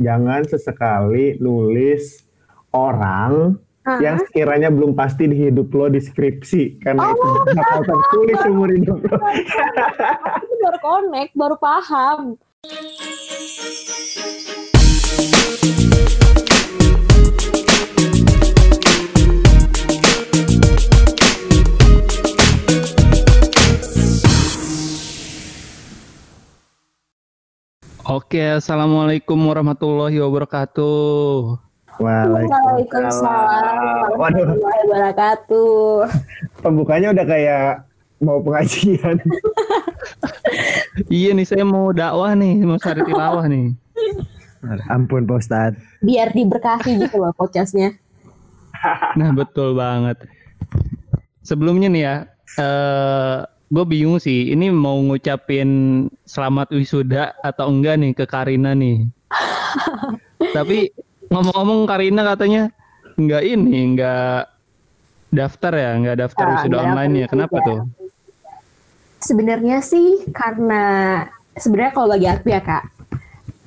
jangan 0.00 0.42
sesekali 0.42 1.36
nulis 1.38 2.24
orang 2.72 3.60
Ah. 3.80 3.96
yang 3.96 4.20
sekiranya 4.20 4.68
belum 4.68 4.92
pasti 4.92 5.24
di 5.24 5.48
hidup 5.48 5.72
lo 5.72 5.88
di 5.88 6.04
skripsi 6.04 6.84
karena 6.84 7.16
itu 7.16 7.24
Oh. 7.24 7.48
bakal 7.56 7.80
tertulis 7.80 8.36
seumur 8.44 8.68
hidup 8.68 9.00
lo. 9.00 9.16
Aku 10.36 10.52
baru 10.60 10.78
connect, 10.84 11.32
baru 11.32 11.56
paham. 11.56 12.36
Oke, 28.10 28.42
assalamualaikum 28.42 29.38
warahmatullahi 29.38 30.18
wabarakatuh. 30.18 31.62
Waalaikumsalam 32.02 34.18
warahmatullahi 34.18 34.82
wabarakatuh. 34.90 36.10
pembukanya 36.58 37.14
udah 37.14 37.22
kayak 37.22 37.86
mau 38.18 38.42
pengajian. 38.42 39.22
Iya 41.06 41.38
nih, 41.38 41.46
saya 41.46 41.62
mau 41.62 41.94
dakwah 41.94 42.34
nih, 42.34 42.66
mau 42.66 42.74
cari 42.82 43.06
tilawah 43.06 43.46
nih. 43.46 43.78
Ampun 44.90 45.22
Pak 45.22 45.38
Ustadz. 45.38 45.78
Biar 46.02 46.34
diberkahi 46.34 47.06
gitu 47.06 47.14
loh 47.14 47.30
podcastnya. 47.30 47.94
Nah, 49.14 49.30
betul 49.30 49.78
banget. 49.78 50.18
Sebelumnya 51.46 51.86
nih 51.86 52.02
ya, 52.02 52.14
eh 52.58 53.59
gue 53.70 53.84
bingung 53.86 54.18
sih, 54.18 54.50
ini 54.50 54.66
mau 54.66 54.98
ngucapin 54.98 55.70
selamat 56.26 56.74
wisuda 56.74 57.38
atau 57.38 57.70
enggak 57.70 58.02
nih 58.02 58.12
ke 58.18 58.24
Karina 58.26 58.74
nih. 58.74 59.06
Tapi 60.56 60.90
ngomong-ngomong 61.30 61.86
Karina 61.86 62.26
katanya 62.34 62.74
enggak 63.14 63.46
ini, 63.46 63.94
enggak 63.94 64.50
daftar 65.30 65.72
ya, 65.78 65.90
enggak 65.94 66.16
daftar 66.18 66.44
Ah, 66.44 66.52
wisuda 66.58 66.76
online 66.82 67.12
ya. 67.22 67.26
Kenapa 67.30 67.62
wisuda. 67.62 67.68
tuh? 67.70 67.80
Sebenarnya 69.22 69.78
sih 69.86 70.26
karena 70.34 70.82
sebenarnya 71.54 71.92
kalau 71.94 72.08
bagi 72.10 72.26
aku 72.26 72.50
ya 72.50 72.58
kak 72.58 72.84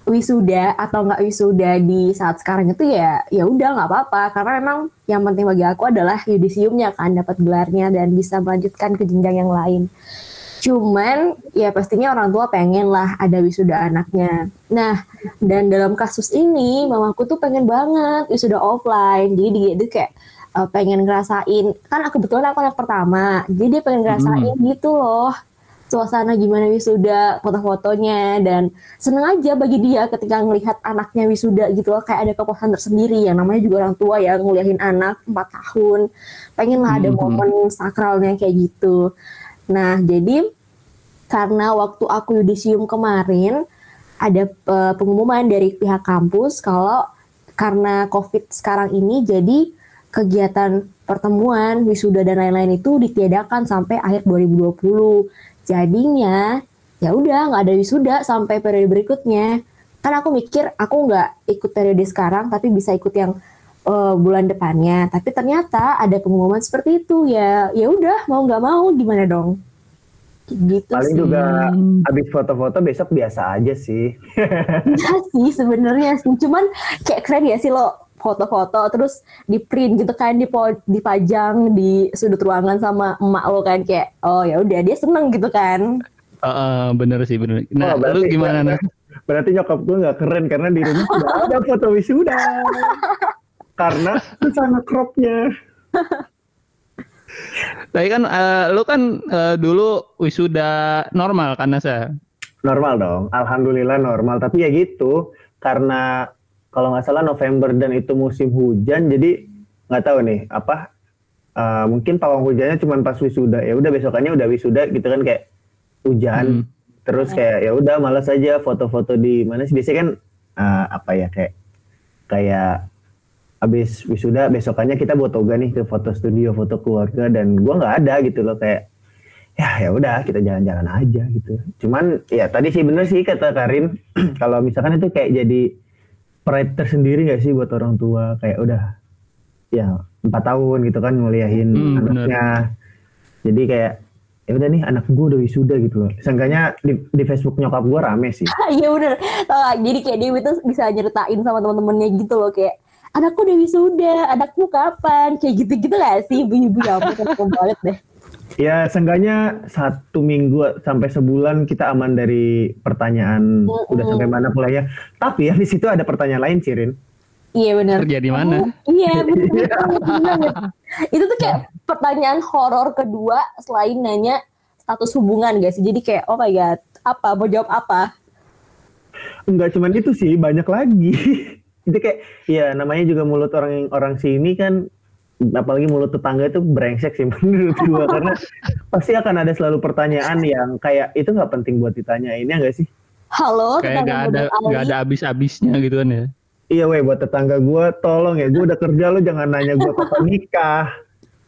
wisuda 0.03 0.75
atau 0.75 1.07
nggak 1.07 1.23
wisuda 1.23 1.79
di 1.79 2.11
saat 2.11 2.35
sekarang 2.43 2.75
itu 2.75 2.91
ya 2.91 3.23
ya 3.31 3.47
udah 3.47 3.69
nggak 3.79 3.87
apa-apa 3.87 4.21
karena 4.35 4.51
memang 4.59 4.77
yang 5.07 5.23
penting 5.23 5.45
bagi 5.47 5.63
aku 5.63 5.83
adalah 5.87 6.19
yudisiumnya 6.27 6.91
kan 6.91 7.15
dapat 7.15 7.39
gelarnya 7.39 7.87
dan 7.87 8.11
bisa 8.11 8.43
melanjutkan 8.43 8.99
ke 8.99 9.07
jenjang 9.07 9.47
yang 9.47 9.51
lain. 9.51 9.87
Cuman 10.63 11.35
ya 11.51 11.75
pastinya 11.75 12.15
orang 12.15 12.31
tua 12.31 12.47
pengen 12.47 12.87
lah 12.91 13.15
ada 13.19 13.39
wisuda 13.39 13.79
anaknya. 13.87 14.51
Nah 14.71 15.07
dan 15.39 15.71
dalam 15.71 15.95
kasus 15.95 16.31
ini 16.35 16.87
mamaku 16.87 17.23
tuh 17.23 17.39
pengen 17.39 17.63
banget 17.63 18.27
wisuda 18.27 18.59
offline. 18.59 19.35
Jadi 19.39 19.49
dia 19.55 19.69
itu 19.75 19.85
kayak 19.87 20.11
uh, 20.55 20.67
pengen 20.67 21.07
ngerasain 21.07 21.75
kan 21.87 21.99
aku 22.03 22.19
kebetulan 22.19 22.51
aku 22.51 22.59
anak 22.59 22.75
pertama. 22.75 23.47
Jadi 23.47 23.79
dia 23.79 23.81
pengen 23.83 24.03
ngerasain 24.03 24.55
gitu 24.59 24.99
loh 24.99 25.31
suasana 25.93 26.33
gimana 26.33 26.65
wisuda, 26.73 27.37
foto-fotonya 27.45 28.41
dan 28.41 28.73
seneng 28.97 29.37
aja 29.37 29.53
bagi 29.53 29.77
dia 29.77 30.09
ketika 30.09 30.41
ngelihat 30.41 30.81
anaknya 30.81 31.29
wisuda 31.29 31.69
gitu 31.77 31.93
loh. 31.93 32.01
Kayak 32.01 32.19
ada 32.25 32.33
kepuasan 32.33 32.73
tersendiri 32.73 33.21
yang 33.29 33.37
namanya 33.37 33.61
juga 33.61 33.85
orang 33.85 33.93
tua 33.93 34.17
ya 34.17 34.41
nguliahin 34.41 34.81
anak 34.81 35.21
4 35.29 35.53
tahun. 35.53 36.09
Pengen 36.57 36.81
lah 36.81 36.97
ada 36.97 37.13
Mhm. 37.13 37.17
momen 37.21 37.49
sakralnya 37.69 38.33
kayak 38.41 38.55
gitu. 38.57 39.13
Nah 39.69 40.01
jadi 40.01 40.49
karena 41.29 41.77
waktu 41.77 42.09
aku 42.09 42.41
yudisium 42.41 42.89
kemarin 42.89 43.69
ada 44.17 44.49
eh, 44.49 44.93
pengumuman 44.97 45.45
dari 45.45 45.77
pihak 45.77 46.01
kampus 46.01 46.57
kalau 46.57 47.05
karena 47.53 48.09
covid 48.09 48.49
sekarang 48.49 48.89
ini 48.97 49.21
jadi 49.21 49.69
kegiatan 50.13 50.85
pertemuan 51.09 51.83
wisuda 51.89 52.21
dan 52.21 52.39
lain-lain 52.39 52.77
itu 52.79 53.01
ditiadakan 53.01 53.65
sampai 53.65 53.97
akhir 53.99 54.23
2020 54.23 55.27
jadinya 55.63 56.59
ya 57.03 57.11
udah 57.11 57.51
nggak 57.51 57.63
ada 57.67 57.73
wisuda 57.75 58.15
sampai 58.23 58.63
periode 58.63 58.87
berikutnya. 58.91 59.63
Kan 60.03 60.13
aku 60.19 60.35
mikir 60.35 60.71
aku 60.75 60.95
nggak 61.07 61.47
ikut 61.47 61.71
periode 61.71 62.03
sekarang 62.07 62.51
tapi 62.51 62.67
bisa 62.71 62.91
ikut 62.95 63.11
yang 63.15 63.31
eh, 63.87 64.15
bulan 64.19 64.47
depannya. 64.51 65.07
Tapi 65.11 65.29
ternyata 65.31 65.99
ada 65.99 66.17
pengumuman 66.19 66.59
seperti 66.63 67.03
itu. 67.03 67.27
Ya 67.31 67.71
ya 67.75 67.87
udah 67.91 68.27
mau 68.31 68.43
nggak 68.47 68.61
mau 68.63 68.91
gimana 68.95 69.23
dong? 69.27 69.59
Gitu 70.51 70.91
Paling 70.91 71.15
sih. 71.15 71.19
juga 71.19 71.71
habis 72.03 72.27
foto-foto 72.27 72.77
besok 72.83 73.15
biasa 73.15 73.55
aja 73.59 73.73
sih. 73.75 74.11
Iya 74.83 75.13
sih 75.31 75.47
sebenarnya 75.55 76.19
sih. 76.19 76.35
Cuman 76.35 76.67
kayak 77.07 77.23
keren 77.23 77.47
ya 77.47 77.57
sih 77.59 77.71
lo 77.71 78.02
foto-foto 78.23 78.79
terus 78.87 79.19
di 79.43 79.59
print 79.59 79.99
gitu 79.99 80.13
kan 80.13 80.33
dipo- 80.33 80.79
dipajang 80.85 81.71
di 81.71 81.91
sudut 82.11 82.39
ruangan 82.39 82.79
sama 82.79 83.19
emak 83.19 83.43
lo 83.45 83.59
kan 83.59 83.79
kayak 83.81 84.15
oh 84.21 84.41
ya 84.41 84.57
udah 84.57 84.79
dia 84.79 84.95
seneng 84.95 85.27
gitu 85.29 85.47
kan 85.49 85.99
Heeh, 86.39 86.91
bener 86.93 87.23
sih, 87.23 87.39
bener. 87.39 87.63
Nah, 87.71 87.95
Oh, 87.95 87.97
berarti- 87.97 88.19
lu 88.19 88.27
gimana, 88.29 88.59
Nah? 88.65 88.79
Berarti 89.23 89.55
nyokap 89.55 89.79
gue 89.79 89.95
nggak 89.97 90.17
keren 90.17 90.45
karena 90.45 90.67
di 90.67 90.81
rumah 90.81 91.07
ada 91.47 91.59
foto 91.61 91.87
wisuda. 91.89 92.35
karena 93.73 94.19
sama 94.51 94.83
cropnya. 94.83 95.55
Tapi 97.89 98.07
kan 98.07 98.23
eh, 98.23 98.65
lu 98.69 98.83
kan 98.83 99.01
eh, 99.23 99.55
dulu 99.55 100.03
wisuda 100.17 100.71
normal 101.11 101.55
kan 101.55 101.71
Nasa? 101.71 102.11
Normal 102.61 102.93
dong, 102.97 103.23
alhamdulillah 103.31 103.95
normal. 103.97 104.39
Tapi 104.39 104.61
ya 104.61 104.69
gitu, 104.69 105.31
karena 105.57 106.27
kalau 106.73 106.91
nggak 106.91 107.05
salah 107.05 107.21
November 107.21 107.69
dan 107.77 107.93
itu 107.93 108.17
musim 108.17 108.49
hujan, 108.49 109.07
jadi 109.13 109.45
nggak 109.87 110.03
tahu 110.03 110.17
nih 110.25 110.39
apa. 110.49 110.91
eh, 111.53 111.85
mungkin 111.85 112.17
pawang 112.17 112.41
hujannya 112.49 112.81
cuma 112.81 112.97
pas 113.05 113.13
wisuda. 113.21 113.61
Ya 113.61 113.77
udah 113.77 113.93
besokannya 113.93 114.33
udah 114.33 114.47
wisuda 114.49 114.89
gitu 114.89 115.05
kan 115.05 115.21
kayak 115.21 115.53
hujan. 116.01 116.45
Hmm. 116.49 116.63
Terus 117.05 117.29
kayak 117.29 117.69
ya 117.69 117.71
udah 117.77 118.01
malas 118.01 118.25
aja 118.25 118.57
foto-foto 118.57 119.13
di 119.21 119.45
mana 119.45 119.61
sih 119.69 119.77
biasanya 119.77 119.97
kan 120.01 120.09
eh, 120.57 120.85
apa 120.97 121.11
ya 121.13 121.27
kayak 121.29 121.53
kayak 122.25 122.89
habis 123.61 124.03
wisuda 124.09 124.49
besokannya 124.51 124.97
kita 124.99 125.13
buat 125.15 125.31
toga 125.31 125.55
nih 125.55 125.71
ke 125.71 125.81
foto 125.87 126.11
studio 126.11 126.51
foto 126.57 126.81
keluarga 126.83 127.29
dan 127.31 127.55
gua 127.55 127.79
nggak 127.79 127.93
ada 128.03 128.13
gitu 128.25 128.41
loh 128.43 128.57
kayak 128.59 128.91
ya 129.53 129.69
ya 129.85 129.89
udah 129.93 130.25
kita 130.25 130.41
jalan-jalan 130.41 130.87
aja 130.89 131.23
gitu 131.29 131.53
cuman 131.85 132.25
ya 132.33 132.49
tadi 132.49 132.73
sih 132.73 132.81
bener 132.81 133.05
sih 133.05 133.21
kata 133.21 133.53
Karin 133.53 134.01
kalau 134.41 134.59
misalkan 134.65 134.97
itu 134.97 135.07
kayak 135.13 135.29
jadi 135.31 135.61
pride 136.43 136.75
tersendiri 136.75 137.31
gak 137.31 137.41
sih 137.41 137.55
buat 137.55 137.71
orang 137.71 137.95
tua 137.95 138.35
kayak 138.39 138.59
udah 138.59 138.81
ya 139.71 139.97
empat 140.23 140.43
tahun 140.43 140.79
gitu 140.87 140.99
kan 140.99 141.13
nguliahin 141.17 141.69
Hmm, 141.73 141.99
anaknya 142.03 142.43
jadi 143.43 143.61
kayak 143.67 143.93
ya 144.43 144.53
udah 144.59 144.67
nih 144.75 144.81
anak 144.83 145.07
gue 145.07 145.25
udah 145.33 145.39
wisuda 145.39 145.75
gitu 145.79 146.03
loh 146.03 146.11
seenggaknya 146.19 146.75
di, 146.83 146.99
di 147.15 147.23
Facebook 147.23 147.55
nyokap 147.55 147.83
gue 147.87 147.99
rame 147.99 148.29
sih 148.35 148.43
Iya 148.75 148.87
bener. 148.91 149.13
Jadi 149.79 149.99
kayak 150.03 150.19
Dewi 150.19 150.39
tuh 150.43 150.59
bisa 150.67 150.91
nyeritain 150.91 151.39
sama 151.43 151.63
temen-temennya 151.63 152.07
gitu 152.19 152.35
loh 152.39 152.51
kayak 152.51 152.75
anakku 153.13 153.45
udah 153.45 153.55
wisuda, 153.55 154.15
anakmu 154.33 154.65
kapan? 154.67 155.37
Kayak 155.37 155.53
gitu-gitu 155.63 155.95
gak 155.95 156.27
sih? 156.27 156.43
Ibu-ibu 156.43 156.79
ya 156.81 156.97
ampun 156.97 157.27
aku 157.31 157.43
banget 157.47 157.77
deh. 157.85 157.97
Ya 158.57 158.85
seenggaknya 158.89 159.65
satu 159.65 160.21
minggu 160.21 160.83
sampai 160.85 161.09
sebulan 161.09 161.65
kita 161.65 161.89
aman 161.89 162.13
dari 162.13 162.73
pertanyaan 162.81 163.65
Mm-mm. 163.65 163.91
udah 163.93 164.05
sampai 164.05 164.27
mana 164.29 164.47
pulangnya 164.53 164.89
tapi 165.17 165.49
ya 165.49 165.57
di 165.57 165.65
situ 165.65 165.89
ada 165.89 166.05
pertanyaan 166.05 166.43
lain 166.43 166.59
Cirin 166.61 166.93
Iya 167.53 167.77
bener. 167.77 168.01
Kerja 168.01 168.17
di 168.17 168.31
mana? 168.33 168.65
Iya 168.89 169.13
bener. 169.29 169.45
bener. 169.53 169.69
Itu 171.13 171.23
tuh 171.29 171.37
kayak 171.37 171.69
pertanyaan 171.85 172.41
horor 172.41 172.97
kedua 172.97 173.45
selain 173.61 174.01
nanya 174.01 174.41
status 174.81 175.13
hubungan 175.21 175.61
sih? 175.69 175.85
Jadi 175.85 176.01
kayak 176.01 176.25
oh 176.25 176.33
my 176.33 176.49
god, 176.49 176.81
apa? 177.05 177.37
Mau 177.37 177.45
jawab 177.45 177.69
apa? 177.69 178.17
Enggak 179.45 179.77
cuman 179.77 179.93
itu 179.93 180.17
sih, 180.17 180.33
banyak 180.33 180.65
lagi. 180.65 181.13
itu 181.87 181.97
kayak 181.99 182.25
ya 182.49 182.73
namanya 182.73 183.05
juga 183.05 183.21
mulut 183.21 183.51
orang 183.53 183.91
orang 183.93 184.15
sini 184.17 184.57
kan 184.57 184.89
apalagi 185.41 185.89
mulut 185.89 186.13
tetangga 186.13 186.47
itu 186.47 186.61
brengsek 186.61 187.17
sih 187.17 187.25
menurut 187.31 187.77
gua 187.89 188.05
karena 188.13 188.33
pasti 188.93 189.17
akan 189.17 189.35
ada 189.43 189.51
selalu 189.51 189.81
pertanyaan 189.81 190.39
yang 190.45 190.69
kayak 190.77 191.11
itu 191.17 191.33
nggak 191.33 191.51
penting 191.51 191.81
buat 191.81 191.97
ditanyain 191.97 192.45
ya 192.45 192.55
enggak 192.59 192.77
sih? 192.77 192.87
Halo, 193.33 193.81
Kayak 193.81 194.05
tetangga 194.05 194.13
gak 194.13 194.21
ada 194.21 194.41
Budok 194.45 194.53
Ali. 194.53 194.69
gak 194.69 194.83
ada 194.85 194.95
habis-habisnya 195.01 195.73
gitu 195.81 195.95
kan 195.97 196.09
ya? 196.13 196.25
Iya 196.69 196.83
weh 196.85 197.01
buat 197.01 197.19
tetangga 197.19 197.57
gua 197.57 197.89
tolong 197.97 198.37
ya 198.37 198.47
gua 198.53 198.63
udah 198.69 198.77
kerja 198.77 199.05
lu 199.09 199.19
jangan 199.25 199.47
nanya 199.49 199.73
gua 199.73 199.93
kapan 199.97 200.21
nikah. 200.29 200.85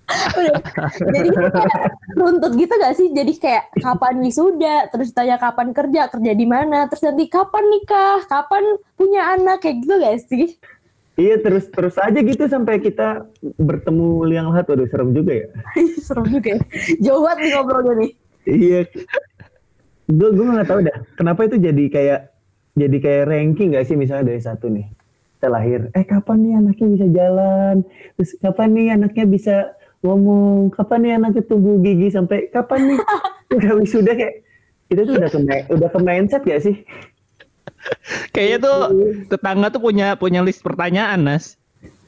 Udah. 0.06 0.62
Jadi 1.02 1.30
kayak 1.34 1.54
runtut 2.14 2.54
gitu 2.58 2.74
gak 2.78 2.94
sih? 2.94 3.08
Jadi 3.10 3.34
kayak 3.42 3.74
kapan 3.82 4.22
wisuda, 4.22 4.90
terus 4.94 5.10
tanya 5.18 5.42
kapan 5.42 5.74
kerja, 5.74 6.10
kerja 6.14 6.32
di 6.38 6.46
mana, 6.46 6.86
terus 6.86 7.02
nanti 7.02 7.26
kapan 7.26 7.66
nikah, 7.74 8.22
kapan 8.30 8.64
punya 8.94 9.34
anak, 9.34 9.66
kayak 9.66 9.82
gitu 9.82 9.94
gak 9.98 10.18
sih? 10.30 10.46
Iya 11.16 11.40
terus 11.40 11.72
terus 11.72 11.96
aja 11.96 12.20
gitu 12.20 12.44
sampai 12.52 12.84
kita 12.84 13.24
bertemu 13.56 14.28
liang 14.28 14.52
lahat 14.52 14.68
waduh 14.68 14.88
serem 14.92 15.16
juga 15.16 15.32
ya. 15.32 15.48
Serem 16.08 16.28
juga 16.28 16.60
ya. 16.60 16.62
Jauh 17.00 17.24
banget 17.24 17.38
nih 17.40 17.52
ngobrolnya 17.56 17.94
nih. 18.04 18.12
Iya. 18.46 18.80
Gue 20.12 20.30
gue 20.36 20.46
nggak 20.46 20.68
tahu 20.68 20.80
dah 20.84 20.98
kenapa 21.16 21.48
itu 21.48 21.56
jadi 21.58 21.84
kayak 21.88 22.20
jadi 22.76 22.98
kayak 23.00 23.24
ranking 23.32 23.74
gak 23.74 23.88
sih 23.88 23.96
misalnya 23.96 24.36
dari 24.36 24.42
satu 24.44 24.68
nih 24.68 24.86
kita 25.40 25.48
lahir 25.48 25.88
eh 25.96 26.06
kapan 26.06 26.38
nih 26.44 26.54
anaknya 26.60 26.88
bisa 26.92 27.08
jalan 27.10 27.76
terus 28.20 28.32
kapan 28.44 28.70
nih 28.76 28.88
anaknya 29.00 29.26
bisa 29.26 29.56
ngomong 30.04 30.70
kapan 30.76 31.00
nih 31.02 31.14
anaknya 31.18 31.44
tumbuh 31.48 31.80
gigi 31.80 32.08
sampai 32.12 32.52
kapan 32.52 32.94
nih 32.94 33.00
udah 33.56 33.72
wisuda 33.80 34.12
kayak 34.14 34.44
itu 34.92 35.02
tuh 35.02 35.16
udah 35.18 35.30
ke 35.32 35.40
udah 35.72 35.90
ke 35.90 36.00
mindset 36.04 36.44
gak 36.44 36.62
sih 36.62 36.76
Kayaknya 38.34 38.58
tuh 38.62 38.78
tetangga 39.28 39.68
tuh 39.70 39.82
punya 39.82 40.16
punya 40.16 40.42
list 40.42 40.62
pertanyaan, 40.62 41.22
Nas. 41.22 41.56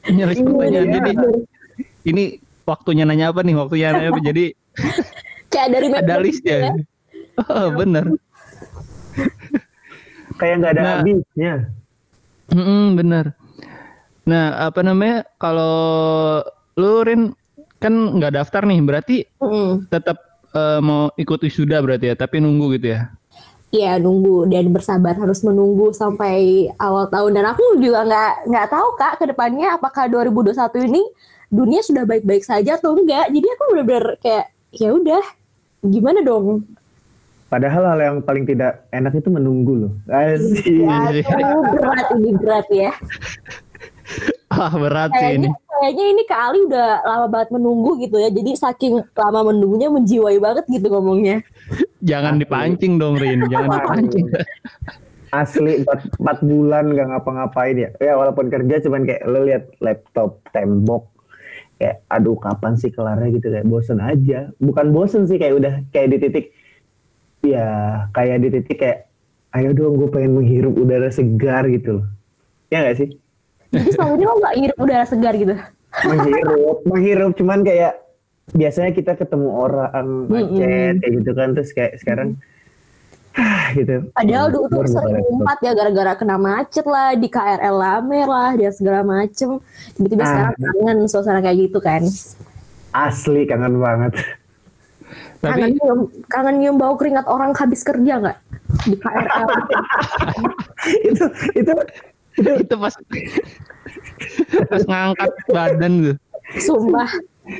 Punya 0.02 0.24
list 0.26 0.40
Iya, 0.40 0.48
pertanyaan. 0.48 0.86
iya. 0.86 0.94
Jadi 0.96 1.10
ini 2.04 2.24
waktunya 2.64 3.04
nanya 3.04 3.30
apa 3.30 3.40
nih? 3.42 3.54
Waktunya 3.56 3.86
nanya 3.92 4.10
apa? 4.12 4.20
Jadi 4.22 4.44
Kayak 5.52 5.68
dari 5.72 5.86
ada 5.88 6.04
Maples 6.16 6.24
listnya. 6.24 6.58
gitu 6.58 6.68
ya. 6.68 6.74
Oh, 7.48 7.70
bener. 7.70 8.04
kayak 10.38 10.54
nggak 10.58 10.72
ada 10.74 10.82
Nah. 10.82 10.92
habisnya 10.98 11.52
Mm-mm, 12.48 12.96
bener. 12.96 13.36
Nah, 14.24 14.72
apa 14.72 14.80
namanya? 14.80 15.22
Kalau 15.36 16.40
lu 16.74 17.04
Rin 17.04 17.36
kan 17.76 17.92
nggak 18.16 18.34
daftar 18.34 18.64
nih, 18.64 18.80
berarti 18.80 19.16
Mm-mm. 19.36 19.84
tetap 19.86 20.16
eh, 20.50 20.80
mau 20.80 21.12
ikut 21.14 21.38
wisuda 21.44 21.78
berarti 21.78 22.08
ya, 22.08 22.16
tapi 22.16 22.40
nunggu 22.40 22.80
gitu 22.80 22.96
ya. 22.96 23.12
Iya 23.68 24.00
nunggu 24.00 24.48
dan 24.48 24.72
bersabar 24.72 25.12
harus 25.12 25.44
menunggu 25.44 25.92
sampai 25.92 26.68
awal 26.80 27.04
tahun. 27.12 27.36
Dan 27.36 27.44
aku 27.52 27.76
juga 27.76 28.08
nggak 28.08 28.32
nggak 28.48 28.66
tahu 28.72 28.88
kak 28.96 29.14
ke 29.20 29.24
depannya 29.28 29.76
apakah 29.76 30.08
2021 30.08 30.88
ini 30.88 31.02
dunia 31.52 31.80
sudah 31.84 32.08
baik-baik 32.08 32.44
saja 32.44 32.76
atau 32.76 32.96
enggak 32.96 33.32
jadi 33.32 33.46
aku 33.56 33.62
bener-bener 33.72 34.20
kayak 34.20 34.52
ya 34.72 34.88
udah 34.96 35.24
gimana 35.84 36.24
dong? 36.24 36.64
Padahal 37.48 37.96
hal 37.96 38.00
yang 38.00 38.16
paling 38.20 38.44
tidak 38.44 38.84
enak 38.92 39.12
itu 39.16 39.28
menunggu 39.32 39.72
loh. 39.88 39.92
Asik. 40.04 40.68
ya, 40.68 41.24
aduh, 41.24 41.60
berat 41.72 42.06
ini 42.16 42.30
berat 42.36 42.66
ya. 42.72 42.92
Ah, 44.48 44.72
berat 44.72 45.12
sih 45.12 45.36
ini. 45.36 45.44
kayaknya 45.44 45.50
kayaknya 45.68 46.04
ini 46.08 46.22
Kak 46.24 46.40
Ali 46.40 46.58
udah 46.64 46.88
lama 47.04 47.26
banget 47.28 47.48
menunggu 47.52 48.00
gitu 48.00 48.16
ya. 48.16 48.32
Jadi 48.32 48.56
saking 48.56 49.04
lama 49.12 49.52
menunggunya 49.52 49.92
menjiwai 49.92 50.40
banget 50.40 50.64
gitu 50.72 50.88
ngomongnya 50.88 51.44
Jangan 52.02 52.38
dipancing 52.38 52.98
dong, 52.98 53.18
Rin. 53.18 53.42
Jangan 53.50 53.70
dipancing. 53.82 54.26
asli 55.28 55.84
empat, 55.84 56.08
empat 56.16 56.38
bulan 56.40 56.96
gak 56.96 57.08
ngapa-ngapain 57.12 57.76
ya. 57.76 57.90
Ya 58.00 58.16
walaupun 58.16 58.48
kerja 58.48 58.80
cuman 58.80 59.04
kayak 59.04 59.22
lo 59.28 59.44
lihat 59.44 59.68
laptop 59.84 60.40
tembok 60.56 61.04
kayak 61.76 62.02
aduh 62.10 62.34
kapan 62.40 62.74
sih 62.74 62.90
kelarnya? 62.90 63.36
gitu 63.36 63.52
kayak 63.52 63.68
bosen 63.68 64.00
aja. 64.00 64.48
Bukan 64.56 64.88
bosen 64.90 65.28
sih 65.28 65.36
kayak 65.36 65.54
udah 65.60 65.74
kayak 65.92 66.08
di 66.16 66.18
titik 66.24 66.46
ya 67.44 67.68
kayak 68.16 68.42
di 68.42 68.48
titik 68.56 68.78
kayak 68.80 68.98
ayo 69.54 69.70
dong 69.76 69.96
gue 70.00 70.08
pengen 70.10 70.40
menghirup 70.40 70.74
udara 70.74 71.12
segar 71.12 71.68
gitu 71.68 72.02
loh. 72.02 72.06
Ya 72.72 72.84
gak 72.84 72.96
sih? 73.00 73.08
Jadi 73.68 73.88
selama 73.92 74.12
ini 74.16 74.24
lo 74.24 74.34
nggak 74.40 74.54
ngirup 74.56 74.78
udara 74.80 75.04
segar 75.04 75.34
gitu? 75.36 75.54
Menghirup. 76.08 76.78
Menghirup 76.88 77.32
cuman 77.36 77.60
kayak 77.64 78.00
biasanya 78.50 78.90
kita 78.92 79.12
ketemu 79.14 79.48
orang 79.50 80.08
macet 80.26 80.94
kayak 80.98 81.12
gitu 81.20 81.30
kan 81.32 81.48
terus 81.52 81.70
kayak 81.72 81.92
sekarang 82.00 82.28
ah 83.34 83.70
gitu 83.70 84.08
Padahal 84.10 84.46
dulu 84.50 84.66
tuh 84.66 84.88
sering 84.88 85.22
ngumpet 85.22 85.58
ya 85.62 85.72
gara-gara 85.72 86.12
kena 86.16 86.36
macet 86.36 86.82
lah 86.82 87.14
di 87.14 87.28
KRL 87.28 87.76
Lame 87.76 88.20
lah 88.24 88.50
dan 88.56 88.72
segala 88.72 89.00
macem. 89.02 89.62
Tiba-tiba 89.94 90.22
Ah. 90.22 90.26
sekarang 90.26 90.54
kangen 90.58 90.98
suasana 91.06 91.38
kayak 91.38 91.68
gitu 91.68 91.78
kan. 91.78 92.02
asli 92.88 93.44
kangen 93.44 93.78
banget 93.78 94.16
Kangen 95.38 95.54
Tapi 95.54 95.70
nyium, 95.70 96.00
kangen 96.26 96.54
nyium 96.58 96.76
bau 96.76 96.98
keringat 96.98 97.28
orang 97.28 97.54
habis 97.54 97.86
kerja 97.86 98.18
nggak 98.18 98.38
di 98.84 98.96
KRL? 98.96 99.46
itu 101.08 101.24
itu 101.54 101.72
itu 102.34 102.50
itu 102.58 102.74
pas 102.74 102.94
pas 104.66 104.82
ngangkat 104.82 105.30
badan 105.48 105.92
gitu. 106.02 106.14
Sumpah. 106.58 107.10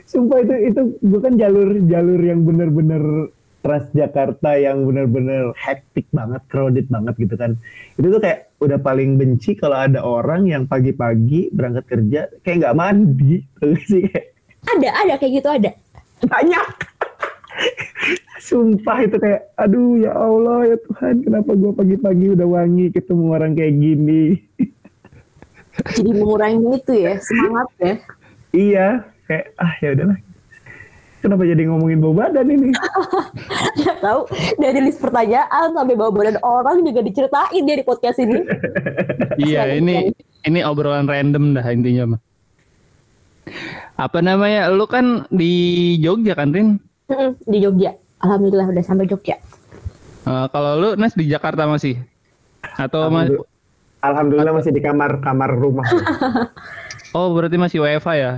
Sumpah 0.04 0.38
itu 0.44 0.54
itu 0.72 0.80
bukan 1.00 1.40
jalur 1.40 1.68
jalur 1.88 2.20
yang 2.20 2.44
bener-bener 2.44 3.32
Transjakarta 3.58 4.54
yang 4.54 4.86
bener-bener 4.86 5.50
hektik 5.58 6.06
banget, 6.14 6.40
crowded 6.46 6.86
banget 6.86 7.18
gitu 7.18 7.34
kan. 7.34 7.58
Itu 7.98 8.14
tuh 8.14 8.22
kayak 8.22 8.54
udah 8.62 8.78
paling 8.78 9.18
benci 9.18 9.58
kalau 9.58 9.82
ada 9.82 9.98
orang 9.98 10.46
yang 10.46 10.70
pagi-pagi 10.70 11.50
berangkat 11.50 11.84
kerja 11.90 12.20
kayak 12.46 12.56
nggak 12.64 12.76
mandi, 12.78 13.42
sih 13.90 14.06
kayak 14.06 14.30
Ada, 14.62 14.88
ada 15.04 15.14
kayak 15.18 15.32
gitu 15.42 15.48
ada. 15.50 15.70
banyak. 16.22 16.68
Sumpah 18.38 18.98
itu 19.02 19.16
kayak, 19.18 19.50
aduh 19.58 19.98
ya 19.98 20.14
Allah 20.14 20.58
ya 20.72 20.76
Tuhan, 20.78 21.14
kenapa 21.26 21.50
gua 21.58 21.72
pagi-pagi 21.74 22.26
udah 22.38 22.46
wangi 22.46 22.94
ketemu 22.94 23.24
orang 23.34 23.52
kayak 23.58 23.74
gini? 23.74 24.22
Jadi 25.98 26.10
mengurangi 26.14 26.78
itu 26.78 26.94
ya, 26.94 27.14
semangat 27.22 27.68
ya. 27.78 27.94
iya, 28.50 28.88
kayak 29.28 29.52
ah 29.60 29.72
ya 29.84 29.92
udahlah. 29.94 30.18
Kenapa 31.18 31.42
jadi 31.42 31.62
ngomongin 31.66 31.98
bau 31.98 32.14
badan 32.14 32.46
ini? 32.46 32.70
Gak 33.82 33.98
tahu 33.98 34.30
dari 34.62 34.86
list 34.86 35.02
pertanyaan 35.02 35.74
sampai 35.74 35.98
bawa 35.98 36.14
badan 36.14 36.38
orang 36.46 36.86
juga 36.86 37.02
diceritain 37.02 37.62
dia 37.66 37.76
di 37.76 37.84
podcast 37.86 38.18
ini. 38.22 38.38
Iya, 39.38 39.78
ini 39.78 40.10
ini 40.50 40.66
obrolan 40.66 41.06
random 41.06 41.54
dah 41.54 41.62
intinya 41.70 42.14
mah. 42.14 42.20
Apa 43.94 44.18
namanya? 44.18 44.66
Lu 44.66 44.82
kan 44.90 45.30
di 45.30 45.94
Jogja 46.02 46.34
kan, 46.34 46.50
Rin? 46.50 46.82
Di 47.46 47.58
Jogja. 47.62 47.94
Alhamdulillah 48.18 48.66
udah 48.66 48.82
sampai 48.82 49.06
Jogja. 49.06 49.38
Eh, 50.28 50.46
kalau 50.50 50.72
lu 50.74 50.88
Nas 50.98 51.14
di 51.14 51.30
Jakarta 51.30 51.70
masih? 51.70 51.96
Atau 52.76 53.06
mas 53.08 53.30
Alhamdulillah, 53.30 53.46
Alhamdulillah 54.02 54.54
masih 54.58 54.72
di 54.74 54.82
kamar 54.82 55.22
kamar 55.22 55.50
rumah. 55.54 55.86
Oh, 57.16 57.32
berarti 57.32 57.56
masih 57.56 57.80
WFA 57.80 58.14
ya? 58.20 58.32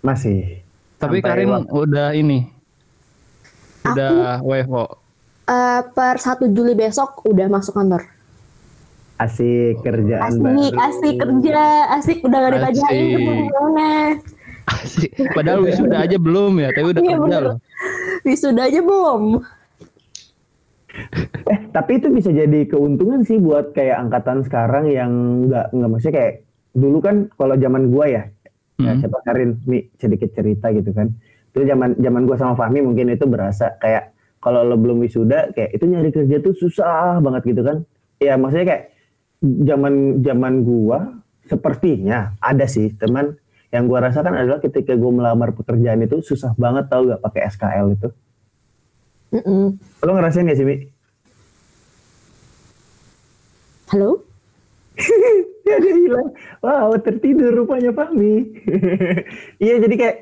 Masih. 0.00 0.60
Tapi 0.96 1.18
Sampai 1.18 1.24
Karin 1.24 1.48
waktu- 1.50 1.72
udah 1.72 2.08
ini. 2.12 2.38
Udah 3.82 4.40
WFO. 4.40 4.84
Eh, 5.44 5.80
per 5.90 6.14
1 6.16 6.46
Juli 6.48 6.72
besok 6.72 7.24
udah 7.24 7.46
masuk 7.48 7.74
kantor. 7.74 8.04
asik 9.18 9.84
kerjaan 9.84 10.32
Asik, 10.32 10.40
baru. 10.40 10.64
asik 10.80 11.14
kerja, 11.18 11.60
asik 11.92 12.18
udah 12.22 12.38
gak 12.40 12.52
ditanyain 12.56 12.72
Asik. 12.72 13.12
ketemu 13.12 13.32
gimana. 13.44 13.88
Asik. 14.66 15.10
Padahal 15.30 15.60
wisuda 15.60 15.96
aja 16.00 16.16
belum 16.16 16.52
ya, 16.56 16.68
tapi 16.70 16.86
udah 16.88 17.02
Iya, 17.02 17.10
kerja 17.10 17.20
bener. 17.20 17.42
loh. 17.44 17.56
Wisuda 18.22 18.62
aja 18.64 18.80
belum. 18.80 19.22
Eh 21.44 21.58
tapi 21.70 21.92
itu 21.94 22.08
bisa 22.08 22.30
jadi 22.30 22.60
keuntungan 22.64 23.20
sih 23.20 23.36
buat 23.36 23.70
kayak 23.70 24.00
angkatan 24.00 24.40
sekarang 24.40 24.88
yang 24.88 25.12
nggak 25.46 25.68
nggak 25.70 25.88
maksudnya 25.90 26.14
kayak 26.16 26.34
dulu 26.72 26.98
kan 26.98 27.16
kalau 27.34 27.54
zaman 27.54 27.82
gua 27.88 28.04
ya, 28.06 28.22
ya 28.80 28.92
Hmm. 28.96 29.00
siapa 29.04 29.18
Karin 29.22 29.60
Mi 29.68 29.86
sedikit 30.00 30.32
cerita 30.32 30.72
gitu 30.72 30.90
kan. 30.96 31.12
Itu 31.52 31.66
zaman 31.68 32.00
zaman 32.00 32.22
gua 32.24 32.36
sama 32.40 32.54
Fahmi 32.56 32.80
mungkin 32.80 33.12
itu 33.12 33.28
berasa 33.28 33.76
kayak 33.78 34.16
kalau 34.40 34.64
lo 34.64 34.80
belum 34.80 35.04
wisuda 35.04 35.52
kayak 35.52 35.76
itu 35.76 35.84
nyari 35.84 36.10
kerja 36.10 36.36
tuh 36.40 36.56
susah 36.56 37.20
banget 37.20 37.52
gitu 37.52 37.62
kan. 37.62 37.84
Ya 38.18 38.40
maksudnya 38.40 38.66
kayak 38.66 38.84
zaman 39.42 40.24
zaman 40.24 40.54
gua 40.64 40.98
sepertinya 41.44 42.34
ada 42.40 42.64
sih 42.64 42.92
teman 42.96 43.36
yang 43.70 43.86
gua 43.86 44.08
rasakan 44.08 44.34
adalah 44.34 44.58
ketika 44.64 44.96
gua 44.96 45.12
melamar 45.12 45.52
pekerjaan 45.52 46.00
itu 46.02 46.24
susah 46.24 46.56
banget 46.56 46.88
tau 46.88 47.04
gak 47.06 47.22
pakai 47.22 47.40
SKL 47.52 47.86
itu. 47.94 48.08
Mm-mm. 49.30 49.78
Lo 50.02 50.10
ngerasain 50.10 50.48
gak 50.48 50.58
sih 50.58 50.66
Mi? 50.66 50.76
Halo? 53.90 54.22
ya 55.70 55.78
dia 55.78 55.94
hilang. 55.94 56.28
Wow, 56.60 56.90
tertidur 56.98 57.52
rupanya 57.54 57.90
Fahmi. 57.94 58.34
Iya, 59.64 59.74
jadi 59.86 59.94
kayak 59.94 60.16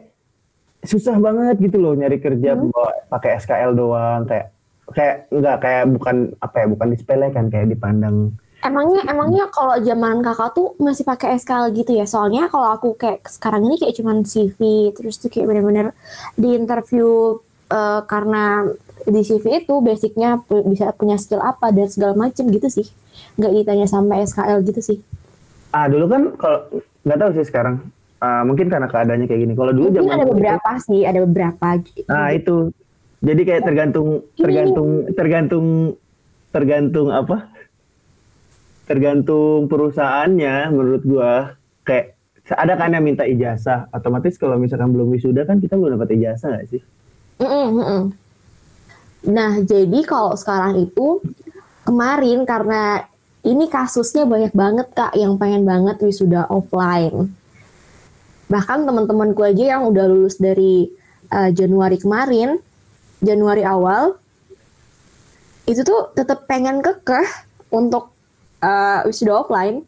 susah 0.84 1.16
banget 1.18 1.58
gitu 1.58 1.76
loh 1.82 1.96
nyari 1.98 2.22
kerja 2.22 2.54
bawa 2.54 2.94
pakai 3.10 3.42
SKL 3.42 3.74
doang 3.74 4.22
kayak 4.30 4.54
kayak 4.94 5.16
enggak 5.34 5.56
kayak 5.58 5.84
bukan 5.90 6.16
apa 6.38 6.56
ya, 6.62 6.66
bukan 6.70 6.88
disepelekan 6.94 7.46
kayak 7.50 7.68
dipandang 7.74 8.38
Emangnya 8.58 9.06
emangnya 9.06 9.46
kalau 9.54 9.78
zaman 9.78 10.18
kakak 10.18 10.50
tuh 10.50 10.74
masih 10.82 11.06
pakai 11.06 11.38
SKL 11.38 11.70
gitu 11.78 11.94
ya? 11.94 12.10
Soalnya 12.10 12.50
kalau 12.50 12.74
aku 12.74 12.98
kayak 12.98 13.22
sekarang 13.30 13.70
ini 13.70 13.78
kayak 13.78 13.94
cuman 13.94 14.26
CV 14.26 14.90
terus 14.98 15.22
tuh 15.22 15.30
kayak 15.30 15.46
bener-bener 15.46 15.94
di 16.34 16.58
interview 16.58 17.38
eh, 17.70 18.00
karena 18.10 18.66
di 19.06 19.22
CV 19.22 19.62
itu 19.62 19.78
basicnya 19.78 20.42
bisa 20.66 20.90
punya 20.90 21.14
skill 21.22 21.38
apa 21.38 21.70
dan 21.70 21.86
segala 21.86 22.18
macem 22.18 22.50
gitu 22.50 22.66
sih. 22.66 22.90
Nggak 23.38 23.62
ditanya 23.62 23.86
sampai 23.86 24.26
SKL 24.26 24.58
gitu 24.66 24.80
sih. 24.82 24.98
Ah 25.72 25.86
dulu 25.86 26.04
kan 26.08 26.22
kalau 26.40 26.58
nggak 27.04 27.18
tahu 27.20 27.30
sih 27.36 27.46
sekarang 27.46 27.84
Ah, 28.18 28.42
mungkin 28.42 28.66
karena 28.66 28.90
keadaannya 28.90 29.30
kayak 29.30 29.42
gini. 29.46 29.54
Kalau 29.54 29.70
dulu 29.70 29.94
Mungkin 29.94 30.02
zaman 30.02 30.18
ada 30.18 30.26
beberapa 30.26 30.70
sih, 30.82 31.06
ada 31.06 31.22
beberapa. 31.22 31.66
Nah, 32.10 32.28
itu. 32.34 32.74
Jadi 33.18 33.42
kayak 33.46 33.62
tergantung 33.66 34.08
tergantung 34.34 34.90
tergantung 35.14 35.66
tergantung 36.50 37.08
apa? 37.14 37.50
Tergantung 38.90 39.70
perusahaannya 39.70 40.70
menurut 40.70 41.02
gua 41.06 41.54
kayak 41.86 42.18
ada 42.58 42.74
kan 42.74 42.94
yang 42.94 43.04
minta 43.04 43.22
ijazah 43.26 43.86
otomatis 43.92 44.34
kalau 44.34 44.58
misalkan 44.58 44.90
belum 44.94 45.12
wisuda 45.12 45.44
kan 45.44 45.60
kita 45.60 45.76
belum 45.76 46.00
dapat 46.00 46.16
ijazah 46.16 46.48
nggak 46.56 46.66
sih 46.72 46.82
Mm-mm, 47.44 47.66
mm-mm. 47.76 48.02
Nah, 49.28 49.60
jadi 49.60 50.00
kalau 50.08 50.32
sekarang 50.32 50.80
itu 50.80 51.20
kemarin 51.84 52.48
karena 52.48 53.04
ini 53.48 53.64
kasusnya 53.72 54.28
banyak 54.28 54.52
banget 54.52 54.92
kak 54.92 55.16
yang 55.16 55.40
pengen 55.40 55.64
banget 55.64 55.96
wisuda 56.04 56.44
offline. 56.52 57.32
Bahkan 58.52 58.84
teman-temanku 58.84 59.40
aja 59.40 59.76
yang 59.76 59.88
udah 59.88 60.04
lulus 60.04 60.36
dari 60.36 60.92
uh, 61.32 61.48
Januari 61.48 61.96
kemarin, 61.96 62.60
Januari 63.24 63.64
awal, 63.64 64.20
itu 65.64 65.80
tuh 65.80 66.12
tetap 66.12 66.44
pengen 66.44 66.84
kekeh 66.84 67.28
untuk 67.72 68.12
uh, 68.60 69.00
wisuda 69.08 69.44
offline. 69.44 69.84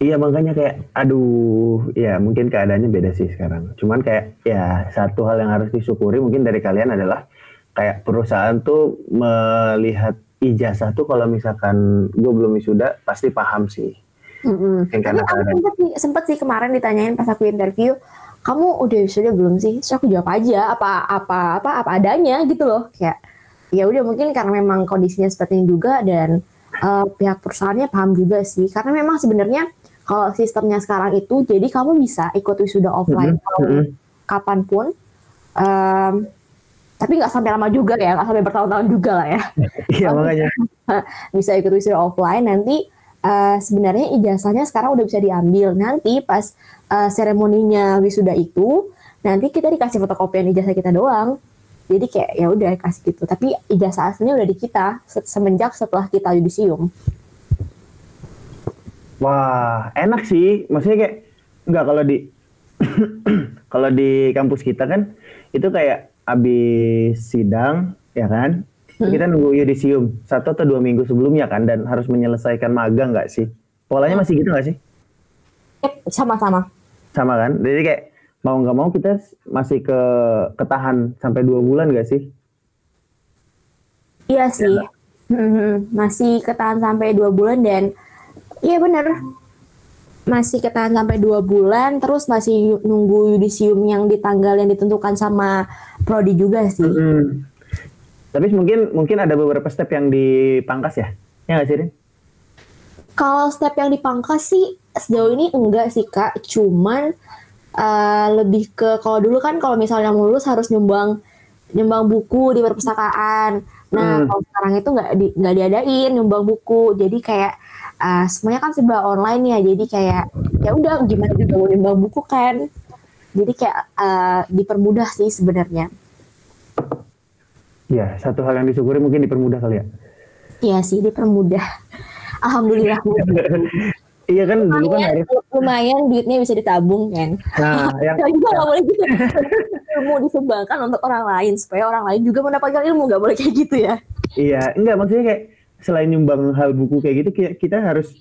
Iya 0.00 0.16
makanya 0.16 0.56
kayak 0.56 0.74
aduh 0.96 1.92
ya 1.92 2.16
mungkin 2.16 2.48
keadaannya 2.48 2.88
beda 2.88 3.10
sih 3.12 3.28
sekarang. 3.30 3.76
Cuman 3.76 4.00
kayak 4.00 4.40
ya 4.48 4.88
satu 4.90 5.28
hal 5.28 5.44
yang 5.44 5.52
harus 5.52 5.68
disyukuri 5.70 6.16
mungkin 6.18 6.40
dari 6.40 6.58
kalian 6.64 6.96
adalah 6.96 7.28
kayak 7.76 8.02
perusahaan 8.02 8.56
tuh 8.64 8.96
melihat 9.12 10.16
ijazah 10.40 10.96
tuh 10.96 11.04
kalau 11.04 11.28
misalkan 11.28 12.08
gue 12.10 12.32
belum 12.32 12.56
wisuda 12.56 13.00
pasti 13.04 13.28
paham 13.28 13.68
sih. 13.68 13.92
Mm-hmm. 14.40 14.88
Karena 15.04 15.20
aku 15.20 15.36
sempet 15.44 15.74
sih, 15.76 15.90
sempet 16.00 16.22
sih 16.32 16.36
kemarin 16.40 16.72
ditanyain 16.72 17.12
pas 17.12 17.28
aku 17.28 17.44
interview, 17.44 17.92
kamu 18.40 18.80
udah 18.80 18.98
wisuda 19.04 19.30
belum 19.36 19.60
sih? 19.60 19.84
Terus 19.84 20.00
aku 20.00 20.08
jawab 20.08 20.32
aja 20.32 20.72
apa 20.72 21.04
apa 21.04 21.60
apa 21.60 21.70
apa 21.84 21.90
adanya 21.92 22.40
gitu 22.48 22.64
loh 22.64 22.88
kayak 22.96 23.20
ya 23.70 23.86
udah 23.86 24.02
mungkin 24.02 24.34
karena 24.34 24.64
memang 24.64 24.88
kondisinya 24.88 25.30
seperti 25.30 25.62
ini 25.62 25.66
juga 25.68 26.02
dan 26.02 26.42
uh, 26.82 27.06
pihak 27.06 27.38
perusahaannya 27.38 27.86
paham 27.92 28.16
juga 28.18 28.42
sih 28.42 28.66
karena 28.66 28.90
memang 28.90 29.22
sebenarnya 29.22 29.70
kalau 30.02 30.34
sistemnya 30.34 30.82
sekarang 30.82 31.14
itu 31.14 31.46
jadi 31.46 31.66
kamu 31.70 32.02
bisa 32.02 32.34
ikut 32.34 32.56
wisuda 32.58 32.90
offline 32.90 33.38
mm 33.38 33.62
-hmm. 33.62 33.84
kapan 34.26 34.66
pun 34.66 34.90
um, 35.54 36.14
tapi 37.00 37.16
nggak 37.16 37.32
sampai 37.32 37.56
lama 37.56 37.72
juga 37.72 37.96
ya 37.96 38.12
nggak 38.12 38.28
sampai 38.28 38.44
bertahun-tahun 38.44 38.86
juga 38.92 39.12
lah 39.16 39.28
ya. 39.32 39.42
Iya 39.96 40.08
makanya. 40.12 40.48
bisa 41.36 41.56
ikut 41.56 41.72
wisuda 41.72 41.96
offline 41.96 42.44
nanti 42.44 42.84
uh, 43.24 43.56
sebenarnya 43.56 44.12
ijazahnya 44.20 44.68
sekarang 44.68 45.00
udah 45.00 45.04
bisa 45.08 45.16
diambil. 45.16 45.72
Nanti 45.72 46.20
pas 46.20 46.52
uh, 46.92 47.08
seremoninya 47.08 47.96
wisuda 48.04 48.36
itu 48.36 48.92
nanti 49.24 49.48
kita 49.48 49.72
dikasih 49.72 49.96
fotokopian 49.96 50.52
ijazah 50.52 50.76
kita 50.76 50.92
doang. 50.92 51.40
Jadi 51.88 52.06
kayak 52.06 52.30
ya 52.36 52.46
udah 52.52 52.70
kasih 52.76 53.16
gitu. 53.16 53.24
Tapi 53.24 53.56
ijazah 53.72 54.12
aslinya 54.12 54.36
udah 54.36 54.46
di 54.46 54.56
kita 54.60 55.00
semenjak 55.24 55.72
setelah 55.72 56.04
kita 56.06 56.36
yudisium. 56.36 56.92
Wah, 59.24 59.88
enak 59.96 60.28
sih. 60.28 60.68
Maksudnya 60.68 60.96
kayak 61.00 61.14
enggak 61.64 61.84
kalau 61.88 62.02
di 62.04 62.16
kalau 63.72 63.88
di 63.88 64.30
kampus 64.36 64.60
kita 64.62 64.84
kan 64.84 65.16
itu 65.50 65.66
kayak 65.66 66.09
habis 66.30 67.18
sidang 67.20 67.98
ya 68.14 68.26
kan? 68.30 68.62
Hmm. 69.00 69.10
Kita 69.10 69.24
nunggu 69.26 69.56
yudisium 69.56 70.20
satu 70.28 70.52
atau 70.52 70.64
dua 70.68 70.80
minggu 70.80 71.08
sebelumnya 71.08 71.48
kan 71.48 71.64
dan 71.64 71.88
harus 71.88 72.06
menyelesaikan 72.06 72.70
magang 72.70 73.16
nggak 73.16 73.32
sih? 73.32 73.48
Polanya 73.90 74.20
masih 74.20 74.38
gitu 74.38 74.52
nggak 74.52 74.66
sih? 74.70 74.76
Sama-sama. 76.12 76.68
Sama 77.16 77.34
kan? 77.40 77.58
Jadi 77.58 77.80
kayak 77.82 78.02
mau 78.44 78.56
nggak 78.60 78.76
mau 78.76 78.88
kita 78.92 79.18
masih 79.48 79.82
ke 79.82 80.00
ketahan 80.54 81.16
sampai 81.18 81.42
dua 81.42 81.60
bulan 81.64 81.90
nggak 81.90 82.08
sih? 82.08 82.28
Iya 84.30 84.46
sih. 84.52 84.78
Ya, 84.78 84.88
masih 85.90 86.42
ketahan 86.42 86.78
sampai 86.78 87.14
dua 87.14 87.34
bulan 87.34 87.62
dan 87.66 87.90
Iya 88.60 88.76
bener. 88.76 89.06
Masih 90.28 90.60
ketahan 90.60 90.92
sampai 90.92 91.16
dua 91.16 91.40
bulan, 91.40 91.98
terus 91.98 92.28
masih 92.28 92.80
nunggu 92.84 93.36
yudisium 93.36 93.80
yang 93.88 94.06
di 94.06 94.20
tanggal 94.20 94.56
yang 94.58 94.68
ditentukan 94.68 95.16
sama 95.16 95.64
prodi 96.04 96.36
juga 96.36 96.68
sih. 96.68 96.84
Mm 96.84 96.96
-hmm. 96.96 97.24
Tapi 98.30 98.46
mungkin 98.54 98.94
mungkin 98.94 99.18
ada 99.18 99.34
beberapa 99.34 99.66
step 99.66 99.90
yang 99.90 100.06
dipangkas 100.06 101.02
ya, 101.02 101.08
ya 101.50 101.52
nggak 101.58 101.66
sih 101.66 101.76
Rin? 101.82 101.90
Kalau 103.18 103.50
step 103.50 103.74
yang 103.74 103.90
dipangkas 103.90 104.54
sih 104.54 104.78
sejauh 104.94 105.34
ini 105.34 105.50
enggak 105.50 105.90
sih 105.90 106.06
kak, 106.06 106.38
cuman 106.46 107.10
uh, 107.74 108.28
lebih 108.38 108.70
ke 108.70 109.02
kalau 109.02 109.18
dulu 109.18 109.42
kan 109.42 109.58
kalau 109.58 109.74
misalnya 109.74 110.14
lulus 110.14 110.46
harus 110.46 110.70
nyumbang 110.70 111.18
nyumbang 111.74 112.06
buku 112.06 112.54
di 112.54 112.60
perpustakaan. 112.62 113.66
Nah 113.90 114.22
hmm. 114.22 114.26
kalau 114.30 114.42
sekarang 114.46 114.72
itu 114.78 114.88
nggak 114.94 115.10
di, 115.18 115.26
nggak 115.34 115.54
diadain 115.58 116.10
nyumbang 116.14 116.44
buku, 116.46 116.82
jadi 116.94 117.18
kayak 117.18 117.54
uh, 118.00 118.26
semuanya 118.26 118.60
kan 118.64 118.72
serba 118.72 119.04
online 119.04 119.44
ya 119.52 119.58
jadi 119.60 119.84
kayak 119.86 120.24
ya 120.64 120.70
udah 120.72 121.04
gimana 121.04 121.32
juga 121.36 121.54
mau 121.60 121.68
nimbang 121.68 121.98
buku 122.00 122.20
kan 122.24 122.66
jadi 123.36 123.52
kayak 123.54 123.78
uh, 123.94 124.42
dipermudah 124.50 125.08
sih 125.12 125.30
sebenarnya 125.30 125.92
ya 127.92 128.16
satu 128.18 128.42
hal 128.42 128.58
yang 128.58 128.66
disyukuri 128.66 128.98
mungkin 128.98 129.22
dipermudah 129.28 129.60
kali 129.60 129.76
ya 129.80 129.84
iya 130.64 130.78
sih 130.80 131.04
dipermudah 131.04 131.64
alhamdulillah 132.42 132.98
Iya 134.30 134.46
kan 134.46 134.58
dulu 134.62 134.94
kan 134.94 135.00
harus 135.02 135.26
lumayan 135.50 136.06
duitnya 136.06 136.38
bisa 136.38 136.54
ditabung 136.54 137.10
kan. 137.10 137.34
Nah, 137.58 137.90
yang 138.06 138.30
juga 138.30 138.48
nggak 138.54 138.66
boleh 138.70 138.82
gitu. 138.86 139.02
ilmu 139.98 140.14
disumbangkan 140.22 140.78
untuk 140.86 141.02
orang 141.02 141.26
lain 141.26 141.58
supaya 141.58 141.90
orang 141.90 142.06
lain 142.06 142.22
juga 142.22 142.46
mendapatkan 142.46 142.82
ilmu 142.94 143.10
nggak 143.10 143.22
boleh 143.26 143.34
kayak 143.34 143.52
gitu 143.58 143.76
ya. 143.90 143.94
Iya, 144.38 144.62
enggak 144.78 144.94
maksudnya 145.02 145.24
kayak 145.26 145.42
selain 145.80 146.08
nyumbang 146.08 146.52
hal 146.56 146.72
buku 146.76 147.00
kayak 147.00 147.26
gitu 147.26 147.30
kita, 147.34 147.50
kita 147.56 147.76
harus 147.80 148.12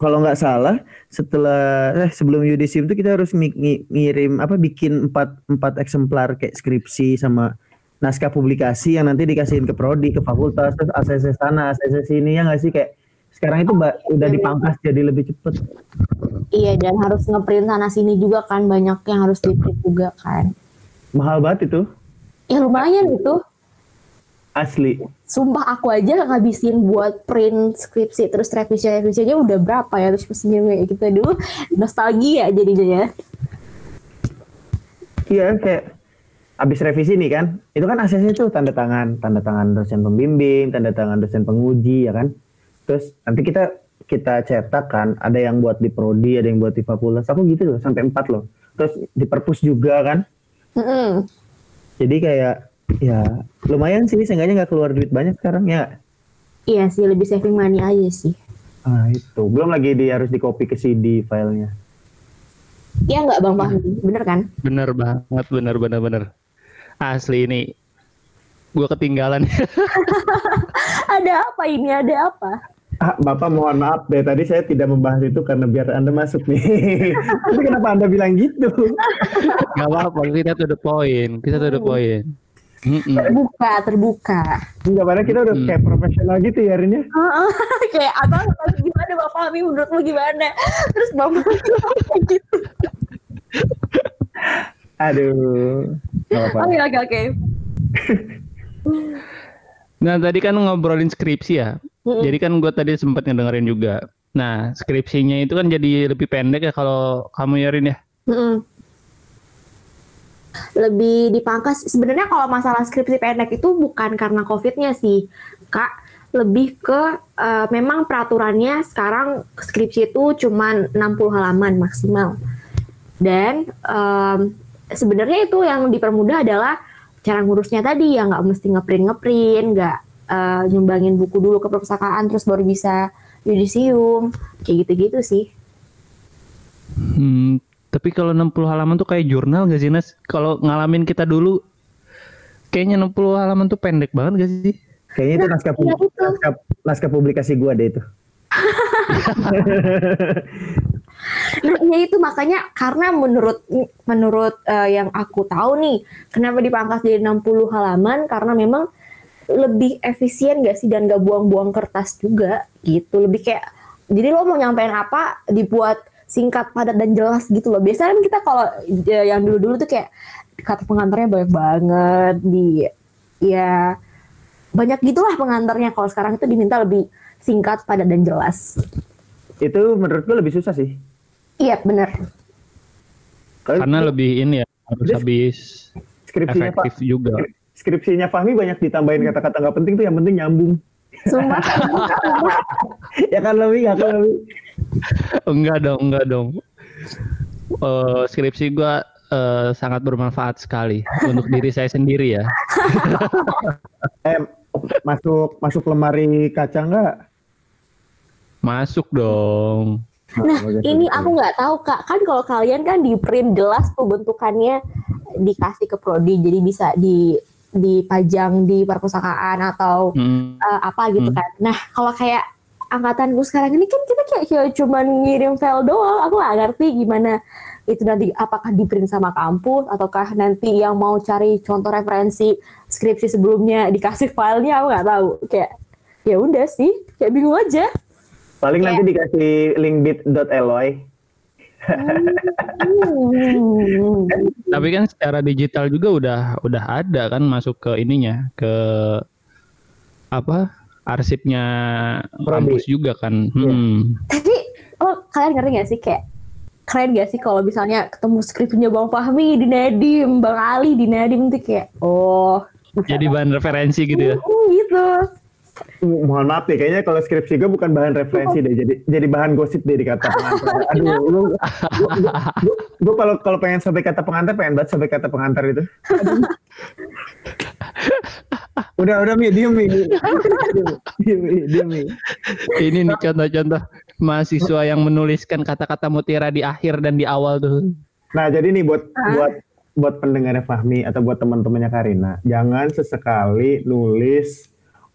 kalau 0.00 0.24
nggak 0.24 0.40
salah 0.40 0.80
setelah 1.12 1.92
eh, 1.92 2.10
sebelum 2.12 2.40
yudisium 2.40 2.88
itu 2.88 3.04
kita 3.04 3.20
harus 3.20 3.36
ngirim 3.36 4.40
apa 4.40 4.56
bikin 4.56 5.12
empat 5.12 5.36
empat 5.44 5.76
eksemplar 5.76 6.40
kayak 6.40 6.56
skripsi 6.56 7.20
sama 7.20 7.52
naskah 8.00 8.32
publikasi 8.32 8.96
yang 8.96 9.12
nanti 9.12 9.28
dikasihin 9.28 9.68
ke 9.68 9.76
prodi 9.76 10.08
ke 10.10 10.24
fakultas 10.24 10.72
terus 10.72 10.90
ACC 10.96 11.36
sana 11.36 11.76
ACC 11.76 12.08
sini 12.08 12.40
ya 12.40 12.48
nggak 12.48 12.60
sih? 12.64 12.72
Kayak 12.72 12.96
sekarang 13.30 13.68
itu 13.68 13.72
mbak 13.76 13.94
udah 14.08 14.28
dipangkas 14.32 14.74
jadi 14.80 15.00
lebih 15.04 15.28
cepet. 15.28 15.54
Iya 16.50 16.80
dan 16.80 16.96
harus 16.98 17.28
ngeprint 17.28 17.68
sana 17.68 17.86
sini 17.92 18.16
juga 18.16 18.42
kan 18.48 18.66
banyak 18.66 19.04
yang 19.04 19.20
harus 19.28 19.38
diprint 19.44 19.78
juga 19.84 20.16
kan. 20.18 20.56
Mahal 21.12 21.44
banget 21.44 21.68
itu. 21.68 21.80
Ya 22.50 22.58
lumayan 22.58 23.14
itu 23.14 23.38
Asli. 24.50 24.98
Sumpah 25.30 25.78
aku 25.78 25.94
aja 25.94 26.26
ngabisin 26.26 26.82
buat 26.82 27.22
print 27.22 27.78
skripsi 27.78 28.34
terus 28.34 28.50
revisi 28.50 28.90
revisinya 28.90 29.38
udah 29.38 29.58
berapa 29.62 29.94
ya 29.94 30.10
terus 30.10 30.26
mesinnya 30.26 30.66
kayak 30.66 30.80
gitu 30.90 31.04
dulu 31.22 31.32
nostalgia 31.78 32.50
jadinya 32.50 32.86
ya. 32.86 33.04
Iya 35.30 35.46
kayak 35.62 35.82
abis 36.60 36.82
revisi 36.82 37.14
nih 37.16 37.30
kan, 37.32 37.44
itu 37.72 37.86
kan 37.88 37.96
aksesnya 38.02 38.36
tuh 38.36 38.52
tanda 38.52 38.74
tangan, 38.74 39.16
tanda 39.22 39.40
tangan 39.40 39.72
dosen 39.72 40.04
pembimbing, 40.04 40.68
tanda 40.74 40.92
tangan 40.92 41.22
dosen 41.22 41.46
penguji 41.46 42.10
ya 42.10 42.12
kan. 42.12 42.34
Terus 42.84 43.16
nanti 43.24 43.40
kita 43.46 43.80
kita 44.04 44.42
cetak 44.42 44.90
kan, 44.90 45.14
ada 45.22 45.38
yang 45.38 45.62
buat 45.62 45.78
di 45.78 45.88
prodi, 45.88 46.36
ada 46.36 46.50
yang 46.50 46.58
buat 46.58 46.74
di 46.74 46.82
fakultas, 46.82 47.30
aku 47.30 47.46
gitu 47.48 47.64
loh 47.64 47.78
sampai 47.78 48.10
empat 48.10 48.26
loh. 48.28 48.50
Terus 48.74 48.92
di 49.14 49.24
perpus 49.24 49.62
juga 49.62 50.02
kan. 50.02 50.18
Mm 50.74 50.84
-hmm. 50.84 51.10
Jadi 52.02 52.16
kayak 52.18 52.69
ya 52.98 53.46
lumayan 53.70 54.10
sih 54.10 54.18
seenggaknya 54.26 54.64
nggak 54.64 54.70
keluar 54.74 54.90
duit 54.90 55.14
banyak 55.14 55.38
sekarang 55.38 55.70
ya 55.70 56.00
iya 56.66 56.90
sih 56.90 57.06
lebih 57.06 57.26
saving 57.26 57.54
money 57.54 57.78
aja 57.78 58.10
sih. 58.10 58.34
Ah 58.84 59.12
itu. 59.12 59.42
Belum 59.48 59.68
lagi 59.68 59.92
di 59.92 60.08
harus 60.08 60.32
di 60.32 60.40
copy 60.40 60.64
ke 60.64 60.76
CD 60.76 61.20
filenya. 61.24 61.72
Iya 63.06 63.18
nggak 63.28 63.40
bang 63.44 63.54
Fahmi? 63.56 63.90
Bener 64.02 64.22
kan? 64.24 64.40
Bener 64.60 64.88
banget 64.96 65.46
bener 65.48 65.76
bener 65.76 66.00
bener. 66.00 66.22
Asli 67.00 67.48
ini 67.48 67.60
gue 68.72 68.86
ketinggalan. 68.86 69.44
Ada 71.16 71.32
apa 71.48 71.62
ini? 71.68 71.88
Ada 71.90 72.30
apa? 72.32 72.52
Ah, 73.00 73.16
Bapak 73.16 73.48
mohon 73.48 73.80
maaf 73.80 74.04
deh 74.12 74.20
tadi 74.20 74.44
saya 74.44 74.60
tidak 74.60 74.92
membahas 74.92 75.24
itu 75.24 75.40
karena 75.40 75.64
biar 75.64 75.88
Anda 75.88 76.12
masuk 76.12 76.44
nih. 76.44 76.60
Tapi 77.48 77.60
kenapa 77.64 77.96
Anda 77.96 78.06
bilang 78.12 78.36
gitu? 78.36 78.68
Gak 79.80 79.88
apa-apa, 79.88 80.20
kita 80.28 80.52
tuh 80.52 80.68
the 80.68 80.76
point. 80.76 81.40
Kita 81.40 81.56
tuh 81.56 81.72
the 81.72 81.80
point. 81.80 82.28
Mm-mm. 82.80 83.12
terbuka 83.12 83.72
terbuka. 83.84 84.42
Enggak 84.88 85.04
pada 85.04 85.20
kita 85.20 85.38
udah 85.44 85.52
mm. 85.52 85.66
kayak 85.68 85.82
profesional 85.84 86.36
gitu 86.40 86.60
ya 86.64 86.80
Rin 86.80 86.96
ya? 86.96 87.02
Kayak 87.94 88.14
apa 88.24 88.38
gimana 88.80 89.12
Bapak? 89.20 89.42
Ami 89.52 89.60
menurutmu 89.60 90.00
gimana? 90.00 90.48
Terus 90.96 91.10
Bapak 91.12 91.44
gitu 92.28 92.56
aduh 95.00 95.96
oke 96.30 96.76
oke 96.76 96.98
oke. 97.02 97.20
Nah 100.00 100.16
tadi 100.20 100.38
kan 100.40 100.56
ngobrolin 100.56 101.10
skripsi 101.12 101.54
ya. 101.56 101.76
Mm-hmm. 102.00 102.24
jadi 102.24 102.36
kan 102.40 102.52
gue 102.64 102.72
tadi 102.72 102.96
sempat 102.96 103.28
ngedengerin 103.28 103.68
juga. 103.68 104.00
Nah 104.32 104.72
skripsinya 104.72 105.36
itu 105.44 105.52
kan 105.52 105.68
jadi 105.68 106.08
lebih 106.08 106.32
pendek 106.32 106.64
ya 106.64 106.72
kalau 106.72 107.28
kamu 107.36 107.60
ya 107.60 107.68
Rin 107.76 107.92
ya? 107.92 107.96
Mm-hmm 108.24 108.79
lebih 110.76 111.34
dipangkas. 111.34 111.86
Sebenarnya 111.86 112.26
kalau 112.30 112.46
masalah 112.46 112.82
skripsi 112.86 113.18
pendek 113.18 113.60
itu 113.60 113.68
bukan 113.74 114.14
karena 114.14 114.42
covidnya 114.46 114.94
sih 114.94 115.26
kak. 115.68 116.08
Lebih 116.30 116.78
ke 116.78 117.02
uh, 117.18 117.66
memang 117.74 118.06
peraturannya 118.06 118.86
sekarang 118.86 119.42
skripsi 119.58 120.14
itu 120.14 120.46
cuma 120.46 120.86
60 120.94 120.94
halaman 121.34 121.74
maksimal. 121.82 122.38
Dan 123.18 123.66
um, 123.82 124.54
sebenarnya 124.88 125.50
itu 125.50 125.58
yang 125.66 125.90
dipermudah 125.90 126.46
adalah 126.46 126.78
cara 127.20 127.44
ngurusnya 127.44 127.84
tadi 127.84 128.16
ya 128.16 128.24
nggak 128.24 128.42
mesti 128.46 128.66
ngeprint 128.72 129.04
ngeprint 129.10 129.66
nggak 129.76 129.98
uh, 130.30 130.62
nyumbangin 130.70 131.20
buku 131.20 131.36
dulu 131.36 131.60
ke 131.60 131.68
perpustakaan 131.68 132.32
terus 132.32 132.48
baru 132.48 132.64
bisa 132.64 133.12
yudisium 133.44 134.32
kayak 134.64 134.86
gitu-gitu 134.86 135.18
sih. 135.20 135.44
Hmm, 136.96 137.62
tapi 137.90 138.14
kalau 138.14 138.30
60 138.30 138.54
halaman 138.70 138.94
tuh 138.94 139.06
kayak 139.06 139.26
jurnal 139.26 139.66
gak 139.66 139.82
sih 139.82 139.90
Nas? 139.90 140.14
Kalau 140.30 140.62
ngalamin 140.62 141.02
kita 141.02 141.26
dulu 141.26 141.58
kayaknya 142.70 143.02
60 143.02 143.34
halaman 143.34 143.66
tuh 143.66 143.78
pendek 143.78 144.14
banget 144.14 144.46
gak 144.46 144.50
sih? 144.50 144.74
Kayaknya 145.10 145.34
itu 145.34 145.46
naskah, 145.50 145.74
Iya, 145.74 145.94
itu. 145.98 146.06
naskah, 146.22 146.52
naskah 146.86 147.10
publikasi 147.10 147.58
gua 147.58 147.74
deh 147.74 147.90
itu. 147.90 148.02
Nah, 151.60 151.76
iya 151.84 151.98
itu 152.08 152.16
makanya 152.16 152.72
karena 152.72 153.12
menurut 153.12 153.60
menurut 154.08 154.56
eh, 154.64 154.96
yang 154.96 155.12
aku 155.12 155.44
tahu 155.44 155.76
nih, 155.82 156.00
kenapa 156.32 156.64
dipangkas 156.64 157.04
jadi 157.04 157.20
60 157.20 157.68
halaman 157.68 158.24
karena 158.24 158.52
memang 158.56 158.88
lebih 159.50 159.98
efisien 160.00 160.62
gak 160.62 160.78
sih 160.78 160.86
dan 160.86 161.10
gak 161.10 161.20
buang-buang 161.20 161.74
kertas 161.74 162.16
juga 162.22 162.64
gitu. 162.86 163.20
Lebih 163.26 163.42
kayak 163.50 163.66
jadi 164.10 164.34
lo 164.34 164.46
mau 164.46 164.58
nyampein 164.58 164.94
apa 164.94 165.42
dibuat 165.50 165.98
singkat, 166.30 166.70
padat 166.70 166.94
dan 166.94 167.10
jelas 167.10 167.50
gitu 167.50 167.74
loh. 167.74 167.82
Biasanya 167.82 168.14
kan 168.14 168.20
kita 168.22 168.38
kalau 168.46 168.66
eh, 168.86 169.24
yang 169.26 169.42
dulu-dulu 169.42 169.82
tuh 169.82 169.88
kayak 169.90 170.14
kata 170.62 170.86
pengantarnya 170.86 171.26
banyak 171.26 171.50
banget 171.50 172.36
di 172.46 172.86
ya 173.42 173.98
banyak 174.70 175.02
gitulah 175.02 175.34
pengantarnya. 175.34 175.90
Kalau 175.90 176.06
sekarang 176.06 176.38
itu 176.38 176.46
diminta 176.46 176.78
lebih 176.78 177.10
singkat, 177.42 177.82
padat 177.82 178.06
dan 178.06 178.22
jelas. 178.22 178.78
Itu 179.58 179.98
menurut 179.98 180.22
gua 180.22 180.38
lebih 180.38 180.54
susah 180.54 180.70
sih. 180.70 180.94
Iya 181.58 181.82
bener. 181.82 182.14
Kalau 183.66 183.82
Karena 183.84 183.98
lebih 184.06 184.46
ini 184.46 184.62
ya 184.62 184.66
harus 184.88 185.08
habis 185.12 185.56
skripsinya 186.30 186.70
Pak, 186.70 186.86
efektif 186.86 186.94
juga. 187.02 187.34
skripsinya 187.74 188.30
Fahmi 188.30 188.54
banyak 188.54 188.78
ditambahin 188.78 189.26
kata-kata 189.28 189.56
nggak 189.58 189.76
penting 189.82 189.94
tuh 189.98 190.04
yang 190.06 190.16
penting 190.16 190.34
nyambung. 190.38 190.72
Sumpah. 191.28 191.62
ya 193.34 193.40
kan 193.42 193.54
lebih 193.58 193.80
nggak 193.86 193.96
kan 194.00 194.10
lebih. 194.20 194.36
Enggak 195.44 195.78
dong, 195.84 196.00
enggak 196.08 196.24
dong. 196.30 196.48
Eh, 197.70 198.22
skripsi 198.28 198.72
gua 198.72 199.04
eh, 199.30 199.70
sangat 199.76 200.02
bermanfaat 200.02 200.62
sekali 200.62 201.04
untuk 201.28 201.46
diri 201.48 201.70
saya 201.70 201.90
sendiri 201.90 202.40
ya. 202.40 202.44
Eh 204.20 204.36
masuk 205.02 205.58
masuk 205.58 205.82
lemari 205.90 206.52
kaca 206.54 206.86
nggak? 206.86 207.14
Masuk 208.60 209.08
dong. 209.10 210.04
Nah, 210.38 210.62
ini 210.86 211.10
aku 211.10 211.34
nggak 211.34 211.58
tahu 211.58 211.74
kak. 211.82 212.06
Kan 212.06 212.20
kalau 212.22 212.44
kalian 212.46 212.86
kan 212.86 213.02
di 213.02 213.18
print 213.18 213.58
jelas 213.58 213.90
tuh 213.98 214.06
bentukannya 214.06 214.78
dikasih 215.40 215.90
ke 215.90 215.96
prodi, 215.98 216.38
jadi 216.38 216.58
bisa 216.62 216.94
di 216.94 217.34
dipajang 217.70 218.66
di 218.66 218.82
perpustakaan 218.82 219.62
atau 219.62 220.10
Hmm, 220.12 220.58
eh, 220.58 220.80
apa 220.82 221.02
gitu 221.14 221.30
Hmm. 221.30 221.38
kan. 221.38 221.50
Nah, 221.62 221.76
kalau 221.94 222.10
kayak 222.10 222.42
angkatanku 222.90 223.42
sekarang 223.46 223.78
ini 223.78 223.86
kan 223.86 224.02
kita 224.02 224.22
kayak, 224.26 224.44
kayak 224.50 224.68
cuman 224.74 225.06
ngirim 225.22 225.54
file 225.54 225.86
doang. 225.86 226.26
Aku 226.26 226.34
nggak 226.36 226.56
ngerti 226.58 226.86
gimana 226.98 227.38
itu 227.86 228.02
nanti 228.06 228.30
apakah 228.34 228.70
di 228.70 228.86
print 228.86 229.10
sama 229.10 229.30
kampus 229.30 229.86
ataukah 229.90 230.34
nanti 230.34 230.78
yang 230.78 230.98
mau 230.98 231.18
cari 231.18 231.58
contoh 231.62 231.90
referensi 231.90 232.54
skripsi 232.86 233.38
sebelumnya 233.38 233.90
dikasih 233.90 234.30
filenya 234.30 234.82
aku 234.82 234.86
nggak 234.90 235.06
tahu. 235.06 235.28
Kayak 235.46 235.70
ya 236.26 236.36
udah 236.36 236.66
sih, 236.66 236.90
kayak 237.16 237.32
bingung 237.32 237.54
aja. 237.54 237.86
Paling 238.60 238.82
nanti 238.84 239.02
dikasih 239.08 239.78
link 239.78 239.96
bit.ly. 240.04 240.86
Hmm. 242.80 244.28
Tapi 244.68 244.88
kan 244.92 245.04
secara 245.08 245.40
digital 245.40 245.88
juga 245.88 246.08
udah 246.12 246.40
udah 246.64 246.84
ada 247.02 247.32
kan 247.32 247.42
masuk 247.44 247.80
ke 247.80 247.96
ininya 248.00 248.52
ke 248.56 248.74
apa 250.30 250.70
arsipnya 251.08 251.64
kampus 252.36 252.84
juga 252.86 253.16
kan. 253.16 253.48
Hmm. 253.56 254.20
Tapi 254.28 254.54
oh 255.00 255.24
kalian 255.32 255.52
ngerti 255.56 255.70
gak 255.74 255.88
sih 255.88 255.98
kayak 255.98 256.22
keren 256.84 257.16
gak 257.16 257.30
sih 257.32 257.40
kalau 257.40 257.64
misalnya 257.64 258.06
ketemu 258.12 258.38
skripnya 258.44 258.88
Bang 258.92 259.08
Fahmi 259.08 259.58
di 259.58 259.66
Nadim, 259.66 260.44
Bang 260.44 260.58
Ali 260.58 260.94
di 260.94 261.06
Nadim 261.08 261.48
tuh 261.48 261.62
kayak 261.62 261.88
oh 262.04 262.66
Jadi 263.06 263.30
bahan 263.30 263.54
referensi 263.54 264.02
gitu 264.02 264.34
ya. 264.34 264.36
gitu. 264.66 265.06
Mohon 266.00 266.46
maaf 266.48 266.64
deh, 266.64 266.80
kayaknya 266.80 267.04
kalau 267.04 267.20
skripsi 267.20 267.60
gue 267.60 267.68
bukan 267.68 267.92
bahan 267.92 268.16
referensi 268.16 268.64
deh, 268.64 268.72
jadi 268.72 268.94
jadi 269.04 269.26
bahan 269.28 269.52
gosip 269.52 269.84
deh 269.84 270.00
di 270.00 270.06
kata 270.08 270.32
pengantar. 270.32 270.76
Aduh, 270.96 271.16
lu, 271.28 271.40
gue 273.04 273.14
kalau 273.16 273.34
kalau 273.44 273.58
pengen 273.60 273.84
sampai 273.84 274.00
kata 274.00 274.24
pengantar, 274.24 274.56
pengen 274.56 274.80
banget 274.80 274.96
sampai 274.96 275.08
kata 275.12 275.28
pengantar 275.28 275.64
itu. 275.68 275.82
Aduh. 276.08 276.40
udah 279.00 279.16
udah 279.24 279.34
mi 279.36 279.48
diem 279.48 279.72
mi 279.72 279.84
diem 279.88 280.08
Mi, 281.20 281.56
diem 281.68 281.88
mi. 281.88 282.02
Ini 282.80 283.00
nih 283.08 283.16
contoh-contoh 283.20 283.82
mahasiswa 284.20 284.80
yang 284.84 285.00
menuliskan 285.04 285.64
kata-kata 285.64 286.12
mutiara 286.12 286.52
di 286.52 286.64
akhir 286.64 287.00
dan 287.00 287.16
di 287.16 287.24
awal 287.24 287.60
tuh. 287.60 287.92
Nah 288.36 288.46
jadi 288.52 288.72
nih 288.72 288.84
buat 288.84 289.02
buat 289.36 289.52
buat 289.98 290.14
pendengarnya 290.22 290.64
Fahmi 290.64 291.02
atau 291.02 291.20
buat 291.20 291.42
teman-temannya 291.42 291.90
Karina, 291.90 292.32
jangan 292.46 292.88
sesekali 292.94 293.82
nulis 293.84 294.69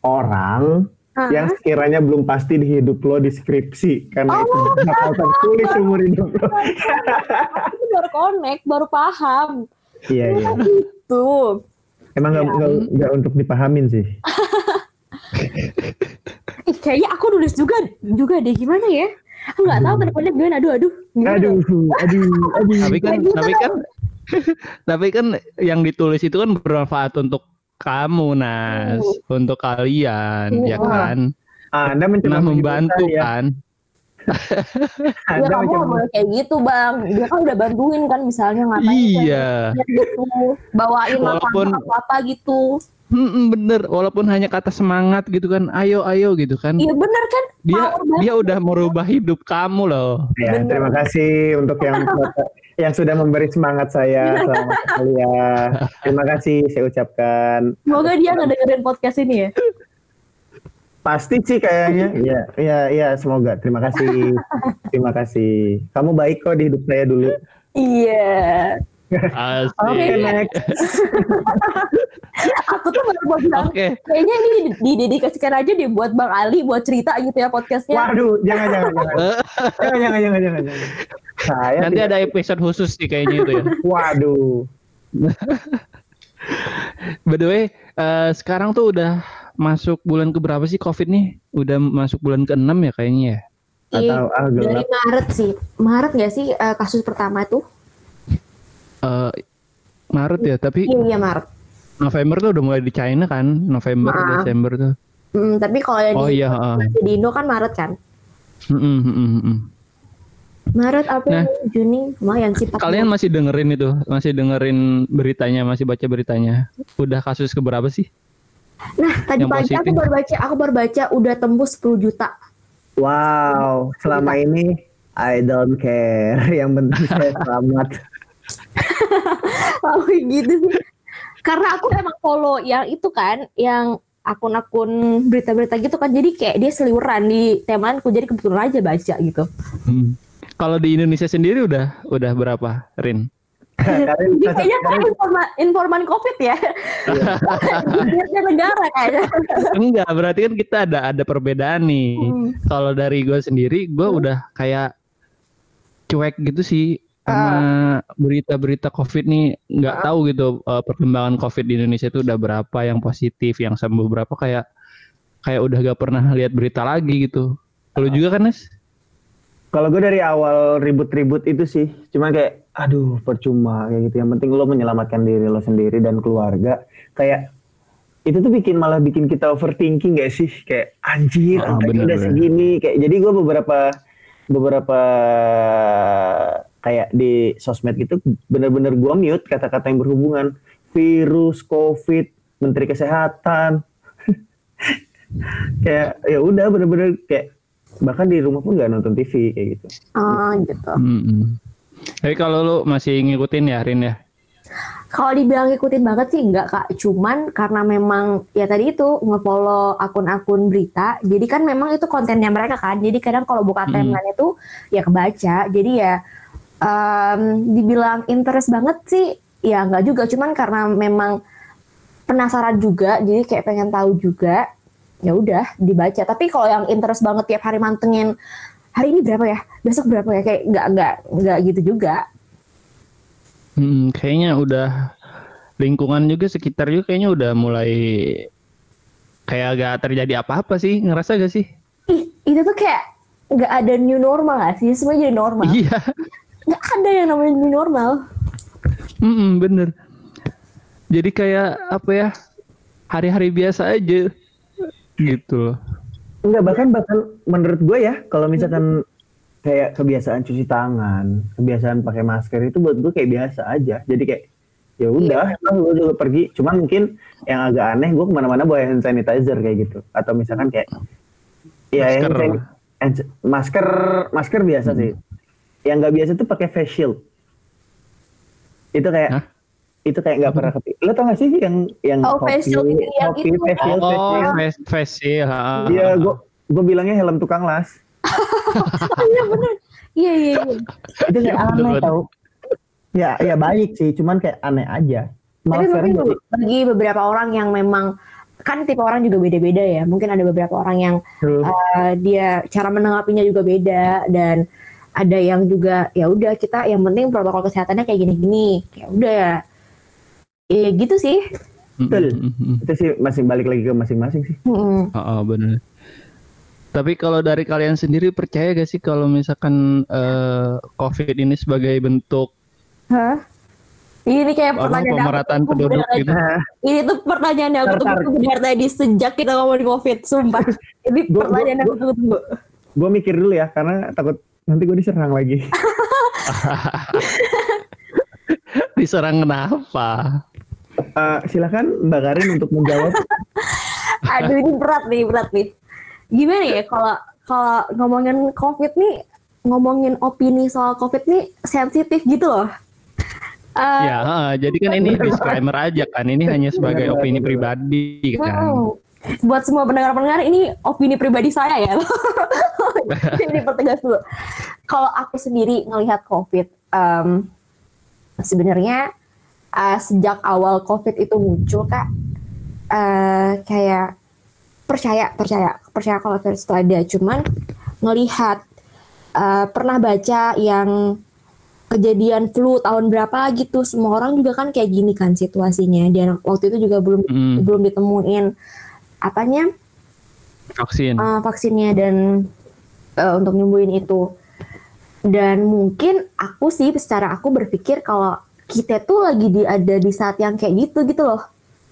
orang 0.06 0.86
Hah? 1.15 1.32
yang 1.32 1.48
sekiranya 1.50 1.98
belum 1.98 2.24
pasti 2.24 2.56
di 2.56 2.68
hidup 2.70 3.02
lo 3.02 3.18
di 3.18 3.32
skripsi 3.32 4.13
karena 4.13 4.36
itu 4.38 4.52
Oh. 4.54 4.76
bakal 4.78 5.12
tertulis 5.15 5.68
seumur 5.74 6.00
hidup 6.00 6.30
lo. 6.30 6.48
Aku 7.72 7.84
baru 7.89 8.10
connect, 8.12 8.62
baru 8.63 8.86
paham. 8.86 9.50
Iya 10.06 10.26
iya. 10.38 10.50
Tuh. 11.08 11.63
Emang 12.13 12.32
nggak 12.32 12.46
Ya. 12.94 13.08
untuk 13.10 13.34
dipahamin 13.34 13.89
sih. 13.89 14.06
Ih, 16.65 16.78
kayaknya 16.82 17.10
aku 17.13 17.26
nulis 17.32 17.54
juga 17.54 17.76
juga 18.02 18.41
deh 18.41 18.54
gimana 18.54 18.86
ya? 18.89 19.08
Aku 19.54 19.62
nggak 19.63 19.82
tahu 19.82 19.96
ke 19.96 20.06
depannya 20.10 20.32
gimana. 20.34 20.56
Aduh 20.58 20.72
aduh. 20.74 20.91
Gimana? 21.13 21.36
Aduh, 21.38 21.54
aduh, 22.02 22.26
aduh. 22.58 22.80
Tapi 22.82 22.98
kan 23.00 23.13
tapi 23.24 23.54
kan 23.54 23.72
tapi 24.84 25.08
kan 25.13 25.26
yang 25.62 25.86
ditulis 25.86 26.22
itu 26.26 26.34
kan 26.34 26.58
bermanfaat 26.58 27.13
untuk 27.22 27.46
kamu 27.77 28.35
Nas, 28.35 29.03
untuk 29.27 29.57
kalian 29.57 30.63
ya 30.63 30.77
Oh. 30.77 30.85
kan. 30.85 31.17
Anda 31.69 32.05
mencoba 32.07 32.31
Nah 32.31 32.41
membantu 32.41 33.03
saya. 33.05 33.19
kan. 33.19 33.43
Ya 34.25 35.13
Anda 35.29 35.45
kamu 35.45 35.59
mencoba. 35.59 35.75
nggak 35.75 35.85
boleh 35.85 36.07
kayak 36.09 36.27
gitu 36.33 36.55
bang. 36.59 36.93
Dia 37.07 37.25
kan 37.27 37.39
udah 37.41 37.55
bantuin 37.55 38.03
kan 38.07 38.19
misalnya 38.23 38.63
ngapain 38.65 38.95
Iya. 38.95 39.49
gitu, 39.85 40.23
bawain 40.71 41.19
Walaupun- 41.19 41.69
makanan 41.69 41.83
apa 41.83 41.95
apa 41.99 42.15
gitu. 42.25 42.59
Hmm, 43.05 43.53
bener, 43.53 43.85
walaupun 43.85 44.25
hanya 44.25 44.49
kata 44.49 44.73
semangat 44.73 45.29
gitu 45.29 45.45
kan, 45.45 45.69
ayo 45.71 46.01
ayo 46.03 46.33
gitu 46.33 46.57
kan. 46.57 46.73
Iya 46.75 46.89
bener 46.91 47.23
kan? 47.27 47.45
Dia 47.61 47.83
dia 48.19 48.33
udah 48.33 48.57
merubah 48.57 49.05
hidup 49.05 49.45
kamu 49.45 49.85
loh. 49.85 50.33
Ya, 50.35 50.57
Bener. 50.57 50.73
terima 50.73 50.89
kasih 50.89 51.29
untuk 51.59 51.77
yang 51.79 52.01
yang 52.75 52.91
sudah 52.91 53.15
memberi 53.15 53.47
semangat 53.47 53.91
saya 53.95 54.35
selama 54.43 54.73
kuliah. 54.99 55.63
Terima 56.03 56.23
kasih 56.27 56.57
saya 56.71 56.83
ucapkan. 56.88 57.59
Semoga 57.88 58.11
dia 58.19 58.31
nggak 58.35 58.49
dengerin 58.51 58.81
podcast 58.83 59.17
ini 59.23 59.35
ya. 59.47 59.49
Pasti 61.05 61.38
sih 61.45 61.61
kayaknya. 61.61 62.07
Iya, 62.25 62.39
iya, 62.57 62.79
iya, 62.89 63.07
semoga. 63.15 63.55
Terima 63.61 63.77
kasih. 63.77 64.33
Terima 64.89 65.13
kasih. 65.13 65.85
Kamu 65.93 66.17
baik 66.17 66.41
kok 66.41 66.57
di 66.57 66.67
hidup 66.67 66.81
saya 66.89 67.03
dulu. 67.05 67.29
Iya. 67.77 68.81
Asik. 69.13 69.77
Oke, 69.85 70.05
next. 70.17 70.57
Aku 72.67 72.88
tuh 72.89 73.00
baru 73.00 73.19
mau 73.26 73.39
bilang, 73.39 73.65
Oke. 73.67 73.95
kayaknya 74.04 74.36
ini 74.36 74.50
didedikasikan 74.76 75.56
aja 75.56 75.71
deh 75.71 75.88
buat 75.88 76.12
Bang 76.12 76.28
Ali 76.28 76.60
buat 76.62 76.84
cerita 76.84 77.15
gitu 77.17 77.34
ya 77.34 77.48
podcastnya. 77.48 77.95
Waduh, 77.95 78.43
jangan, 78.43 78.67
jangan, 78.67 78.91
jangan. 78.91 79.15
Jangan, 79.15 79.39
jangan, 79.80 80.19
jangan, 80.19 80.39
jangan. 80.43 80.62
jangan. 80.67 80.89
Saya 81.36 81.78
Nanti 81.80 81.95
tidak- 81.95 82.08
ada 82.12 82.17
episode 82.19 82.60
khusus 82.60 82.89
sih 82.93 83.08
kayaknya 83.08 83.36
itu 83.39 83.52
ya. 83.54 83.63
Waduh. 83.82 84.67
By 87.26 87.36
the 87.39 87.48
way, 87.48 87.63
eh, 87.95 88.30
sekarang 88.36 88.71
tuh 88.71 88.91
udah 88.91 89.24
masuk 89.56 89.98
bulan 90.04 90.30
ke 90.30 90.38
berapa 90.38 90.62
sih 90.65 90.78
COVID 90.78 91.08
nih? 91.08 91.26
Udah 91.52 91.80
masuk 91.80 92.19
bulan 92.19 92.43
ke-6 92.43 92.69
ya 92.76 92.91
kayaknya 92.93 93.24
ya. 93.24 93.39
Iya, 93.95 94.12
Atau 94.12 94.24
ah 94.36 94.48
dari. 94.52 94.84
Maret 94.84 95.28
sih. 95.32 95.52
Maret 95.80 96.12
nggak 96.13 96.32
sih 96.34 96.45
eh, 96.52 96.76
kasus 96.76 97.00
pertama 97.00 97.48
tuh? 97.48 97.63
Eh, 99.00 99.32
Maret 100.12 100.41
ya, 100.43 100.56
tapi 100.60 100.86
Iya, 100.86 101.00
iya 101.08 101.17
Maret. 101.17 101.45
November 101.95 102.38
tuh 102.43 102.49
udah 102.51 102.63
mulai 102.63 102.81
di 102.84 102.91
China 102.91 103.25
kan, 103.25 103.45
November, 103.45 104.12
Maaf. 104.12 104.43
Desember 104.43 104.71
tuh. 104.75 104.93
Hmm, 105.36 105.55
tapi 105.60 105.79
kalau 105.84 105.99
yang 105.99 106.15
Oh 106.15 106.27
di, 106.27 106.39
iya, 106.39 106.47
heeh. 106.51 106.75
di 107.03 107.12
Indo 107.19 107.29
kan 107.31 107.43
Maret 107.47 107.73
kan? 107.75 107.91
Mm, 108.71 108.79
mm, 108.79 108.99
mm, 109.03 109.41
mm. 109.43 109.58
Maret, 110.75 111.08
April, 111.08 111.45
Nah. 111.45 111.45
Juni, 111.71 112.01
lumayan 112.19 112.51
sih. 112.58 112.67
Kalian 112.67 113.08
masih 113.08 113.29
dengerin 113.31 113.69
itu, 113.77 113.89
masih 114.10 114.31
dengerin 114.36 115.08
beritanya, 115.08 115.62
masih 115.63 115.86
baca 115.88 116.03
beritanya. 116.10 116.67
Udah 116.99 117.23
kasus 117.23 117.53
keberapa 117.55 117.88
sih? 117.88 118.10
Nah, 118.99 119.13
tadi 119.23 119.45
yang 119.45 119.51
pagi 119.51 119.71
aku 119.71 119.91
baru 119.95 120.12
baca, 120.12 120.36
aku 120.36 120.53
baru 120.60 120.73
baca 120.75 121.03
udah 121.15 121.34
tembus 121.39 121.79
10 121.79 121.95
juta. 121.95 122.36
Wow, 122.99 123.95
selama 124.03 124.36
ini 124.39 124.75
I 125.15 125.39
don't 125.39 125.79
care. 125.79 126.43
Yang 126.60 126.71
penting 126.79 127.05
saya 127.08 127.31
selamat. 127.43 127.88
Oh 129.86 130.05
gitu 130.10 130.53
sih. 130.65 130.94
Karena 131.45 131.77
aku 131.77 131.93
emang 131.93 132.17
follow 132.17 132.58
yang 132.58 132.89
itu 132.89 133.08
kan, 133.08 133.45
yang 133.53 134.01
akun-akun 134.25 134.89
berita-berita 135.29 135.77
gitu 135.77 136.01
kan 136.01 136.10
jadi 136.10 136.34
kayak 136.34 136.58
dia 136.58 136.71
seliweran 136.73 137.29
di 137.29 137.62
temanku 137.62 138.10
jadi 138.10 138.25
kebetulan 138.25 138.73
aja 138.73 138.81
baca 138.81 139.15
gitu 139.21 139.45
Hmm. 139.86 140.17
Kalau 140.55 140.81
di 140.81 140.97
Indonesia 140.97 141.29
sendiri 141.29 141.62
udah 141.62 142.01
udah 142.10 142.31
berapa, 142.34 142.89
Rin? 142.97 143.29
Karin, 143.77 144.39
Jadi 144.39 144.55
kayaknya 144.55 144.79
kan 144.81 144.99
informa- 145.03 145.53
informan 145.60 146.03
covid 146.08 146.38
ya 146.39 146.55
Dia 148.31 148.41
negara 148.41 148.86
kayaknya 148.95 149.23
Enggak, 149.75 150.10
berarti 150.10 150.39
kan 150.47 150.53
kita 150.55 150.77
ada 150.88 150.99
ada 151.12 151.23
perbedaan 151.27 151.86
nih. 151.86 152.15
Hmm. 152.17 152.49
Kalau 152.65 152.95
dari 152.95 153.21
gue 153.21 153.38
sendiri, 153.38 153.86
gue 153.86 154.08
udah 154.08 154.47
kayak 154.55 154.95
cuek 156.08 156.39
gitu 156.39 156.62
sih 156.63 156.86
sama 157.25 157.51
berita-berita 158.15 158.93
COVID 158.93 159.25
nih. 159.25 159.45
Nggak 159.67 159.95
tahu 160.05 160.17
gitu 160.29 160.47
eh, 160.61 160.83
perkembangan 160.85 161.35
COVID 161.41 161.65
di 161.65 161.73
Indonesia 161.75 162.07
itu 162.07 162.21
udah 162.21 162.38
berapa 162.38 162.79
yang 162.85 163.01
positif, 163.01 163.57
yang 163.57 163.73
sembuh 163.73 164.05
berapa 164.05 164.33
kayak 164.33 164.65
kayak 165.41 165.61
udah 165.61 165.77
gak 165.77 165.99
pernah 166.01 166.25
lihat 166.33 166.57
berita 166.57 166.81
lagi 166.81 167.29
gitu. 167.29 167.53
Kalau 167.93 168.09
juga 168.09 168.33
kan, 168.33 168.49
Nes? 168.49 168.65
Kalau 169.69 169.93
gue 169.93 170.01
dari 170.01 170.17
awal 170.17 170.81
ribut-ribut 170.81 171.45
itu 171.45 171.67
sih, 171.69 171.85
cuma 172.09 172.33
kayak, 172.33 172.65
aduh 172.73 173.21
percuma 173.21 173.85
kayak 173.85 174.09
gitu. 174.09 174.15
Yang 174.25 174.29
penting 174.38 174.49
lo 174.55 174.65
menyelamatkan 174.65 175.21
diri 175.21 175.45
lo 175.45 175.61
sendiri 175.61 176.01
dan 176.01 176.17
keluarga. 176.17 176.81
Kayak 177.13 177.53
itu 178.25 178.41
tuh 178.41 178.49
bikin 178.49 178.81
malah 178.81 178.97
bikin 178.97 179.29
kita 179.29 179.53
overthinking 179.53 180.17
gak 180.17 180.33
sih? 180.33 180.49
Kayak 180.65 180.97
anjir, 181.05 181.61
Ah, 181.61 181.77
angkanya 181.77 181.93
bener, 181.93 182.05
udah 182.09 182.17
bener. 182.17 182.25
segini. 182.25 182.69
Kayak 182.81 182.97
jadi 183.05 183.15
gue 183.21 183.33
beberapa 183.38 183.77
beberapa 184.49 184.99
kayak 186.86 187.10
di 187.10 187.58
sosmed 187.58 187.98
gitu 187.98 188.21
bener-bener 188.45 188.93
gue 188.93 189.13
mute 189.17 189.45
kata-kata 189.50 189.89
yang 189.89 189.98
berhubungan 189.98 190.54
virus, 190.93 191.65
covid, 191.65 192.30
menteri 192.62 192.86
kesehatan. 192.86 193.82
kayak 195.84 196.21
ya 196.30 196.39
udah 196.39 196.69
bener-bener 196.69 197.17
kayak 197.26 197.58
bahkan 198.00 198.30
di 198.30 198.38
rumah 198.39 198.62
pun 198.62 198.78
nggak 198.78 198.91
nonton 198.91 199.17
TV 199.17 199.52
kayak 199.52 199.67
gitu. 199.76 199.88
oh 200.13 200.52
gitu 200.62 200.93
Mm-mm. 200.95 201.58
Tapi 202.21 202.36
kalau 202.38 202.60
lu 202.62 202.78
masih 202.86 203.17
ngikutin 203.24 203.71
ya, 203.71 203.82
Rin 203.82 204.06
ya? 204.06 204.13
Kalau 205.10 205.32
dibilang 205.32 205.71
ngikutin 205.71 206.04
banget 206.04 206.28
sih 206.36 206.41
enggak 206.43 206.67
kak, 206.69 206.86
cuman 207.00 207.50
karena 207.56 207.82
memang 207.88 208.43
ya 208.52 208.67
tadi 208.67 208.91
itu 208.91 209.08
ngefollow 209.24 209.95
akun-akun 209.95 210.67
berita, 210.67 211.17
jadi 211.24 211.45
kan 211.48 211.62
memang 211.63 211.95
itu 211.95 212.04
kontennya 212.06 212.52
mereka 212.52 212.76
kan, 212.76 213.00
jadi 213.00 213.15
kadang 213.24 213.48
kalau 213.48 213.63
buka 213.63 213.88
Hmm. 213.88 213.95
timeline 213.95 214.28
itu 214.36 214.48
ya 214.91 215.02
kebaca, 215.02 215.58
jadi 215.71 215.91
ya 215.95 216.13
em, 216.81 217.41
dibilang 217.75 218.27
interest 218.27 218.71
banget 218.71 218.97
sih, 219.07 219.27
ya 219.63 219.85
enggak 219.85 220.03
juga, 220.03 220.23
cuman 220.27 220.51
karena 220.51 220.81
memang 220.89 221.43
penasaran 222.25 222.81
juga, 222.81 223.21
jadi 223.21 223.45
kayak 223.45 223.65
pengen 223.69 223.89
tahu 223.93 224.17
juga, 224.17 224.69
ya 225.21 225.31
udah 225.38 225.77
dibaca. 225.77 226.21
Tapi 226.25 226.49
kalau 226.49 226.67
yang 226.67 226.85
interest 226.89 227.21
banget 227.21 227.45
tiap 227.55 227.63
hari 227.63 227.77
mantengin 227.77 228.33
hari 228.95 229.11
ini 229.11 229.19
berapa 229.21 229.45
ya, 229.45 229.59
besok 229.85 230.09
berapa 230.09 230.29
ya, 230.33 230.41
kayak 230.41 230.61
enggak 230.65 230.85
enggak 230.89 231.13
enggak 231.29 231.57
gitu 231.69 231.81
juga. 231.95 232.15
Hmm, 233.75 234.07
kayaknya 234.15 234.55
udah 234.55 234.89
lingkungan 235.75 236.31
juga 236.31 236.47
sekitar 236.47 236.88
juga 236.88 237.11
kayaknya 237.11 237.29
udah 237.35 237.51
mulai 237.51 237.91
kayak 239.43 239.69
gak 239.77 239.95
terjadi 240.07 240.41
apa-apa 240.41 240.79
sih, 240.79 241.03
ngerasa 241.03 241.35
gak 241.35 241.51
sih? 241.51 241.67
Ih, 242.07 242.31
itu 242.47 242.61
tuh 242.63 242.71
kayak 242.71 243.03
nggak 243.51 243.71
ada 243.83 243.93
new 243.99 244.17
normal 244.17 244.57
gak 244.57 244.79
sih? 244.81 244.95
Semua 244.95 245.19
jadi 245.19 245.35
normal. 245.35 245.69
Iya, 245.69 245.99
Nggak 246.65 246.84
ada 246.97 247.10
yang 247.10 247.28
namanya 247.30 247.51
new 247.54 247.71
normal. 247.71 248.12
Mm-mm, 249.21 249.62
bener. 249.62 249.89
Jadi 251.10 251.30
kayak 251.30 251.78
apa 251.89 252.12
ya, 252.12 252.28
hari-hari 253.06 253.54
biasa 253.54 253.93
aja 253.93 254.34
gitu 255.15 255.56
loh. 255.56 255.78
Enggak 256.41 256.63
bahkan 256.65 256.88
bahkan 256.93 257.17
menurut 257.45 257.82
gue 257.82 257.97
ya 258.06 258.21
kalau 258.30 258.45
misalkan 258.49 259.06
kayak 259.65 259.97
kebiasaan 259.97 260.45
cuci 260.45 260.65
tangan, 260.69 261.41
kebiasaan 261.58 262.06
pakai 262.06 262.21
masker 262.21 262.62
itu 262.69 262.78
buat 262.78 262.97
gue 263.01 263.10
kayak 263.13 263.30
biasa 263.30 263.65
aja. 263.65 264.01
Jadi 264.06 264.23
kayak 264.25 264.43
ya 265.01 265.10
udah, 265.10 265.58
emang 265.58 265.75
gue 265.86 265.93
juga 266.06 266.13
pergi. 266.17 266.54
Cuman 266.54 266.86
mungkin 266.86 267.17
yang 267.49 267.73
agak 267.73 267.86
aneh 267.97 268.10
gue 268.13 268.25
ke 268.25 268.34
mana-mana 268.34 268.62
bawa 268.65 268.82
hand 268.86 269.01
sanitizer 269.01 269.58
kayak 269.58 269.89
gitu. 269.89 269.97
Atau 270.13 270.38
misalkan 270.38 270.69
kayak 270.69 270.89
ya 271.89 272.06
hand 272.06 272.21
Masker. 272.21 272.34
sanit- 272.38 272.67
hand- 273.01 273.30
masker 273.41 273.88
masker 274.34 274.62
biasa 274.65 274.91
sih. 274.97 275.12
Yang 275.86 275.95
nggak 276.02 276.13
biasa 276.13 276.32
tuh 276.34 276.48
pakai 276.48 276.67
face 276.67 276.91
shield. 276.91 277.17
Itu 278.91 279.08
kayak 279.08 279.32
Hah? 279.32 279.43
itu 280.02 280.19
kayak 280.19 280.38
nggak 280.39 280.54
pernah 280.54 280.71
kepi. 280.71 280.91
Lo 281.02 281.12
tau 281.12 281.26
gak 281.26 281.38
sih 281.38 281.50
yang 281.58 281.76
yang 282.02 282.21
Oh, 282.21 282.38
face 282.41 282.65
shield 282.65 282.86
ini 282.86 283.06
yang 283.15 283.34
hoki, 283.34 283.50
itu. 283.50 283.58
face 283.60 283.80
shield, 283.80 284.02
face 284.02 284.17
Oh, 284.17 284.30
shield. 284.32 284.54
face, 284.56 284.78
face 284.86 285.12
shield, 285.15 285.48
ha. 285.48 285.86
Iya, 285.88 286.08
gue 286.15 286.34
gue 286.67 286.84
bilangnya 286.84 287.15
helm 287.15 287.38
tukang 287.38 287.63
las. 287.63 287.89
Iya 289.26 289.43
bener. 289.45 289.74
Iya 290.13 290.32
iya 290.34 290.54
iya. 290.58 290.63
itu 291.26 291.39
kayak 291.41 291.56
Iya, 291.56 291.71
aneh 291.71 291.93
tau 292.00 292.19
ya 293.12 293.32
ya 293.38 293.56
baik 293.56 293.95
sih 293.95 294.12
cuman 294.12 294.39
kayak 294.39 294.60
aneh 294.60 294.84
aja 294.84 295.32
malah 295.63 295.84
Tapi 295.84 296.12
mungkin 296.12 296.12
jadi 296.12 296.36
bagi 296.52 296.80
beberapa 296.86 297.21
orang 297.24 297.50
yang 297.52 297.69
memang 297.71 298.19
kan 298.60 298.84
tipe 298.84 299.00
orang 299.00 299.21
juga 299.21 299.38
beda-beda 299.38 299.80
ya. 299.80 300.04
Mungkin 300.04 300.26
ada 300.28 300.41
beberapa 300.41 300.76
orang 300.76 300.98
yang 300.98 301.15
True. 301.38 301.62
uh, 301.62 302.12
dia 302.17 302.63
cara 302.65 302.89
menanggapinya 302.89 303.43
juga 303.43 303.62
beda 303.62 304.26
dan 304.28 304.65
ada 305.15 305.39
yang 305.39 305.65
juga 305.65 306.12
ya 306.12 306.28
udah 306.28 306.54
kita 306.54 306.86
yang 306.86 306.99
penting 307.01 307.32
protokol 307.32 307.63
kesehatannya 307.63 308.04
kayak 308.04 308.19
gini-gini. 308.19 308.84
Ya 308.93 309.08
udah 309.08 309.34
ya. 309.34 309.54
Ya 310.67 310.89
gitu 310.91 311.15
sih. 311.15 311.39
Betul. 311.95 312.51
Itu 312.84 312.93
sih 312.99 313.10
masih 313.15 313.47
balik 313.47 313.71
lagi 313.71 313.88
ke 313.88 313.95
masing-masing 313.95 314.43
sih 314.43 314.56
Mm-mm. 314.67 315.15
Oh, 315.15 315.19
oh, 315.23 315.39
bener. 315.47 315.80
Tapi 316.91 317.15
kalau 317.15 317.39
dari 317.39 317.63
kalian 317.63 317.95
sendiri 317.95 318.36
percaya 318.36 318.75
gak 318.75 318.88
sih 318.88 318.99
kalau 318.99 319.32
misalkan 319.32 320.04
eh, 320.08 320.75
COVID 320.99 321.36
ini 321.39 321.56
sebagai 321.56 321.95
bentuk 322.04 322.51
Hah? 323.08 323.39
Ini 324.25 324.51
kayak 324.58 324.73
apa, 324.75 324.89
pertanyaan 324.89 325.15
pemerataan 325.21 325.62
tunggu 325.62 325.71
penduduk 325.71 326.01
bener 326.01 326.17
gitu? 326.17 326.32
Ini 326.82 326.99
tuh 327.06 327.17
pertanyaan 327.21 327.71
yang 327.78 327.86
aku 327.86 327.95
tunggu 328.01 328.30
benar 328.41 328.58
tadi 328.58 328.86
sejak 328.89 329.32
kita 329.38 329.51
ngomongin 329.54 329.84
COVID, 329.86 330.17
sumpah. 330.25 330.65
Ini 331.08 331.19
pertanyaan 331.30 331.78
yang 331.78 331.80
gua- 331.80 331.93
aku 331.93 331.99
tunggu-tunggu. 332.01 332.39
gue 332.95 333.10
mikir 333.12 333.34
dulu 333.38 333.54
ya 333.54 333.67
karena 333.69 334.10
takut 334.12 334.41
nanti 334.65 334.84
gue 334.84 334.97
diserang 334.97 335.34
lagi 335.34 335.62
Diserang 338.95 339.43
kenapa? 339.43 340.41
Eh, 340.97 341.39
silakan 341.51 342.08
mbak 342.08 342.21
Karin 342.23 342.49
untuk 342.58 342.69
menjawab 342.71 343.12
Aduh 344.36 344.58
ini 344.58 344.71
berat 344.82 345.04
nih, 345.06 345.21
berat 345.28 345.49
nih. 345.54 345.67
Gimana 346.34 346.65
ya 346.65 346.82
kalau 346.89 347.15
kalau 347.45 347.78
ngomongin 347.93 348.49
COVID 348.58 348.97
nih, 348.97 349.21
ngomongin 349.62 350.17
opini 350.17 350.65
soal 350.65 350.97
COVID 350.97 351.30
nih 351.30 351.43
sensitif 351.62 352.25
gitu 352.25 352.49
loh. 352.49 352.65
Eh, 353.75 354.01
Ya, 354.08 354.17
ha, 354.25 354.38
jadi 354.58 354.73
kan 354.82 354.91
ini 354.97 355.13
disclaimer 355.30 355.75
aja 355.78 356.10
kan. 356.10 356.25
Ini 356.25 356.41
hanya 356.49 356.73
sebagai 356.73 357.13
opini 357.13 357.38
pribadi 357.38 358.34
kan. 358.41 358.73
mm, 358.73 359.05
buat 359.41 359.63
semua 359.65 359.83
pendengar-pendengar 359.88 360.41
ini 360.45 360.73
opini 360.85 361.15
pribadi 361.17 361.49
saya 361.49 361.81
ya. 361.81 361.93
ini 363.45 363.61
pertegas 363.61 364.01
dulu. 364.01 364.19
Kalau 364.85 365.09
aku 365.09 365.35
sendiri 365.38 365.85
ngelihat 365.85 366.25
COVID, 366.25 366.67
em, 366.93 367.49
sebenarnya 368.39 369.13
eh, 369.75 369.99
sejak 369.99 370.39
awal 370.45 370.85
COVID 370.85 371.15
itu 371.19 371.35
muncul 371.35 371.83
kak, 371.89 372.07
eh, 372.91 373.51
kayak 373.65 374.15
percaya 374.85 375.33
percaya 375.33 375.81
percaya 375.89 376.17
kalau 376.21 376.38
virus 376.39 376.63
itu 376.63 376.73
ada. 376.73 376.99
Cuman 377.05 377.39
ngelihat 378.01 378.63
eh, 379.35 379.65
pernah 379.69 379.97
baca 379.99 380.55
yang 380.55 381.19
kejadian 381.85 382.49
flu 382.51 382.81
tahun 382.81 383.13
berapa 383.13 383.53
gitu, 383.55 383.85
semua 383.85 384.17
orang 384.19 384.35
juga 384.41 384.57
kan 384.57 384.73
kayak 384.73 384.89
gini 384.89 385.13
kan 385.13 385.38
situasinya. 385.38 386.09
Dan 386.09 386.41
waktu 386.41 386.73
itu 386.73 386.89
juga 386.89 386.99
belum 386.99 387.23
Mm, 387.29 387.55
belum 387.63 387.81
ditemuin 387.88 388.45
apanya 389.21 389.69
vaksin. 390.75 391.15
uh, 391.17 391.39
vaksinnya 391.41 391.91
dan 391.95 392.15
uh, 393.17 393.34
untuk 393.39 393.54
nyembuhin 393.56 393.95
itu. 393.95 394.34
Dan 395.25 395.65
mungkin 395.65 396.30
aku 396.38 396.69
sih 396.69 396.93
secara 397.01 397.34
aku 397.34 397.49
berpikir 397.49 398.06
kalau 398.06 398.38
kita 398.69 399.01
tuh 399.01 399.25
lagi 399.25 399.49
di 399.49 399.62
ada 399.65 399.97
di 399.97 400.12
saat 400.13 400.38
yang 400.38 400.58
kayak 400.58 400.89
gitu 400.89 401.06
gitu 401.06 401.25
loh. 401.25 401.41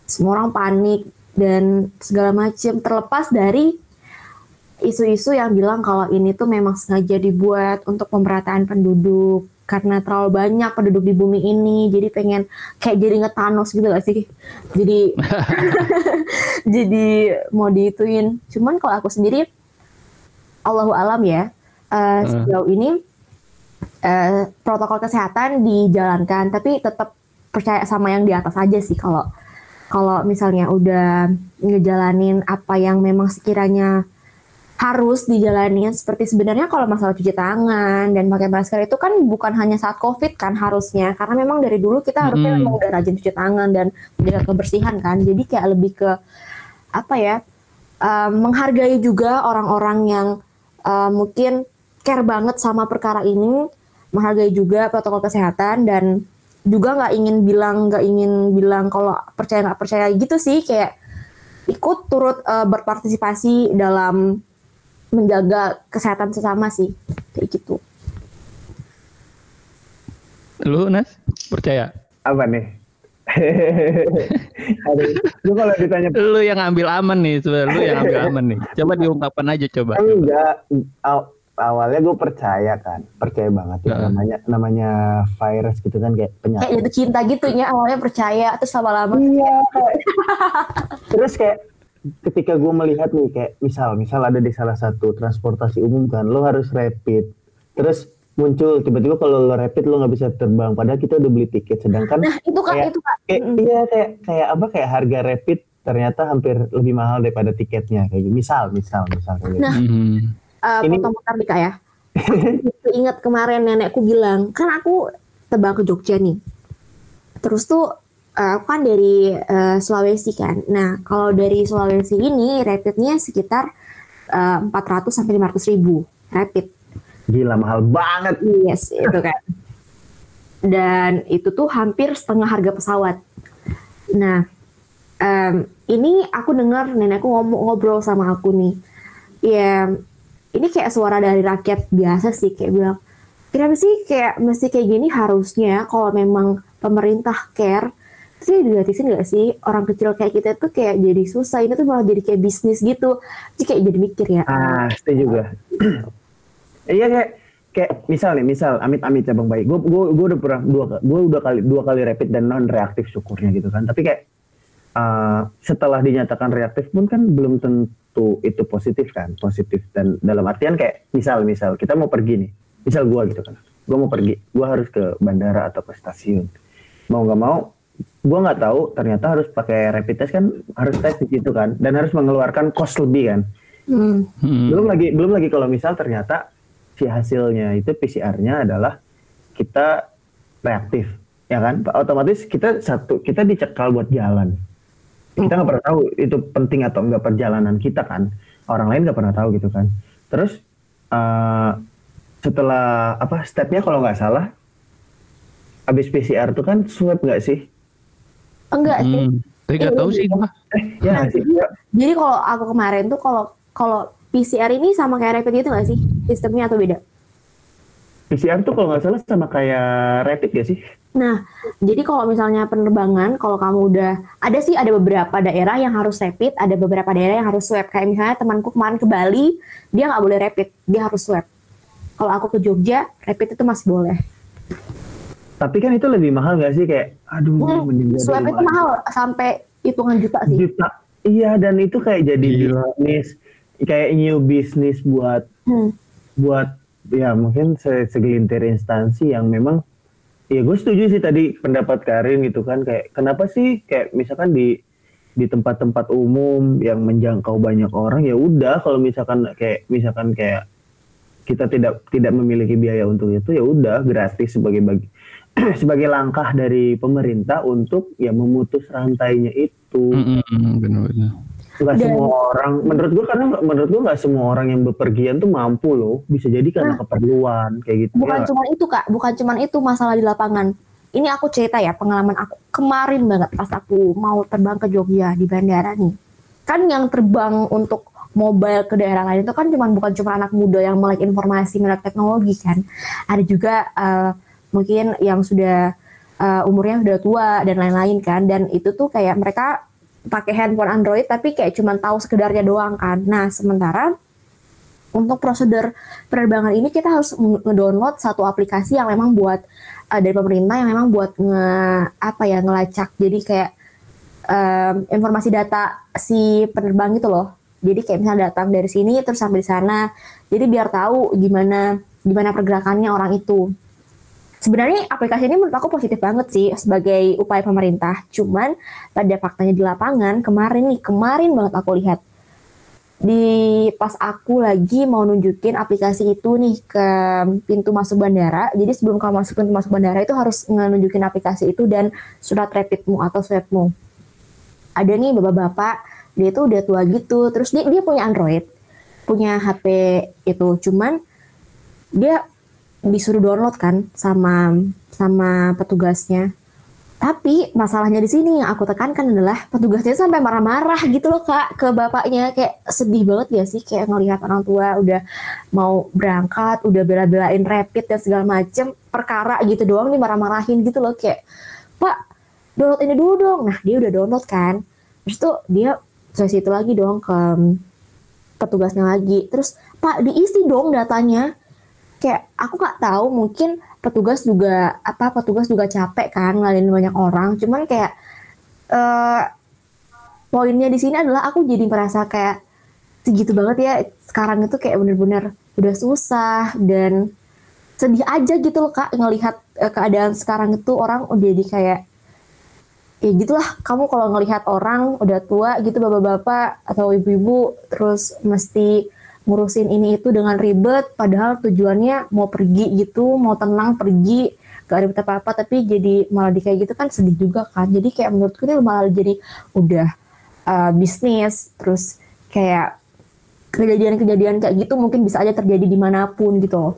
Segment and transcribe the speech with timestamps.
[0.06, 3.74] Semua orang panik dan segala macam terlepas dari
[4.84, 10.72] isu-isu yang bilang kalau ini tuh memang sengaja dibuat untuk pemerataan penduduk karena terlalu banyak
[10.76, 12.44] penduduk di bumi ini jadi pengen
[12.84, 14.28] kayak jadi nge-Thanos gitu gak sih?
[14.76, 15.00] Jadi
[16.76, 17.08] jadi
[17.56, 18.40] mau diituin.
[18.52, 19.48] Cuman kalau aku sendiri
[20.64, 21.52] Allahu alam ya
[21.92, 22.98] eh, sejauh ini
[24.02, 27.14] eh, protokol kesehatan dijalankan tapi tetap
[27.54, 29.28] percaya sama yang di atas aja sih kalau
[29.92, 31.30] kalau misalnya udah
[31.62, 34.10] ngejalanin apa yang memang sekiranya
[34.84, 39.80] harus dijalanin seperti sebenarnya kalau masalah cuci tangan dan pakai masker itu kan bukan hanya
[39.80, 41.16] saat covid kan harusnya.
[41.16, 42.68] Karena memang dari dulu kita harusnya Mm-mm.
[42.68, 45.24] memang udah rajin cuci tangan dan menjaga kebersihan kan.
[45.24, 46.12] Jadi kayak lebih ke
[46.92, 47.36] apa ya
[48.04, 50.28] uh, menghargai juga orang-orang yang
[50.84, 51.64] uh, mungkin
[52.04, 53.64] care banget sama perkara ini
[54.12, 56.28] menghargai juga protokol kesehatan dan
[56.68, 60.60] juga nggak ingin bilang nggak ingin bilang kalau percaya nggak percaya gitu sih.
[60.60, 61.00] Kayak
[61.72, 64.44] ikut turut uh, berpartisipasi dalam
[65.14, 66.90] menjaga kesehatan sesama sih
[67.32, 67.78] kayak gitu.
[70.64, 71.08] Lu Nas
[71.48, 71.94] percaya?
[72.22, 72.66] Apa nih?
[75.44, 78.60] Lu kalau ditanya Lu yang ambil aman nih, sebenarnya lu yang ambil aman nih.
[78.74, 79.94] Coba diungkapkan aja coba.
[79.98, 80.54] enggak
[81.02, 84.90] aw- awalnya gue percaya kan, percaya banget ya namanya namanya
[85.32, 86.74] virus gitu kan kayak Kayak penyakit.
[86.76, 89.54] jatuh cinta gitu ya awalnya percaya terus lama-lama Iya.
[89.70, 90.00] kayak-
[91.08, 91.58] Terus kayak
[92.22, 96.44] ketika gue melihat nih kayak misal misal ada di salah satu transportasi umum kan, lo
[96.44, 97.32] harus rapid.
[97.74, 101.80] Terus muncul tiba-tiba kalau lo rapid lo nggak bisa terbang, padahal kita udah beli tiket.
[101.80, 103.56] Sedangkan nah itu kak Kayak- itu kak kayak Mm.
[103.58, 108.34] iya kayak kayak apa kayak harga rapid ternyata hampir lebih mahal daripada tiketnya kayak gitu.
[108.34, 109.64] Misal misal misal kayak gitu.
[109.64, 109.76] Nah.
[109.76, 110.16] Mhm.
[110.60, 111.72] uh, Ini- potong bentar nih kak ya.
[112.14, 112.34] Aku
[113.00, 115.10] Ingat kemarin nenekku bilang, kan aku
[115.48, 116.38] terbang ke Jogja nih.
[117.40, 117.90] Terus tuh
[118.38, 120.66] uh, aku kan dari uh, Sulawesi kan.
[120.70, 123.70] Nah kalau dari Sulawesi ini rapidnya sekitar
[124.34, 126.66] uh, 400 sampai 500 ribu rapid.
[127.30, 128.42] Gila mahal banget.
[128.66, 129.40] Yes itu kan.
[130.64, 133.18] Dan itu tuh hampir setengah harga pesawat.
[134.16, 134.48] Nah
[135.20, 138.74] em, ini aku dengar nenekku ngomong ngobrol sama aku nih.
[139.44, 139.92] Ya
[140.54, 142.98] ini kayak suara dari rakyat biasa sih kayak bilang
[143.50, 147.92] kenapa sih kayak mesti kayak gini harusnya kalau memang pemerintah care
[148.44, 149.46] sih dilatisin nggak sih?
[149.64, 153.24] Orang kecil kayak kita tuh kayak jadi susah ini tuh malah jadi kayak bisnis gitu.
[153.58, 154.44] Jadi kayak jadi mikir ya.
[154.46, 155.46] Ah, setuju gue.
[157.00, 157.30] iya kayak
[157.74, 159.64] kayak misal nih, misal amit-amit cabang bayi.
[159.66, 163.10] Gue gue gue udah pernah dua gue udah kali dua kali rapid dan non reaktif
[163.10, 163.90] syukurnya gitu kan.
[163.90, 164.20] Tapi kayak
[164.94, 170.78] eh, setelah dinyatakan reaktif pun kan belum tentu itu positif kan, positif dan dalam artian
[170.78, 172.52] kayak misal misal kita mau pergi nih,
[172.86, 176.46] misal gue gitu kan, gue mau pergi, gue harus ke bandara atau ke stasiun,
[177.10, 177.73] mau nggak mau,
[178.24, 180.48] gue nggak tahu ternyata harus pakai rapid test kan
[180.80, 183.42] harus tes di situ kan, dan harus mengeluarkan cost lebih kan,
[183.84, 184.32] Hmm.
[184.40, 184.72] Mhm.
[184.72, 186.48] belum lagi belum lagi kalau misal ternyata
[186.96, 188.96] si hasilnya itu PCR-nya adalah
[189.52, 190.08] kita
[190.64, 191.12] reaktif
[191.52, 191.84] ya kan?
[191.92, 194.56] Otomatis kita satu kita dicekal buat jalan.
[195.36, 198.32] Kita nggak pernah tahu itu penting atau enggak perjalanan kita kan.
[198.72, 199.92] Orang lain nggak pernah tahu gitu kan.
[200.32, 200.64] Terus
[201.12, 201.72] eh,
[202.40, 204.48] setelah apa stepnya kalau nggak salah
[205.84, 207.68] habis PCR tuh kan swab nggak sih
[208.74, 209.38] enggak sih Hmm.
[209.64, 210.48] Tapi gak tahu sih gua.
[211.00, 215.40] ya nggak sih Ya, Jadi kalau aku kemarin tuh kalau kalau PCR ini sama kayak
[215.40, 216.98] rapid itu nggak sih sistemnya atau beda?
[218.28, 219.88] PCR tuh kalau nggak salah sama kayak
[220.26, 220.80] rapid ya sih
[221.14, 221.46] Nah,
[221.78, 226.58] jadi kalau misalnya penerbangan, kalau kamu udah ada sih ada beberapa daerah yang harus rapid,
[226.58, 227.86] ada beberapa daerah yang harus swab.
[227.86, 229.62] Kayak misalnya temanku kemarin ke Bali,
[229.94, 231.46] dia nggak boleh rapid, dia harus swab.
[232.18, 234.18] Kalau aku ke Jogja, rapid itu masih boleh.
[235.64, 239.50] Tapi kan itu lebih mahal nggak sih kayak aduh Hmm, mending Swab itu mahal sampai
[239.80, 240.58] hitungan juta sih.
[240.60, 240.88] juta
[241.24, 242.84] iya dan itu kayak jadi Gila.
[242.94, 243.28] bisnis
[243.80, 245.96] kayak new bisnis buat Hmm.
[246.36, 246.76] buat
[247.10, 249.80] ya mungkin se- segelintir instansi yang memang
[250.46, 254.76] ya gue setuju sih tadi pendapat Karin gitu kan kayak kenapa sih kayak misalkan di
[255.34, 260.68] di tempat-tempat umum yang menjangkau banyak orang ya udah kalau misalkan kayak misalkan kayak
[261.44, 265.08] kita tidak tidak memiliki biaya untuk itu ya udah gratis sebagai bagi
[265.82, 271.32] sebagai langkah dari pemerintah untuk ya memutus rantainya itu Mhm, Benar-benar.
[271.74, 275.50] nggak Dan- semua orang menurut gua karena menurut gua nggak semua orang yang bepergian tuh
[275.50, 278.46] mampu loh bisa jadi karena keperluan kayak gitu Bukan ya.
[278.46, 280.74] cuma itu kak, bukan cuma itu masalah di lapangan.
[281.14, 285.46] Ini aku cerita ya pengalaman aku kemarin banget pas aku mau terbang ke Jogja di
[285.46, 286.14] bandara nih.
[286.64, 290.82] Kan yang terbang untuk mobile ke daerah lain itu kan cuma bukan cuma anak muda
[290.82, 292.82] yang melek informasi, melek teknologi kan.
[293.26, 294.32] Ada juga eh,
[294.76, 295.94] mungkin yang sudah
[296.42, 298.42] eh, umurnya sudah tua dan lain-lain kan.
[298.50, 299.86] Dan itu tuh kayak mereka
[300.24, 303.22] pakai handphone Android tapi kayak cuma tahu sekedarnya doang kan.
[303.24, 304.16] Nah sementara
[305.14, 305.94] untuk prosedur
[306.28, 309.62] penerbangan ini kita harus nge- ngedownload satu aplikasi yang memang buat
[310.10, 311.66] eh, dari pemerintah yang memang buat nge
[312.18, 313.70] apa ya ngelacak jadi kayak
[314.50, 319.60] em, informasi data si penerbang itu loh jadi kayak misalnya datang dari sini terus sampai
[319.62, 320.10] di sana
[320.50, 323.72] jadi biar tahu gimana gimana pergerakannya orang itu
[324.64, 328.24] sebenarnya aplikasi ini menurut aku positif banget sih sebagai upaya pemerintah.
[328.32, 328.80] Cuman
[329.12, 332.24] pada faktanya di lapangan kemarin nih, kemarin banget aku lihat
[333.24, 337.08] di pas aku lagi mau nunjukin aplikasi itu nih ke
[337.68, 338.72] pintu masuk bandara.
[338.72, 343.20] Jadi sebelum kamu masuk pintu masuk bandara itu harus nunjukin aplikasi itu dan surat rapidmu
[343.20, 343.92] atau swabmu.
[344.96, 345.96] Ada nih bapak-bapak,
[346.40, 347.52] dia tuh udah tua gitu.
[347.52, 348.64] Terus dia dia punya Android,
[349.28, 349.86] punya HP
[350.48, 350.68] itu.
[350.84, 351.20] Cuman
[352.12, 352.46] dia
[353.04, 354.72] disuruh download kan sama
[355.12, 356.56] sama petugasnya.
[357.24, 361.88] Tapi masalahnya di sini yang aku tekankan adalah petugasnya sampai marah-marah gitu loh kak ke
[361.96, 362.52] bapaknya.
[362.52, 363.80] Kayak sedih banget ya sih?
[363.80, 365.24] Kayak ngelihat orang tua udah
[365.72, 371.16] mau berangkat udah bela-belain rapid dan segala macem perkara gitu doang nih marah-marahin gitu loh.
[371.16, 371.48] Kayak
[371.96, 372.28] pak
[372.76, 373.60] download ini dulu dong.
[373.72, 374.84] Nah dia udah download kan.
[375.24, 375.96] Terus tuh dia
[376.36, 377.40] sesi itu lagi dong ke
[378.60, 379.48] petugasnya lagi.
[379.48, 381.56] Terus pak diisi dong datanya
[382.24, 387.60] kayak aku nggak tahu mungkin petugas juga apa petugas juga capek kan ngeladenin banyak orang.
[387.60, 388.16] Cuman kayak
[388.88, 389.52] uh,
[390.48, 392.64] poinnya di sini adalah aku jadi merasa kayak
[393.28, 393.94] segitu banget ya.
[394.24, 397.36] Sekarang itu kayak bener-bener udah susah dan
[398.00, 402.00] sedih aja gitu loh kak ngelihat uh, keadaan sekarang itu orang udah jadi kayak
[403.24, 409.08] ya gitulah kamu kalau ngelihat orang udah tua gitu bapak-bapak atau ibu-ibu terus mesti
[409.44, 414.56] ngurusin ini itu dengan ribet padahal tujuannya mau pergi gitu mau tenang pergi
[414.88, 417.88] gak ribet apa apa tapi jadi malah di kayak gitu kan sedih juga kan.
[417.88, 419.34] Jadi kayak menurutku ini malah jadi
[419.76, 420.08] udah
[420.68, 422.20] uh, bisnis terus
[422.52, 423.00] kayak
[423.74, 426.94] kejadian-kejadian kayak gitu mungkin bisa aja terjadi di mana pun gitu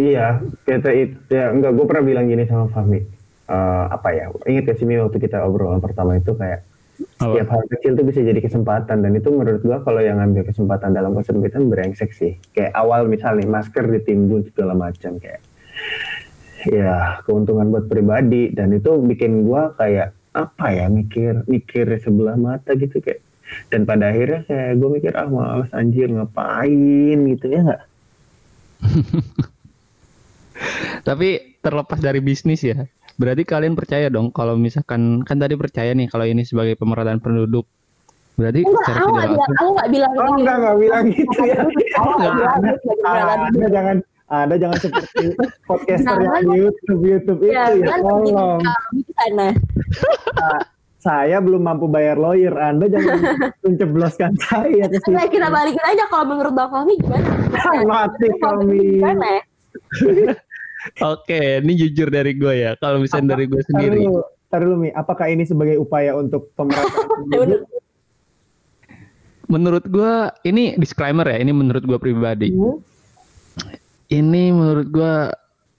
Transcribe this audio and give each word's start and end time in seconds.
iya 0.00 0.40
kita 0.64 0.90
itu 0.94 1.16
ya 1.28 1.50
enggak 1.52 1.76
gue 1.76 1.84
pernah 1.84 2.04
bilang 2.04 2.26
gini 2.30 2.48
sama 2.48 2.72
Fahmi. 2.72 3.20
Uh, 3.50 3.90
apa 3.90 4.14
ya 4.14 4.30
ingat 4.46 4.70
ya 4.70 4.74
sih 4.78 4.86
waktu 4.86 5.18
kita 5.18 5.42
obrolan 5.42 5.82
pertama 5.82 6.14
itu 6.14 6.38
kayak 6.38 6.62
setiap 7.00 7.48
hal 7.48 7.62
kecil 7.68 7.96
itu 7.96 8.02
bisa 8.04 8.20
jadi 8.20 8.40
kesempatan 8.40 9.04
dan 9.04 9.12
itu 9.16 9.28
menurut 9.32 9.60
gua 9.64 9.80
kalau 9.84 10.00
yang 10.00 10.20
ngambil 10.20 10.48
kesempatan 10.48 10.92
dalam 10.92 11.16
kesempitan 11.16 11.72
brengsek 11.72 12.12
sih. 12.12 12.36
Kayak 12.52 12.76
awal 12.76 13.08
misalnya 13.08 13.48
masker 13.48 13.88
ditimbun 13.88 14.48
segala 14.52 14.76
macam 14.76 15.16
kayak 15.16 15.40
ya 16.68 17.24
keuntungan 17.24 17.72
buat 17.72 17.88
pribadi 17.88 18.52
dan 18.52 18.76
itu 18.76 19.00
bikin 19.00 19.48
gua 19.48 19.72
kayak 19.76 20.12
apa 20.30 20.66
ya 20.70 20.86
mikir 20.86 21.42
mikir 21.50 21.90
sebelah 21.98 22.38
mata 22.38 22.78
gitu 22.78 23.02
kayak 23.02 23.18
dan 23.70 23.82
pada 23.82 24.14
akhirnya 24.14 24.46
kayak 24.46 24.78
gue 24.78 24.88
mikir 24.94 25.12
ah 25.18 25.26
malas 25.26 25.70
anjir 25.74 26.06
ngapain? 26.06 27.18
gitu 27.34 27.46
ya 27.50 27.60
nggak? 27.66 27.82
Tapi 31.08 31.58
terlepas 31.60 31.98
dari 31.98 32.22
bisnis 32.22 32.62
ya 32.62 32.86
Berarti 33.20 33.42
kalian 33.44 33.76
percaya 33.76 34.08
dong 34.08 34.32
kalau 34.32 34.56
misalkan 34.56 35.20
kan 35.28 35.36
tadi 35.36 35.52
percaya 35.52 35.92
nih 35.92 36.08
kalau 36.08 36.24
ini 36.24 36.40
sebagai 36.40 36.72
pemerataan 36.80 37.20
penduduk. 37.20 37.68
Berarti 38.40 38.64
enggak, 38.64 38.80
secara 38.80 39.00
tidak 39.04 39.12
langsung. 39.20 39.52
Aku 39.60 39.70
nggak 39.76 39.88
bilang 39.92 40.12
oh, 40.16 40.32
enggak 40.40 40.56
enggak 40.56 40.76
bilang 40.80 41.04
gitu 41.12 41.40
ya. 41.44 41.60
Anda 43.04 43.68
jangan 43.68 43.96
ada 44.30 44.54
jangan 44.56 44.78
seperti 44.80 45.24
podcaster 45.68 46.16
yang 46.16 46.48
YouTube 46.48 47.02
YouTube 47.04 47.40
itu 47.44 47.52
ya, 47.52 47.76
ya 47.76 48.00
tolong. 48.00 48.64
Sana. 49.20 49.48
Nah, 50.40 50.60
saya 51.00 51.36
belum 51.44 51.60
mampu 51.60 51.92
bayar 51.92 52.16
lawyer, 52.16 52.56
Anda 52.56 52.88
jangan 52.88 53.20
mencebloskan 53.68 54.32
saya 54.40 54.84
ke 54.88 54.96
situ. 55.00 55.16
kita 55.16 55.48
balikin 55.52 55.84
aja 55.84 56.04
kalau 56.08 56.24
menurut 56.24 56.52
Bang 56.56 56.72
Fahmi 56.72 56.96
gimana? 56.96 57.28
Mati 57.90 58.28
kami. 58.40 59.04
Oke, 61.04 61.60
ini 61.60 61.72
jujur 61.76 62.08
dari 62.08 62.32
gue 62.36 62.54
ya. 62.56 62.72
Kalau 62.80 63.00
misalnya 63.00 63.36
dari 63.36 63.44
gue 63.48 63.62
sendiri. 63.64 64.08
Taruh 64.50 64.66
dulu, 64.66 64.88
Mi. 64.88 64.90
Apakah 64.90 65.30
ini 65.30 65.46
sebagai 65.46 65.78
upaya 65.78 66.16
untuk 66.16 66.50
pemerataan 66.58 67.30
Menurut 69.52 69.84
gue, 69.86 70.14
ini 70.46 70.74
disclaimer 70.78 71.26
ya. 71.26 71.38
Ini 71.42 71.52
menurut 71.52 71.82
gue 71.84 71.98
pribadi. 72.00 72.54
Hmm. 72.54 72.80
Ini 74.10 74.42
menurut 74.50 74.88
gue 74.90 75.14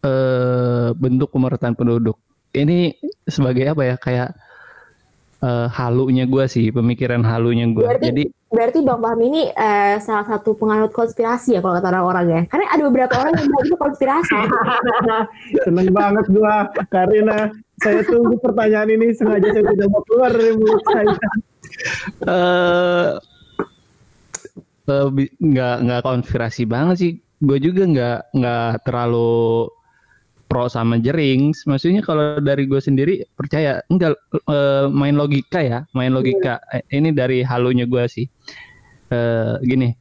eh, 0.08 0.90
bentuk 0.96 1.34
pemerataan 1.34 1.76
penduduk. 1.76 2.16
Ini 2.52 2.96
sebagai 3.28 3.72
apa 3.72 3.82
ya? 3.84 3.96
Kayak 3.96 4.30
uh, 5.42 5.68
halunya 5.72 6.30
gue 6.30 6.46
sih, 6.48 6.70
pemikiran 6.70 7.26
halunya 7.26 7.68
gue. 7.72 7.88
Jadi 8.00 8.24
berarti 8.52 8.84
Bang 8.84 9.00
Fahmi 9.00 9.26
ini 9.32 9.44
uh, 9.48 9.96
salah 10.04 10.28
satu 10.28 10.54
penganut 10.60 10.92
konspirasi 10.92 11.56
ya 11.56 11.60
kalau 11.64 11.80
kata 11.80 11.88
orang-orang 11.88 12.26
ya. 12.28 12.42
Karena 12.52 12.66
ada 12.68 12.84
beberapa 12.92 13.14
orang 13.16 13.34
yang 13.40 13.48
bilang 13.48 13.64
itu 13.64 13.78
konspirasi. 13.80 14.40
Seneng 15.66 15.90
banget 15.96 16.26
gue 16.28 16.56
karena 16.92 17.38
saya 17.80 18.04
tunggu 18.06 18.36
pertanyaan 18.44 18.92
ini 18.92 19.16
sengaja 19.16 19.48
saya 19.56 19.64
tidak 19.72 19.88
mau 19.90 20.04
keluar 20.04 20.30
dari 20.36 20.54
mulut 20.60 20.84
saya. 20.84 21.16
Uh, 22.28 23.10
uh, 24.92 25.08
nggak 25.40 25.76
nggak 25.88 26.02
konspirasi 26.04 26.68
banget 26.68 26.96
sih. 27.00 27.14
Gue 27.42 27.58
juga 27.58 27.88
nggak 27.88 28.20
nggak 28.36 28.72
terlalu 28.86 29.72
pro 30.52 30.68
sama 30.68 31.00
jering. 31.00 31.56
Maksudnya 31.64 32.04
kalau 32.04 32.44
dari 32.44 32.68
gue 32.68 32.84
sendiri 32.84 33.24
percaya 33.40 33.80
enggak 33.88 34.20
uh, 34.52 34.92
main 34.92 35.16
logika 35.16 35.64
ya, 35.64 35.88
main 35.96 36.12
logika. 36.12 36.60
Yeah. 36.76 37.00
Ini 37.00 37.10
dari 37.16 37.40
halunya 37.48 37.88
gue 37.88 38.04
sih. 38.12 38.28
Uh, 39.08 39.56
gini, 39.64 39.96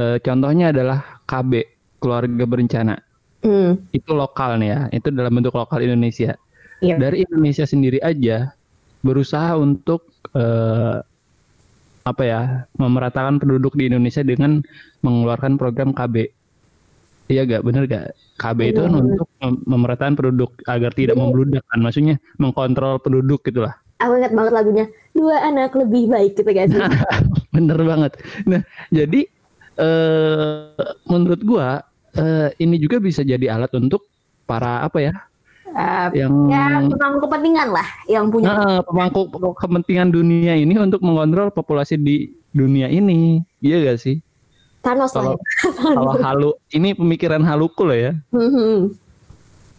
uh, 0.00 0.16
contohnya 0.24 0.72
adalah 0.72 1.20
KB 1.28 1.68
keluarga 2.00 2.44
berencana. 2.48 2.96
Mm. 3.44 3.92
Itu 3.92 4.16
lokal 4.16 4.60
nih 4.64 4.68
ya, 4.72 4.80
itu 4.96 5.08
dalam 5.12 5.36
bentuk 5.36 5.52
lokal 5.52 5.84
Indonesia. 5.84 6.32
Yeah. 6.80 6.96
Dari 6.96 7.28
Indonesia 7.28 7.68
sendiri 7.68 8.00
aja 8.00 8.56
berusaha 9.04 9.60
untuk 9.60 10.08
uh, 10.32 11.04
apa 12.02 12.22
ya 12.26 12.40
memeratakan 12.82 13.38
penduduk 13.38 13.78
di 13.78 13.86
Indonesia 13.86 14.26
dengan 14.26 14.64
mengeluarkan 15.06 15.54
program 15.54 15.94
KB 15.94 16.41
Iya 17.30 17.46
gak 17.46 17.62
bener 17.62 17.86
gak? 17.86 18.18
KB 18.40 18.58
itu 18.74 18.80
kan 18.82 18.92
untuk 18.98 19.28
memerataan 19.68 20.18
penduduk 20.18 20.50
agar 20.66 20.90
tidak 20.92 21.14
iya. 21.14 21.22
membludak 21.22 21.62
kan, 21.70 21.78
maksudnya 21.78 22.16
mengkontrol 22.42 22.98
penduduk 22.98 23.46
gitulah. 23.46 23.72
Aku 24.02 24.18
ingat 24.18 24.34
banget 24.34 24.52
lagunya 24.52 24.86
dua 25.14 25.38
anak 25.46 25.78
lebih 25.78 26.10
baik 26.10 26.34
gitu 26.34 26.50
guys. 26.50 26.74
bener 27.54 27.78
banget. 27.78 28.18
Nah 28.50 28.66
jadi 28.90 29.30
eh, 29.78 30.82
menurut 31.06 31.40
gua 31.46 31.86
eh, 32.18 32.50
ini 32.58 32.82
juga 32.82 32.98
bisa 32.98 33.22
jadi 33.22 33.54
alat 33.54 33.70
untuk 33.78 34.02
para 34.44 34.82
apa 34.82 34.98
ya? 34.98 35.14
Uh, 35.72 36.12
yang 36.12 36.52
ya, 36.52 36.84
pemangku 36.84 37.24
kepentingan 37.24 37.72
lah 37.72 37.88
yang 38.04 38.28
punya 38.28 38.52
uh, 38.52 38.80
pemangku 38.84 39.24
kepentingan 39.56 40.12
dunia 40.12 40.52
ini 40.52 40.76
untuk 40.76 41.00
mengontrol 41.00 41.48
populasi 41.48 41.96
di 41.96 42.28
dunia 42.52 42.92
ini 42.92 43.40
iya 43.64 43.80
gak 43.80 44.04
sih 44.04 44.20
Thanos 44.82 45.14
kalau, 45.14 45.38
kalau 45.96 46.14
halu 46.18 46.50
ini 46.74 46.92
pemikiran 46.92 47.40
haluku 47.46 47.86
loh 47.86 47.94
ya. 47.96 48.12
Mm-hmm. 48.34 48.78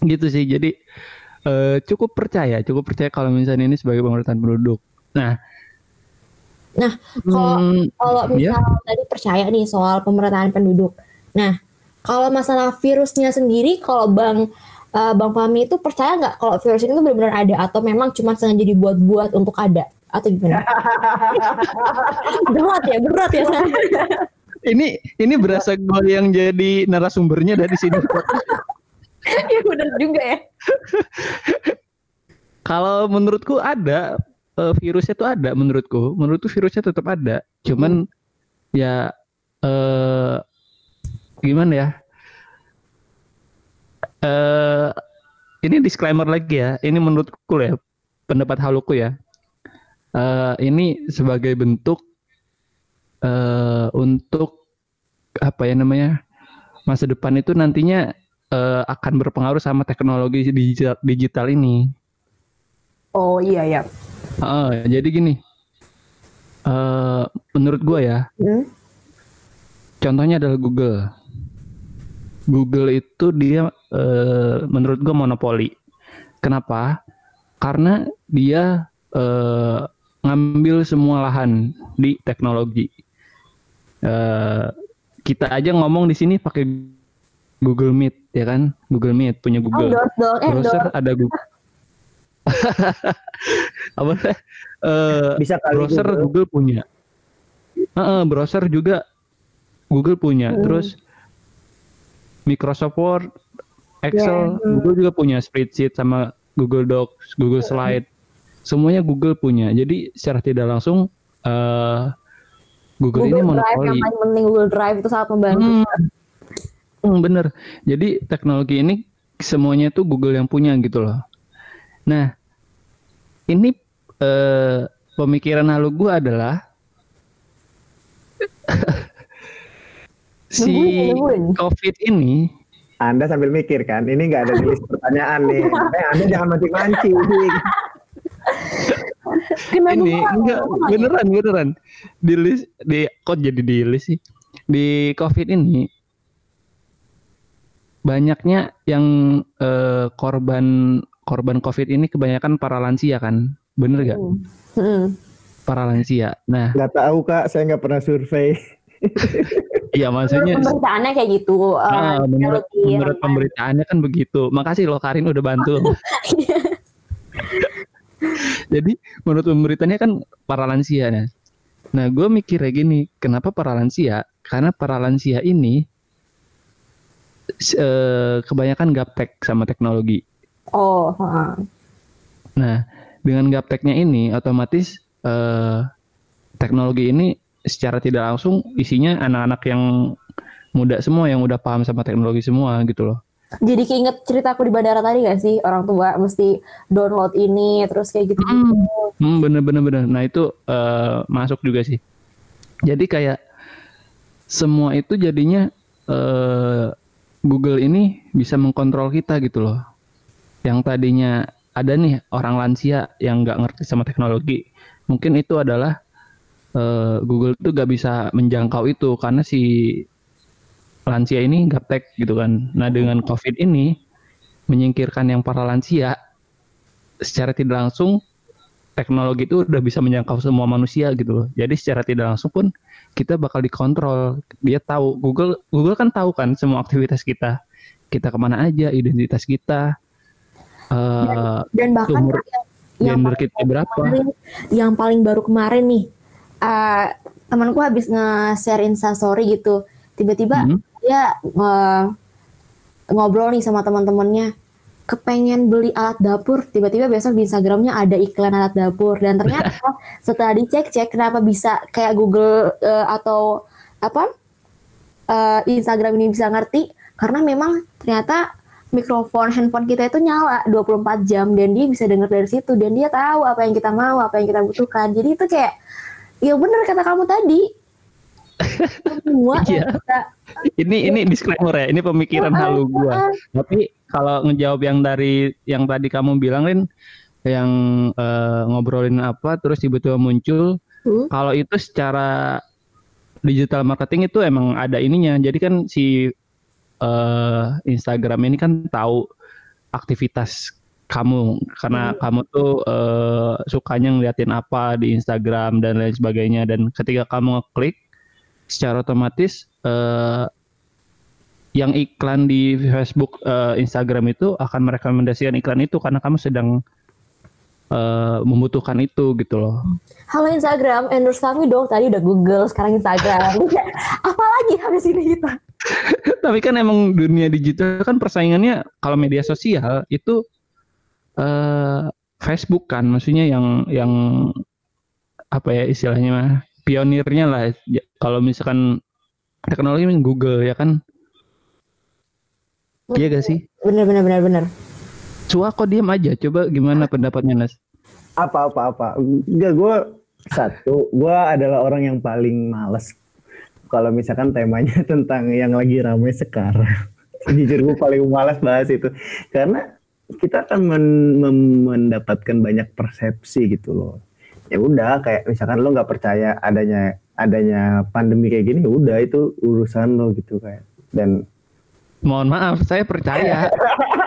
gitu 0.08 0.26
sih. 0.32 0.48
Jadi 0.48 0.80
uh, 1.44 1.78
cukup 1.84 2.16
percaya, 2.16 2.64
cukup 2.64 2.88
percaya 2.88 3.12
kalau 3.12 3.28
misalnya 3.30 3.68
ini 3.68 3.76
sebagai 3.76 4.00
pemerintahan 4.00 4.40
penduduk. 4.40 4.80
Nah, 5.14 5.38
nah 6.74 6.98
kalau 7.22 7.54
hmm, 7.60 7.84
kalau 8.00 8.24
ya. 8.40 8.56
misal 8.56 8.64
ya. 8.64 8.82
tadi 8.88 9.04
percaya 9.06 9.46
nih 9.52 9.66
soal 9.68 10.02
pemerintahan 10.08 10.56
penduduk. 10.56 10.96
Nah, 11.36 11.60
kalau 12.02 12.32
masalah 12.32 12.72
virusnya 12.80 13.36
sendiri, 13.36 13.84
kalau 13.84 14.08
bang 14.08 14.48
uh, 14.96 15.14
bang 15.14 15.32
Fahmi 15.36 15.60
itu 15.68 15.76
percaya 15.80 16.16
nggak 16.16 16.36
kalau 16.40 16.56
virus 16.64 16.82
ini 16.88 16.96
tuh 16.96 17.04
benar-benar 17.04 17.34
ada 17.44 17.56
atau 17.68 17.80
memang 17.84 18.16
cuma 18.16 18.40
sengaja 18.40 18.64
dibuat-buat 18.64 19.36
untuk 19.36 19.56
ada 19.60 19.88
atau 20.14 20.30
gimana? 20.30 20.62
berat 22.54 22.84
ya, 22.88 22.98
berat 23.02 23.32
ya. 23.34 23.44
ini 24.68 25.00
ini 25.20 25.34
berasa 25.36 25.76
gue 25.76 26.02
yang 26.08 26.32
jadi 26.32 26.88
narasumbernya 26.88 27.60
dari 27.60 27.76
sini. 27.76 28.00
Iya 29.24 29.64
benar 29.64 29.88
juga 30.04 30.20
ya. 30.20 30.38
Kalau 32.68 33.08
menurutku 33.08 33.56
ada 33.56 34.20
eh, 34.60 34.74
virusnya 34.84 35.16
tuh 35.16 35.32
ada 35.32 35.56
menurutku. 35.56 36.12
Menurutku 36.20 36.52
virusnya 36.52 36.92
tetap 36.92 37.08
ada. 37.08 37.40
Cuman 37.64 38.04
ya 38.76 39.16
eh 39.64 40.38
gimana 41.40 41.72
ya? 41.72 41.88
Eh 44.28 44.92
ini 45.64 45.80
disclaimer 45.80 46.28
lagi 46.28 46.60
ya. 46.60 46.76
Ini 46.84 47.00
menurutku 47.00 47.56
ya 47.64 47.80
pendapat 48.28 48.60
haluku 48.60 49.00
ya. 49.00 49.16
Eh 50.12 50.56
ini 50.68 51.00
sebagai 51.08 51.56
bentuk 51.56 52.04
eh 53.24 53.88
untuk 53.96 54.68
apa 55.42 55.66
ya 55.66 55.74
namanya 55.74 56.10
masa 56.86 57.08
depan 57.08 57.40
itu 57.40 57.56
nantinya 57.56 58.12
eh, 58.52 58.84
akan 58.86 59.14
berpengaruh 59.24 59.62
sama 59.64 59.88
teknologi 59.88 60.52
digital, 60.52 61.00
digital 61.02 61.48
ini. 61.50 61.90
Oh 63.14 63.38
iya 63.42 63.64
ya. 63.66 63.82
Heeh, 64.42 64.90
jadi 64.90 65.08
gini, 65.14 65.34
eh 66.66 67.24
menurut 67.56 67.82
gue 67.84 68.00
ya, 68.04 68.20
Hmm? 68.42 68.64
contohnya 70.02 70.36
adalah 70.42 70.58
Google. 70.60 70.98
Google 72.44 72.92
itu 72.92 73.32
dia 73.32 73.72
eh, 73.94 74.58
menurut 74.68 75.00
gue 75.00 75.16
monopoli. 75.16 75.70
Kenapa? 76.44 77.00
Karena 77.62 78.04
dia 78.28 78.92
eh, 79.16 79.82
ngambil 80.24 80.84
semua 80.84 81.24
lahan 81.30 81.72
di 81.96 82.20
teknologi. 82.28 82.92
Eh, 84.04 84.66
kita 85.24 85.48
aja 85.48 85.72
ngomong 85.72 86.12
di 86.12 86.16
sini 86.16 86.36
pakai 86.36 86.68
Google 87.64 87.96
Meet, 87.96 88.36
ya 88.36 88.44
kan? 88.44 88.76
Google 88.92 89.16
Meet 89.16 89.40
punya 89.40 89.64
Google. 89.64 89.96
Endorse 89.96 90.20
dong, 90.20 90.40
Browser 90.44 90.84
ada 90.92 91.12
Google. 91.16 91.44
Apa? 94.00 94.12
Eh, 94.84 95.32
Bisa 95.40 95.56
kali 95.64 95.80
browser 95.80 96.04
Google. 96.04 96.24
Google, 96.28 96.48
punya. 96.52 96.82
Heeh, 97.96 98.22
browser 98.28 98.64
juga 98.68 99.08
Google 99.88 100.20
punya. 100.20 100.52
Hmm. 100.52 100.60
Terus 100.60 101.00
Microsoft 102.44 103.00
Word, 103.00 103.32
Excel, 104.04 104.28
Ya, 104.28 104.60
hmm. 104.60 104.72
Google 104.84 104.96
juga 105.00 105.12
punya 105.16 105.38
spreadsheet 105.40 105.96
sama 105.96 106.36
Google 106.60 106.84
Docs, 106.84 107.40
Google 107.40 107.64
Slide. 107.64 108.04
Semuanya 108.68 109.00
Google 109.00 109.40
punya. 109.40 109.72
Jadi 109.72 110.12
secara 110.12 110.44
tidak 110.44 110.68
langsung 110.68 111.08
eh 111.48 112.04
Google, 113.02 113.26
ini 113.26 113.32
Google 113.42 113.58
Drive 113.58 113.74
yang 113.82 113.82
monopoli. 113.82 114.02
paling 114.02 114.20
penting 114.22 114.44
Google 114.46 114.70
Drive 114.70 114.98
itu 115.02 115.10
sangat 115.10 115.28
membantu. 115.34 115.66
Hmm. 115.66 115.84
Hmm, 117.04 117.20
bener. 117.20 117.46
Jadi 117.84 118.24
teknologi 118.32 118.80
ini 118.80 119.04
semuanya 119.44 119.92
tuh 119.92 120.08
Google 120.08 120.40
yang 120.40 120.48
punya 120.48 120.72
gitu 120.80 121.04
loh. 121.04 121.20
Nah, 122.08 122.32
ini 123.52 123.76
eh, 124.24 124.88
pemikiran 125.20 125.68
halu 125.68 125.92
gue 125.92 126.12
adalah 126.12 126.64
si. 130.54 131.12
COVID 131.60 131.96
ini 132.08 132.48
Anda 133.04 133.28
sambil 133.28 133.52
mikir 133.52 133.84
kan, 133.84 134.08
ini 134.08 134.32
nggak 134.32 134.48
ada 134.48 134.54
di 134.56 134.64
list 134.64 134.88
pertanyaan 134.88 135.44
nih. 135.44 135.68
Eh, 136.00 136.06
Anda 136.16 136.24
jangan 136.32 136.48
mancing-mancing. 136.56 137.18
Kenapa 139.72 139.96
ini 139.96 140.20
gua 140.20 140.30
enggak 140.36 140.60
beneran 140.92 141.28
beneran. 141.32 141.70
Di 142.20 142.36
list 142.36 142.68
di 142.84 143.08
kok 143.24 143.40
jadi 143.40 143.62
di 143.64 143.78
list 143.88 144.12
sih? 144.12 144.20
Di 144.68 145.12
covid 145.16 145.48
ini 145.48 145.88
banyaknya 148.04 148.76
yang 148.84 149.06
eh, 149.58 150.12
korban 150.20 150.66
korban 151.24 151.64
covid 151.64 151.88
ini 151.88 152.12
kebanyakan 152.12 152.60
para 152.60 152.78
lansia 152.78 153.18
kan? 153.18 153.56
Bener 153.74 154.06
gak 154.06 154.20
Hmm. 154.20 154.38
Hmm. 154.78 155.06
para 155.64 155.88
lansia 155.88 156.36
nah. 156.46 156.76
Nggak 156.76 156.94
tahu 156.94 157.18
kak, 157.24 157.48
saya 157.48 157.64
nggak 157.66 157.82
pernah 157.82 158.04
survei. 158.04 158.60
iya 159.98 160.08
maksudnya 160.08 160.60
Pemberitaannya 160.60 161.12
kayak 161.12 161.30
gitu. 161.42 161.76
eh, 161.76 161.88
ah, 161.88 162.24
menurut 162.28 162.64
menurut 162.76 163.18
pemberitaannya 163.20 163.84
kan 163.88 163.98
begitu. 164.00 164.52
Makasih 164.52 164.88
loh 164.88 165.00
Karin 165.00 165.28
udah 165.28 165.44
bantu 165.44 165.80
jadi 168.74 168.92
menurut 169.28 169.46
pemberitaannya 169.46 170.00
kan 170.00 170.12
para 170.48 170.66
lansia 170.66 171.12
nah 171.12 171.26
nah 171.94 172.06
gue 172.10 172.26
mikirnya 172.26 172.72
gini 172.74 173.00
kenapa 173.22 173.54
para 173.54 173.78
lansia 173.78 174.26
karena 174.42 174.74
para 174.74 174.98
lansia 174.98 175.40
ini 175.46 175.86
eh, 177.78 178.38
kebanyakan 178.42 178.96
gaptek 178.96 179.38
sama 179.46 179.64
teknologi. 179.68 180.26
Oh, 180.72 181.12
heeh. 181.20 181.50
nah 182.54 182.86
dengan 183.26 183.50
gapteknya 183.50 183.98
ini 183.98 184.34
otomatis 184.34 184.98
eh, 185.26 185.80
teknologi 186.58 187.10
ini 187.10 187.38
secara 187.64 187.98
tidak 188.04 188.36
langsung 188.36 188.62
isinya 188.76 189.18
anak-anak 189.24 189.62
yang 189.68 189.82
muda 190.76 191.00
semua 191.00 191.30
yang 191.30 191.40
udah 191.42 191.58
paham 191.58 191.86
sama 191.86 192.04
teknologi 192.04 192.44
semua 192.44 192.82
gitu 192.84 193.14
loh 193.14 193.20
Jadi 193.62 193.84
keinget 193.86 194.26
ceritaku 194.26 194.66
di 194.66 194.72
bandara 194.74 195.04
tadi 195.06 195.28
gak 195.28 195.40
sih? 195.42 195.62
Orang 195.62 195.86
tua 195.86 196.18
mesti 196.18 196.58
download 196.90 197.38
ini 197.38 197.86
terus 197.86 198.10
kayak 198.10 198.34
gitu. 198.34 198.42
Hmm, 199.22 199.38
bener 199.44 199.62
bener 199.62 199.82
bener. 199.86 200.04
Nah 200.10 200.26
itu 200.26 200.50
eh, 200.66 201.22
masuk 201.30 201.62
juga 201.62 201.86
sih. 201.86 202.02
Jadi 202.82 203.06
kayak 203.06 203.40
semua 204.50 204.98
itu 204.98 205.14
jadinya 205.20 205.70
eh, 206.10 206.88
Google 207.44 207.78
ini 207.84 208.24
bisa 208.34 208.58
mengkontrol 208.58 209.14
kita 209.14 209.38
gitu 209.44 209.62
loh. 209.62 209.84
Yang 210.64 210.80
tadinya 210.88 211.44
ada 211.74 211.94
nih 211.98 212.24
orang 212.32 212.56
lansia 212.58 213.12
yang 213.20 213.44
nggak 213.44 213.60
ngerti 213.60 213.82
sama 213.84 214.06
teknologi, 214.08 214.64
mungkin 215.10 215.36
itu 215.36 215.60
adalah 215.60 216.00
eh, 216.74 217.18
Google 217.22 217.58
tuh 217.60 217.74
gak 217.74 217.90
bisa 217.90 218.30
menjangkau 218.32 218.88
itu 218.90 219.14
karena 219.20 219.42
si 219.46 219.62
lansia 221.04 221.44
ini 221.44 221.68
gaptek 221.68 222.16
gitu 222.16 222.40
kan. 222.40 222.72
Nah 222.76 222.88
dengan 222.88 223.20
COVID 223.24 223.60
ini 223.60 224.00
menyingkirkan 224.72 225.28
yang 225.28 225.44
para 225.44 225.68
lansia 225.68 226.16
secara 227.20 227.52
tidak 227.52 227.88
langsung 227.88 228.24
teknologi 228.94 229.50
itu 229.50 229.66
udah 229.66 229.82
bisa 229.82 230.00
menjangkau 230.00 230.40
semua 230.40 230.70
manusia 230.70 231.12
gitu 231.18 231.32
loh. 231.44 231.48
Jadi 231.58 231.74
secara 231.76 232.06
tidak 232.06 232.36
langsung 232.36 232.52
pun 232.54 232.66
kita 233.18 233.36
bakal 233.36 233.60
dikontrol. 233.60 234.40
Dia 234.62 234.80
tahu 234.80 235.18
Google 235.20 235.60
Google 235.74 235.98
kan 235.98 236.14
tahu 236.14 236.32
kan 236.32 236.54
semua 236.56 236.82
aktivitas 236.86 237.26
kita. 237.26 237.60
Kita 238.14 238.30
ke 238.30 238.38
mana 238.38 238.70
aja, 238.70 238.94
identitas 238.94 239.42
kita, 239.42 239.98
eh 240.94 241.60
Dan 241.74 241.98
bahkan 241.98 242.30
Umur 242.30 242.46
yang, 242.46 242.66
yang 243.02 243.18
gender 243.26 243.36
kita 243.42 243.62
berapa. 243.66 243.90
kemarin, 243.90 244.28
yang 244.70 244.92
paling 244.94 245.26
baru 245.26 245.42
kemarin 245.42 245.84
nih, 245.90 246.04
eh, 246.62 247.08
temanku 247.50 247.82
habis 247.82 248.06
nge-share 248.06 248.86
instastory 248.86 249.58
gitu, 249.58 249.82
tiba-tiba 250.14 250.62
Hmm. 250.62 250.78
Dia 251.04 251.36
eh, 251.44 252.04
ngobrol 253.12 253.52
nih 253.52 253.60
sama 253.60 253.84
teman-temannya, 253.84 254.56
kepengen 255.04 255.68
beli 255.68 255.92
alat 255.92 256.16
dapur, 256.24 256.64
tiba-tiba 256.64 257.12
besok 257.12 257.36
di 257.36 257.44
Instagramnya 257.44 257.92
ada 257.92 258.16
iklan 258.16 258.56
alat 258.56 258.74
dapur. 258.74 259.20
Dan 259.20 259.36
ternyata 259.36 259.76
setelah 260.26 260.56
dicek-cek 260.56 261.12
kenapa 261.12 261.44
bisa 261.44 261.84
kayak 261.92 262.16
Google 262.16 262.72
eh, 262.80 263.06
atau 263.12 263.68
apa 264.00 264.32
eh, 265.28 265.62
Instagram 265.68 266.16
ini 266.16 266.32
bisa 266.32 266.48
ngerti? 266.48 266.88
Karena 267.20 267.44
memang 267.44 267.84
ternyata 268.00 268.56
mikrofon 268.94 269.50
handphone 269.50 269.90
kita 269.90 270.08
itu 270.08 270.24
nyala 270.24 270.64
24 270.72 271.28
jam. 271.28 271.52
Dan 271.52 271.76
dia 271.76 271.86
bisa 271.92 272.08
dengar 272.08 272.32
dari 272.32 272.48
situ. 272.48 272.80
Dan 272.80 272.96
dia 272.96 273.12
tahu 273.12 273.44
apa 273.44 273.68
yang 273.68 273.74
kita 273.76 273.92
mau, 273.92 274.24
apa 274.24 274.40
yang 274.40 274.48
kita 274.48 274.62
butuhkan. 274.64 275.12
Jadi 275.12 275.30
itu 275.36 275.46
kayak 275.50 275.74
ya 276.40 276.56
benar 276.56 276.88
kata 276.88 277.02
kamu 277.04 277.24
tadi. 277.28 277.83
Semua 279.24 279.64
Iya. 279.66 279.98
kita 279.98 280.20
Ini 280.78 280.98
ini 281.10 281.20
disclaimer 281.26 281.74
ya, 281.74 281.88
ini 281.90 282.00
pemikiran 282.00 282.54
halu 282.54 282.86
gua. 282.88 283.34
Tapi 283.52 283.90
kalau 284.08 284.46
ngejawab 284.46 284.82
yang 284.86 285.02
dari 285.02 285.52
yang 285.66 285.90
tadi 285.90 286.08
kamu 286.08 286.38
bilang 286.38 286.64
Rin 286.70 286.82
yang 287.44 287.70
eh, 288.16 288.62
ngobrolin 288.70 289.20
apa 289.20 289.60
terus 289.60 289.82
tiba-tiba 289.84 290.16
muncul 290.16 290.80
Hmm. 291.04 291.28
kalau 291.28 291.52
itu 291.52 291.76
secara 291.76 292.64
digital 293.44 293.84
marketing 293.84 294.32
itu 294.32 294.40
emang 294.40 294.80
ada 294.80 294.96
ininya. 295.04 295.36
Jadi 295.36 295.58
kan 295.60 295.74
si 295.92 296.32
eh, 297.04 297.66
Instagram 297.84 298.48
ini 298.48 298.56
kan 298.56 298.88
tahu 298.88 299.28
aktivitas 299.92 300.72
kamu 301.12 301.60
karena 301.84 302.16
kamu 302.18 302.42
tuh 302.50 302.80
eh, 302.88 303.56
sukanya 303.68 304.16
ngeliatin 304.16 304.50
apa 304.56 304.96
di 304.96 305.12
Instagram 305.12 305.84
dan 305.84 306.00
lain 306.00 306.16
sebagainya 306.16 306.64
dan 306.64 306.88
ketika 306.96 307.28
kamu 307.28 307.60
ngeklik 307.60 308.00
secara 308.74 309.06
otomatis 309.06 309.70
eh, 309.86 310.46
yang 311.78 311.94
iklan 311.94 312.50
di 312.50 312.78
Facebook, 312.78 313.38
eh, 313.46 313.78
Instagram 313.78 314.34
itu 314.34 314.58
akan 314.58 314.90
merekomendasikan 314.90 315.54
iklan 315.58 315.86
itu 315.86 316.02
karena 316.02 316.18
kamu 316.18 316.38
sedang 316.42 316.82
uh, 317.94 318.40
membutuhkan 318.42 318.98
itu 319.02 319.38
gitu 319.38 319.56
loh. 319.62 319.86
Halo 320.30 320.50
Instagram, 320.50 321.14
endorse 321.14 321.42
kami 321.42 321.70
dong. 321.70 321.86
Tadi 321.86 322.10
udah 322.10 322.22
Google, 322.22 322.66
sekarang 322.66 322.98
Instagram. 322.98 323.70
Apalagi 324.30 324.76
habis 324.82 325.04
ini 325.06 325.38
kita. 325.38 325.62
Tapi 326.46 326.60
kan 326.64 326.80
emang 326.80 327.14
dunia 327.14 327.48
digital 327.52 328.02
kan 328.02 328.18
persaingannya 328.18 328.82
kalau 329.04 329.18
media 329.20 329.46
sosial 329.46 330.08
itu 330.10 330.42
uh, 331.38 332.10
Facebook 332.42 332.90
kan, 332.90 333.08
maksudnya 333.08 333.48
yang 333.48 333.88
yang 333.88 334.12
apa 335.54 335.70
ya 335.70 335.84
istilahnya 335.86 336.30
mah 336.34 336.50
pionirnya 336.84 337.46
lah. 337.48 337.62
Ya, 337.88 338.04
kalau 338.20 338.40
misalkan 338.44 339.00
teknologi 339.66 340.08
Google 340.20 340.64
ya 340.64 340.76
kan. 340.76 341.00
Iya 343.14 343.28
gak 343.40 343.46
sih? 343.48 343.68
Bener 343.84 344.08
bener 344.08 344.24
bener 344.24 344.42
bener. 344.44 344.64
Cua 345.52 345.72
kok 345.76 345.92
diem 345.92 346.08
aja. 346.08 346.36
Coba 346.40 346.72
gimana 346.72 347.08
pendapatnya 347.08 347.66
Nas? 347.66 347.76
Apa 348.40 348.72
apa 348.72 348.96
apa. 348.96 349.08
Enggak 349.20 349.74
gue 349.76 349.96
satu, 350.52 351.08
gue 351.12 351.36
adalah 351.36 351.88
orang 351.88 352.04
yang 352.04 352.18
paling 352.20 352.72
males 352.72 353.16
kalau 353.94 354.10
misalkan 354.10 354.50
temanya 354.50 355.06
tentang 355.12 355.54
yang 355.54 355.78
lagi 355.78 356.02
ramai 356.02 356.34
sekarang. 356.34 356.90
Jujur 357.54 357.92
gue 357.92 357.96
paling 358.00 358.24
malas 358.26 358.58
bahas 358.64 358.90
itu 358.90 359.12
karena 359.54 360.00
kita 360.40 360.66
akan 360.66 360.80
men 360.88 361.06
men 361.38 361.58
mendapatkan 361.86 362.58
banyak 362.58 362.88
persepsi 362.98 363.70
gitu 363.78 363.94
loh. 363.94 364.14
Ya 364.74 364.82
udah 364.82 365.22
kayak 365.22 365.46
misalkan 365.46 365.86
lo 365.86 365.94
nggak 365.94 366.10
percaya 366.10 366.58
adanya 366.66 367.22
adanya 367.38 368.02
pandemi 368.10 368.50
kayak 368.50 368.74
gini, 368.74 368.82
ya 368.82 368.90
udah 368.90 369.18
itu 369.22 369.54
urusan 369.62 370.18
lo 370.18 370.34
gitu 370.34 370.58
kayak. 370.58 370.82
Dan 371.14 371.46
mohon 372.26 372.50
maaf, 372.50 372.82
saya 372.82 373.06
percaya. 373.06 373.70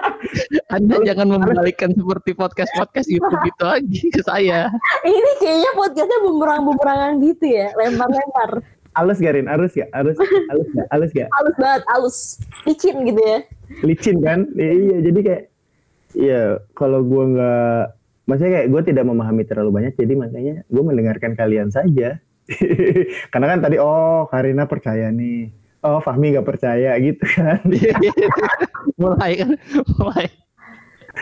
Anda 0.74 1.02
jangan 1.02 1.34
membalikkan 1.34 1.90
seperti 1.98 2.38
podcast-podcast 2.38 3.08
YouTube 3.10 3.42
itu 3.42 3.62
lagi 3.66 4.00
ke 4.10 4.22
saya. 4.22 4.70
Ini 5.02 5.30
kayaknya 5.42 5.70
podcastnya 5.74 6.18
bumerang-bumerangan 6.22 7.12
gitu 7.26 7.46
ya, 7.50 7.74
lempar-lempar. 7.74 8.62
Alus 8.96 9.18
Garin, 9.20 9.50
arus 9.50 9.74
ya, 9.76 9.90
arus, 9.92 10.16
alus 10.22 10.70
ya, 10.72 10.84
alus 10.94 11.12
ya. 11.12 11.26
Alus 11.42 11.54
banget, 11.58 11.82
alus, 11.90 12.16
licin 12.64 12.96
gitu 13.02 13.20
ya. 13.20 13.38
Licin 13.84 14.16
kan? 14.22 14.48
Ya, 14.56 14.72
iya, 14.72 14.96
jadi 15.04 15.18
kayak, 15.20 15.42
iya 16.16 16.42
kalau 16.72 17.04
gue 17.04 17.24
nggak, 17.36 17.95
maksudnya 18.26 18.52
kayak 18.60 18.68
gue 18.74 18.82
tidak 18.92 19.04
memahami 19.06 19.42
terlalu 19.46 19.70
banyak, 19.82 19.94
jadi 19.94 20.14
makanya 20.18 20.54
gue 20.66 20.82
mendengarkan 20.82 21.32
kalian 21.38 21.70
saja. 21.70 22.18
Karena 23.32 23.46
kan 23.54 23.58
tadi, 23.62 23.78
oh 23.78 24.26
Karina 24.30 24.66
percaya 24.70 25.10
nih. 25.10 25.50
Oh 25.86 26.02
Fahmi 26.02 26.34
gak 26.34 26.46
percaya 26.46 26.98
gitu 26.98 27.22
kan. 27.22 27.62
Mulai 29.02 29.32
kan 29.38 29.50
mulai. 30.02 30.26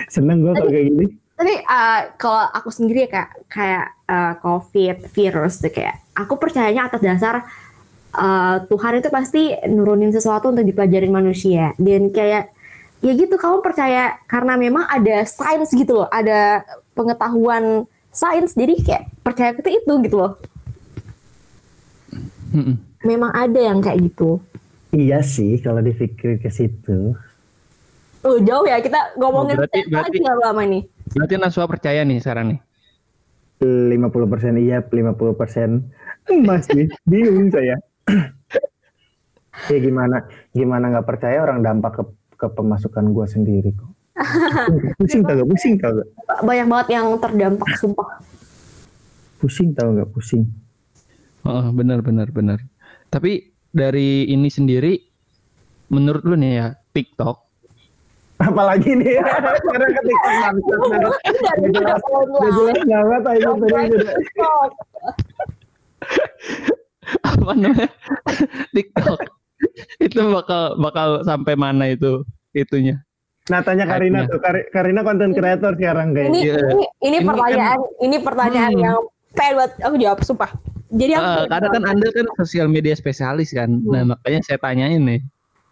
Seneng 0.09 0.40
gue 0.40 0.52
kalau 0.57 0.70
kayak 0.72 0.86
gini. 0.88 1.07
tapi 1.34 1.50
uh, 1.66 2.14
kalau 2.14 2.46
aku 2.55 2.70
sendiri 2.70 3.11
ya 3.11 3.11
kak 3.11 3.28
kayak 3.50 3.90
uh, 4.07 4.38
covid 4.38 5.02
virus 5.11 5.59
tuh 5.59 5.74
kayak 5.74 5.98
aku 6.14 6.38
percayanya 6.38 6.86
atas 6.86 7.02
dasar 7.02 7.42
uh, 8.14 8.62
Tuhan 8.70 9.02
itu 9.02 9.11
pasti 9.11 9.50
nurunin 9.66 10.14
sesuatu 10.14 10.55
untuk 10.55 10.62
dipelajarin 10.62 11.11
manusia. 11.11 11.74
Dan 11.74 12.14
kayak 12.14 12.55
ya 13.02 13.12
gitu 13.12 13.34
kamu 13.36 13.61
percaya 13.61 14.16
karena 14.30 14.55
memang 14.57 14.86
ada 14.88 15.26
sains 15.28 15.74
gitu 15.74 16.00
loh 16.00 16.09
ada 16.09 16.64
pengetahuan 16.95 17.84
sains 18.14 18.55
jadi 18.55 18.74
kayak 18.78 19.03
percaya 19.26 19.51
itu 19.55 19.70
itu 19.82 19.92
gitu 20.07 20.16
loh 20.22 20.38
memang 23.05 23.30
ada 23.34 23.61
yang 23.61 23.78
kayak 23.84 24.11
gitu. 24.11 24.40
Iya 24.95 25.20
sih 25.26 25.59
kalau 25.61 25.82
dipikir 25.82 26.38
ke 26.40 26.49
situ. 26.49 27.14
Oh 28.24 28.38
jauh 28.40 28.64
ya 28.64 28.80
kita 28.80 29.18
ngomongin 29.20 29.61
oh, 29.61 29.66
berarti, 29.66 29.80
berarti, 29.90 30.18
lagi 30.22 30.40
lama 30.40 30.62
nih. 30.64 30.82
Berarti 31.12 31.34
Naswa 31.36 31.68
percaya 31.68 32.01
nih 32.07 32.18
sekarang 32.22 32.57
nih. 32.57 32.61
50% 33.64 34.61
iya, 34.61 34.82
50% 34.82 36.42
masih 36.42 36.90
bingung 37.11 37.53
saya. 37.53 37.76
ya 39.70 39.78
gimana 39.78 40.26
gimana 40.51 40.90
nggak 40.90 41.07
percaya 41.07 41.38
orang 41.40 41.62
dampak 41.62 41.92
ke, 41.95 42.03
ke 42.34 42.47
pemasukan 42.51 43.05
gue 43.12 43.26
sendiri 43.28 43.70
kok. 43.76 43.92
pusing 45.03 45.26
tau 45.26 45.34
gak 45.42 45.49
pusing 45.51 45.74
tau 45.74 45.90
gak? 45.90 46.09
Banyak 46.43 46.66
banget 46.66 46.89
yang 46.97 47.07
terdampak 47.20 47.70
sumpah. 47.78 48.18
Pusing 49.39 49.76
tau 49.76 49.93
gak 49.95 50.11
pusing. 50.11 50.49
Oh 51.45 51.68
benar 51.70 52.01
benar 52.01 52.32
benar. 52.32 52.59
Tapi 53.12 53.53
dari 53.74 54.24
ini 54.30 54.49
sendiri, 54.49 54.97
menurut 55.93 56.22
lu 56.24 56.35
nih 56.39 56.53
ya, 56.57 56.66
TikTok. 56.95 57.37
Apalagi 58.41 58.91
nih, 58.97 59.20
karena 59.68 59.87
ke 59.93 60.03
TikTok 60.03 60.35
langsung. 60.41 60.80
jelas, 61.74 62.01
jelas 62.03 62.80
banget 62.87 63.22
aja 63.28 63.51
tadi 63.55 63.97
Apa 67.22 67.53
namanya? 67.53 67.89
TikTok. 68.74 69.20
itu 69.97 70.20
bakal 70.28 70.76
bakal 70.76 71.09
sampai 71.24 71.55
mana 71.57 71.93
itu 71.93 72.24
itunya? 72.53 73.01
Nah 73.45 73.61
tanya 73.61 73.84
Karina 73.84 74.24
tuh, 74.24 74.40
Karina 74.72 75.05
konten 75.05 75.36
kreator 75.36 75.76
sekarang 75.76 76.16
kayaknya. 76.16 76.32
Ini, 76.32 76.40
ini, 76.49 76.64
ini, 76.64 76.86
ini 77.05 77.18
pertanyaan, 77.20 77.76
kan, 77.76 78.01
ini 78.01 78.16
pertanyaan 78.24 78.72
hmm. 78.72 78.84
yang 78.88 78.99
pengen 79.36 79.53
buat 79.61 79.72
aku 79.84 79.95
jawab, 80.01 80.18
sumpah. 80.24 80.51
Jadi 80.95 81.12
aku 81.12 81.28
uh, 81.28 81.45
karena 81.53 81.68
kan 81.68 81.84
Anda 81.84 82.09
kan 82.09 82.26
sosial 82.40 82.66
media 82.72 82.97
spesialis 82.97 83.53
kan. 83.53 83.68
Hmm. 83.68 83.92
Nah, 83.92 84.03
makanya 84.16 84.40
saya 84.49 84.57
tanyain 84.57 85.03
nih. 85.03 85.20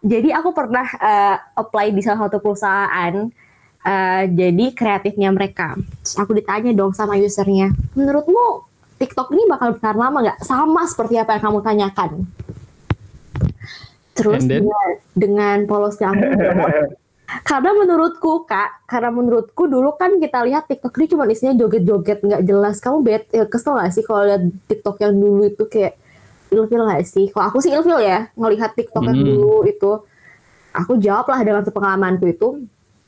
Jadi 0.05 0.29
aku 0.29 0.53
pernah 0.53 0.85
uh, 0.85 1.37
apply 1.57 1.95
di 1.95 2.05
salah 2.05 2.29
satu 2.29 2.37
perusahaan 2.43 3.13
uh, 3.81 4.23
jadi 4.29 4.65
kreatifnya 4.77 5.33
mereka. 5.33 5.73
Terus 6.05 6.15
aku 6.21 6.37
ditanya 6.37 6.77
dong 6.77 6.93
sama 6.93 7.17
usernya, 7.17 7.73
menurutmu 7.97 8.69
TikTok 9.01 9.33
ini 9.33 9.49
bakal 9.49 9.73
bertahan 9.73 9.97
lama 9.97 10.17
nggak? 10.21 10.39
Sama 10.45 10.85
seperti 10.85 11.17
apa 11.17 11.41
yang 11.41 11.43
kamu 11.49 11.59
tanyakan. 11.65 12.11
Terus 14.13 14.45
dengan, 14.45 14.89
dengan 15.17 15.57
polos 15.65 15.97
kamu 15.97 16.21
karena 17.41 17.73
menurutku 17.73 18.45
kak, 18.45 18.85
karena 18.85 19.09
menurutku 19.09 19.65
dulu 19.65 19.97
kan 19.97 20.21
kita 20.21 20.45
lihat 20.45 20.69
TikTok 20.69 20.93
ini 21.01 21.05
cuma 21.09 21.25
isinya 21.25 21.57
joget-joget 21.57 22.21
nggak 22.21 22.43
jelas. 22.45 22.77
Kamu 22.77 23.01
bet 23.01 23.25
ya, 23.33 23.49
kesel 23.49 23.73
gak 23.81 23.89
sih 23.89 24.05
kalau 24.05 24.29
lihat 24.29 24.45
TikTok 24.69 25.01
yang 25.01 25.17
dulu 25.17 25.49
itu 25.49 25.65
kayak 25.65 25.97
ilfil 26.53 26.85
gak 26.85 27.03
sih? 27.09 27.33
Kalau 27.33 27.49
aku 27.49 27.57
sih 27.65 27.73
ilfil 27.73 27.97
ya 28.05 28.29
ngelihat 28.37 28.77
TikTok 28.77 29.03
yang 29.09 29.17
hmm. 29.17 29.27
dulu 29.33 29.65
itu. 29.65 29.91
Aku 30.73 30.97
jawab 30.97 31.29
lah 31.29 31.41
dengan 31.41 31.61
pengalamanku 31.65 32.25
itu. 32.29 32.65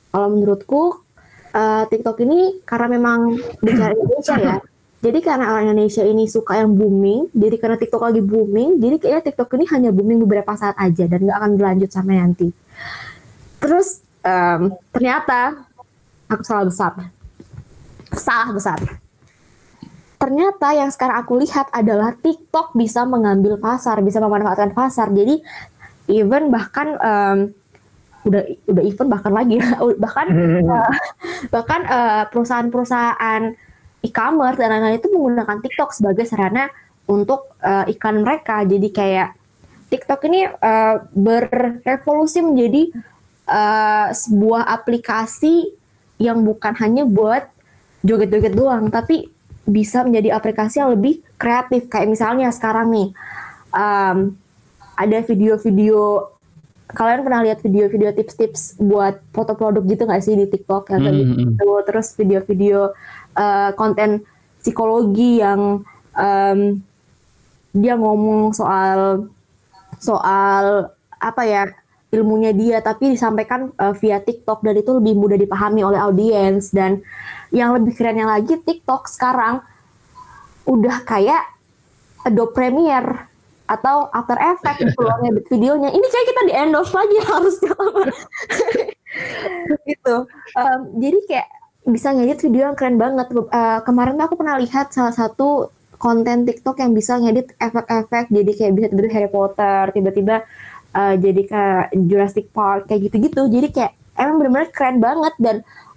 Kalau 0.09 0.27
menurutku 0.33 1.01
uh, 1.53 1.83
TikTok 1.89 2.21
ini 2.25 2.61
karena 2.65 2.87
memang 2.97 3.37
bicara 3.61 3.93
Indonesia 3.93 4.35
ya. 4.37 4.57
Jadi 5.05 5.19
karena 5.21 5.53
orang 5.53 5.69
Indonesia 5.69 6.01
ini 6.01 6.25
suka 6.25 6.57
yang 6.57 6.73
booming, 6.73 7.29
jadi 7.29 7.61
karena 7.61 7.77
TikTok 7.77 8.01
lagi 8.09 8.21
booming, 8.25 8.81
jadi 8.81 8.95
kayaknya 8.97 9.21
TikTok 9.29 9.53
ini 9.53 9.65
hanya 9.69 9.89
booming 9.93 10.17
beberapa 10.25 10.57
saat 10.57 10.73
aja 10.81 11.05
dan 11.05 11.29
nggak 11.29 11.37
akan 11.37 11.51
berlanjut 11.61 11.89
sampai 11.93 12.17
nanti. 12.17 12.49
Terus 13.61 14.04
um, 14.25 14.73
ternyata 14.89 15.69
aku 16.25 16.43
salah 16.43 16.65
besar. 16.65 16.91
Salah 18.11 18.49
besar. 18.51 18.79
Ternyata 20.17 20.73
yang 20.73 20.89
sekarang 20.89 21.21
aku 21.21 21.37
lihat 21.37 21.69
adalah 21.69 22.17
TikTok 22.17 22.73
bisa 22.73 23.05
mengambil 23.05 23.61
pasar, 23.61 24.01
bisa 24.01 24.17
memanfaatkan 24.17 24.73
pasar. 24.73 25.13
Jadi 25.13 25.37
even 26.09 26.49
bahkan 26.49 26.97
um, 26.97 27.37
udah 28.25 28.41
udah 28.65 28.83
even 28.83 29.05
bahkan 29.05 29.29
lagi 29.29 29.61
bahkan 30.03 30.27
uh, 30.65 30.89
bahkan 31.53 31.81
uh, 31.85 32.23
perusahaan-perusahaan 32.33 33.53
e-commerce 34.01 34.57
dan 34.57 34.69
lain-lain 34.73 34.97
itu 34.97 35.09
menggunakan 35.13 35.61
TikTok 35.61 35.93
sebagai 35.93 36.25
sarana 36.25 36.69
untuk 37.05 37.53
uh, 37.61 37.85
iklan 37.85 38.25
mereka. 38.25 38.65
Jadi 38.65 38.89
kayak 38.89 39.37
TikTok 39.93 40.25
ini 40.25 40.49
uh, 40.49 41.05
berevolusi 41.13 42.41
menjadi 42.41 42.89
uh, 43.49 44.09
sebuah 44.11 44.67
aplikasi 44.69 45.71
yang 46.21 46.43
bukan 46.45 46.73
hanya 46.79 47.03
buat 47.03 47.47
joget-joget 48.05 48.53
doang, 48.53 48.93
tapi 48.93 49.27
bisa 49.65 50.05
menjadi 50.05 50.37
aplikasi 50.37 50.81
yang 50.81 50.93
lebih 50.93 51.25
kreatif. 51.41 51.89
Kayak 51.89 52.13
misalnya 52.13 52.53
sekarang 52.53 52.93
nih, 52.93 53.09
um, 53.73 54.37
ada 54.95 55.19
video-video 55.25 56.31
kalian 56.85 57.25
pernah 57.25 57.41
lihat 57.41 57.59
video-video 57.65 58.13
tips-tips 58.13 58.77
buat 58.77 59.17
foto 59.33 59.57
produk 59.57 59.83
gitu 59.83 60.05
nggak 60.05 60.23
sih 60.23 60.37
di 60.37 60.45
TikTok 60.45 60.93
yang 60.93 61.01
kayak 61.01 61.15
mm-hmm. 61.17 61.37
gitu 61.57 61.69
terus 61.83 62.07
video-video 62.13 62.93
uh, 63.35 63.69
konten 63.73 64.21
psikologi 64.61 65.41
yang 65.41 65.81
um, 66.13 66.59
dia 67.75 67.93
ngomong 67.97 68.53
soal 68.53 69.27
soal 69.99 70.93
apa 71.19 71.41
ya 71.43 71.63
ilmunya 72.15 72.55
dia 72.55 72.79
tapi 72.79 73.11
disampaikan 73.11 73.75
uh, 73.75 73.91
via 73.99 74.23
TikTok 74.23 74.63
dan 74.63 74.79
itu 74.79 74.95
lebih 74.95 75.13
mudah 75.19 75.35
dipahami 75.35 75.83
oleh 75.83 75.99
audiens. 75.99 76.71
Dan 76.71 77.03
yang 77.51 77.75
lebih 77.75 77.93
kerennya 77.93 78.25
lagi 78.25 78.55
TikTok 78.55 79.11
sekarang 79.11 79.59
udah 80.65 81.03
kayak 81.03 81.43
Adobe 82.25 82.55
Premiere 82.55 83.29
atau 83.65 84.09
After 84.13 84.37
Effects 84.37 84.81
gitu 84.81 85.01
loh 85.01 85.17
ngedit 85.21 85.45
videonya. 85.53 85.89
Ini 85.93 86.05
kayak 86.05 86.27
kita 86.31 86.41
di 86.47 86.53
endorse 86.53 86.93
lagi 86.93 87.17
harusnya. 87.29 87.75
Gitu. 89.85 90.15
Um, 90.57 90.79
jadi 91.01 91.19
kayak 91.29 91.47
bisa 91.85 92.07
ngedit 92.13 92.39
video 92.41 92.61
yang 92.71 92.77
keren 92.77 92.97
banget. 92.97 93.29
Uh, 93.29 93.79
kemarin 93.85 94.17
tuh 94.17 94.25
aku 94.25 94.35
pernah 94.37 94.57
lihat 94.57 94.93
salah 94.93 95.13
satu 95.13 95.69
konten 95.97 96.45
TikTok 96.45 96.77
yang 96.81 96.91
bisa 96.93 97.17
ngedit 97.17 97.53
efek-efek. 97.57 98.29
Jadi 98.29 98.51
kayak 98.53 98.71
bisa 98.77 98.87
tiba-tiba 98.93 99.13
Harry 99.15 99.31
Potter, 99.31 99.83
tiba-tiba 99.93 100.35
uh, 100.95 101.15
jadi 101.19 101.41
kayak 101.43 101.85
Jurassic 102.07 102.47
Park 102.55 102.87
kayak 102.87 103.11
gitu-gitu. 103.11 103.51
Jadi 103.51 103.67
kayak 103.75 103.91
emang 104.15 104.39
bener-bener 104.39 104.69
keren 104.71 104.97
banget 105.03 105.35
dan 105.37 105.55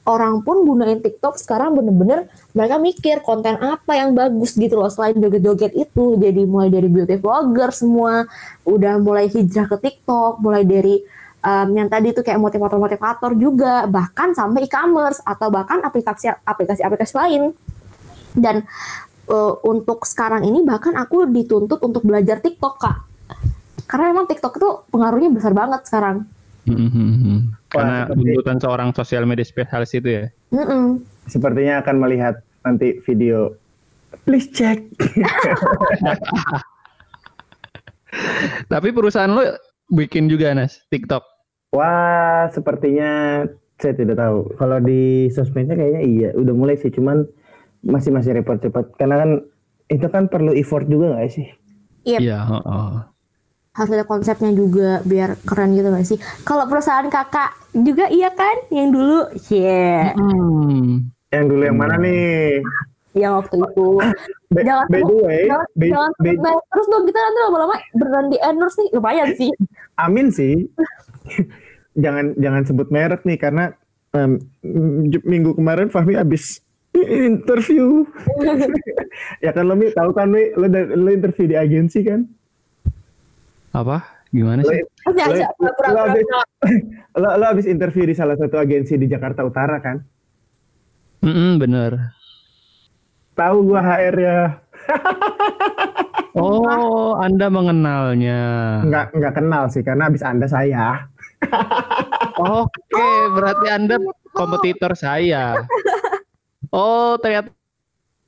orang 0.09 0.41
pun 0.41 0.65
gunain 0.65 0.99
TikTok 1.05 1.37
sekarang 1.37 1.77
bener-bener 1.77 2.33
mereka 2.57 2.81
mikir 2.81 3.21
konten 3.21 3.61
apa 3.61 3.93
yang 3.93 4.17
bagus 4.17 4.57
gitu 4.57 4.81
loh 4.81 4.89
selain 4.89 5.15
joget-joget 5.21 5.77
itu. 5.77 6.17
Jadi 6.19 6.43
mulai 6.49 6.73
dari 6.73 6.89
beauty 6.89 7.21
vlogger 7.21 7.71
semua 7.71 8.25
udah 8.67 8.99
mulai 8.99 9.29
hijrah 9.29 9.69
ke 9.69 9.77
TikTok, 9.79 10.41
mulai 10.41 10.65
dari 10.65 10.99
um, 11.45 11.69
yang 11.77 11.93
tadi 11.93 12.17
itu 12.17 12.25
kayak 12.25 12.41
motivator-motivator 12.41 13.37
juga, 13.37 13.85
bahkan 13.85 14.33
sampai 14.33 14.65
e-commerce 14.65 15.21
atau 15.23 15.53
bahkan 15.53 15.85
aplikasi-aplikasi 15.85 17.15
lain. 17.15 17.53
Dan 18.33 18.65
uh, 19.29 19.55
untuk 19.69 20.09
sekarang 20.09 20.49
ini 20.49 20.65
bahkan 20.65 20.97
aku 20.97 21.29
dituntut 21.29 21.85
untuk 21.85 22.01
belajar 22.01 22.41
TikTok 22.41 22.75
kak, 22.81 22.97
karena 23.89 24.13
memang 24.13 24.29
TikTok 24.29 24.61
itu 24.61 24.69
pengaruhnya 24.93 25.33
besar 25.33 25.57
banget 25.57 25.81
sekarang. 25.89 26.29
Mm-hmm. 26.69 27.57
Karena 27.73 28.05
tuntutan 28.13 28.61
seorang 28.61 28.93
sosial 28.93 29.25
media 29.25 29.49
spesialis 29.49 29.97
itu 29.97 30.09
ya. 30.09 30.25
Mm-mm. 30.53 31.01
Sepertinya 31.25 31.81
akan 31.81 31.97
melihat 31.97 32.45
nanti 32.69 33.01
video. 33.09 33.57
Please 34.29 34.53
check. 34.53 34.85
Tapi 38.73 38.89
perusahaan 38.93 39.33
lo 39.33 39.57
bikin 39.93 40.29
juga 40.29 40.53
Nas 40.53 40.85
TikTok? 40.93 41.25
Wah, 41.73 42.49
sepertinya 42.53 43.45
saya 43.81 43.95
tidak 43.97 44.21
tahu. 44.21 44.53
Kalau 44.57 44.81
di 44.81 45.33
sosmednya 45.33 45.77
kayaknya 45.77 46.03
iya, 46.05 46.29
udah 46.37 46.55
mulai 46.57 46.77
sih, 46.77 46.93
cuman 46.93 47.25
masih 47.85 48.13
masih 48.13 48.37
repot 48.37 48.59
cepat 48.61 48.91
karena 48.99 49.17
kan 49.23 49.31
itu 49.89 50.07
kan 50.11 50.29
perlu 50.29 50.53
effort 50.53 50.85
juga 50.89 51.17
nggak 51.17 51.33
sih? 51.33 51.49
Iya. 52.05 52.19
Iya. 52.21 52.39
Oh, 52.49 52.65
oh. 52.65 52.93
Harus 53.79 53.95
ada 53.95 54.03
konsepnya 54.03 54.51
juga 54.51 54.99
biar 55.07 55.39
keren 55.47 55.79
gitu 55.79 55.87
nggak 55.87 56.07
sih? 56.07 56.19
Kalau 56.43 56.67
perusahaan 56.67 57.07
kakak 57.07 57.55
juga 57.79 58.11
iya 58.11 58.35
kan? 58.35 58.67
Yang 58.75 58.89
dulu, 58.91 59.21
yeah. 59.55 60.19
Hmm. 60.19 61.07
Yang 61.31 61.45
dulu 61.47 61.63
yang 61.63 61.79
mana 61.79 61.95
nih? 62.03 62.59
Yang 63.15 63.33
waktu 63.39 63.57
itu. 63.63 63.89
Be, 64.49 64.61
jangan 64.65 64.87
by 64.89 65.03
the 65.05 65.17
way, 65.23 65.45
jangan, 65.45 65.69
jangan 65.77 66.11
be, 66.25 66.31
terus 66.73 66.87
dong 66.89 67.05
kita 67.05 67.19
nanti 67.21 67.41
lama-lama 67.45 67.77
beneran 67.93 68.27
di 68.33 68.39
endorse 68.41 68.77
nih 68.81 68.89
lumayan 68.97 69.29
sih. 69.37 69.51
Amin 70.05 70.27
sih. 70.33 70.55
jangan 72.03 72.33
jangan 72.41 72.63
sebut 72.65 72.89
merek 72.89 73.27
nih 73.29 73.37
karena 73.37 73.77
um, 74.17 74.41
minggu 75.27 75.53
kemarin 75.59 75.93
Fahmi 75.93 76.17
habis 76.17 76.65
interview. 77.29 78.09
ya 79.45 79.53
kan 79.53 79.69
lo 79.69 79.77
Mi 79.77 79.93
tahu 79.93 80.17
kan 80.17 80.33
Mi 80.33 80.55
lo, 80.57 80.67
lo 80.97 81.09
interview 81.13 81.45
di 81.51 81.57
agensi 81.59 82.01
kan? 82.07 82.25
Apa? 83.73 84.19
Gimana 84.29 84.61
sih? 84.61 84.85
Lo, 85.09 85.13
lo, 85.17 85.71
lo, 85.73 86.01
habis, 86.05 86.27
lo, 87.23 87.29
lo 87.41 87.45
habis 87.49 87.67
interview 87.67 88.05
di 88.05 88.15
salah 88.17 88.37
satu 88.37 88.61
agensi 88.61 89.01
di 89.01 89.09
Jakarta 89.09 89.41
Utara 89.45 89.81
kan? 89.81 89.97
Mm 91.25 91.35
-mm, 91.35 91.51
bener 91.59 91.93
Tahu 93.35 93.57
gua 93.71 93.81
HR 93.83 94.17
ya. 94.19 94.41
oh, 96.39 97.15
Anda 97.23 97.47
mengenalnya. 97.47 98.43
Enggak 98.83 99.15
enggak 99.15 99.35
kenal 99.39 99.63
sih 99.71 99.83
karena 99.87 100.11
habis 100.11 100.27
Anda 100.27 100.51
saya. 100.51 101.07
Oke, 102.59 103.09
berarti 103.39 103.67
Anda 103.71 103.95
kompetitor 104.35 104.99
saya. 104.99 105.55
Oh, 106.75 107.15
ternyata 107.23 107.55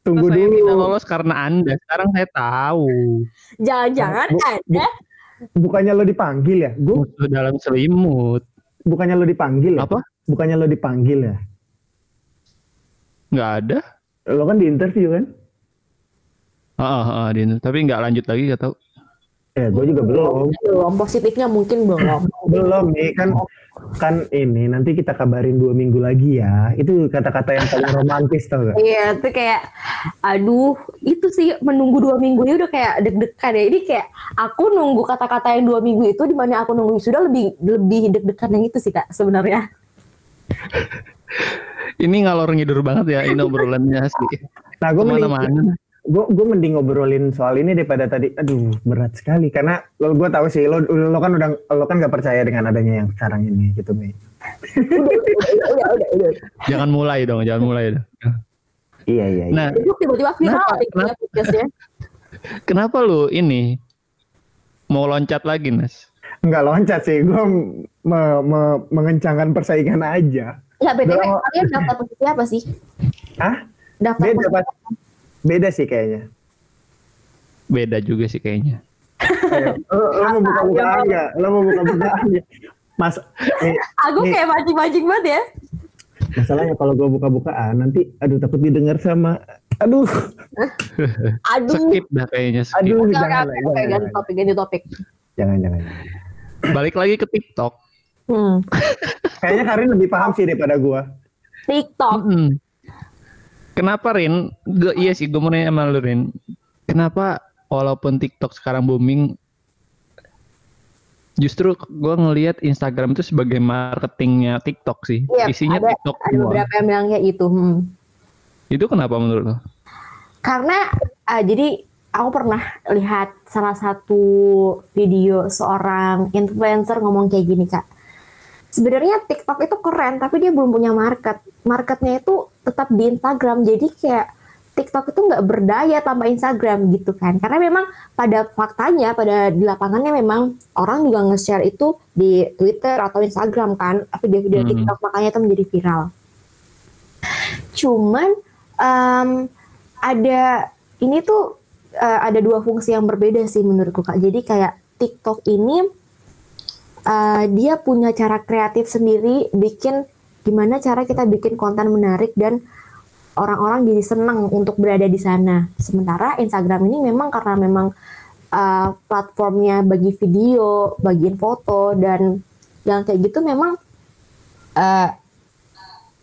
Tunggu 0.06 0.32
saya 0.32 0.46
dulu. 0.46 0.56
tidak 0.56 0.76
lolos 0.78 1.04
karena 1.04 1.34
Anda. 1.42 1.72
Sekarang 1.84 2.08
saya 2.14 2.28
tahu. 2.30 2.86
Jangan-jangan 3.58 4.28
Anda 4.30 4.86
bukannya 5.56 5.92
lo 5.96 6.04
dipanggil 6.04 6.58
ya? 6.64 6.72
Gue 6.76 7.06
dalam 7.28 7.56
selimut. 7.60 8.44
Bukannya 8.84 9.14
lo 9.16 9.26
dipanggil 9.28 9.76
ya? 9.76 9.84
Apa? 9.84 10.00
Bukannya 10.28 10.56
lo 10.56 10.66
dipanggil 10.68 11.18
ya? 11.32 11.36
Nggak 13.30 13.50
ada. 13.64 13.78
Lo 14.30 14.44
kan 14.44 14.58
di 14.60 14.66
interview 14.68 15.16
kan? 15.16 15.24
Ah, 16.80 17.04
ah, 17.04 17.06
ah 17.24 17.28
di 17.36 17.44
tapi 17.60 17.84
nggak 17.84 18.00
lanjut 18.00 18.24
lagi 18.24 18.42
gak 18.48 18.60
tau. 18.64 18.72
Ya, 19.58 19.66
gue 19.66 19.84
juga 19.90 20.02
belum. 20.06 20.54
Belum 20.62 20.94
positifnya 20.94 21.50
mungkin 21.50 21.90
belum. 21.90 22.22
belum 22.46 22.84
nih 22.94 23.10
kan 23.18 23.34
kan 23.98 24.14
ini 24.30 24.70
nanti 24.70 24.94
kita 24.94 25.16
kabarin 25.18 25.58
dua 25.58 25.74
minggu 25.74 25.98
lagi 25.98 26.38
ya. 26.38 26.70
Itu 26.78 27.10
kata-kata 27.10 27.58
yang 27.58 27.66
paling 27.66 27.92
romantis 27.98 28.46
tau 28.46 28.62
gak? 28.62 28.78
Iya, 28.78 29.18
itu 29.18 29.28
kayak, 29.34 29.60
aduh, 30.22 30.78
itu 31.02 31.26
sih 31.34 31.58
menunggu 31.58 31.98
dua 31.98 32.16
minggu 32.22 32.46
ini 32.46 32.54
udah 32.62 32.70
kayak 32.70 32.94
deg-degan 33.02 33.52
ya. 33.58 33.64
Ini 33.66 33.78
kayak 33.90 34.06
aku 34.38 34.64
nunggu 34.70 35.02
kata-kata 35.02 35.58
yang 35.58 35.66
dua 35.66 35.82
minggu 35.82 36.14
itu, 36.14 36.22
di 36.30 36.36
mana 36.38 36.62
aku 36.62 36.70
nunggu 36.70 37.02
sudah 37.02 37.26
lebih 37.26 37.58
lebih 37.58 38.14
deg-degan 38.14 38.54
yang 38.54 38.64
itu 38.70 38.78
sih 38.78 38.94
kak 38.94 39.10
sebenarnya. 39.10 39.66
ini 42.00 42.26
ngalor 42.26 42.50
ngidur 42.54 42.80
banget 42.82 43.18
ya 43.18 43.20
ini 43.26 43.42
obrolannya 43.42 44.06
sih. 44.06 44.28
Nah, 44.78 44.90
gue 44.94 45.04
mana 45.04 45.74
gue 46.10 46.24
gue 46.26 46.46
mending 46.46 46.74
ngobrolin 46.74 47.30
soal 47.30 47.62
ini 47.62 47.78
daripada 47.78 48.10
tadi. 48.10 48.34
Aduh 48.34 48.74
berat 48.82 49.14
sekali. 49.14 49.46
Karena 49.54 49.78
lo 50.02 50.18
gue 50.18 50.26
tahu 50.26 50.50
sih 50.50 50.66
lo 50.66 50.82
lo 50.82 51.18
kan 51.22 51.38
udah 51.38 51.48
lo 51.70 51.86
kan 51.86 52.02
gak 52.02 52.10
percaya 52.10 52.42
dengan 52.42 52.66
adanya 52.66 53.04
yang 53.04 53.08
sekarang 53.14 53.46
ini 53.46 53.70
gitu 53.78 53.94
nih 53.94 54.10
jangan 56.70 56.88
mulai 56.88 57.28
dong 57.28 57.44
jangan 57.44 57.62
mulai 57.62 57.84
dong. 57.94 58.06
Iya 59.08 59.26
iya, 59.26 59.44
iya. 59.50 59.54
nah 59.54 59.68
tiba-tiba 59.74 60.32
viral 60.38 60.76
kenapa, 60.92 61.14
kenapa, 61.32 61.62
kenapa 62.68 62.98
lo 63.04 63.28
ini 63.32 63.78
mau 64.88 65.08
loncat 65.08 65.44
lagi 65.44 65.70
Nas? 65.72 66.08
Enggak 66.40 66.64
loncat 66.64 67.00
sih 67.04 67.20
gue 67.20 67.42
me, 68.04 68.20
me, 68.40 68.60
mengencangkan 68.88 69.52
persaingan 69.52 70.00
aja. 70.00 70.56
Ya 70.80 70.96
btw 70.96 71.20
kalian 71.20 71.66
daftar 71.68 71.94
posisi 72.00 72.24
apa 72.24 72.44
sih? 72.48 72.62
Ah 73.36 73.68
daftar 74.00 74.32
dapat 74.32 74.64
Beda 75.40 75.68
sih 75.72 75.88
kayaknya. 75.88 76.28
Beda 77.70 77.98
juga 78.02 78.26
sih 78.28 78.40
kayaknya. 78.42 78.82
lo, 79.88 80.00
lo 80.10 80.26
mau 80.36 80.40
buka-buka 80.42 80.84
aja, 81.04 81.22
lo 81.36 81.46
mau 81.48 81.62
buka-buka 81.64 82.08
aja. 82.24 82.40
Mas, 83.00 83.16
nih, 83.64 83.76
Aku 84.10 84.20
nih. 84.28 84.32
kayak 84.36 84.46
mancing-mancing 84.52 85.04
banget 85.08 85.24
ya. 85.24 85.42
Masalahnya 86.36 86.74
kalau 86.76 86.92
gue 86.92 87.08
buka-bukaan 87.08 87.74
nanti, 87.80 88.12
aduh 88.20 88.36
takut 88.36 88.60
didengar 88.60 89.00
sama, 89.00 89.40
aduh. 89.80 90.06
aduh. 91.56 91.80
Skip 91.88 92.06
dah 92.12 92.26
kayaknya. 92.28 92.62
Skip. 92.68 92.84
Aduh, 92.84 93.08
jangan, 93.08 93.48
jangan, 93.48 93.72
jangan, 93.72 93.88
ganti 93.88 94.08
topik, 94.12 94.34
ganti 94.36 94.54
topik. 94.54 94.82
Jangan, 95.40 95.56
jangan. 95.64 95.80
Balik 96.76 96.94
lagi 96.94 97.14
ke 97.16 97.26
TikTok. 97.26 97.72
Hmm. 98.28 98.62
Kayaknya 99.40 99.64
Karin 99.64 99.90
lebih 99.96 100.08
paham 100.12 100.30
sih 100.36 100.44
daripada 100.44 100.76
gue. 100.76 101.00
TikTok. 101.66 102.20
Hmm. 102.28 102.50
Kenapa 103.80 104.12
Rin? 104.12 104.52
Gue 104.68 104.92
iya 105.00 105.16
sih 105.16 105.24
gue 105.24 105.40
mau 105.40 105.48
nanya 105.48 105.72
sama 105.72 105.88
lu 105.88 106.04
Rin. 106.04 106.28
Kenapa 106.84 107.40
walaupun 107.72 108.20
TikTok 108.20 108.52
sekarang 108.52 108.84
booming 108.84 109.40
justru 111.40 111.72
gue 111.72 112.14
ngelihat 112.20 112.60
Instagram 112.60 113.16
itu 113.16 113.24
sebagai 113.24 113.56
marketingnya 113.56 114.60
TikTok 114.60 115.08
sih. 115.08 115.24
Yep, 115.24 115.32
iya, 115.32 115.46
Isinya 115.48 115.78
ada, 115.80 115.96
TikTok 115.96 116.16
ada 116.20 116.28
semua. 116.28 116.44
beberapa 116.44 116.72
yang 116.76 116.86
bilang 116.92 117.06
kayak 117.08 117.24
itu. 117.24 117.46
Hmm. 117.48 117.76
Itu 118.68 118.84
kenapa 118.84 119.16
menurut 119.16 119.44
lo? 119.48 119.56
Karena 120.44 120.78
uh, 121.32 121.40
jadi 121.40 121.80
aku 122.12 122.28
pernah 122.28 122.62
lihat 122.92 123.32
salah 123.48 123.72
satu 123.72 124.22
video 124.92 125.48
seorang 125.48 126.28
influencer 126.36 127.00
ngomong 127.00 127.32
kayak 127.32 127.48
gini 127.48 127.64
kak 127.64 127.88
sebenarnya 128.70 129.26
TikTok 129.26 129.58
itu 129.66 129.76
keren 129.82 130.22
tapi 130.22 130.40
dia 130.40 130.54
belum 130.54 130.70
punya 130.70 130.94
market. 130.94 131.42
Marketnya 131.66 132.22
itu 132.22 132.48
tetap 132.62 132.88
di 132.88 133.04
Instagram. 133.10 133.66
Jadi 133.66 133.86
kayak 133.98 134.26
TikTok 134.70 135.12
itu 135.12 135.20
nggak 135.28 135.44
berdaya 135.44 135.98
tanpa 136.00 136.24
Instagram 136.30 136.88
gitu 136.94 137.12
kan. 137.12 137.36
Karena 137.36 137.58
memang 137.60 137.84
pada 138.16 138.48
faktanya 138.48 139.12
pada 139.12 139.52
di 139.52 139.66
lapangannya 139.66 140.14
memang 140.14 140.56
orang 140.78 141.04
juga 141.04 141.20
nge-share 141.28 141.66
itu 141.66 141.98
di 142.16 142.46
Twitter 142.56 142.96
atau 142.96 143.20
Instagram 143.20 143.76
kan 143.76 144.06
video-video 144.22 144.64
hmm. 144.64 144.68
TikTok 144.72 144.98
makanya 145.04 145.28
itu 145.34 145.40
menjadi 145.42 145.64
viral. 145.68 146.02
Cuman 147.76 148.28
um, 148.80 149.30
ada 150.00 150.72
ini 151.04 151.20
tuh 151.20 151.60
uh, 151.98 152.18
ada 152.24 152.40
dua 152.40 152.64
fungsi 152.64 152.96
yang 152.96 153.04
berbeda 153.04 153.44
sih 153.50 153.60
menurutku 153.60 154.00
kak. 154.00 154.16
Jadi 154.16 154.40
kayak 154.46 154.72
TikTok 154.96 155.44
ini 155.48 155.99
uh, 157.06 157.44
dia 157.50 157.78
punya 157.80 158.12
cara 158.12 158.42
kreatif 158.42 158.88
sendiri 158.90 159.48
bikin 159.54 160.04
gimana 160.40 160.80
cara 160.80 161.04
kita 161.04 161.28
bikin 161.28 161.54
konten 161.60 161.92
menarik 161.92 162.32
dan 162.32 162.64
orang-orang 163.36 163.86
jadi 163.86 164.02
senang 164.02 164.48
untuk 164.50 164.76
berada 164.80 165.06
di 165.06 165.20
sana. 165.20 165.68
Sementara 165.76 166.36
Instagram 166.40 166.88
ini 166.90 167.12
memang 167.12 167.28
karena 167.32 167.54
memang 167.56 167.86
uh, 168.50 168.88
platformnya 169.06 169.84
bagi 169.86 170.12
video, 170.16 170.96
bagiin 170.98 171.36
foto 171.38 171.94
dan 171.94 172.40
yang 172.88 173.04
kayak 173.04 173.20
gitu 173.28 173.44
memang 173.44 173.76
uh, 174.74 175.08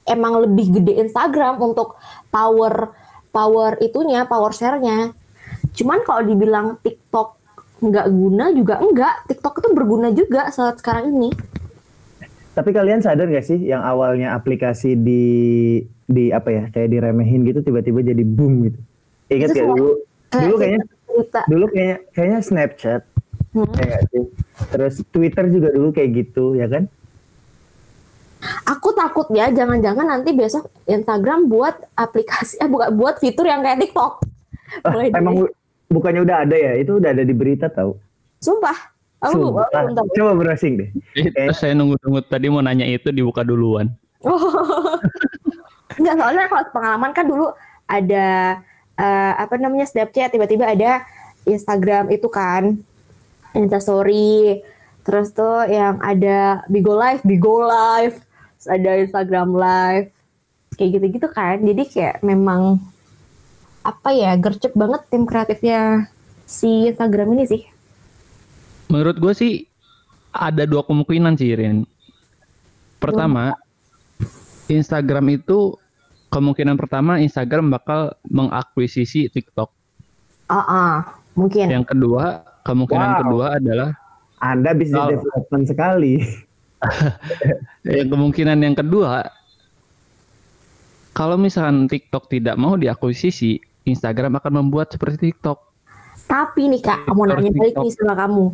emang 0.09 0.34
lebih 0.49 0.82
gede 0.82 1.05
Instagram 1.05 1.61
untuk 1.61 1.95
power 2.34 2.91
power 3.30 3.78
itunya, 3.80 4.25
power 4.25 4.49
share-nya. 4.49 5.13
Cuman 5.78 6.01
kalau 6.01 6.25
dibilang 6.25 6.82
TikTok 6.82 7.36
nggak 7.78 8.07
guna 8.09 8.45
juga 8.51 8.75
enggak, 8.78 9.28
TikTok 9.28 9.61
itu 9.61 9.67
berguna 9.71 10.09
juga 10.09 10.49
saat 10.49 10.78
sekarang 10.78 11.13
ini. 11.13 11.30
Tapi 12.51 12.73
kalian 12.73 13.05
sadar 13.05 13.30
gak 13.30 13.45
sih 13.45 13.59
yang 13.61 13.86
awalnya 13.86 14.34
aplikasi 14.34 14.97
di 14.97 15.23
di 16.03 16.34
apa 16.34 16.49
ya 16.49 16.63
kayak 16.67 16.89
diremehin 16.89 17.45
gitu 17.45 17.61
tiba-tiba 17.61 18.01
jadi 18.01 18.23
boom 18.25 18.65
gitu. 18.65 18.80
Ingat 19.30 19.49
gak 19.53 19.67
dulu? 19.67 19.89
Kayak 20.28 20.41
Dulu 20.41 20.55
kayaknya 20.57 20.82
cerita. 21.07 21.41
dulu 21.45 21.65
kayaknya 21.69 21.97
kayaknya 22.11 22.39
Snapchat 22.41 23.01
Hmm. 23.53 23.69
kayak 23.71 24.01
sih. 24.09 24.25
Terus 24.67 24.95
Twitter 25.07 25.45
juga 25.47 25.69
dulu 25.69 25.89
kayak 25.91 26.09
gitu 26.15 26.53
ya 26.53 26.65
kan? 26.65 26.89
Aku 28.65 28.93
takut 28.93 29.25
ya, 29.30 29.49
jangan-jangan 29.49 30.05
nanti 30.07 30.30
besok 30.30 30.69
Instagram 30.86 31.49
buat 31.49 31.73
aplikasi, 31.93 32.57
eh 32.57 32.69
bukan 32.69 32.93
buat 32.93 33.17
fitur 33.17 33.45
yang 33.45 33.61
kayak 33.61 33.82
TikTok. 33.82 34.21
Mulai 34.84 35.09
dari- 35.09 35.17
emang 35.17 35.36
bukannya 35.91 36.21
udah 36.23 36.38
ada 36.47 36.55
ya? 36.55 36.71
Itu 36.79 36.99
udah 36.99 37.09
ada 37.15 37.23
di 37.23 37.33
berita 37.35 37.67
tahu. 37.71 37.95
Sumpah, 38.43 38.77
aku 39.23 39.33
Sumpah. 39.33 39.67
belum 39.71 39.93
tahu. 39.97 40.07
Coba 40.13 40.31
browsing 40.38 40.73
deh. 40.77 40.89
Itu 41.17 41.53
saya 41.57 41.73
nunggu-nunggu 41.73 42.21
tadi 42.27 42.47
mau 42.51 42.61
nanya 42.61 42.85
itu 42.85 43.09
dibuka 43.09 43.41
duluan. 43.41 43.89
Enggak, 45.97 46.15
soalnya 46.21 46.45
kalau 46.45 46.63
pengalaman 46.69 47.11
kan 47.15 47.25
dulu 47.25 47.47
ada 47.89 48.59
eh, 48.99 49.33
apa 49.33 49.55
namanya 49.57 49.89
Snapchat, 49.89 50.35
tiba-tiba 50.35 50.69
ada 50.69 51.01
Instagram 51.47 52.11
itu 52.13 52.27
kan, 52.29 52.77
Instastory, 53.55 54.61
terus 55.07 55.31
tuh 55.31 55.65
yang 55.65 55.97
ada 56.03 56.61
Bigo 56.67 56.93
Live, 56.93 57.23
Bigo 57.23 57.63
Live, 57.63 58.19
terus 58.59 58.67
ada 58.67 58.91
Instagram 58.99 59.55
Live, 59.55 60.11
kayak 60.75 60.89
gitu-gitu 60.99 61.27
kan. 61.31 61.63
Jadi 61.63 61.83
kayak 61.88 62.21
memang 62.21 62.77
apa 63.88 64.11
ya 64.11 64.35
gercep 64.35 64.75
banget 64.75 65.07
tim 65.07 65.23
kreatifnya 65.23 66.11
si 66.43 66.91
Instagram 66.91 67.39
ini 67.39 67.43
sih. 67.47 67.61
Menurut 68.91 69.15
gue 69.15 69.31
sih 69.31 69.53
ada 70.35 70.67
dua 70.67 70.83
kemungkinan 70.83 71.39
sih 71.39 71.55
Rin. 71.55 71.88
Pertama, 72.99 73.55
Instagram 74.67 75.39
itu 75.39 75.79
kemungkinan 76.35 76.75
pertama 76.75 77.23
Instagram 77.23 77.71
bakal 77.71 78.11
mengakuisisi 78.27 79.31
TikTok. 79.31 79.71
Ah, 80.51 80.59
ah, 80.67 80.95
mungkin. 81.39 81.71
Yang 81.71 81.95
kedua, 81.95 82.43
kemungkinan 82.67 83.09
Wow. 83.11 83.19
kedua 83.23 83.45
adalah 83.55 83.89
Anda 84.43 84.75
bisnis 84.75 84.99
Oh. 84.99 85.07
development 85.07 85.63
sekali. 85.71 86.13
yang 87.88 88.07
kemungkinan 88.11 88.61
yang 88.61 88.75
kedua 88.77 89.25
kalau 91.17 91.33
misalkan 91.33 91.89
TikTok 91.89 92.29
tidak 92.29 92.61
mau 92.61 92.77
diakuisisi, 92.77 93.57
Instagram 93.88 94.35
akan 94.38 94.51
membuat 94.63 94.91
seperti 94.91 95.31
TikTok. 95.31 95.63
Tapi 96.27 96.67
nih 96.67 96.81
kak, 96.83 97.07
mau 97.15 97.23
nanya 97.23 97.51
balik 97.55 97.75
nih 97.79 97.93
sama 97.95 98.13
kamu. 98.19 98.45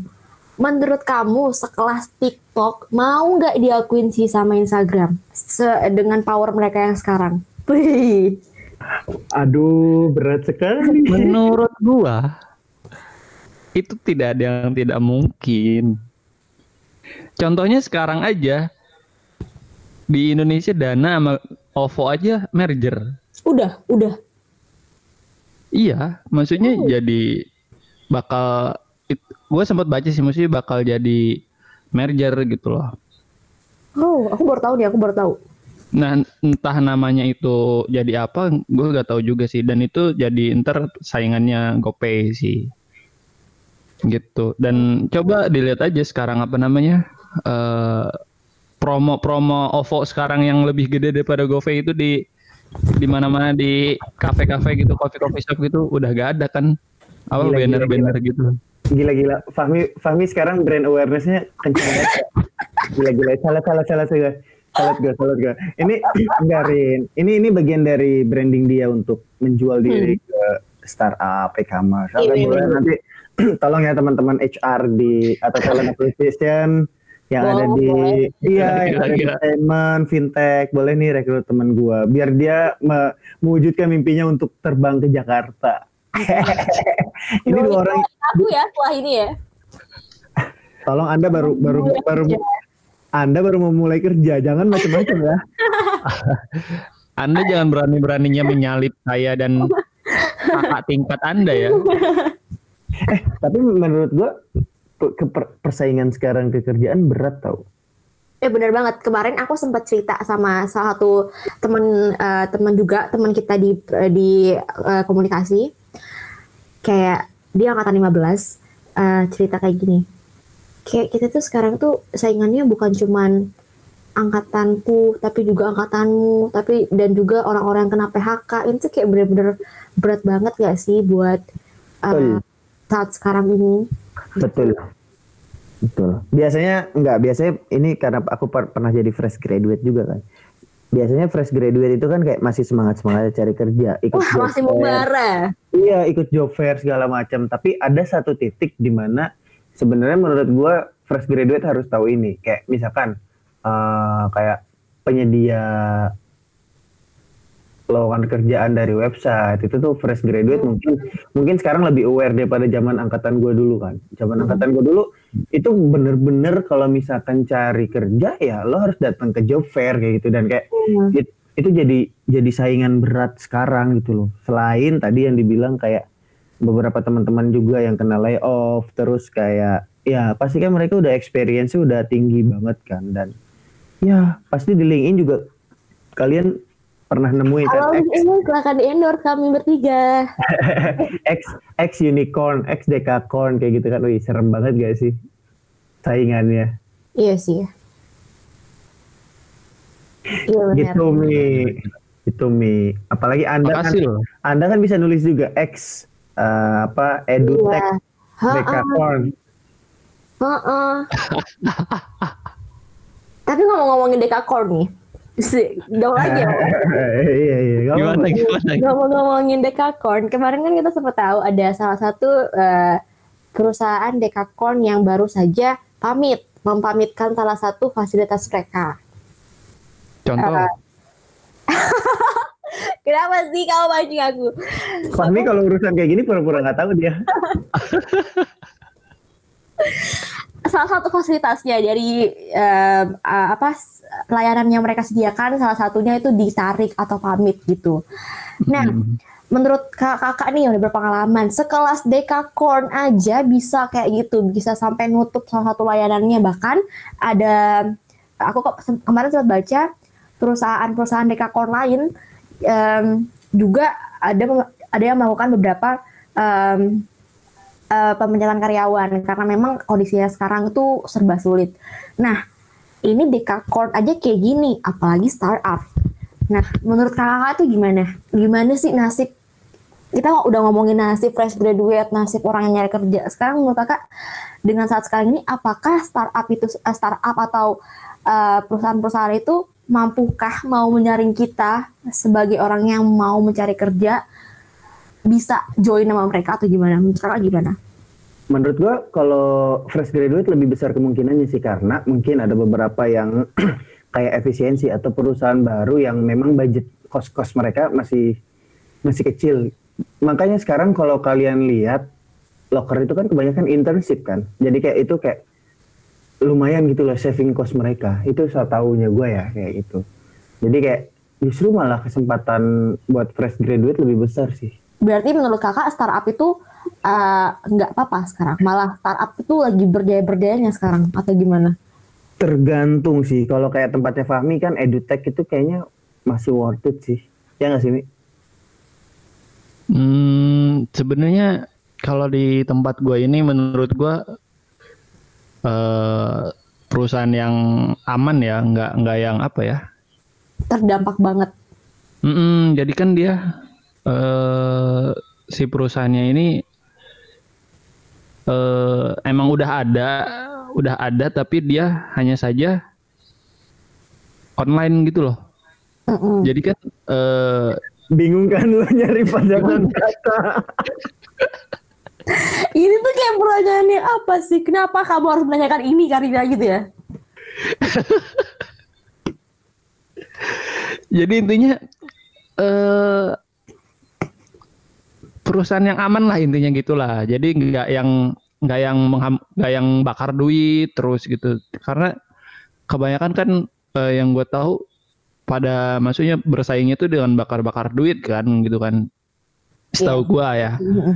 Menurut 0.53 1.01
kamu 1.01 1.49
sekelas 1.49 2.13
TikTok 2.21 2.93
mau 2.93 3.25
nggak 3.41 3.57
diakuin 3.57 4.13
sih 4.13 4.29
sama 4.29 4.53
Instagram 4.53 5.17
Se- 5.33 5.89
dengan 5.89 6.21
power 6.21 6.53
mereka 6.53 6.85
yang 6.85 6.93
sekarang? 6.93 7.41
Wih, 7.65 8.37
Aduh, 9.33 10.13
berat 10.13 10.45
sekali. 10.45 11.01
Menurut 11.09 11.73
gua 11.81 12.37
itu 13.73 13.97
tidak 14.05 14.37
ada 14.37 14.43
yang 14.61 14.73
tidak 14.77 14.99
mungkin. 15.01 15.97
Contohnya 17.33 17.81
sekarang 17.81 18.21
aja 18.21 18.69
di 20.05 20.37
Indonesia 20.37 20.71
Dana 20.71 21.17
sama 21.17 21.33
OVO 21.73 22.03
aja 22.05 22.45
merger. 22.53 23.17
udah, 23.43 23.81
udah. 23.89 24.13
Iya, 25.73 26.21
maksudnya 26.29 26.77
jadi 26.85 27.49
bakal 28.05 28.77
gue 29.49 29.63
sempat 29.65 29.89
baca 29.89 30.05
sih 30.05 30.21
maksudnya 30.21 30.53
bakal 30.53 30.85
jadi 30.85 31.41
merger 31.89 32.33
gitu 32.45 32.77
loh. 32.77 32.93
Oh, 33.97 34.29
aku 34.29 34.45
baru 34.45 34.61
tahu 34.61 34.73
nih, 34.77 34.87
aku 34.89 34.97
baru 35.01 35.13
tahu. 35.17 35.33
Nah, 35.93 36.25
entah 36.41 36.77
namanya 36.81 37.21
itu 37.21 37.85
jadi 37.85 38.25
apa, 38.25 38.49
gue 38.49 38.87
gak 38.97 39.13
tahu 39.13 39.21
juga 39.21 39.45
sih. 39.45 39.61
Dan 39.61 39.85
itu 39.85 40.13
jadi 40.17 40.57
ntar 40.61 40.89
saingannya 41.01 41.77
GoPay 41.77 42.33
sih. 42.33 42.65
Gitu. 44.01 44.57
Dan 44.57 45.05
coba 45.13 45.49
dilihat 45.49 45.85
aja 45.85 46.01
sekarang 46.01 46.41
apa 46.41 46.57
namanya 46.57 47.05
eh 47.45 48.09
promo-promo 48.81 49.71
OVO 49.79 50.03
sekarang 50.03 50.43
yang 50.43 50.67
lebih 50.67 50.91
gede 50.91 51.15
daripada 51.15 51.47
GoPay 51.47 51.87
itu 51.87 51.95
di 51.95 52.19
di 52.97 53.07
mana-mana 53.07 53.53
di 53.53 53.95
kafe-kafe 54.17 54.79
gitu, 54.79 54.93
coffee-coffee 54.97 55.43
shop 55.43 55.57
gitu 55.61 55.87
udah 55.91 56.09
gak 56.13 56.29
ada 56.39 56.47
kan. 56.49 56.75
Apa 57.31 57.47
Gila, 57.47 57.55
gila, 57.55 57.59
banner-banner 57.59 58.15
gitu. 58.19 58.43
Gila-gila. 58.91 59.37
Fahmi, 59.55 59.95
Fahmi 59.97 60.27
sekarang 60.27 60.67
brand 60.67 60.83
awareness-nya 60.83 61.47
kenceng 61.63 61.87
banget. 61.87 62.25
Gila-gila. 62.99 63.31
Salah, 63.39 63.61
salah, 63.63 63.85
salah, 63.87 64.05
salah. 64.07 64.33
Salah 64.73 64.93
gue, 64.97 65.13
salah 65.13 65.35
gue. 65.37 65.53
Ini 65.77 65.95
Garin. 66.49 66.99
Ini 67.13 67.31
ini 67.37 67.47
bagian 67.53 67.85
dari 67.85 68.25
branding 68.25 68.65
dia 68.65 68.89
untuk 68.89 69.21
menjual 69.37 69.85
diri 69.85 70.17
ke 70.17 70.43
startup, 70.83 71.53
e-commerce. 71.61 72.11
Iya, 72.17 72.33
iya, 72.35 72.47
iya. 72.49 72.65
nanti 72.67 72.95
tolong 73.61 73.85
ya 73.85 73.93
teman-teman 73.93 74.37
HR 74.41 74.81
di 74.97 75.37
atau 75.39 75.59
talent 75.61 75.93
acquisition 75.93 76.89
yang 77.31 77.43
ada 77.47 77.65
Boleh, 77.65 77.67
di 77.73 77.85
boleh. 77.87 78.25
iya 78.43 78.69
yang 78.85 78.99
ada 78.99 79.15
di 79.15 79.25
payment, 79.25 80.03
fintech, 80.05 80.67
boleh 80.69 80.93
nih 80.93 81.09
rekrut 81.15 81.47
teman 81.47 81.73
gua 81.73 82.03
biar 82.03 82.29
dia 82.35 82.75
me- 82.79 83.15
mewujudkan 83.39 83.87
mimpinya 83.87 84.27
untuk 84.27 84.51
terbang 84.59 84.99
ke 84.99 85.07
Jakarta. 85.07 85.87
ini 87.47 87.57
dua 87.57 87.81
orang 87.81 87.99
Aku 88.03 88.43
ya 88.51 88.61
setelah 88.69 88.93
ini 88.93 89.11
ya. 89.17 89.29
Tolong 90.83 91.09
Anda 91.09 91.27
baru 91.31 91.51
baru 91.55 91.79
Mulai 91.87 92.01
baru 92.03 92.23
kerja. 92.27 92.37
Anda 93.13 93.39
baru 93.39 93.57
memulai 93.61 93.99
kerja, 94.01 94.33
jangan 94.41 94.67
macam-macam 94.67 95.17
ya. 95.21 95.35
Anda 97.23 97.41
jangan 97.45 97.67
berani-beraninya 97.69 98.43
menyalip 98.43 98.93
saya 99.05 99.37
dan 99.37 99.69
kakak 100.43 100.81
tingkat 100.85 101.19
Anda 101.21 101.53
ya. 101.53 101.69
Tapi 103.43 103.57
menurut 103.57 104.11
gua 104.11 104.29
pe- 104.53 104.72
ke 105.11 105.27
per- 105.27 105.59
persaingan 105.59 106.15
sekarang 106.15 106.47
ke 106.47 106.63
kerjaan 106.63 107.11
berat 107.11 107.43
tau. 107.43 107.67
Eh 108.39 108.51
bener 108.51 108.71
banget. 108.71 109.03
Kemarin 109.03 109.35
aku 109.39 109.55
sempat 109.59 109.83
cerita 109.87 110.15
sama 110.23 110.67
salah 110.71 110.95
satu 110.95 111.31
teman 111.59 112.15
eh, 112.15 112.45
teman 112.47 112.73
juga 112.79 113.11
teman 113.11 113.35
kita 113.35 113.59
di 113.59 113.75
di 114.11 114.55
eh, 114.59 115.03
komunikasi. 115.03 115.71
Kayak 116.83 117.27
dia 117.55 117.71
angkatan 117.71 117.99
15 117.99 118.99
eh, 118.99 119.23
cerita 119.31 119.59
kayak 119.59 119.77
gini. 119.79 119.99
Kayak 120.83 121.07
kita 121.15 121.25
tuh 121.31 121.43
sekarang 121.43 121.79
tuh 121.79 122.03
saingannya 122.11 122.67
bukan 122.67 122.91
cuman 122.91 123.51
angkatanku 124.13 125.17
tapi 125.17 125.41
juga 125.41 125.73
angkatanmu 125.73 126.53
tapi 126.53 126.85
dan 126.93 127.17
juga 127.17 127.41
orang-orang 127.49 127.89
yang 127.89 127.93
kena 127.97 128.07
PHK 128.13 128.51
ini 128.69 128.77
tuh 128.77 128.91
kayak 128.93 129.07
bener-bener 129.09 129.47
berat 129.97 130.21
banget 130.21 130.53
gak 130.53 130.77
sih 130.77 131.01
buat 131.01 131.41
eh, 132.05 132.13
Betul. 132.13 132.45
saat 132.93 133.09
sekarang 133.17 133.49
ini 133.57 133.89
Betul. 134.37 134.73
Betul. 135.83 136.23
Biasanya 136.31 136.87
enggak, 136.95 137.17
biasanya 137.19 137.51
ini 137.75 137.99
karena 137.99 138.23
aku 138.23 138.47
per- 138.47 138.71
pernah 138.71 138.89
jadi 138.89 139.11
fresh 139.11 139.35
graduate 139.35 139.83
juga 139.83 140.15
kan. 140.15 140.19
Biasanya 140.93 141.25
fresh 141.27 141.51
graduate 141.51 141.97
itu 141.97 142.07
kan 142.07 142.21
kayak 142.21 142.39
masih 142.39 142.63
semangat-semangat 142.63 143.33
cari 143.33 143.53
kerja, 143.57 143.97
ikut 143.99 144.21
wah 144.21 144.29
job 144.29 144.41
masih 144.45 144.63
membara 144.63 145.31
Iya, 145.73 145.99
ikut 146.07 146.29
job 146.29 146.53
fair 146.53 146.77
segala 146.79 147.09
macam. 147.09 147.49
Tapi 147.49 147.75
ada 147.81 147.99
satu 148.05 148.37
titik 148.37 148.77
di 148.77 148.93
mana 148.93 149.33
sebenarnya 149.73 150.17
menurut 150.21 150.47
gua 150.53 150.73
fresh 151.03 151.27
graduate 151.27 151.65
harus 151.65 151.89
tahu 151.89 152.07
ini. 152.07 152.37
Kayak 152.39 152.63
misalkan 152.69 153.17
eh, 153.65 154.23
kayak 154.31 154.63
penyedia 155.03 155.63
lowongan 157.91 158.31
kerjaan 158.31 158.79
dari 158.79 158.95
website. 158.95 159.63
Itu 159.65 159.79
tuh 159.79 159.93
fresh 159.99 160.23
graduate 160.23 160.63
mungkin 160.63 161.03
mungkin 161.35 161.55
sekarang 161.59 161.83
lebih 161.83 162.07
aware 162.07 162.31
daripada 162.31 162.65
zaman 162.69 162.99
angkatan 162.99 163.43
gue 163.43 163.53
dulu 163.55 163.75
kan. 163.83 163.99
Zaman 164.15 164.47
angkatan 164.47 164.71
gue 164.71 164.83
dulu 164.83 165.03
itu 165.51 165.69
bener-bener 165.69 166.63
kalau 166.63 166.87
misalkan 166.87 167.43
cari 167.43 167.89
kerja 167.91 168.39
ya 168.39 168.63
lo 168.63 168.79
harus 168.79 168.97
datang 169.01 169.35
ke 169.35 169.43
job 169.43 169.67
fair 169.67 169.99
kayak 169.99 170.23
gitu. 170.23 170.27
Dan 170.31 170.47
kayak 170.47 170.71
it- 171.17 171.35
itu 171.53 171.69
jadi 171.69 172.09
jadi 172.25 172.51
saingan 172.51 173.03
berat 173.03 173.37
sekarang 173.37 174.01
gitu 174.01 174.11
loh. 174.15 174.29
Selain 174.47 174.97
tadi 174.97 175.29
yang 175.29 175.37
dibilang 175.37 175.77
kayak 175.77 176.09
beberapa 176.63 177.03
teman-teman 177.03 177.51
juga 177.51 177.83
yang 177.83 177.99
kena 177.99 178.15
layoff 178.17 178.87
terus 178.95 179.27
kayak 179.27 179.85
ya 180.07 180.33
pasti 180.39 180.63
kan 180.63 180.71
mereka 180.71 180.97
udah 180.97 181.11
experience 181.11 181.75
udah 181.75 182.07
tinggi 182.07 182.41
banget 182.41 182.77
kan. 182.87 183.03
Dan 183.13 183.37
ya 184.01 184.41
pasti 184.49 184.73
di 184.73 184.81
LinkedIn 184.81 185.17
juga 185.19 185.45
kalian 186.17 186.57
pernah 187.13 187.29
nemuin 187.29 187.67
kan 187.69 187.77
Kalau 187.77 187.93
X, 187.93 188.05
ini 188.09 188.33
silakan 188.41 188.75
di 188.81 188.83
endorse 188.89 189.21
kami 189.21 189.45
bertiga. 189.53 190.25
X 191.37 191.41
X 191.77 191.91
unicorn, 192.01 192.65
X 192.65 192.89
dekakorn 192.89 193.61
kayak 193.61 193.77
gitu 193.77 193.87
kan. 193.93 194.01
Wih, 194.01 194.17
serem 194.17 194.49
banget 194.49 194.73
gak 194.81 194.97
sih 194.97 195.13
saingannya? 196.01 196.81
Iya 197.13 197.37
sih. 197.37 197.61
Iya 200.49 200.61
benar. 200.73 200.77
Gitu 200.81 201.05
Mi. 201.13 201.45
Itu 202.25 202.45
Mi. 202.49 202.97
Apalagi 203.13 203.45
Anda 203.45 203.77
kan, 203.77 203.93
Makasih 203.93 204.01
loh. 204.09 204.19
Anda 204.41 204.65
kan 204.73 204.79
bisa 204.81 204.97
nulis 204.97 205.21
juga 205.21 205.53
X 205.53 206.05
eh, 206.33 206.77
apa 206.89 207.21
edutech 207.29 207.77
Iya. 207.77 208.11
Ha-ha. 208.43 208.55
Decacorn. 208.59 209.21
Heeh. 210.41 210.93
Tapi 213.47 213.61
ngomong-ngomongin 213.61 214.19
Dekakorn 214.19 214.67
nih. 214.73 214.87
Si, 215.41 215.81
dong 215.89 216.13
aja. 216.13 216.45
Iya 217.25 217.57
iya. 217.57 217.77
Gak 217.89 217.95
Gimana 217.97 218.27
gimana? 218.29 218.69
Ngomong-ngomongin 218.77 219.65
Dekakorn, 219.65 220.29
kemarin 220.29 220.61
kan 220.61 220.77
kita 220.77 220.93
sempat 220.93 221.17
tahu 221.17 221.41
ada 221.41 221.73
salah 221.73 221.97
satu 221.97 222.29
eh, 222.53 223.01
perusahaan 223.49 224.13
Dekakorn 224.13 224.85
yang 224.85 225.01
baru 225.01 225.25
saja 225.25 225.81
pamit, 225.97 226.45
mempamitkan 226.61 227.33
salah 227.33 227.57
satu 227.57 227.89
fasilitas 227.89 228.45
mereka. 228.53 229.01
Contoh. 230.21 230.53
Eh, 230.53 230.73
Kenapa 233.05 233.35
sih 233.51 233.63
kamu 233.67 233.85
mancing 233.89 234.21
aku? 234.21 234.45
Fahmi 235.13 235.43
kalau 235.43 235.61
urusan 235.67 235.93
kayak 235.93 236.09
gini 236.13 236.21
pura-pura 236.23 236.61
nggak 236.63 236.77
tahu 236.77 236.93
dia. 236.95 237.13
salah 240.63 240.89
satu 240.89 241.07
fasilitasnya 241.11 241.79
dari 241.79 242.31
em, 242.51 243.07
eh, 243.15 243.47
apa 243.53 243.75
layanan 244.29 244.67
yang 244.71 244.83
mereka 244.83 245.03
sediakan 245.03 245.59
salah 245.59 245.75
satunya 245.75 246.19
itu 246.19 246.29
ditarik 246.31 246.93
atau 246.95 247.17
pamit 247.19 247.59
gitu. 247.65 248.05
Nah, 248.69 248.85
Hmm. 248.85 249.17
menurut 249.49 249.89
kak- 249.93 250.21
kakak 250.21 250.49
nih 250.53 250.65
yang 250.65 250.71
udah 250.77 250.83
berpengalaman, 250.89 251.49
sekelas 251.49 252.05
Dekakorn 252.05 252.89
aja 252.89 253.41
bisa 253.41 253.89
kayak 253.89 254.25
gitu, 254.25 254.41
bisa 254.49 254.73
sampai 254.73 255.09
nutup 255.09 255.45
salah 255.49 255.73
satu 255.73 255.85
layanannya 255.85 256.39
bahkan 256.41 256.77
ada 257.17 257.85
aku 258.39 258.59
kok 258.61 258.75
kemarin 259.05 259.29
sempat 259.29 259.47
baca 259.49 259.81
perusahaan-perusahaan 260.39 261.27
Dekakorn 261.29 261.71
lain 261.71 262.01
em, 262.61 263.05
juga 263.53 263.93
ada 264.17 264.69
ada 264.89 265.03
yang 265.03 265.17
melakukan 265.19 265.49
beberapa 265.53 265.89
em, 266.33 267.03
eh, 267.93 268.13
pemecatan 268.17 268.57
karyawan 268.57 269.21
karena 269.21 269.45
memang 269.45 269.71
kondisinya 269.85 270.25
sekarang 270.25 270.73
itu 270.73 271.05
serba 271.05 271.37
sulit. 271.37 271.77
Nah, 272.17 272.49
ini 273.05 273.29
Dekakorn 273.29 273.93
aja 273.93 274.17
kayak 274.17 274.39
gini, 274.41 274.81
apalagi 274.81 275.29
startup. 275.29 275.85
Nah, 276.49 276.65
menurut 276.81 277.13
kakak 277.13 277.61
tuh 277.61 277.67
gimana? 277.69 278.17
Gimana 278.33 278.73
sih 278.73 278.91
nasib 278.91 279.31
kita 280.13 280.45
udah 280.45 280.59
ngomongin 280.69 281.01
nasib 281.01 281.33
fresh 281.33 281.57
graduate, 281.57 282.13
nasib 282.13 282.45
orang 282.45 282.69
yang 282.69 282.73
nyari 282.81 282.89
kerja. 282.93 283.25
Sekarang 283.33 283.65
menurut 283.65 283.81
kakak 283.81 284.05
dengan 284.61 284.85
saat 284.85 285.09
sekarang 285.09 285.33
ini, 285.33 285.41
apakah 285.43 286.05
startup 286.05 286.45
itu 286.53 286.69
eh, 286.69 286.95
startup 286.95 287.35
atau 287.35 287.81
eh, 288.25 288.59
perusahaan-perusahaan 288.69 289.33
itu 289.33 289.65
mampukah 289.89 290.63
mau 290.69 290.87
menyaring 290.93 291.35
kita 291.35 291.91
sebagai 292.13 292.55
orang 292.61 292.87
yang 292.87 293.03
mau 293.03 293.41
mencari 293.43 293.75
kerja 293.75 294.23
bisa 295.23 295.63
join 295.79 296.07
sama 296.07 296.27
mereka 296.27 296.59
atau 296.59 296.67
gimana? 296.67 296.99
Kakak 297.15 297.39
gimana? 297.43 297.71
Menurut 298.51 298.77
gua 298.77 298.95
kalau 299.09 299.47
fresh 299.87 300.11
graduate 300.11 300.51
lebih 300.51 300.75
besar 300.75 300.91
kemungkinannya 300.91 301.47
sih 301.47 301.63
karena 301.63 302.03
mungkin 302.03 302.43
ada 302.43 302.53
beberapa 302.53 303.07
yang 303.07 303.47
kayak 304.15 304.43
efisiensi 304.43 304.91
atau 304.91 305.09
perusahaan 305.15 305.57
baru 305.57 305.97
yang 305.97 306.21
memang 306.21 306.53
budget 306.53 306.85
kos-kos 307.07 307.55
mereka 307.55 307.87
masih 307.89 308.35
masih 309.01 309.23
kecil. 309.31 309.57
Makanya 310.19 310.59
sekarang 310.59 310.91
kalau 310.91 311.23
kalian 311.23 311.65
lihat 311.69 312.09
locker 312.73 313.05
itu 313.05 313.13
kan 313.13 313.29
kebanyakan 313.29 313.69
internship 313.69 314.25
kan. 314.25 314.49
Jadi 314.59 314.77
kayak 314.81 314.97
itu 315.07 315.15
kayak 315.21 315.39
lumayan 316.43 316.89
gitu 316.91 317.07
loh 317.07 317.15
saving 317.15 317.55
cost 317.55 317.77
mereka. 317.77 318.19
Itu 318.27 318.49
saya 318.51 318.67
tahunya 318.67 319.07
gue 319.07 319.27
ya 319.29 319.45
kayak 319.55 319.73
itu. 319.87 319.99
Jadi 320.59 320.77
kayak 320.83 321.01
justru 321.39 321.71
malah 321.71 322.03
kesempatan 322.03 322.95
buat 323.07 323.31
fresh 323.31 323.61
graduate 323.61 324.01
lebih 324.03 324.27
besar 324.27 324.51
sih. 324.51 324.82
Berarti 325.03 325.29
menurut 325.35 325.59
kakak 325.59 325.91
startup 325.91 326.23
itu 326.31 326.63
eh, 327.03 327.49
nggak 327.51 327.91
apa-apa 327.91 328.23
sekarang, 328.31 328.57
malah 328.63 328.95
startup 328.95 329.35
itu 329.35 329.53
lagi 329.59 329.85
berdaya-berdayanya 329.85 330.71
sekarang 330.71 331.11
atau 331.11 331.33
gimana? 331.35 331.75
Tergantung 332.39 333.27
sih. 333.27 333.43
Kalau 333.43 333.67
kayak 333.67 333.91
tempatnya 333.91 334.23
Fahmi 334.23 334.63
kan 334.63 334.79
edutech 334.79 335.27
itu 335.27 335.43
kayaknya 335.43 335.83
masih 336.23 336.55
worth 336.55 336.87
it 336.87 337.03
sih. 337.03 337.19
Ya 337.59 337.67
nggak 337.67 337.83
sih, 337.83 337.91
Mi? 337.91 338.01
Hmm, 339.91 340.87
sebenarnya 340.95 341.67
kalau 341.99 342.31
di 342.31 342.63
tempat 342.63 343.03
gue 343.03 343.19
ini 343.19 343.43
menurut 343.43 343.91
gue 343.91 344.15
eh 345.63 346.43
perusahaan 346.87 347.31
yang 347.31 347.55
aman 348.07 348.37
ya, 348.39 348.63
nggak 348.63 348.91
nggak 349.03 349.17
yang 349.19 349.37
apa 349.43 349.61
ya. 349.63 349.77
Terdampak 350.71 351.19
banget. 351.19 351.49
Mm-mm, 352.23 352.79
jadi 352.79 352.93
kan 352.95 353.09
dia 353.19 353.59
eh 354.03 355.09
si 355.47 355.63
perusahaannya 355.67 356.23
ini 356.35 356.47
eh 358.47 359.09
emang 359.23 359.47
udah 359.51 359.69
ada, 359.83 360.09
udah 360.75 360.95
ada 360.99 361.31
tapi 361.31 361.63
dia 361.63 362.11
hanya 362.19 362.35
saja 362.35 362.83
online 364.59 365.07
gitu 365.07 365.31
loh. 365.31 365.37
Mm-mm. 366.07 366.43
Jadi 366.43 366.61
kan 366.61 366.77
eh 367.07 367.71
Bingung 368.11 368.51
kan 368.51 368.67
lo 368.67 368.83
nyari 368.91 369.23
pandangan 369.23 369.87
kata. 369.89 370.59
Ini 372.75 372.95
tuh 373.03 373.13
kayak 373.15 373.35
pertanyaannya 373.35 373.99
apa 373.99 374.35
sih? 374.43 374.59
Kenapa 374.63 375.03
kamu 375.03 375.27
harus 375.27 375.43
menanyakan 375.47 375.83
ini 375.83 376.07
Karina 376.07 376.43
gitu 376.47 376.63
ya? 376.63 376.87
Jadi 381.17 381.33
intinya 381.39 381.79
eh 382.59 383.29
perusahaan 385.43 385.83
yang 385.83 385.99
aman 385.99 386.31
lah 386.31 386.39
intinya 386.39 386.71
gitulah. 386.73 387.27
Jadi 387.27 387.53
nggak 387.53 387.87
yang 387.91 388.33
nggak 388.63 388.79
yang 388.79 388.97
nggak 389.59 389.71
yang 389.71 389.87
bakar 390.01 390.31
duit 390.31 390.95
terus 390.95 391.27
gitu. 391.27 391.59
Karena 391.83 392.15
kebanyakan 392.87 393.31
kan 393.35 393.49
eh, 393.99 394.11
yang 394.17 394.31
gue 394.31 394.47
tahu 394.47 394.79
pada 395.43 395.99
maksudnya 395.99 396.39
bersaingnya 396.39 396.95
tuh 396.95 397.11
dengan 397.11 397.35
bakar-bakar 397.35 397.91
duit 397.91 398.23
kan 398.23 398.47
gitu 398.63 398.79
kan. 398.79 399.11
Setahu 399.93 400.25
gua 400.25 400.55
ya. 400.57 400.71
Mm-mm. 400.79 401.13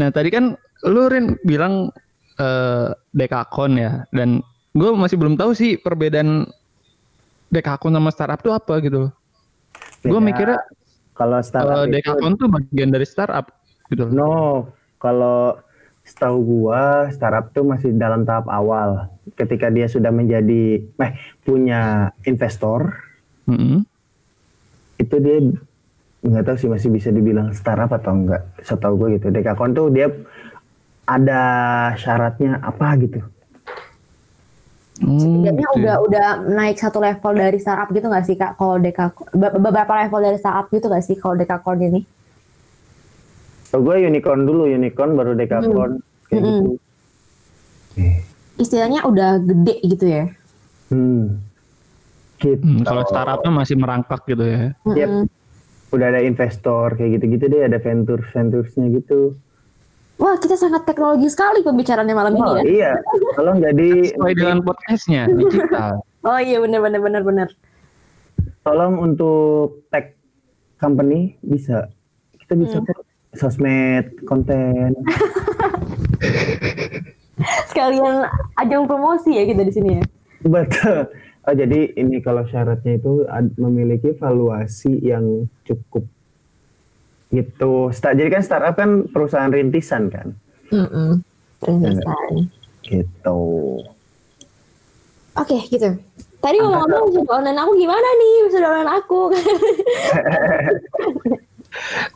Nah 0.00 0.08
tadi 0.10 0.32
kan 0.32 0.56
lu 0.82 1.06
Rin 1.06 1.38
bilang 1.46 1.92
eh 2.40 2.88
dekakon 3.12 3.76
ya 3.76 4.08
dan 4.10 4.40
gue 4.72 4.88
masih 4.96 5.20
belum 5.20 5.36
tahu 5.36 5.52
sih 5.52 5.76
perbedaan 5.76 6.48
dekakon 7.52 7.92
sama 7.92 8.08
startup 8.08 8.40
tuh 8.40 8.56
apa 8.56 8.80
gitu. 8.80 9.12
Gue 10.02 10.18
mikirnya 10.18 10.58
kalau 11.12 11.38
startup 11.44 11.84
eh, 11.84 11.92
itu 11.92 11.92
dekakon 12.00 12.32
tuh 12.40 12.48
bagian 12.48 12.90
dari 12.90 13.06
startup 13.06 13.52
gitu. 13.92 14.08
no, 14.08 14.68
kalau 14.96 15.60
setahu 16.02 16.38
gua 16.42 17.12
startup 17.14 17.54
tuh 17.54 17.62
masih 17.62 17.94
dalam 17.94 18.26
tahap 18.26 18.50
awal. 18.50 19.12
Ketika 19.38 19.70
dia 19.70 19.86
sudah 19.86 20.10
menjadi 20.10 20.82
eh 20.82 21.12
punya 21.46 22.10
investor, 22.26 22.90
Mm-mm. 23.46 23.86
itu 24.98 25.16
dia 25.22 25.36
nggak 26.22 26.44
tahu 26.46 26.56
sih 26.58 26.70
masih 26.70 26.90
bisa 26.90 27.10
dibilang 27.10 27.54
startup 27.54 27.90
atau 27.94 28.14
enggak. 28.14 28.42
Setahu 28.62 28.94
gue 28.98 29.08
gitu. 29.18 29.30
Dekakon 29.30 29.74
tuh 29.74 29.90
dia 29.94 30.10
ada 31.06 31.42
syaratnya 31.98 32.58
apa 32.62 32.98
gitu. 32.98 33.22
Hmm, 35.02 35.18
Setidaknya 35.18 35.66
gitu 35.66 35.74
ya. 35.74 35.78
udah 35.82 35.96
udah 36.06 36.26
naik 36.54 36.78
satu 36.78 37.02
level 37.02 37.32
dari 37.34 37.58
startup 37.58 37.90
gitu 37.90 38.06
nggak 38.06 38.24
sih 38.24 38.36
kak? 38.38 38.54
Kalau 38.54 38.78
Dekakorn, 38.78 39.28
be- 39.34 39.58
beberapa 39.58 39.92
level 39.98 40.20
dari 40.22 40.38
startup 40.38 40.70
gitu 40.70 40.86
nggak 40.86 41.04
sih 41.04 41.16
kalau 41.18 41.34
Dekakorn 41.34 41.82
ini? 41.82 42.00
So 43.72 43.82
gue 43.82 43.98
unicorn 43.98 44.46
dulu, 44.46 44.68
unicorn 44.68 45.16
baru 45.16 45.32
dekakon 45.32 45.98
kayak 46.28 46.42
Mm-mm. 46.44 46.52
gitu. 46.54 46.70
Istilahnya 48.60 49.02
udah 49.08 49.40
gede 49.42 49.80
gitu 49.80 50.04
ya? 50.06 50.24
Hmm. 50.92 51.40
Gitu. 52.36 52.60
Hmm, 52.62 52.84
kalau 52.84 53.02
startupnya 53.08 53.50
masih 53.64 53.76
merangkak 53.80 54.22
gitu 54.28 54.44
ya. 54.44 54.76
Yep. 54.86 55.08
Mm-mm. 55.08 55.24
Udah 55.92 56.06
ada 56.08 56.20
investor 56.20 56.94
kayak 56.94 57.20
gitu-gitu 57.20 57.48
deh, 57.48 57.62
ada 57.64 57.80
venture 57.80 58.22
venturesnya 58.28 58.86
gitu. 58.92 59.34
Wah 60.14 60.36
kita 60.36 60.54
sangat 60.54 60.84
teknologi 60.84 61.26
sekali 61.26 61.60
pembicaraannya 61.60 62.12
malam 62.12 62.32
Oh 62.34 62.38
ini 62.38 62.52
ya. 62.52 62.62
iya, 62.62 62.92
tolong 63.34 63.58
jadi 63.58 63.88
Sesuai 64.12 64.34
dengan 64.34 64.58
podcastnya 64.60 65.22
digital. 65.28 65.92
Oh 66.22 66.38
iya 66.38 66.56
benar 66.56 66.78
benar 66.80 67.00
benar 67.00 67.22
benar. 67.22 67.48
tolong 68.62 68.94
untuk 68.96 69.82
tech 69.88 70.14
company 70.76 71.34
bisa 71.40 71.90
kita 72.36 72.54
bisa 72.54 72.78
Hmm. 72.78 72.94
sosmed 73.32 74.06
konten 74.22 74.94
Sekalian 77.66 78.22
ajang 78.54 78.86
promosi 78.86 79.34
ya 79.34 79.42
kita 79.42 79.62
di 79.62 79.72
sini 79.72 79.90
ya. 79.92 80.04
betul 80.44 81.10
oh, 81.42 81.54
jadi 81.56 81.90
ini 81.92 82.18
kalau 82.18 82.46
syaratnya 82.46 82.98
itu 82.98 83.26
memiliki 83.56 84.14
valuasi 84.14 84.94
yang 85.00 85.26
cukup 85.62 86.06
gitu 87.32 87.88
jadi 87.90 88.30
kan 88.30 88.42
startup 88.44 88.76
kan 88.76 89.08
perusahaan 89.08 89.48
rintisan 89.48 90.08
kan 90.08 90.36
Iya. 90.68 91.90
sekali. 91.94 92.40
gitu 92.82 93.40
Oke 95.32 95.56
gitu. 95.66 95.88
Tadi 96.38 96.56
ngomong-ngomong 96.60 97.08
wisuda 97.08 97.32
online 97.32 97.56
aku 97.56 97.72
gimana 97.72 98.08
nih 98.12 98.34
wisuda 98.44 98.66
online 98.68 98.92
aku? 98.92 99.20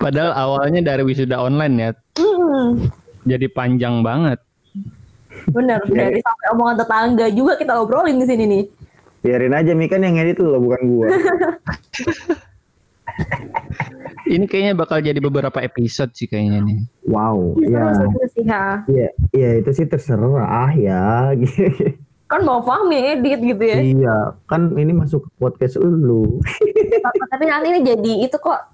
Padahal 0.03 0.33
awalnya 0.37 0.85
dari 0.85 1.01
wisuda 1.01 1.39
online 1.39 1.75
ya, 1.79 1.91
Hmm, 2.17 2.89
jadi 3.25 3.47
panjang 3.49 4.05
banget. 4.05 4.37
bener 5.49 5.79
dari 5.87 6.19
sampai 6.21 6.47
omongan 6.53 6.77
tetangga 6.77 7.27
juga 7.31 7.55
kita 7.55 7.73
obrolin 7.79 8.19
di 8.19 8.27
sini 8.27 8.45
nih. 8.45 8.65
Biarin 9.23 9.55
aja 9.55 9.73
Mi 9.73 9.87
kan 9.87 10.03
yang 10.03 10.19
edit 10.19 10.43
lo 10.43 10.59
bukan 10.59 10.81
gua. 10.85 11.07
Ini 14.35 14.45
kayaknya 14.51 14.75
bakal 14.75 14.99
jadi 14.99 15.23
beberapa 15.23 15.63
episode 15.63 16.11
sih 16.19 16.27
kayaknya 16.27 16.67
nih. 16.67 16.79
Wow, 17.07 17.55
ya. 17.63 17.95
Iya, 18.91 19.09
iya 19.31 19.51
itu 19.63 19.71
sih 19.71 19.87
terserah 19.87 20.75
ya. 20.75 21.31
Kan 22.31 22.43
mau 22.43 22.59
paham 22.59 22.91
yang 22.91 23.23
edit 23.23 23.39
gitu 23.39 23.63
ya. 23.63 23.79
iya, 23.79 24.17
kan 24.51 24.75
ini 24.75 24.91
masuk 24.91 25.23
ke 25.23 25.31
podcast 25.39 25.79
lu. 25.79 26.43
Tapi 27.31 27.45
nanti 27.47 27.71
ini 27.71 27.87
jadi 27.87 28.13
itu 28.27 28.35
kok 28.43 28.67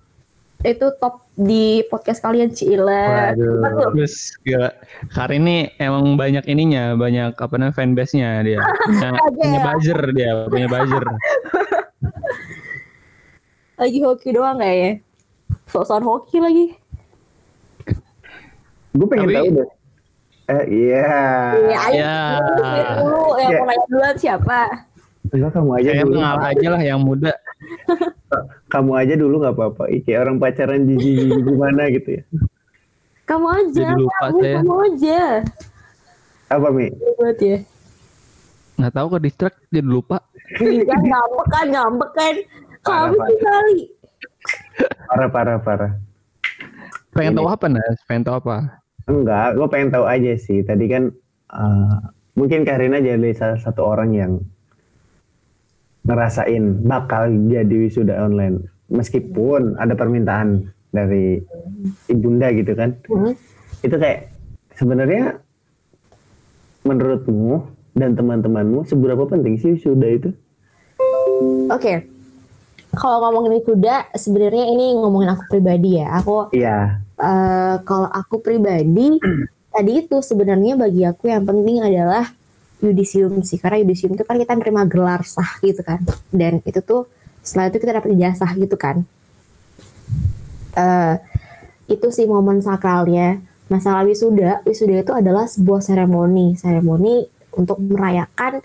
itu 0.64 0.86
top 0.96 1.26
di 1.34 1.82
podcast 1.90 2.22
kalian. 2.22 2.48
Betul. 2.48 3.92
Terus 3.92 4.14
gila, 4.46 4.70
Karin 5.12 5.44
ini 5.44 5.56
emang 5.76 6.14
banyak 6.14 6.46
ininya, 6.46 6.94
banyak 6.94 7.34
apa 7.34 7.54
namanya 7.58 7.74
fanbase-nya 7.74 8.40
dia. 8.46 8.60
Punya, 8.88 9.10
punya 9.36 9.60
buzzer 9.68 10.00
dia, 10.14 10.32
punya 10.48 10.66
buzzer. 10.70 11.04
Lagi 13.82 13.98
hoki 13.98 14.30
doang 14.30 14.62
nggak 14.62 14.74
ya? 14.78 14.90
Sok-sokan 15.66 16.06
hoki 16.06 16.38
lagi. 16.38 16.66
Gue 18.92 19.06
pengen 19.10 19.26
Tapi- 19.26 19.34
tahu 19.34 19.48
deh. 19.58 19.68
Eh, 20.42 20.64
iya. 20.68 21.18
Iya, 21.56 21.82
Ya. 21.90 22.14
dulu 22.98 23.38
yang 23.38 23.50
Ya. 23.50 23.58
mau 23.58 23.66
nanya 23.66 23.86
duluan 23.88 24.14
siapa? 24.14 24.58
Enggak 25.32 25.50
kamu 25.50 25.70
aja 25.72 25.88
Saya 25.88 26.02
dulu. 26.02 26.12
mengalah 26.14 26.46
aja 26.46 26.66
lah 26.68 26.82
yang 26.82 27.00
muda. 27.00 27.32
Kamu 28.68 28.90
aja 28.92 29.14
dulu 29.16 29.34
nggak 29.40 29.54
apa-apa. 29.54 29.84
Ih, 29.88 30.00
kayak 30.02 30.20
orang 30.20 30.36
pacaran 30.38 30.82
jijik 30.84 31.16
gimana 31.40 31.82
gitu 31.88 32.20
ya. 32.20 32.22
Kamu 33.24 33.46
aja, 33.48 33.86
Jadi 33.88 33.96
lupa 33.96 34.18
kamu, 34.20 34.38
saya. 34.38 34.54
kamu 34.60 34.74
aja. 34.82 35.20
Apa 36.50 36.68
Mi? 36.68 36.86
Buat 36.92 37.38
ya. 37.40 37.58
Nggak 38.76 38.92
tahu 38.92 39.06
ke 39.08 39.18
distract 39.22 39.56
jadi 39.68 39.88
lupa. 39.88 40.18
Iya, 40.60 40.84
ngambek 40.92 41.46
kan, 41.48 41.66
ngambek 41.66 42.10
kan. 42.12 42.34
Kamu 42.82 43.14
sih 43.14 43.38
kali. 43.38 43.78
Parah, 45.06 45.30
parah, 45.30 45.58
parah. 45.62 45.92
Pengen 47.12 47.36
Ini. 47.36 47.38
tahu 47.38 47.48
apa 47.48 47.66
Nas? 47.68 47.98
Pengen 48.08 48.22
tahu 48.26 48.36
apa? 48.42 48.56
Enggak, 49.06 49.48
gue 49.58 49.66
pengen 49.68 49.90
tahu 49.92 50.04
aja 50.08 50.32
sih. 50.40 50.64
Tadi 50.64 50.84
kan 50.88 51.12
eh, 51.52 51.96
mungkin 52.34 52.64
Karina 52.64 52.98
jadi 52.98 53.30
salah 53.36 53.60
satu 53.60 53.84
orang 53.84 54.10
yang 54.16 54.32
ngerasain 56.02 56.82
bakal 56.82 57.30
jadi 57.46 57.76
wisuda 57.86 58.18
online. 58.26 58.66
Meskipun 58.90 59.78
ada 59.78 59.94
permintaan 59.94 60.72
dari 60.90 61.40
ibunda 62.10 62.50
gitu 62.50 62.72
kan. 62.74 62.98
Hmm. 63.06 63.36
Itu 63.84 63.96
kayak 64.00 64.32
sebenarnya 64.74 65.38
menurutmu 66.82 67.62
dan 67.94 68.16
teman-temanmu 68.18 68.88
seberapa 68.88 69.28
penting 69.28 69.60
sih 69.60 69.78
wisuda 69.78 70.08
itu? 70.08 70.30
Oke. 71.70 72.11
Kalau 72.92 73.24
ngomongin 73.24 73.56
wisuda, 73.56 74.04
sebenarnya 74.12 74.68
ini 74.68 74.92
ngomongin 75.00 75.32
aku 75.32 75.48
pribadi 75.48 75.96
ya. 75.96 76.12
Aku 76.20 76.52
Iya, 76.52 77.00
eh, 77.16 77.76
kalau 77.88 78.08
aku 78.12 78.44
pribadi 78.44 79.16
tadi 79.74 79.92
itu 80.04 80.20
sebenarnya 80.20 80.76
bagi 80.76 81.08
aku 81.08 81.32
yang 81.32 81.48
penting 81.48 81.80
adalah 81.80 82.28
yudisium 82.84 83.40
sih. 83.40 83.56
Karena 83.56 83.80
yudisium 83.80 84.12
itu 84.12 84.28
kan 84.28 84.36
kita 84.36 84.52
nerima 84.60 84.84
gelar 84.84 85.24
sah 85.24 85.56
gitu 85.64 85.80
kan. 85.80 86.04
Dan 86.28 86.60
itu 86.68 86.84
tuh 86.84 87.08
setelah 87.40 87.72
itu 87.72 87.80
kita 87.80 87.92
dapat 87.96 88.12
ijazah 88.12 88.50
gitu 88.60 88.76
kan. 88.76 89.08
Eh 90.76 91.16
itu 91.88 92.12
sih 92.12 92.28
momen 92.28 92.60
sakralnya. 92.60 93.40
Masalah 93.72 94.04
wisuda 94.04 94.60
wisuda 94.68 95.00
itu 95.00 95.12
adalah 95.16 95.48
sebuah 95.48 95.80
seremoni. 95.80 96.60
Seremoni 96.60 97.24
untuk 97.56 97.80
merayakan 97.80 98.60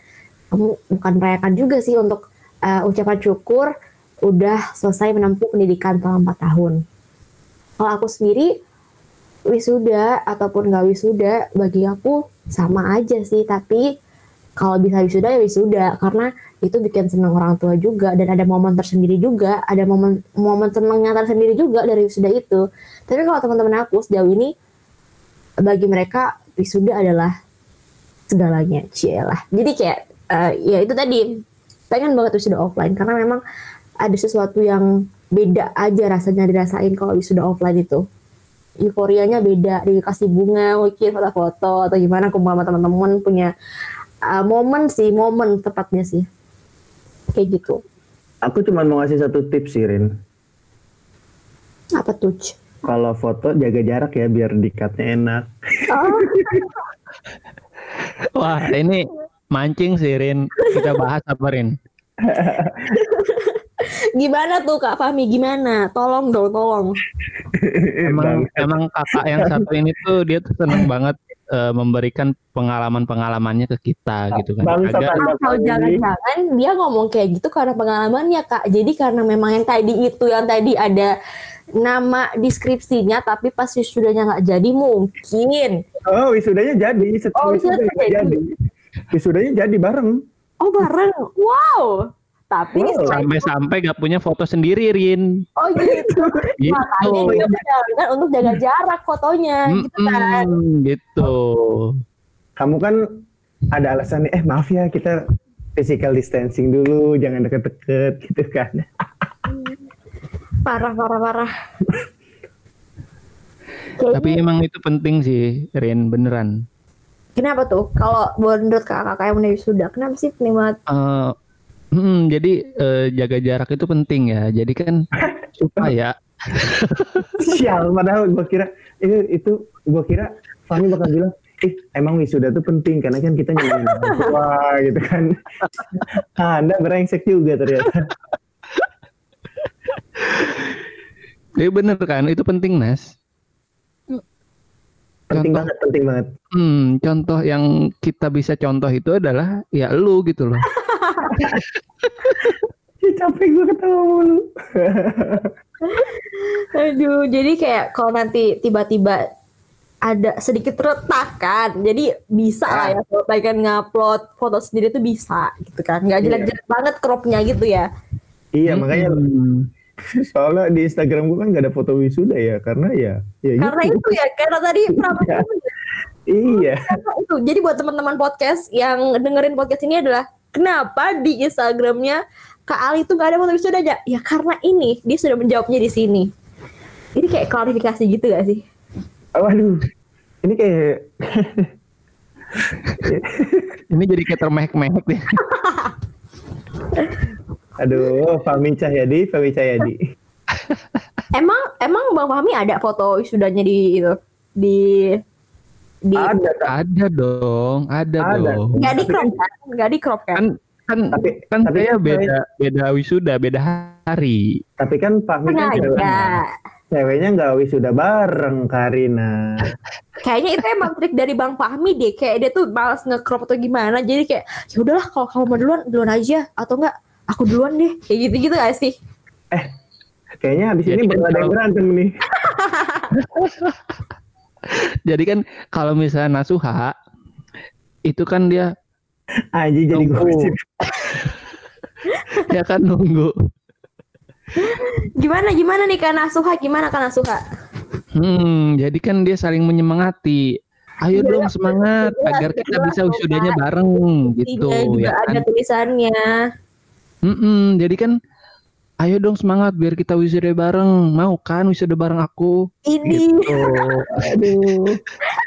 bukan 0.91 1.13
merayakan 1.15 1.55
juga 1.55 1.79
sih 1.79 1.95
untuk 1.95 2.27
eh, 2.59 2.83
ucapan 2.83 3.17
syukur 3.23 3.71
udah 4.21 4.73
selesai 4.73 5.13
menempuh 5.13 5.53
pendidikan 5.53 6.01
selama 6.01 6.33
4 6.33 6.45
tahun. 6.45 6.73
Kalau 7.77 7.91
aku 7.93 8.07
sendiri 8.09 8.57
wisuda 9.45 10.25
ataupun 10.25 10.73
nggak 10.73 10.85
wisuda 10.89 11.33
bagi 11.53 11.85
aku 11.85 12.25
sama 12.49 12.97
aja 12.97 13.21
sih. 13.21 13.45
Tapi 13.45 14.01
kalau 14.57 14.81
bisa 14.81 15.05
wisuda 15.05 15.37
ya 15.37 15.39
wisuda. 15.39 15.85
Karena 16.01 16.33
itu 16.57 16.81
bikin 16.81 17.13
senang 17.13 17.37
orang 17.37 17.61
tua 17.61 17.77
juga. 17.77 18.17
Dan 18.17 18.33
ada 18.33 18.41
momen 18.43 18.73
tersendiri 18.73 19.21
juga. 19.21 19.61
Ada 19.63 19.85
momen 19.85 20.25
momen 20.33 20.73
senangnya 20.73 21.13
tersendiri 21.13 21.53
juga 21.53 21.85
dari 21.85 22.09
wisuda 22.09 22.29
itu. 22.33 22.73
Tapi 23.05 23.21
kalau 23.21 23.37
teman-teman 23.37 23.85
aku 23.85 24.01
sejauh 24.01 24.27
ini 24.33 24.57
bagi 25.57 25.85
mereka 25.85 26.41
wisuda 26.57 26.97
adalah 26.97 27.37
segalanya. 28.25 28.89
Cielah 28.89 29.45
jadi 29.53 29.71
kayak 29.77 29.99
eh, 30.33 30.51
ya 30.65 30.77
itu 30.81 30.93
tadi. 30.97 31.19
Pengen 31.87 32.17
banget 32.17 32.41
wisuda 32.41 32.57
offline. 32.57 32.97
Karena 32.97 33.13
memang 33.15 33.39
ada 33.97 34.17
sesuatu 34.17 34.61
yang 34.61 35.09
beda 35.27 35.75
aja 35.75 36.07
rasanya 36.07 36.47
dirasain 36.47 36.93
kalau 36.95 37.17
wisuda 37.17 37.43
offline 37.43 37.83
itu 37.83 38.07
euforianya 38.77 39.41
beda 39.41 39.83
dikasih 39.83 40.29
bunga 40.29 40.77
mungkin 40.77 41.09
foto-foto 41.11 41.89
atau 41.89 41.97
gimana 41.97 42.29
kumpul 42.29 42.53
sama 42.53 42.63
teman-teman 42.63 43.19
punya 43.25 43.49
uh, 44.21 44.45
momen 44.45 44.87
sih 44.87 45.09
momen 45.09 45.59
tepatnya 45.59 46.05
sih 46.05 46.23
kayak 47.33 47.59
gitu 47.59 47.81
aku 48.39 48.61
cuma 48.63 48.85
mau 48.85 49.01
ngasih 49.01 49.19
satu 49.25 49.49
tips 49.49 49.73
sih 49.73 49.83
Rin. 49.83 50.13
apa 51.95 52.11
tuh? 52.19 52.35
Kalau 52.83 53.15
foto 53.17 53.55
jaga 53.57 53.81
jarak 53.81 54.13
ya 54.15 54.27
biar 54.29 54.53
dikatnya 54.53 55.05
enak. 55.17 55.43
oh, 55.91 56.19
Wah, 58.37 58.61
ini 58.69 59.07
mancing 59.49 59.97
sih 59.97 60.19
Rin. 60.19 60.45
Kita 60.51 60.93
bahas 60.93 61.23
apa 61.25 61.47
Rin? 61.49 61.79
gimana 64.13 64.61
tuh 64.61 64.77
Kak 64.77 64.95
Fahmi 64.95 65.25
gimana 65.25 65.89
tolong 65.89 66.29
dong 66.29 66.49
tolong 66.49 66.87
Emang 67.97 68.45
emang 68.53 68.87
kakak 68.87 69.25
yang 69.25 69.41
satu 69.51 69.71
ini 69.71 69.91
tuh 69.99 70.21
dia 70.21 70.37
tuh 70.37 70.53
seneng 70.55 70.85
banget 70.85 71.15
eh, 71.47 71.71
memberikan 71.71 72.31
pengalaman-pengalamannya 72.51 73.67
ke 73.67 73.91
kita 73.91 74.35
gitu 74.35 74.53
kan. 74.53 74.63
Bangsa 74.65 74.97
Agak- 74.97 75.15
atau 75.15 75.35
Fahmi. 75.53 75.65
jangan-jangan 75.65 76.37
dia 76.53 76.71
ngomong 76.73 77.07
kayak 77.07 77.27
gitu 77.33 77.47
karena 77.47 77.73
pengalamannya 77.73 78.41
Kak 78.43 78.63
jadi 78.67 78.91
karena 78.93 79.21
memang 79.21 79.51
yang 79.53 79.65
tadi 79.65 79.93
itu 80.03 80.25
yang 80.25 80.45
tadi 80.45 80.73
ada 80.73 81.19
nama 81.67 82.31
deskripsinya 82.33 83.19
tapi 83.19 83.49
pas 83.49 83.67
wisudanya 83.69 84.23
nggak 84.25 84.43
jadi 84.45 84.69
mungkin 84.71 85.71
Oh, 86.05 86.31
wisudanya 86.31 86.71
jadi. 86.85 87.07
Setelah 87.19 87.43
Oh, 87.43 87.51
wisuda 87.51 87.75
wisudanya 87.75 87.91
jadi. 87.99 88.37
jadi. 88.39 88.39
Wisudanya 89.09 89.51
jadi 89.57 89.75
bareng. 89.77 90.09
oh 90.57 90.71
bareng 90.73 91.11
wow 91.35 92.09
tapi 92.47 92.79
Wow. 92.79 92.95
selain 93.03 93.27
sampai-sampai 93.27 93.77
gak 93.83 93.99
punya 93.99 94.17
foto 94.17 94.43
sendiri 94.43 94.91
Rin. 94.91 95.43
Oh 95.53 95.67
gitu. 95.71 96.23
Gitu. 96.57 96.73
Makanya 96.73 97.21
dia 97.29 97.45
menjalankan 97.45 98.07
untuk 98.15 98.27
jaga 98.31 98.53
jarak 98.57 99.01
fotonya 99.03 99.59
gitu 99.69 99.97
kan. 100.01 100.47
Gitu. 100.81 101.33
Kamu 102.53 102.75
kan 102.77 102.95
ada 103.69 103.87
alasan 103.93 104.25
nih, 104.25 104.33
eh 104.33 104.43
maaf 104.43 104.67
ya 104.67 104.87
kita 104.87 105.27
physical 105.73 106.11
distancing 106.11 106.71
dulu, 106.71 107.13
jangan 107.15 107.43
deket-deket 107.43 108.23
gitu 108.23 108.43
kan. 108.49 108.71
Parah 110.65 110.91
parah 110.91 111.19
parah. 111.21 111.51
Tapi 113.97 114.29
emang 114.35 114.61
itu 114.61 114.77
penting 114.77 115.19
sih 115.19 115.43
Rin 115.73 116.07
beneran. 116.07 116.63
kenapa 117.31 117.65
tuh? 117.65 117.93
Kalau 117.93 118.33
menurut 118.35 118.81
kakak-kakak 118.81 119.25
yang 119.27 119.37
udah 119.37 119.51
sudah, 119.55 119.87
kenapa 119.87 120.17
sih 120.17 120.33
penting 120.33 120.53
banget? 120.53 120.77
Eh, 120.83 121.29
hmm, 121.89 122.19
jadi 122.29 122.51
eh, 122.75 123.05
jaga 123.13 123.37
jarak 123.39 123.69
itu 123.71 123.85
penting 123.85 124.21
ya. 124.31 124.49
Jadi 124.49 124.73
kan 124.73 124.95
supaya 125.59 126.15
Sial, 127.41 127.89
padahal 127.89 128.29
gua 128.29 128.45
kira 128.45 128.69
itu, 129.01 129.25
itu 129.33 129.51
gua 129.89 130.05
kira 130.05 130.25
Fahmi 130.69 130.93
bakal 130.93 131.09
bilang, 131.09 131.33
ih 131.65 131.73
emang 131.97 132.21
wisuda 132.21 132.53
tuh 132.53 132.61
penting 132.61 133.01
karena 133.01 133.17
kan 133.17 133.33
kita 133.33 133.57
nyanyiin 133.57 133.87
tua 134.21 134.49
gitu 134.85 134.99
kan. 135.01 135.23
Ah, 136.37 136.61
anda 136.61 136.77
brengsek 136.77 137.25
juga 137.25 137.57
ternyata. 137.57 138.05
Iya 141.57 141.69
bener 141.73 141.97
kan, 141.97 142.29
itu 142.29 142.45
penting 142.45 142.77
Nas. 142.77 143.17
Penting 145.27 145.51
Contoh, 145.51 145.59
banget, 145.59 145.75
penting 145.83 146.03
banget. 146.07 146.25
hmm, 146.55 146.83
contoh 147.03 147.39
yang 147.43 147.63
kita 147.99 148.31
bisa 148.31 148.55
contoh 148.55 148.87
itu 148.87 149.17
adalah 149.17 149.59
ya 149.73 149.91
lu 149.91 150.23
gitu 150.23 150.47
loh. 150.47 150.61
Capek 153.17 153.47
gua 153.55 153.65
ketawa 153.71 154.01
mulu. 154.03 154.37
Aduh, 156.75 157.23
jadi 157.29 157.51
kayak 157.55 157.85
kalau 157.93 158.11
nanti 158.11 158.57
tiba-tiba 158.59 159.31
ada 159.97 160.37
sedikit 160.37 160.75
retakan. 160.77 161.81
Jadi 161.81 162.13
bisa 162.27 162.67
lah 162.67 162.87
ya 162.93 163.01
kalau 163.01 163.23
pengen 163.25 163.63
ngupload 163.63 164.21
foto 164.35 164.57
sendiri 164.59 164.91
tuh 164.91 165.01
bisa 165.01 165.53
gitu 165.63 165.81
kan. 165.81 166.03
Nggak 166.03 166.21
jelek-jelek 166.21 166.65
banget 166.67 166.95
cropnya 166.99 167.39
gitu 167.41 167.65
ya. 167.65 167.93
Iya 168.51 168.73
makanya 168.75 169.07
Hmm. 169.13 169.73
soalnya 170.29 170.69
di 170.69 170.85
Instagram 170.85 171.25
gue 171.25 171.37
kan 171.41 171.49
gak 171.49 171.63
ada 171.65 171.73
foto 171.73 171.97
wisuda 171.97 172.37
ya 172.37 172.61
karena 172.61 172.93
ya 172.93 173.13
ya 173.41 173.57
Karena 173.57 173.81
gitu. 173.89 173.97
itu 173.97 174.09
ya, 174.13 174.25
karena 174.37 174.57
tadi 174.61 174.81
iya 176.29 176.75
Karena 176.77 177.11
itu. 177.17 177.35
Jadi 177.41 177.59
buat 177.65 177.75
teman-teman 177.75 178.13
podcast 178.13 178.69
yang 178.69 179.17
dengerin 179.17 179.57
podcast 179.57 179.81
ini 179.81 179.97
adalah 179.97 180.29
kenapa 180.57 181.21
di 181.21 181.45
Instagramnya 181.45 182.25
Kak 182.67 182.81
Ali 182.81 183.05
itu 183.05 183.13
nggak 183.13 183.29
ada 183.31 183.37
foto 183.39 183.53
wisudanya? 183.53 183.95
Ya 184.03 184.19
karena 184.19 184.57
ini 184.65 184.99
dia 185.05 185.17
sudah 185.21 185.37
menjawabnya 185.37 185.79
di 185.79 185.87
sini. 185.93 186.23
Ini 187.15 187.25
kayak 187.29 187.47
klarifikasi 187.47 188.03
gitu 188.03 188.25
gak 188.27 188.45
sih? 188.45 188.65
waduh 189.37 189.77
ini 190.41 190.53
kayak 190.57 191.05
Ini 193.91 194.03
jadi 194.07 194.23
kayak 194.23 194.41
termehek-mehek 194.41 195.03
deh. 195.05 195.21
aduh 197.81 198.41
Fahmi 198.41 198.73
Cahyadi 198.73 199.29
Fahmi 199.29 199.53
Cahyadi 199.53 200.17
Emang 201.35 201.59
emang 201.77 202.15
Bang 202.17 202.31
Fahmi 202.31 202.55
ada 202.55 202.81
foto 202.81 203.21
wisudanya 203.21 203.61
di 203.61 204.01
itu 204.01 204.13
di 204.57 204.77
di 205.99 206.13
ada 206.13 206.49
Kak. 206.53 206.67
Ada 206.83 207.05
dong, 207.07 207.79
ada, 207.87 208.17
Ada. 208.23 208.51
dong. 208.53 208.67
nggak 208.77 208.93
di 208.93 209.03
crop 209.03 209.27
kan? 209.33 209.51
Nggak 209.67 209.89
di 209.89 209.97
crop 209.97 210.21
kan? 210.23 210.35
Kan 210.35 210.45
kan 210.83 210.97
Tapi- 211.11 211.35
kan 211.45 211.59
tapi 211.61 211.77
saya 211.77 211.91
kan 211.91 212.01
beda 212.01 212.35
beda 212.55 212.83
wisuda, 212.91 213.33
beda 213.35 213.59
hari. 213.59 214.63
tapi 214.73 214.95
kan 214.95 215.19
Fahmi 215.19 215.47
kan 215.47 215.51
Sengaja. 215.67 215.83
ceweknya, 215.83 216.19
ceweknya 216.87 217.27
nggak 217.35 217.51
wisuda 217.55 217.89
bareng 217.91 218.57
Karina 218.65 219.53
Kayaknya 220.23 220.49
itu 220.53 220.65
emang 220.69 220.91
trik 220.95 221.11
dari 221.11 221.33
Bang 221.33 221.53
Fahmi 221.53 221.93
deh. 221.93 222.11
Kayak 222.11 222.35
dia 222.39 222.49
tuh 222.49 222.63
malas 222.67 223.03
nge-crop 223.03 223.43
atau 223.43 223.53
gimana. 223.53 223.99
Jadi 223.99 224.23
kayak 224.25 224.43
ya 224.65 224.75
udahlah 224.79 225.05
kalau 225.05 225.27
kamu 225.27 225.43
mau 225.45 225.57
duluan 225.57 225.79
duluan 225.85 226.09
aja 226.09 226.47
atau 226.53 226.73
enggak 226.79 226.95
aku 227.25 227.41
duluan 227.43 227.75
deh. 227.75 227.91
Kayak 228.01 228.17
gitu-gitu 228.25 228.53
gak 228.55 228.73
sih? 228.73 228.93
kayaknya 230.37 230.65
habis 230.69 230.85
Jadi 230.85 230.95
ini 230.95 231.03
kan 231.03 231.09
bakal 231.17 231.27
ada 231.27 231.37
yang 231.39 231.49
berantem 231.49 231.85
nih 231.91 232.09
Jadi 235.07 235.23
kan 235.23 235.39
kalau 235.69 235.93
misalnya 235.93 236.41
Nasuha 236.41 236.91
itu 238.01 238.23
kan 238.23 238.47
dia 238.47 238.73
Aji 239.51 239.91
jadi 239.91 240.07
Tunggu. 240.07 240.23
gosip 240.23 240.53
dia 242.53 242.63
kan 242.63 242.79
nunggu. 242.79 243.31
Gimana 245.17 245.51
gimana 245.51 245.83
nih 245.83 245.99
Kana 245.99 246.31
Suha? 246.31 246.55
Gimana 246.55 246.87
Kana 246.87 247.11
Suha? 247.11 247.35
Hmm, 248.15 248.79
jadi 248.79 248.95
kan 249.03 249.27
dia 249.27 249.35
saling 249.35 249.67
menyemangati. 249.67 250.57
Ayo 250.97 251.21
Iya, 251.21 251.29
dong 251.29 251.45
semangat 251.51 252.09
jelas, 252.17 252.29
agar 252.33 252.49
kita 252.57 252.73
jelas, 252.73 252.85
bisa 252.89 253.01
wisudanya 253.05 253.51
bareng 253.53 253.91
gitu 254.33 254.65
Iya 254.73 254.85
juga 254.89 255.03
ya 255.03 255.11
ada 255.13 255.29
kan. 255.37 255.45
tulisannya. 255.45 256.25
Mm-mm, 257.21 257.61
jadi 257.77 257.95
kan 257.97 258.11
ayo 258.97 259.21
dong 259.21 259.37
semangat 259.37 259.77
biar 259.77 259.93
kita 259.93 260.17
wisuda 260.17 260.51
bareng. 260.51 261.13
Mau 261.13 261.37
kan 261.37 261.69
wisuda 261.69 261.93
bareng 261.93 262.17
aku? 262.17 262.65
Ini 262.81 263.37
Gitu. 263.37 263.53
aduh 264.33 264.97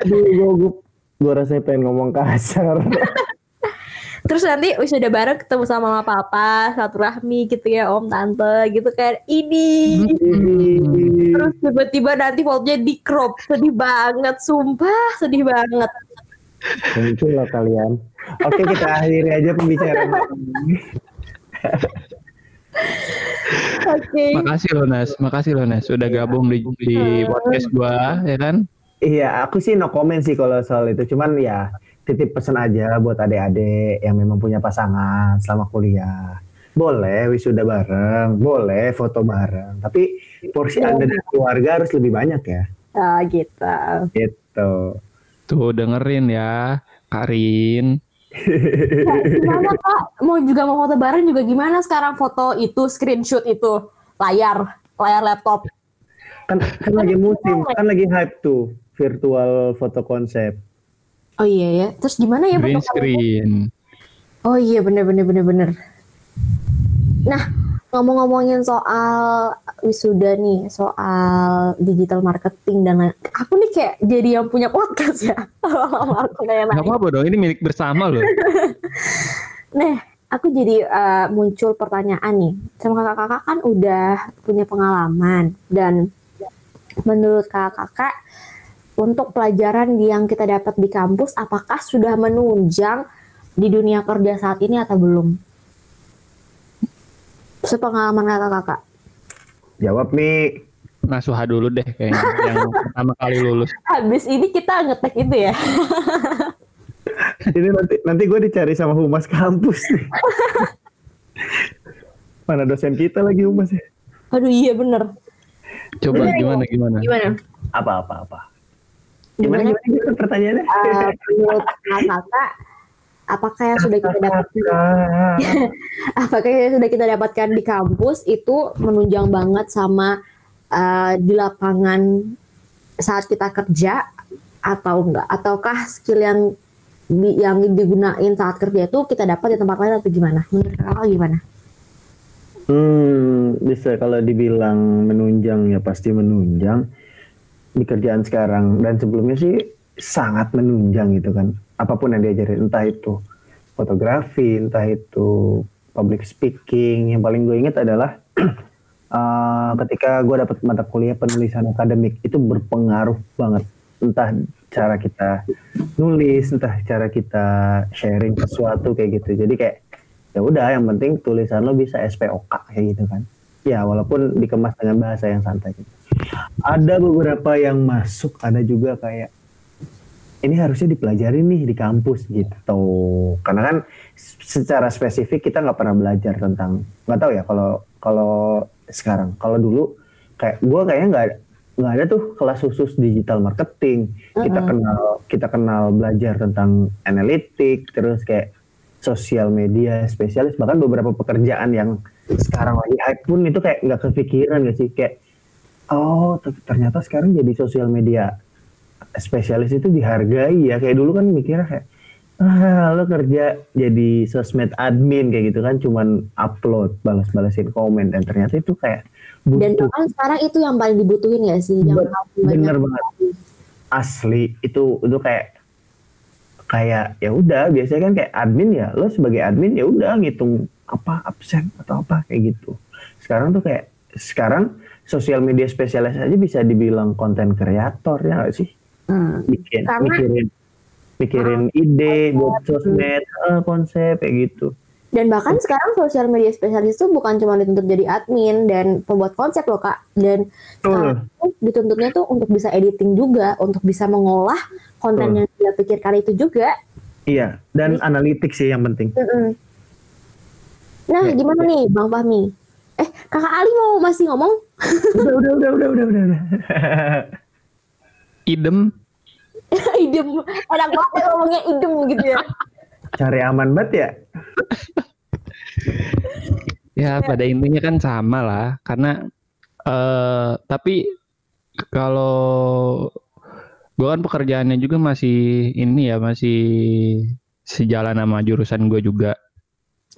aduh 0.00 0.20
gue 0.22 0.48
gue 0.54 0.70
gue 1.20 1.32
rasanya 1.34 1.62
pengen 1.66 1.84
ngomong 1.84 2.14
kasar 2.14 2.80
terus 4.28 4.44
nanti 4.44 4.76
wisuda 4.76 5.08
bareng 5.10 5.40
ketemu 5.40 5.64
sama 5.64 5.88
mama 5.90 6.04
papa, 6.04 6.76
satu 6.76 7.00
rahmi 7.00 7.48
gitu 7.48 7.66
ya 7.66 7.90
om 7.90 8.06
tante 8.06 8.70
gitu 8.70 8.86
kan. 8.94 9.18
Ini 9.26 9.70
Mm-mm. 10.06 11.34
terus 11.34 11.52
tiba-tiba 11.58 12.14
nanti 12.14 12.44
fotonya 12.44 12.76
di 12.78 13.02
crop 13.02 13.40
sedih 13.42 13.74
banget 13.74 14.36
sumpah 14.44 15.18
sedih 15.18 15.42
banget 15.42 15.90
muncul 16.92 17.32
lah 17.32 17.48
kalian 17.48 17.96
oke 18.44 18.60
kita 18.60 18.88
akhiri 19.00 19.30
aja 19.32 19.50
pembicaraan 19.56 20.12
oke 23.96 24.24
Makasih 24.40 24.70
loh 24.76 24.86
Nas, 24.86 25.10
makasih 25.18 25.52
loh 25.58 25.66
Nas 25.66 25.86
sudah 25.86 26.08
gabung 26.08 26.46
di, 26.46 26.62
di 26.78 27.24
podcast 27.26 27.66
gua 27.74 28.22
ya 28.24 28.36
kan. 28.38 28.66
Iya, 29.00 29.48
aku 29.48 29.64
sih 29.64 29.80
no 29.80 29.88
comment 29.88 30.20
sih 30.20 30.36
kalau 30.36 30.60
soal 30.60 30.92
itu. 30.92 31.16
Cuman 31.16 31.40
ya 31.40 31.72
titip 32.04 32.36
pesan 32.36 32.60
aja 32.60 33.00
buat 33.00 33.16
adik-adik 33.16 34.04
yang 34.04 34.20
memang 34.20 34.36
punya 34.36 34.60
pasangan 34.60 35.40
selama 35.40 35.64
kuliah. 35.72 36.36
Boleh 36.76 37.32
wisuda 37.32 37.64
bareng, 37.64 38.36
boleh 38.36 38.92
foto 38.92 39.24
bareng. 39.24 39.80
Tapi 39.80 40.20
porsi 40.52 40.84
Anda 40.84 41.08
dan 41.08 41.22
keluarga 41.32 41.80
harus 41.80 41.90
lebih 41.96 42.12
banyak 42.12 42.42
ya. 42.44 42.62
ah, 42.94 43.20
gitu 43.24 43.72
Gitu. 44.12 44.72
Tuh 45.48 45.70
dengerin 45.74 46.30
ya, 46.30 46.84
Karin. 47.08 47.98
Nah, 48.30 49.18
gimana 49.26 49.74
kak? 49.74 50.02
Mau 50.22 50.38
juga 50.38 50.62
mau 50.62 50.86
foto 50.86 50.94
bareng 50.94 51.26
juga 51.26 51.42
gimana 51.42 51.82
sekarang? 51.82 52.14
Foto 52.14 52.54
itu 52.54 52.86
screenshot 52.86 53.42
itu. 53.42 53.90
Layar 54.22 54.78
layar 54.94 55.22
laptop. 55.24 55.66
Kan, 56.46 56.62
kan 56.62 56.92
lagi 56.94 57.14
musim, 57.14 57.62
kan 57.66 57.86
lagi 57.86 58.06
hype 58.10 58.42
tuh 58.42 58.74
virtual 58.94 59.74
foto 59.78 60.02
konsep. 60.06 60.58
oh 61.40 61.48
iya 61.48 61.68
ya. 61.72 61.88
Terus 61.98 62.20
gimana 62.20 62.46
ya 62.46 62.60
Green 62.60 62.78
foto 62.78 62.90
screen. 62.94 63.50
oh 64.46 64.58
iya 64.60 64.78
bener 64.84 65.02
bener 65.08 65.24
bener 65.26 65.44
bener. 65.46 65.68
Nah 67.26 67.69
ngomong-ngomongin 67.90 68.62
soal 68.62 69.50
wisuda 69.82 70.38
nih 70.38 70.70
soal 70.70 71.74
digital 71.76 72.22
marketing 72.22 72.86
dan 72.86 72.94
lain 72.98 73.14
aku 73.34 73.52
nih 73.58 73.70
kayak 73.74 73.94
jadi 73.98 74.28
yang 74.38 74.46
punya 74.46 74.70
podcast 74.70 75.26
ya 75.26 75.38
aku 76.24 76.46
Gak 76.46 76.70
nanya. 76.70 76.82
apa-apa 76.82 77.06
dong, 77.10 77.26
ini 77.26 77.36
milik 77.36 77.60
bersama 77.60 78.08
loh. 78.08 78.22
Nah, 79.70 80.02
aku 80.26 80.50
jadi 80.50 80.82
eh, 80.82 81.26
muncul 81.30 81.78
pertanyaan 81.78 82.34
nih. 82.34 82.52
Sama 82.82 83.06
kakak-kakak 83.06 83.42
kan 83.46 83.58
udah 83.62 84.10
punya 84.42 84.66
pengalaman 84.66 85.54
dan 85.70 86.10
menurut 87.06 87.46
kakak-kakak 87.46 88.18
untuk 88.98 89.30
pelajaran 89.30 89.94
yang 89.96 90.26
kita 90.26 90.42
dapat 90.44 90.74
di 90.74 90.90
kampus 90.90 91.38
apakah 91.38 91.78
sudah 91.78 92.18
menunjang 92.18 93.06
di 93.54 93.70
dunia 93.70 94.02
kerja 94.02 94.42
saat 94.42 94.58
ini 94.58 94.82
atau 94.82 94.98
belum? 94.98 95.38
Sepengalaman 97.64 98.24
kakak-kakak. 98.24 98.80
Jawab 99.80 100.12
nih. 100.12 100.64
Nasuha 101.00 101.48
dulu 101.48 101.72
deh 101.72 101.82
kayaknya 101.96 102.20
yang 102.52 102.68
pertama 102.68 103.12
kali 103.16 103.40
lulus. 103.40 103.72
Habis 103.88 104.28
ini 104.28 104.52
kita 104.52 104.84
ngetek 104.84 105.14
itu 105.16 105.36
ya. 105.48 105.54
Ini 107.40 107.68
nanti 107.72 107.94
nanti 108.04 108.22
gue 108.28 108.38
dicari 108.48 108.72
sama 108.72 108.92
humas 108.96 109.24
kampus 109.28 109.80
nih. 109.92 110.06
Mana 112.48 112.64
dosen 112.68 112.96
kita 112.96 113.20
lagi 113.24 113.44
humas 113.44 113.72
ya? 113.72 113.80
Aduh 114.32 114.48
iya 114.48 114.72
bener. 114.76 115.12
Coba 116.00 116.32
gimana 116.36 116.64
gimana? 116.64 116.96
Gimana? 117.00 117.36
Apa 117.72 118.04
apa 118.04 118.14
apa? 118.28 118.40
Gimana 119.40 119.64
Gimana? 119.64 119.80
gimana, 119.80 119.88
gimana 119.88 120.12
pertanyaannya? 120.16 120.64
Eh, 120.64 121.12
menurut 121.32 121.64
kakak, 121.64 122.50
apakah 123.30 123.64
yang 123.74 123.80
sudah 123.80 123.98
kita 124.02 124.18
dapatkan? 124.18 125.36
Apakah 126.18 126.50
yang 126.50 126.72
sudah 126.76 126.90
kita 126.90 127.04
dapatkan 127.06 127.48
di 127.54 127.62
kampus 127.62 128.26
itu 128.26 128.74
menunjang 128.82 129.30
banget 129.30 129.70
sama 129.70 130.18
uh, 130.68 131.14
di 131.14 131.32
lapangan 131.38 132.00
saat 132.98 133.30
kita 133.30 133.54
kerja 133.54 134.04
atau 134.60 135.06
enggak? 135.06 135.26
Ataukah 135.30 135.86
skill 135.86 136.20
yang 136.20 136.38
di- 137.10 137.38
yang 137.38 137.62
digunain 137.74 138.34
saat 138.36 138.58
kerja 138.58 138.86
itu 138.86 138.98
kita 139.06 139.24
dapat 139.26 139.54
di 139.54 139.58
tempat 139.58 139.76
lain 139.78 139.94
atau 140.02 140.10
gimana? 140.10 140.40
Menurut 140.50 140.74
kakak 140.76 141.06
gimana? 141.08 141.38
Hmm, 142.70 143.58
bisa 143.58 143.98
kalau 143.98 144.22
dibilang 144.22 145.10
menunjang 145.10 145.74
ya 145.74 145.82
pasti 145.82 146.14
menunjang 146.14 146.86
di 147.74 147.82
kerjaan 147.82 148.22
sekarang. 148.22 148.78
Dan 148.78 148.94
sebelumnya 148.98 149.34
sih 149.34 149.79
sangat 150.00 150.50
menunjang 150.56 151.20
gitu 151.20 151.30
kan. 151.30 151.54
Apa 151.76 151.96
pun 151.96 152.12
yang 152.12 152.24
diajarin 152.24 152.66
entah 152.66 152.84
itu 152.84 153.20
fotografi, 153.76 154.60
entah 154.60 154.84
itu 154.88 155.60
public 155.92 156.24
speaking. 156.26 157.14
Yang 157.14 157.22
paling 157.22 157.42
gue 157.46 157.56
ingat 157.60 157.76
adalah 157.84 158.18
eh, 159.12 159.70
ketika 159.86 160.24
gue 160.24 160.36
dapat 160.40 160.56
mata 160.66 160.82
kuliah 160.82 161.14
penulisan 161.14 161.68
akademik 161.70 162.18
itu 162.24 162.36
berpengaruh 162.40 163.20
banget. 163.36 163.64
Entah 164.00 164.32
cara 164.72 164.96
kita 164.96 165.44
nulis, 166.00 166.48
entah 166.50 166.80
cara 166.88 167.12
kita 167.12 167.46
sharing 167.92 168.32
sesuatu 168.40 168.96
kayak 168.96 169.20
gitu. 169.20 169.44
Jadi 169.44 169.54
kayak 169.60 169.76
ya 170.30 170.40
udah 170.40 170.66
yang 170.70 170.86
penting 170.86 171.18
tulisan 171.18 171.66
lo 171.66 171.74
bisa 171.74 171.98
SPOK 172.06 172.70
kayak 172.70 172.94
gitu 172.94 173.04
kan 173.10 173.26
ya 173.66 173.82
walaupun 173.84 174.38
dikemas 174.38 174.72
dengan 174.78 174.96
bahasa 175.02 175.28
yang 175.28 175.42
santai 175.42 175.74
gitu 175.74 175.92
ada 176.62 176.94
beberapa 177.02 177.58
yang 177.58 177.82
masuk 177.82 178.38
ada 178.40 178.62
juga 178.62 178.96
kayak 178.96 179.30
ini 180.40 180.56
harusnya 180.56 180.88
dipelajari 180.96 181.44
nih 181.44 181.68
di 181.68 181.74
kampus 181.76 182.24
gitu. 182.32 182.82
Karena 183.44 183.60
kan 183.68 183.76
secara 184.16 184.88
spesifik 184.88 185.52
kita 185.52 185.60
nggak 185.60 185.76
pernah 185.76 185.94
belajar 185.96 186.34
tentang 186.40 186.84
nggak 187.04 187.20
tahu 187.20 187.32
ya 187.36 187.42
kalau 187.44 187.70
kalau 188.00 188.34
sekarang. 188.88 189.36
Kalau 189.36 189.58
dulu 189.60 189.82
kayak 190.40 190.64
gue 190.64 190.80
kayaknya 190.88 191.08
nggak 191.12 191.26
nggak 191.80 191.92
ada 191.96 192.04
tuh 192.08 192.22
kelas 192.40 192.60
khusus 192.64 192.96
digital 192.96 193.44
marketing. 193.44 194.16
Kita 194.32 194.60
kenal 194.64 195.02
kita 195.28 195.46
kenal 195.52 195.92
belajar 195.92 196.40
tentang 196.40 196.88
analitik, 197.04 197.92
terus 197.92 198.24
kayak 198.24 198.56
sosial 199.00 199.48
media 199.48 200.04
spesialis, 200.08 200.60
bahkan 200.60 200.76
beberapa 200.76 201.16
pekerjaan 201.16 201.72
yang 201.72 202.00
sekarang 202.28 202.76
lagi 202.76 202.96
hype 203.00 203.24
pun 203.24 203.40
itu 203.48 203.58
kayak 203.60 203.80
nggak 203.80 204.00
kepikiran 204.08 204.68
gak 204.68 204.76
sih? 204.76 204.88
Kayak 204.92 205.24
oh 205.92 206.36
ter- 206.40 206.60
ternyata 206.68 207.00
sekarang 207.00 207.32
jadi 207.32 207.52
sosial 207.56 207.88
media 207.88 208.36
spesialis 209.18 209.72
itu 209.74 209.88
dihargai 209.88 210.70
ya. 210.70 210.76
Kayak 210.78 210.96
dulu 211.00 211.16
kan 211.16 211.26
mikirnya 211.28 211.66
kayak 211.66 211.86
ah 212.40 212.96
lo 212.96 213.04
kerja 213.04 213.60
jadi 213.76 214.24
sosmed 214.24 214.72
admin 214.80 215.28
kayak 215.28 215.52
gitu 215.52 215.60
kan. 215.60 215.76
Cuman 215.82 216.28
upload 216.36 216.96
balas-balasin 217.04 217.72
komen. 217.74 218.12
Dan 218.14 218.22
ternyata 218.24 218.60
itu 218.60 218.72
kayak 218.76 219.06
Dan 219.40 219.72
butuh 219.72 219.88
bahkan 219.88 220.06
sekarang 220.12 220.40
itu 220.44 220.58
yang 220.60 220.76
paling 220.76 220.96
dibutuhin 221.00 221.42
ya 221.48 221.56
sih, 221.64 221.80
yang 221.80 221.96
bener 222.36 222.76
banget. 222.76 223.04
Asli 223.88 224.54
itu 224.60 225.00
itu 225.00 225.18
kayak 225.18 225.56
kayak 226.70 227.18
ya 227.18 227.30
udah 227.34 227.72
biasanya 227.72 228.00
kan 228.04 228.14
kayak 228.14 228.32
admin 228.36 228.70
ya 228.76 228.94
lo 228.94 229.10
sebagai 229.10 229.42
admin 229.42 229.74
ya 229.74 229.88
udah 229.88 230.14
ngitung 230.20 230.68
apa 230.86 231.24
absen 231.26 231.72
atau 231.80 232.04
apa 232.04 232.22
kayak 232.28 232.54
gitu. 232.54 232.76
Sekarang 233.18 233.50
tuh 233.56 233.64
kayak 233.64 233.90
sekarang 234.14 234.78
sosial 235.06 235.42
media 235.42 235.66
spesialis 235.66 236.14
aja 236.14 236.36
bisa 236.38 236.62
dibilang 236.62 237.18
konten 237.18 237.54
kreator 237.58 238.22
ya 238.22 238.46
gak 238.46 238.54
sih 238.54 238.70
Hmm. 239.10 239.42
bikin 239.44 239.82
Karena- 239.82 240.06
mikirin 240.06 240.46
mikirin 241.18 241.62
ide 241.74 242.30
buat 242.32 242.62
sosmed 242.62 243.22
eh, 243.26 243.60
konsep 243.60 244.16
kayak 244.16 244.34
gitu 244.46 244.70
Dan 245.10 245.26
bahkan 245.26 245.58
sekarang 245.58 245.98
sosial 245.98 246.30
media 246.30 246.54
spesialis 246.54 246.94
itu 246.94 247.10
bukan 247.10 247.34
cuma 247.36 247.58
dituntut 247.58 247.82
jadi 247.82 248.06
admin 248.08 248.70
dan 248.70 249.02
pembuat 249.02 249.34
konsep 249.34 249.66
loh 249.66 249.82
kak. 249.82 249.98
Dan 250.14 250.46
sekarang 250.78 251.26
tuh 251.34 251.50
dituntutnya 251.58 252.14
tuh 252.14 252.30
untuk 252.30 252.46
bisa 252.46 252.70
editing 252.70 253.18
juga, 253.18 253.58
untuk 253.58 253.82
bisa 253.82 254.06
mengolah 254.06 254.54
konten 254.96 255.34
Betul. 255.34 255.38
yang 255.42 255.48
dia 255.58 255.70
pikirkan 255.74 256.14
itu 256.14 256.30
juga. 256.38 256.78
iya 257.26 257.58
dan 257.72 257.98
analitik 257.98 258.54
sih 258.54 258.70
yang 258.70 258.86
penting. 258.86 259.10
Nah, 259.10 259.50
Ya, 261.10 261.34
gimana 261.34 261.66
nih 261.66 261.90
Bang 261.90 262.06
Fahmi? 262.06 262.54
Eh, 262.94 263.08
Kakak 263.26 263.50
Ali 263.50 263.70
mau 263.74 263.98
masih 263.98 264.30
ngomong? 264.30 264.62
udah 265.12 265.34
udah 265.36 265.52
udah 265.58 265.70
udah 265.74 265.88
udah, 265.90 266.22
udah. 266.22 266.40
Idem. 268.46 268.94
idem. 270.04 270.28
Enak 270.70 270.88
banget 270.90 271.10
ya 271.14 271.24
ngomongnya 271.30 271.60
idem 271.66 271.92
gitu 272.10 272.26
ya. 272.36 272.40
cari 273.10 273.42
aman 273.42 273.74
banget 273.74 273.90
ya 273.90 274.08
Ya 276.94 277.18
pada 277.18 277.42
intinya 277.42 277.82
kan 277.82 277.98
sama 277.98 278.38
lah 278.38 278.66
karena 278.86 279.26
eh 279.82 280.52
tapi 280.70 281.10
kalau 281.90 283.10
gua 283.98 284.14
kan 284.14 284.22
pekerjaannya 284.22 284.78
juga 284.78 285.00
masih 285.00 285.72
ini 285.74 286.12
ya 286.12 286.22
masih 286.22 286.60
sejalan 287.64 288.18
sama 288.18 288.42
jurusan 288.42 288.90
gue 288.90 289.00
juga. 289.00 289.32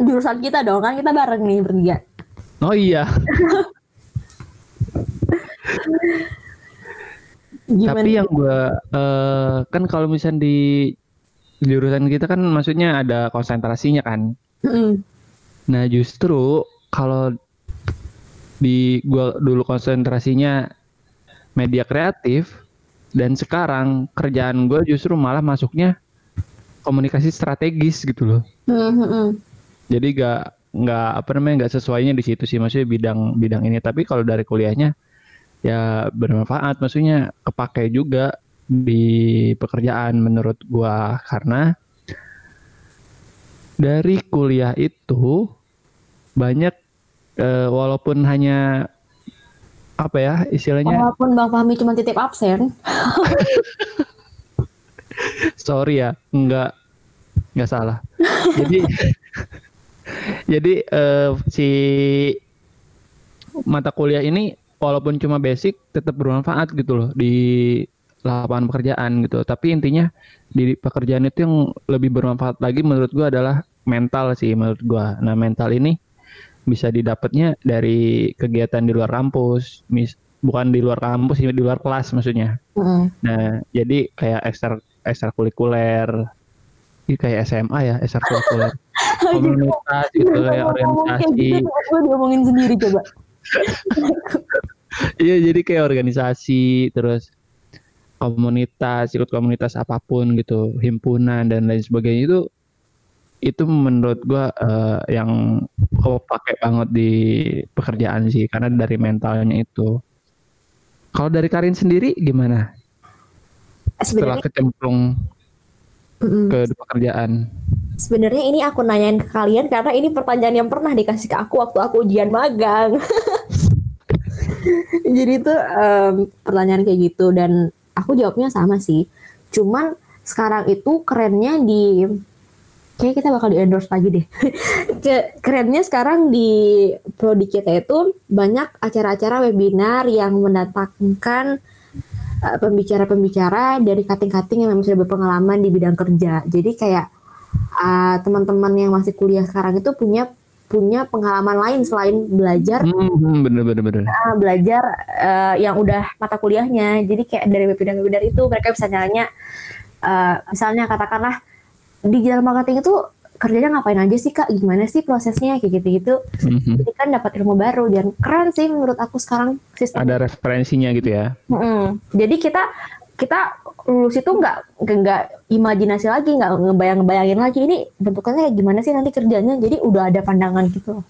Jurusan 0.00 0.40
kita 0.40 0.64
dong, 0.64 0.80
kan 0.80 0.96
kita 0.96 1.12
bareng 1.12 1.44
nih 1.44 1.60
bertiga. 1.60 1.96
Oh 2.64 2.72
iya, 2.72 3.04
Gimana? 7.70 7.94
tapi 7.94 8.10
yang 8.18 8.28
gua 8.28 8.74
eh 8.90 9.56
kan 9.70 9.86
kalau 9.86 10.10
misalnya 10.10 10.42
di 10.42 10.90
jurusan 11.62 12.10
kita 12.10 12.26
kan 12.26 12.42
maksudnya 12.42 13.00
ada 13.02 13.30
konsentrasinya 13.30 14.02
kan. 14.02 14.34
Mm-mm. 14.66 15.02
Nah 15.70 15.84
justru 15.86 16.66
kalau 16.90 17.34
di 18.58 18.98
gua 19.06 19.38
dulu 19.38 19.62
konsentrasinya 19.62 20.66
media 21.54 21.84
kreatif 21.86 22.62
dan 23.12 23.36
sekarang 23.36 24.08
kerjaan 24.16 24.66
gue 24.72 24.80
justru 24.88 25.12
malah 25.14 25.44
masuknya 25.44 26.00
komunikasi 26.82 27.28
strategis 27.28 28.02
gitu 28.02 28.24
loh. 28.24 28.42
Mm-mm. 28.66 29.38
Jadi 29.92 30.08
gak 30.16 30.56
nggak 30.72 31.10
apa 31.20 31.30
namanya 31.36 31.54
nggak 31.64 31.74
sesuainya 31.76 32.16
di 32.16 32.24
situ 32.24 32.48
sih 32.48 32.56
maksudnya 32.56 32.88
bidang 32.88 33.36
bidang 33.36 33.62
ini. 33.68 33.78
Tapi 33.78 34.08
kalau 34.08 34.24
dari 34.24 34.42
kuliahnya 34.42 34.96
ya 35.62 36.10
bermanfaat. 36.12 36.82
Maksudnya 36.82 37.30
kepake 37.46 37.88
juga 37.88 38.36
di 38.66 39.52
pekerjaan 39.56 40.18
menurut 40.20 40.58
gua. 40.68 41.18
Karena 41.24 41.72
dari 43.78 44.20
kuliah 44.28 44.74
itu 44.76 45.48
banyak 46.36 46.74
eh, 47.38 47.68
walaupun 47.70 48.22
hanya 48.26 48.90
apa 49.96 50.18
ya 50.18 50.34
istilahnya? 50.50 50.98
Walaupun 50.98 51.28
Bang 51.38 51.50
Fahmi 51.50 51.74
cuma 51.78 51.94
titip 51.94 52.18
absen. 52.18 52.70
sorry 55.56 56.02
ya 56.02 56.16
nggak 56.32 56.70
nggak 57.54 57.70
salah. 57.70 57.98
Jadi 58.56 58.78
jadi 60.52 60.72
eh, 60.82 61.30
si 61.48 61.68
mata 63.68 63.92
kuliah 63.92 64.24
ini 64.24 64.56
walaupun 64.82 65.16
cuma 65.22 65.38
basic 65.38 65.78
tetap 65.94 66.18
bermanfaat 66.18 66.74
gitu 66.74 66.98
loh 66.98 67.08
di 67.14 67.32
lapangan 68.26 68.66
pekerjaan 68.66 69.22
gitu 69.22 69.46
tapi 69.46 69.70
intinya 69.70 70.10
di 70.50 70.74
pekerjaan 70.74 71.26
itu 71.26 71.46
yang 71.46 71.54
lebih 71.86 72.10
bermanfaat 72.10 72.58
lagi 72.58 72.82
menurut 72.82 73.10
gua 73.14 73.30
adalah 73.30 73.62
mental 73.86 74.34
sih 74.34 74.54
menurut 74.58 74.82
gua 74.82 75.18
nah 75.22 75.38
mental 75.38 75.70
ini 75.70 75.94
bisa 76.66 76.90
didapatnya 76.90 77.58
dari 77.62 78.30
kegiatan 78.38 78.82
di 78.86 78.94
luar 78.94 79.10
kampus 79.10 79.86
mis 79.90 80.14
bukan 80.42 80.74
di 80.74 80.82
luar 80.82 80.98
kampus 80.98 81.38
sih 81.38 81.50
di 81.50 81.62
luar 81.62 81.78
kelas 81.82 82.14
maksudnya 82.14 82.62
Mm-mm. 82.78 83.12
Nah, 83.20 83.60
jadi 83.76 84.08
kayak 84.16 84.48
ekstra 84.48 84.80
ekstrakurikuler, 85.04 86.08
ini 87.10 87.14
kayak 87.18 87.44
SMA 87.44 87.78
ya, 87.84 87.96
ekstrakurikuler, 88.00 88.72
komunitas 89.34 90.06
gitu, 90.14 90.38
kayak 90.40 90.64
organisasi. 90.72 91.60
Gue 91.62 92.00
diomongin 92.06 92.42
sendiri 92.46 92.74
coba. 92.80 93.00
Iya, 95.16 95.36
jadi 95.52 95.60
kayak 95.64 95.86
organisasi, 95.88 96.92
terus 96.92 97.32
komunitas, 98.20 99.12
ikut 99.16 99.28
komunitas 99.32 99.74
apa 99.74 99.98
pun 99.98 100.38
gitu, 100.38 100.76
himpunan 100.78 101.50
dan 101.50 101.66
lain 101.66 101.82
sebagainya 101.82 102.22
itu 102.30 102.40
itu 103.42 103.66
menurut 103.66 104.22
gua 104.22 104.54
eh, 104.54 105.18
yang 105.18 105.62
kepake 105.98 106.62
banget 106.62 106.88
di 106.94 107.10
pekerjaan 107.74 108.30
sih, 108.30 108.46
karena 108.46 108.70
dari 108.70 108.96
mentalnya 109.00 109.58
itu. 109.58 109.98
Kalau 111.12 111.28
dari 111.28 111.50
Karin 111.50 111.76
sendiri 111.76 112.14
gimana? 112.16 112.72
Setelah 114.00 114.40
Sebenarnya 114.40 114.44
kecemplung 114.48 114.98
mm-mm. 116.22 116.46
ke 116.48 116.58
pekerjaan? 116.72 117.50
sebenarnya 118.02 118.42
ini 118.42 118.60
aku 118.66 118.82
nanyain 118.82 119.20
ke 119.20 119.28
kalian 119.30 119.70
karena 119.70 119.92
ini 119.94 120.08
pertanyaan 120.10 120.64
yang 120.64 120.68
pernah 120.68 120.90
dikasih 120.90 121.28
ke 121.30 121.36
aku 121.38 121.62
waktu 121.62 121.78
aku 121.78 122.02
ujian 122.02 122.34
magang. 122.34 122.98
Jadi 125.16 125.32
itu 125.42 125.52
em, 125.52 126.14
pertanyaan 126.42 126.82
kayak 126.86 126.98
gitu 127.12 127.30
dan 127.34 127.70
aku 127.96 128.16
jawabnya 128.16 128.48
sama 128.48 128.78
sih. 128.78 129.08
Cuman 129.52 129.94
sekarang 130.22 130.70
itu 130.70 131.02
kerennya 131.02 131.58
di 131.62 132.06
kayak 133.00 133.18
kita 133.18 133.34
bakal 133.34 133.50
di 133.50 133.58
endorse 133.58 133.90
lagi 133.90 134.08
deh. 134.10 134.26
Ke- 135.04 135.38
kerennya 135.42 135.82
sekarang 135.82 136.30
di 136.30 136.90
prodi 137.18 137.46
kita 137.50 137.74
itu 137.74 138.14
banyak 138.30 138.78
acara-acara 138.78 139.42
webinar 139.48 140.06
yang 140.06 140.38
mendatangkan 140.38 141.58
eh, 142.44 142.56
pembicara-pembicara 142.62 143.82
dari 143.82 144.02
kating-kating 144.06 144.66
yang 144.66 144.70
memang 144.76 144.86
sudah 144.86 145.00
berpengalaman 145.02 145.58
di 145.58 145.68
bidang 145.72 145.96
kerja. 145.98 146.46
Jadi 146.46 146.70
kayak 146.78 147.06
uh, 147.52 148.16
teman-teman 148.24 148.72
yang 148.76 148.92
masih 148.92 149.12
kuliah 149.16 149.44
sekarang 149.44 149.78
itu 149.78 149.90
punya 149.96 150.28
punya 150.72 151.04
pengalaman 151.04 151.60
lain 151.60 151.80
selain 151.84 152.16
belajar 152.32 152.80
Hmm, 152.80 153.44
bener 153.44 153.62
bener 153.68 153.84
bener. 153.84 154.04
uh, 154.08 154.34
belajar 154.40 154.82
uh, 155.20 155.54
yang 155.60 155.76
udah 155.76 156.16
mata 156.16 156.40
kuliahnya. 156.40 157.04
Jadi 157.04 157.28
kayak 157.28 157.44
dari 157.52 157.68
webinar-webinar 157.68 158.22
itu 158.24 158.40
mereka 158.48 158.72
bisa 158.72 158.88
nanya 158.88 159.28
uh, 160.00 160.40
misalnya 160.48 160.88
katakanlah 160.88 161.44
digital 162.00 162.40
marketing 162.40 162.80
itu 162.80 162.94
kerjanya 163.36 163.68
ngapain 163.74 163.98
aja 163.98 164.16
sih 164.16 164.32
kak? 164.32 164.48
Gimana 164.48 164.86
sih 164.88 165.02
prosesnya 165.02 165.58
kayak 165.60 165.82
gitu-gitu? 165.82 166.14
Mhm. 166.46 166.78
Jadi 166.80 166.90
kan 166.96 167.08
dapat 167.12 167.36
ilmu 167.42 167.54
baru 167.58 167.90
dan 167.92 168.14
keren 168.16 168.54
sih 168.54 168.70
menurut 168.70 168.96
aku 168.96 169.18
sekarang 169.18 169.60
sistem 169.76 170.06
Ada 170.06 170.24
referensinya 170.24 170.88
gitu 170.94 171.10
ya. 171.10 171.34
Mm-mm. 171.50 172.00
Jadi 172.14 172.34
kita 172.38 172.62
kita 173.12 173.40
lulus 173.84 174.14
itu 174.14 174.30
nggak 174.30 174.56
nggak 174.80 175.22
imajinasi 175.48 176.06
lagi, 176.06 176.32
nggak 176.32 176.50
ngebayang 176.54 176.98
ngebayangin 177.00 177.38
lagi 177.38 177.60
ini 177.60 177.76
bentukannya 177.96 178.48
kayak 178.48 178.56
gimana 178.56 178.78
sih 178.80 178.90
nanti 178.90 179.10
kerjanya. 179.10 179.54
Jadi 179.56 179.76
udah 179.78 180.08
ada 180.08 180.20
pandangan 180.20 180.66
gitu. 180.68 181.02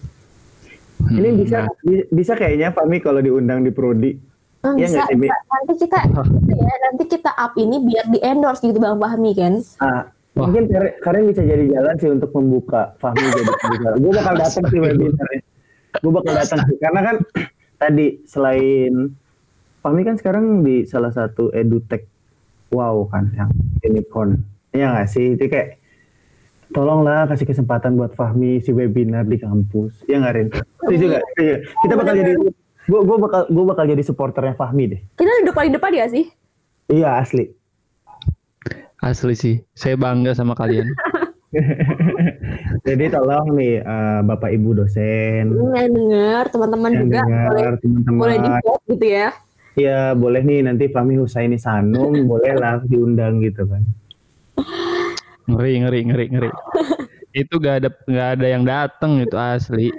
Ini 1.03 1.29
Hmm, 1.29 1.37
bisa 1.37 1.57
nah, 1.61 1.73
bi- 1.81 2.07
bisa 2.09 2.33
kayaknya 2.33 2.71
Fami 2.71 2.97
kalau 2.97 3.19
diundang 3.19 3.59
di 3.59 3.69
prodi. 3.69 4.15
Hmm, 4.63 4.79
Iya 4.79 4.87
bisa, 4.87 5.03
bisa. 5.11 5.35
nanti 5.45 5.73
kita 5.77 5.99
gitu 6.07 6.53
ya, 6.55 6.75
nanti 6.81 7.03
kita 7.05 7.31
up 7.35 7.53
ini 7.57 7.83
biar 7.83 8.05
di 8.07 8.19
endorse 8.23 8.63
gitu 8.63 8.79
bang 8.79 8.95
Fahmi 8.95 9.31
kan. 9.35 9.53
Ah, 9.77 10.07
Wah. 10.33 10.47
mungkin 10.47 10.71
Kar- 10.71 10.95
kalian 11.03 11.25
bisa 11.27 11.43
jadi 11.43 11.63
jalan 11.67 11.95
sih 11.99 12.07
untuk 12.07 12.31
membuka 12.31 12.95
Fahmi 12.97 13.19
jadi. 13.19 13.51
Gue 13.99 14.11
bakal 14.13 14.33
datang 14.39 14.63
sih 14.65 14.79
webinarnya. 14.79 15.41
Gue 16.01 16.11
bakal 16.11 16.33
datang 16.33 16.59
sih 16.63 16.77
karena 16.79 16.99
kan 17.03 17.15
tadi 17.83 18.05
selain 18.23 19.11
Fahmi 19.83 20.07
kan 20.07 20.15
sekarang 20.15 20.63
di 20.63 20.87
salah 20.87 21.11
satu 21.11 21.51
edutech 21.51 22.07
wow 22.71 23.03
kan 23.11 23.27
yang 23.35 23.51
unicorn. 23.83 24.39
Iya 24.71 24.95
nggak 24.95 25.07
sih? 25.11 25.35
Itu 25.35 25.51
kayak 25.51 25.75
tolonglah 26.71 27.27
kasih 27.27 27.43
kesempatan 27.43 27.99
buat 27.99 28.15
Fahmi 28.15 28.63
si 28.63 28.71
webinar 28.71 29.27
di 29.27 29.35
kampus. 29.43 30.07
Ya 30.07 30.23
nggak 30.23 30.33
Rin? 30.39 30.47
Setuju 30.87 31.03
nggak? 31.11 31.23
Setuju. 31.35 31.53
Kita 31.83 31.93
bakal 31.99 32.13
jadi 32.15 32.31
gue 32.83 33.01
gue 33.03 33.17
bakal 33.19 33.41
gue 33.51 33.65
bakal 33.67 33.83
jadi 33.91 34.03
supporternya 34.07 34.55
Fahmi 34.55 34.95
deh. 34.95 35.01
Kita 35.19 35.31
duduk 35.43 35.51
paling 35.51 35.75
depan 35.75 35.91
ya 35.91 36.07
sih? 36.07 36.31
Iya 36.87 37.19
asli. 37.19 37.51
Asli 39.03 39.35
sih, 39.35 39.55
saya 39.75 39.99
bangga 39.99 40.31
sama 40.31 40.55
kalian. 40.55 40.87
Jadi 42.87 43.13
tolong 43.13 43.53
nih 43.53 43.83
eh, 43.83 44.19
Bapak 44.25 44.49
Ibu 44.49 44.73
dosen 44.73 45.53
Yang 45.53 45.91
denger, 45.93 46.43
teman-teman 46.49 46.91
juga 46.97 47.21
boleh, 47.21 47.63
dengar 47.77 48.13
boleh 48.17 48.37
di 48.41 48.49
gitu 48.89 49.05
ya. 49.05 49.29
Ya 49.73 50.13
boleh 50.13 50.45
nih 50.45 50.61
nanti 50.65 50.85
Fahmi 50.89 51.17
Husaini 51.17 51.57
Sanung 51.57 52.13
boleh 52.31 52.53
lah 52.57 52.81
diundang 52.85 53.41
gitu 53.41 53.65
kan. 53.65 53.81
Ngeri, 55.49 55.83
ngeri, 55.83 55.99
ngeri, 56.07 56.25
ngeri. 56.29 56.51
itu 57.33 57.57
gak 57.57 57.81
ada 57.81 57.89
nggak 58.05 58.29
ada 58.37 58.45
yang 58.47 58.63
dateng 58.63 59.17
itu 59.25 59.33
asli. 59.33 59.89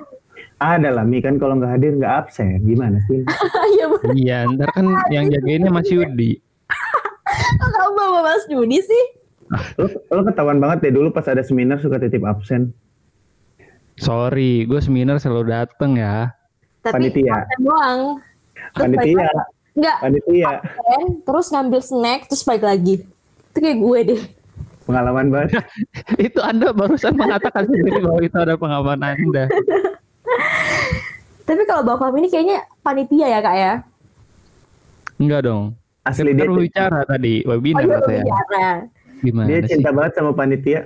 Ada 0.63 0.95
lah 0.95 1.03
Mi 1.03 1.19
kan 1.19 1.37
kalau 1.37 1.59
nggak 1.59 1.77
hadir 1.77 1.99
nggak 1.99 2.15
absen 2.25 2.63
gimana 2.63 3.03
sih? 3.11 3.27
Iya. 3.75 3.87
Iya, 4.15 4.39
ntar 4.55 4.71
kan 4.71 4.87
yang 5.11 5.27
jagainnya 5.29 5.69
Mas 5.75 5.91
Yudi. 5.91 6.39
Kok 7.59 7.69
kamu 7.75 7.91
bawa 7.99 8.21
Mas 8.23 8.45
Juni 8.47 8.79
sih? 8.79 9.05
Lo, 9.77 9.91
lo 9.91 10.21
ketahuan 10.23 10.63
banget 10.63 10.89
deh 10.89 10.93
dulu 10.95 11.11
pas 11.11 11.27
ada 11.27 11.43
seminar 11.43 11.83
suka 11.83 11.99
titip 11.99 12.23
absen. 12.23 12.71
Sorry, 13.99 14.63
gue 14.67 14.79
seminar 14.79 15.19
selalu 15.19 15.51
dateng 15.51 15.99
ya. 15.99 16.31
Tapi 16.87 17.11
Panitia. 17.11 17.35
absen 17.35 17.59
doang. 17.67 18.01
Panitia, 18.79 19.29
Enggak, 19.75 19.97
panitia. 20.01 20.63
absen, 20.63 21.03
terus 21.27 21.47
ngambil 21.51 21.81
snack, 21.83 22.21
terus 22.31 22.47
balik 22.47 22.63
lagi. 22.63 22.95
Itu 23.51 23.59
kayak 23.59 23.79
gue 23.83 23.99
deh. 24.15 24.23
Pengalaman 24.87 25.27
banget. 25.35 25.67
itu 26.31 26.39
Anda 26.39 26.71
barusan 26.71 27.19
mengatakan 27.19 27.67
sendiri 27.67 27.99
bahwa 28.05 28.21
itu 28.23 28.37
ada 28.39 28.55
pengalaman 28.55 29.01
Anda. 29.03 29.51
Tapi 31.45 31.63
kalau 31.69 32.01
Fahmi 32.01 32.25
ini 32.25 32.29
kayaknya 32.33 32.65
panitia 32.81 33.27
ya 33.29 33.39
kak 33.45 33.57
ya? 33.57 33.73
Enggak 35.21 35.45
dong. 35.45 35.77
Asli 36.05 36.37
Kita 36.37 36.45
dia, 36.45 36.53
bicara 36.53 37.01
tadi, 37.09 37.41
Oh 37.49 37.57
webinar 37.57 37.85
katanya. 37.89 38.29
bicara. 38.29 38.69
Gimana 39.25 39.47
dia 39.49 39.59
sih? 39.65 39.69
cinta 39.73 39.89
banget 39.89 40.13
sama 40.21 40.37
panitia. 40.37 40.81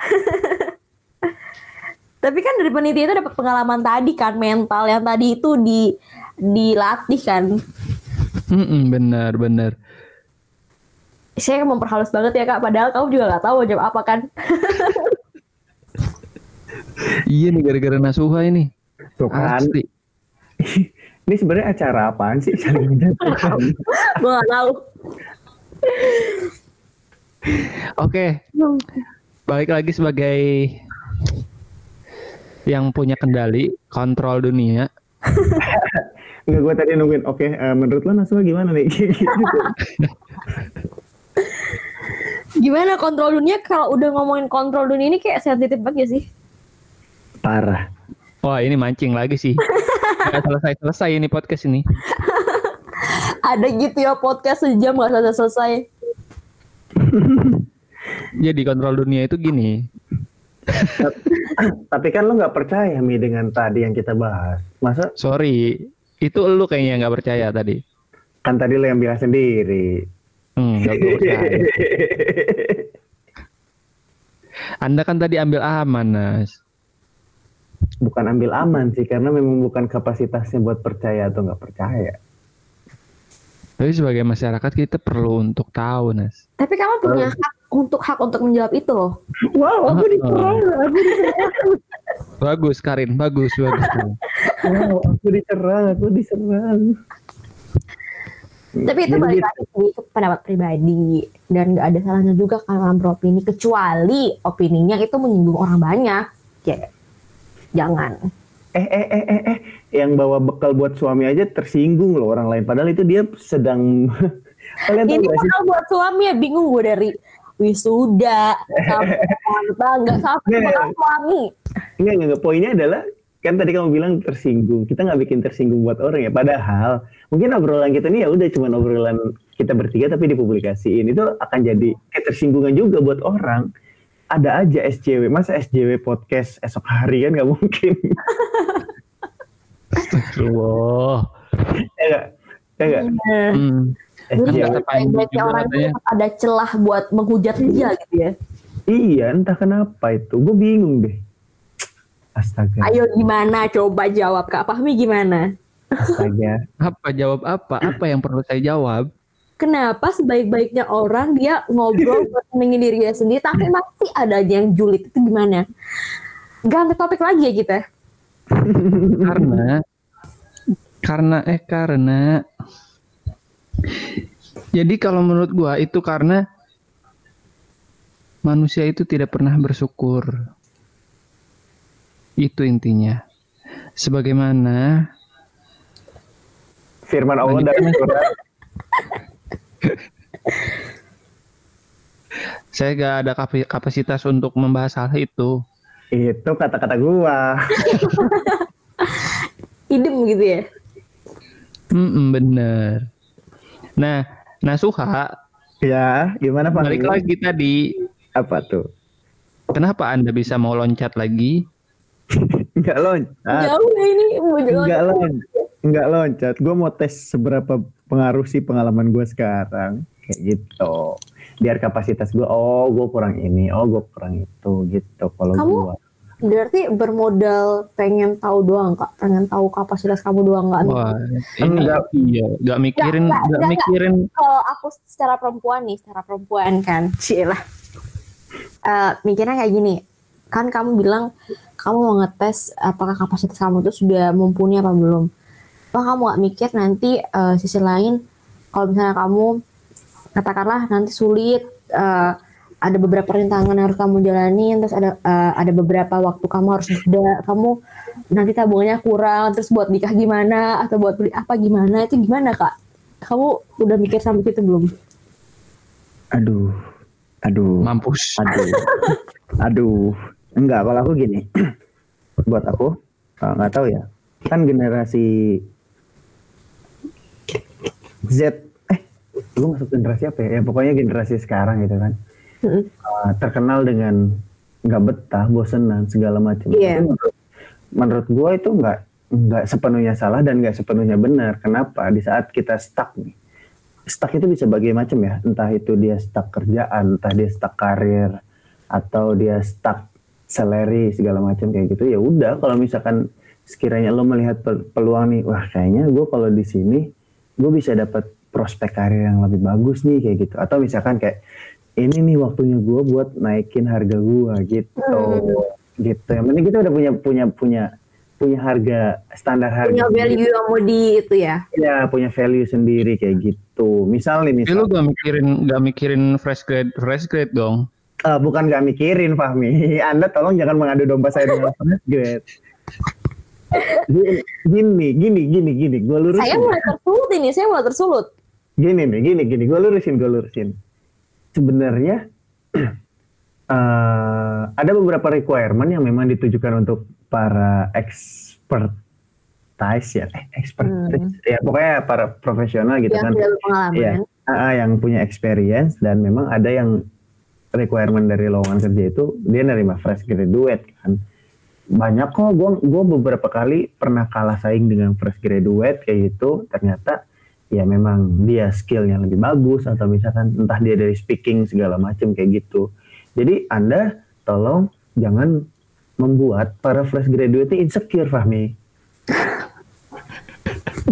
Tapi 2.24 2.38
kan 2.40 2.54
dari 2.56 2.70
panitia 2.72 3.04
itu 3.04 3.14
dapat 3.18 3.32
pengalaman 3.36 3.80
tadi 3.84 4.12
kan 4.16 4.32
mental 4.38 4.88
yang 4.88 5.02
tadi 5.04 5.36
itu 5.36 5.50
di 5.60 5.92
dilatih 6.40 7.20
kan. 7.20 7.44
Mm-mm, 8.52 8.92
benar, 8.92 9.32
benar. 9.40 9.72
Saya 11.40 11.64
memperhalus 11.64 12.12
banget 12.12 12.36
ya 12.36 12.44
kak. 12.44 12.60
Padahal 12.60 12.92
kamu 12.92 13.06
juga 13.08 13.24
nggak 13.32 13.44
tahu 13.48 13.54
mau 13.64 13.66
jawab 13.66 13.84
apa 13.88 14.00
kan. 14.04 14.20
Iya 17.26 17.50
nih 17.50 17.62
gara-gara 17.66 17.98
Nasuha 17.98 18.46
ini. 18.46 18.70
Tuh 19.18 19.26
kan. 19.26 19.58
Asli. 19.58 19.82
Ini 21.22 21.34
sebenarnya 21.38 21.66
acara 21.70 22.10
apaan 22.10 22.38
sih? 22.42 22.50
Gue 24.22 24.30
nggak 24.30 24.50
tahu. 24.50 24.70
Oke, 27.98 28.42
balik 29.46 29.70
lagi 29.70 29.90
sebagai 29.94 30.38
yang 32.66 32.90
punya 32.90 33.14
kendali, 33.18 33.70
kontrol 33.90 34.42
dunia. 34.42 34.90
Enggak 36.46 36.60
gue 36.62 36.74
tadi 36.74 36.90
nungguin. 36.98 37.22
Oke, 37.28 37.46
eh, 37.54 37.74
menurut 37.74 38.02
lo 38.02 38.12
Naswa 38.16 38.42
gimana 38.42 38.74
nih? 38.74 38.86
Gitu. 42.52 42.60
Gimana 42.62 43.00
kontrol 43.00 43.40
dunia 43.40 43.58
kalau 43.64 43.96
udah 43.96 44.12
ngomongin 44.12 44.46
kontrol 44.46 44.84
dunia 44.84 45.08
ini 45.08 45.18
kayak 45.18 45.40
sensitif 45.40 45.80
banget 45.80 46.04
ya 46.04 46.06
sih? 46.18 46.22
Parah. 47.40 47.88
Wah 48.44 48.60
ini 48.60 48.76
mancing 48.76 49.16
lagi 49.16 49.40
sih. 49.40 49.54
Gak 50.30 50.44
selesai-selesai 50.44 51.16
ini 51.16 51.26
podcast 51.32 51.64
ini. 51.66 51.80
Ada 53.50 53.66
gitu 53.74 53.98
ya 53.98 54.14
podcast 54.14 54.62
sejam 54.62 54.94
nggak 54.94 55.10
selesai 55.10 55.34
selesai. 55.34 55.72
Jadi 58.44 58.60
kontrol 58.62 59.00
dunia 59.02 59.26
itu 59.26 59.34
gini. 59.40 59.82
Tapi 61.90 62.08
kan 62.14 62.30
lo 62.30 62.38
nggak 62.38 62.54
percaya 62.54 63.02
Mi 63.02 63.18
dengan 63.18 63.50
tadi 63.50 63.82
yang 63.82 63.94
kita 63.96 64.14
bahas. 64.14 64.62
Masa 64.78 65.10
Sorry, 65.18 65.82
itu 66.22 66.38
lu 66.46 66.70
kayaknya 66.70 67.02
nggak 67.02 67.14
percaya 67.18 67.50
tadi. 67.50 67.82
kan 68.42 68.58
tadi 68.58 68.74
lo 68.78 68.86
yang 68.86 68.98
bilang 69.02 69.18
sendiri. 69.18 70.02
Hmm, 70.54 70.82
percaya. 70.86 71.50
Anda 74.84 75.02
kan 75.02 75.18
tadi 75.18 75.38
ambil 75.38 75.62
aman, 75.62 76.06
Nas. 76.14 76.62
bukan 77.98 78.30
ambil 78.30 78.54
aman 78.54 78.94
sih 78.94 79.06
karena 79.06 79.30
memang 79.34 79.62
bukan 79.62 79.90
kapasitasnya 79.90 80.62
buat 80.62 80.82
percaya 80.82 81.30
atau 81.30 81.42
nggak 81.46 81.58
percaya. 81.62 82.14
Tapi 83.78 83.90
sebagai 83.90 84.22
masyarakat 84.22 84.72
kita 84.74 85.02
perlu 85.02 85.42
untuk 85.42 85.70
tahu, 85.74 86.14
Nas. 86.14 86.46
Tapi 86.54 86.74
kamu 86.78 86.94
punya 87.02 87.26
hak 87.30 87.54
untuk 87.74 87.98
hak 87.98 88.18
untuk 88.22 88.40
menjawab 88.46 88.72
itu 88.74 88.92
loh. 88.94 89.18
Wow, 89.58 89.98
aku 89.98 90.06
diserang, 90.06 90.58
aku 90.62 90.94
diserang. 90.94 91.52
Bagus, 92.38 92.78
Karin. 92.78 93.18
Bagus, 93.18 93.50
bagus. 93.58 93.86
Wow, 94.62 95.02
aku 95.02 95.26
diserang, 95.34 95.84
aku 95.94 96.06
diserang. 96.14 96.80
Tapi 98.72 99.00
itu 99.04 99.20
Jadi 99.20 99.20
balik 99.20 99.42
lagi 99.44 99.62
ke 99.92 100.00
pendapat 100.16 100.40
pribadi 100.48 101.28
dan 101.52 101.76
nggak 101.76 101.86
ada 101.92 101.98
salahnya 102.00 102.32
juga 102.32 102.64
dalam 102.64 102.96
beropini 102.96 103.44
kecuali 103.44 104.32
opininya 104.48 104.96
itu 104.96 105.12
menyinggung 105.20 105.60
orang 105.60 105.76
banyak. 105.76 106.24
Ya, 106.64 106.88
jangan. 107.76 108.16
Eh, 108.72 108.80
eh, 108.88 109.06
eh, 109.12 109.24
eh, 109.28 109.42
eh, 109.52 109.58
yang 109.92 110.16
bawa 110.16 110.40
bekal 110.40 110.72
buat 110.72 110.96
suami 110.96 111.28
aja 111.28 111.44
tersinggung 111.44 112.16
loh 112.16 112.32
orang 112.32 112.48
lain. 112.48 112.64
Padahal 112.64 112.88
itu 112.96 113.04
dia 113.04 113.28
sedang. 113.36 114.08
Kalian 114.88 115.04
Ini 115.04 115.28
bakal 115.28 115.60
buat 115.68 115.84
suami 115.92 116.22
ya 116.32 116.34
bingung 116.38 116.72
gue 116.72 116.82
dari 116.88 117.08
wisuda 117.60 118.56
sampai 118.88 119.20
bangga 119.76 120.14
sampai 120.16 120.48
Nih. 120.48 120.64
bakal 120.64 120.86
suami. 120.96 121.42
Enggak, 122.00 122.14
enggak. 122.16 122.40
Poinnya 122.40 122.70
adalah 122.72 123.02
kan 123.42 123.58
tadi 123.58 123.74
kamu 123.74 123.90
bilang 123.90 124.12
tersinggung. 124.22 124.86
Kita 124.86 125.02
nggak 125.02 125.20
bikin 125.26 125.42
tersinggung 125.42 125.82
buat 125.82 125.98
orang 125.98 126.22
ya. 126.22 126.30
Padahal 126.30 127.02
mungkin 127.34 127.50
obrolan 127.58 127.90
kita 127.90 128.06
ini 128.06 128.22
ya 128.22 128.30
udah 128.30 128.46
cuma 128.54 128.70
obrolan 128.70 129.18
kita 129.58 129.74
bertiga 129.74 130.14
tapi 130.14 130.30
dipublikasiin 130.30 131.10
itu 131.10 131.22
akan 131.42 131.58
jadi 131.66 131.90
ketersinggungan 132.14 132.72
juga 132.78 133.02
buat 133.02 133.18
orang. 133.26 133.74
Ada 134.30 134.64
aja 134.64 134.80
SJW, 134.88 135.28
masa 135.28 135.58
SJW 135.58 136.00
podcast 136.00 136.56
esok 136.64 136.86
hari 136.88 137.26
kan 137.26 137.36
nggak 137.36 137.50
mungkin. 137.50 137.94
Wah. 140.56 141.26
ya 141.98 142.04
nggak? 142.08 142.24
Ya 142.78 142.84
nggak? 142.88 143.04
Hmm. 143.52 143.80
Jadi 144.32 144.58
SJW. 144.64 145.36
orang 145.42 145.66
itu 145.68 145.90
ada 146.08 146.26
celah 146.38 146.72
buat 146.78 147.04
menghujat 147.12 147.60
dia 147.60 147.92
gitu 148.06 148.14
ya. 148.16 148.30
Iya, 148.86 149.24
entah 149.34 149.54
kenapa 149.54 150.16
itu. 150.16 150.38
Gue 150.40 150.54
bingung 150.56 151.04
deh. 151.04 151.16
Astaga. 152.32 152.80
Ayo 152.88 153.04
gimana 153.12 153.68
coba 153.68 154.08
jawab 154.08 154.48
Kak 154.48 154.64
Fahmi 154.64 154.96
gimana? 154.96 155.52
Astaga. 155.92 156.64
Apa 156.88 157.12
jawab 157.12 157.44
apa? 157.44 157.76
Apa 157.80 158.04
yang 158.08 158.24
perlu 158.24 158.40
saya 158.48 158.60
jawab? 158.60 159.12
Kenapa 159.60 160.10
sebaik-baiknya 160.10 160.88
orang 160.90 161.38
dia 161.38 161.62
ngobrol 161.68 162.26
buat 162.32 162.44
senengin 162.50 162.82
diri 162.82 162.98
dia 163.04 163.14
sendiri 163.14 163.38
tapi 163.44 163.68
masih 163.70 164.10
ada 164.16 164.40
aja 164.40 164.52
yang 164.58 164.74
julid 164.74 165.06
itu 165.06 165.18
gimana? 165.22 165.68
Ganti 166.64 166.94
topik 166.96 167.20
lagi 167.20 167.46
ya 167.46 167.52
kita. 167.54 167.78
karena 169.22 169.80
karena 171.00 171.38
eh 171.46 171.62
karena 171.62 172.42
jadi 174.74 174.94
kalau 174.98 175.24
menurut 175.24 175.50
gua 175.54 175.78
itu 175.78 176.02
karena 176.04 176.44
manusia 178.42 178.84
itu 178.84 179.06
tidak 179.06 179.32
pernah 179.32 179.54
bersyukur 179.56 180.52
itu 182.34 182.64
intinya 182.64 183.20
sebagaimana 183.92 185.04
Firman 187.04 187.36
Allah 187.36 187.60
dalam 187.60 187.92
surat 187.92 188.24
saya 192.72 192.96
gak 192.96 193.14
ada 193.24 193.32
kapasitas 193.68 194.24
untuk 194.24 194.56
membahas 194.56 194.96
hal 194.96 195.12
itu 195.14 195.60
itu 196.12 196.50
kata-kata 196.52 196.92
gua. 197.00 197.56
Idem 199.92 200.24
gitu 200.28 200.44
ya. 200.44 200.60
Mm-mm, 201.92 202.32
bener 202.32 203.12
nah 203.92 204.24
Nasuha 204.64 205.28
Ya, 205.82 206.32
gimana 206.40 206.72
Pak? 206.72 206.88
balik 206.88 207.04
lagi 207.04 207.36
tadi 207.36 207.76
Apa 208.32 208.64
tuh? 208.64 208.88
kenapa 209.68 210.08
anda 210.08 210.32
bisa 210.32 210.56
mau 210.56 210.72
loncat 210.72 211.12
lagi 211.12 211.68
Enggak 212.78 212.98
loncat. 212.98 213.64
Jauh 213.68 213.90
ya 213.94 214.06
ini. 214.08 214.26
Enggak 214.68 215.02
loncat. 215.08 215.32
Enggak 215.82 216.06
loncat. 216.08 216.54
Gue 216.58 216.74
mau 216.74 216.90
tes 216.90 217.12
seberapa 217.30 217.82
pengaruh 218.12 218.44
sih 218.44 218.60
pengalaman 218.60 219.08
gue 219.08 219.24
sekarang 219.24 220.04
kayak 220.28 220.38
gitu 220.54 221.16
biar 221.58 221.80
kapasitas 221.82 222.30
gue 222.30 222.46
oh 222.46 222.86
gue 222.92 223.06
kurang 223.10 223.40
ini 223.40 223.72
oh 223.74 223.88
gue 223.88 224.02
kurang 224.14 224.44
itu 224.44 224.72
gitu 224.92 225.26
kalau 225.34 225.54
Kamu 225.56 225.72
gue 225.72 225.96
Berarti 226.42 226.90
bermodal 226.90 227.94
pengen 227.94 228.34
tahu 228.34 228.66
doang 228.66 228.98
kak, 228.98 229.14
pengen 229.14 229.46
tahu 229.46 229.70
kapasitas 229.70 230.26
kamu 230.26 230.42
doang 230.42 230.74
nggak? 230.74 230.90
Wah, 230.90 231.14
Enggak. 231.62 232.10
iya, 232.18 232.42
nggak 232.58 232.78
mikirin, 232.82 233.30
Nggak, 233.30 233.42
nggak 233.46 233.60
nggak, 233.62 233.70
mikirin. 233.70 234.14
Kalau 234.34 234.58
aku 234.66 234.90
secara 235.06 235.38
perempuan 235.38 235.86
nih, 235.86 236.02
secara 236.02 236.26
perempuan 236.26 236.82
kan, 236.82 237.14
cilah. 237.22 237.62
Eh, 238.82 239.12
mikirnya 239.22 239.54
kayak 239.54 239.70
gini, 239.70 240.02
kan 240.52 240.68
kamu 240.68 241.00
bilang 241.00 241.32
kamu 241.80 241.96
mau 241.96 242.14
ngetes 242.20 242.76
apakah 242.76 243.16
kapasitas 243.16 243.56
kamu 243.56 243.80
itu 243.88 244.04
sudah 244.04 244.36
mumpuni 244.36 244.76
apa 244.76 244.92
belum? 244.92 245.32
Apa 245.90 246.00
kamu 246.12 246.20
nggak 246.28 246.40
mikir 246.44 246.68
nanti 246.76 247.16
eh, 247.18 247.54
sisi 247.56 247.80
lain, 247.80 248.20
kalau 248.68 248.92
misalnya 248.92 249.16
kamu 249.16 249.46
katakanlah 250.36 250.80
nanti 250.92 251.10
sulit, 251.10 251.64
eh, 251.88 252.32
ada 252.82 252.96
beberapa 252.98 253.32
rintangan 253.32 253.72
yang 253.72 253.86
harus 253.88 253.98
kamu 253.98 254.16
jalanin, 254.20 254.76
terus 254.84 254.92
ada 254.92 255.16
eh, 255.16 255.52
ada 255.56 255.72
beberapa 255.72 256.14
waktu 256.20 256.44
kamu 256.44 256.68
harus 256.76 256.88
jeda, 256.92 257.40
kamu 257.48 257.80
nanti 258.28 258.52
tabungannya 258.52 259.00
kurang, 259.00 259.56
terus 259.56 259.72
buat 259.72 259.88
nikah 259.88 260.12
gimana 260.12 260.84
atau 260.84 261.00
buat 261.00 261.16
beli 261.16 261.32
apa 261.32 261.56
gimana 261.56 262.04
itu 262.04 262.20
gimana 262.20 262.52
kak? 262.52 262.76
Kamu 263.24 263.80
udah 263.80 263.96
mikir 263.96 264.20
sampai 264.20 264.44
situ 264.44 264.60
belum? 264.60 264.84
aduh 266.32 266.72
aduh 267.44 267.84
Mampus. 267.84 268.40
aduh 268.40 268.72
aduh 269.60 270.16
enggak 270.56 270.80
kalau 270.84 271.00
aku 271.02 271.12
gini. 271.16 271.40
Buat 272.50 272.64
aku 272.68 272.96
kalau 273.36 273.54
nggak 273.58 273.72
tahu 273.72 273.86
ya. 273.90 274.02
Kan 274.46 274.66
generasi 274.66 275.58
Z 278.26 278.40
eh 278.90 279.00
lu 279.58 279.74
masuk 279.74 279.90
generasi 279.90 280.30
apa 280.30 280.38
ya? 280.46 280.48
ya 280.58 280.60
pokoknya 280.62 280.92
generasi 280.94 281.34
sekarang 281.42 281.82
gitu 281.86 281.96
kan. 281.98 282.12
Uh, 282.62 283.30
terkenal 283.42 283.82
dengan 283.82 284.30
nggak 284.82 285.02
betah 285.02 285.46
bosenan 285.50 286.06
segala 286.06 286.38
macam. 286.38 286.70
Itu 286.70 286.78
menurut, 286.78 287.34
menurut 287.90 288.26
gue 288.30 288.50
itu 288.58 288.70
nggak 288.70 288.98
nggak 289.32 289.64
sepenuhnya 289.64 290.14
salah 290.14 290.44
dan 290.44 290.62
nggak 290.62 290.76
sepenuhnya 290.76 291.18
benar. 291.18 291.58
Kenapa? 291.58 292.06
Di 292.14 292.22
saat 292.22 292.50
kita 292.54 292.78
stuck 292.78 293.18
nih. 293.18 293.34
Stuck 294.06 294.34
itu 294.34 294.46
bisa 294.50 294.66
bagai 294.66 294.94
macam 294.94 295.18
ya. 295.22 295.42
Entah 295.42 295.70
itu 295.74 295.98
dia 295.98 296.18
stuck 296.18 296.50
kerjaan 296.50 297.18
entah 297.18 297.32
dia 297.34 297.48
stuck 297.50 297.74
karir 297.74 298.38
atau 298.86 299.32
dia 299.32 299.58
stuck 299.64 300.11
salary 300.52 301.16
segala 301.16 301.40
macam 301.40 301.72
kayak 301.72 301.96
gitu 301.96 302.12
ya 302.12 302.20
udah 302.20 302.60
kalau 302.60 302.76
misalkan 302.76 303.32
sekiranya 303.64 304.12
lo 304.12 304.28
melihat 304.28 304.60
pe- 304.60 304.84
peluang 304.92 305.32
nih 305.32 305.40
wah 305.48 305.64
kayaknya 305.72 306.12
gue 306.12 306.24
kalau 306.28 306.52
di 306.52 306.64
sini 306.66 307.08
gue 307.56 307.70
bisa 307.72 307.96
dapat 307.96 308.28
prospek 308.52 308.92
karir 308.92 309.32
yang 309.32 309.40
lebih 309.40 309.64
bagus 309.64 310.04
nih 310.04 310.20
kayak 310.20 310.36
gitu. 310.46 310.54
Atau 310.60 310.84
misalkan 310.84 311.16
kayak 311.16 311.40
ini 311.96 312.20
nih 312.20 312.36
waktunya 312.36 312.76
gue 312.76 313.00
buat 313.08 313.32
naikin 313.34 313.88
harga 313.88 314.20
gue 314.20 314.54
gitu. 314.68 315.24
Gitu. 315.96 316.28
Yang 316.28 316.44
penting 316.46 316.64
kita 316.68 316.76
udah 316.84 316.92
punya 316.92 317.10
punya 317.16 317.44
punya 317.48 317.84
punya 318.36 318.58
harga 318.58 319.00
standar 319.38 319.70
harga 319.70 319.94
Punya 319.94 320.10
value 320.10 320.50
yang 320.50 320.66
mau 320.66 320.80
di 320.82 321.00
itu 321.22 321.34
ya? 321.38 321.62
ya 321.78 322.10
punya 322.10 322.28
value 322.28 322.66
sendiri 322.68 323.16
kayak 323.16 323.40
gitu. 323.40 324.04
Misal 324.04 324.44
nih 324.44 324.52
misal 324.52 324.84
lu 324.84 324.90
gak 324.90 325.06
mikirin, 325.08 325.46
gak 325.70 325.80
mikirin 325.80 326.22
fresh 326.36 326.66
grade, 326.66 326.90
fresh 326.98 327.24
grade 327.30 327.54
dong. 327.54 327.88
Eh, 328.22 328.38
bukan 328.38 328.70
gak 328.70 328.86
mikirin 328.86 329.34
Fahmi. 329.34 329.98
Anda 330.10 330.30
tolong 330.30 330.54
jangan 330.54 330.78
mengadu 330.78 331.04
domba 331.10 331.34
saya 331.34 331.50
dengan 331.50 331.74
grade 332.10 332.46
gini 334.68 335.16
gini 335.16 335.42
gini 335.48 335.70
gini. 335.76 335.98
Gue 336.04 336.18
lurusin. 336.20 336.44
Saya 336.44 336.60
mulai 336.60 336.80
tersulut 336.84 337.30
ini, 337.32 337.48
saya 337.50 337.66
mulai 337.68 337.84
tersulut. 337.84 338.26
gini 338.76 339.04
nih 339.04 339.20
gini 339.20 339.42
gini. 339.48 339.64
Gue 339.68 339.78
lurusin 339.80 340.16
gue 340.20 340.28
lurusin. 340.28 340.68
Sebenarnya 341.52 342.28
eh, 343.74 344.62
ada 344.72 344.90
beberapa 344.92 345.28
requirement 345.32 345.88
yang 345.88 346.04
memang 346.04 346.28
ditujukan 346.32 346.84
untuk 346.84 347.08
para 347.28 347.88
expertise 347.96 349.00
ya. 350.16 350.26
Eh, 350.32 350.44
expertise 350.56 351.40
ya 351.48 351.58
pokoknya 351.64 352.04
para 352.04 352.36
profesional 352.40 353.00
gitu 353.00 353.16
yang 353.16 353.24
kan. 353.24 353.32
Iya. 353.96 354.12
Ah, 354.42 354.74
yang 354.74 354.98
punya 354.98 355.22
experience 355.22 356.02
dan 356.02 356.18
memang 356.18 356.50
ada 356.50 356.66
yang 356.66 357.06
requirement 357.72 358.28
dari 358.28 358.46
lowongan 358.52 358.78
kerja 358.84 359.04
itu 359.08 359.24
dia 359.42 359.62
nerima 359.64 359.96
fresh 359.98 360.28
graduate 360.28 360.84
kan. 361.00 361.16
Banyak 361.92 362.28
kok 362.32 362.52
gue 362.54 362.70
gue 362.84 363.02
beberapa 363.18 363.48
kali 363.48 363.90
pernah 363.90 364.28
kalah 364.28 364.60
saing 364.60 364.86
dengan 364.86 365.16
fresh 365.16 365.40
graduate 365.40 366.04
kayak 366.04 366.32
gitu. 366.32 366.68
Ternyata 366.68 367.24
ya 367.72 367.88
memang 367.88 368.44
dia 368.44 368.68
skillnya 368.68 369.16
lebih 369.16 369.40
bagus 369.40 369.88
atau 369.88 370.04
misalkan 370.04 370.52
entah 370.52 370.78
dia 370.78 370.94
dari 370.94 371.16
speaking 371.16 371.64
segala 371.64 371.96
macam 371.96 372.36
kayak 372.36 372.62
gitu. 372.62 372.92
Jadi 373.32 373.66
anda 373.72 374.20
tolong 374.44 374.92
jangan 375.16 375.64
membuat 376.20 376.76
para 376.84 377.02
fresh 377.08 377.32
graduate 377.32 377.72
ini 377.72 377.88
insecure 377.88 378.28
Fahmi. 378.28 378.76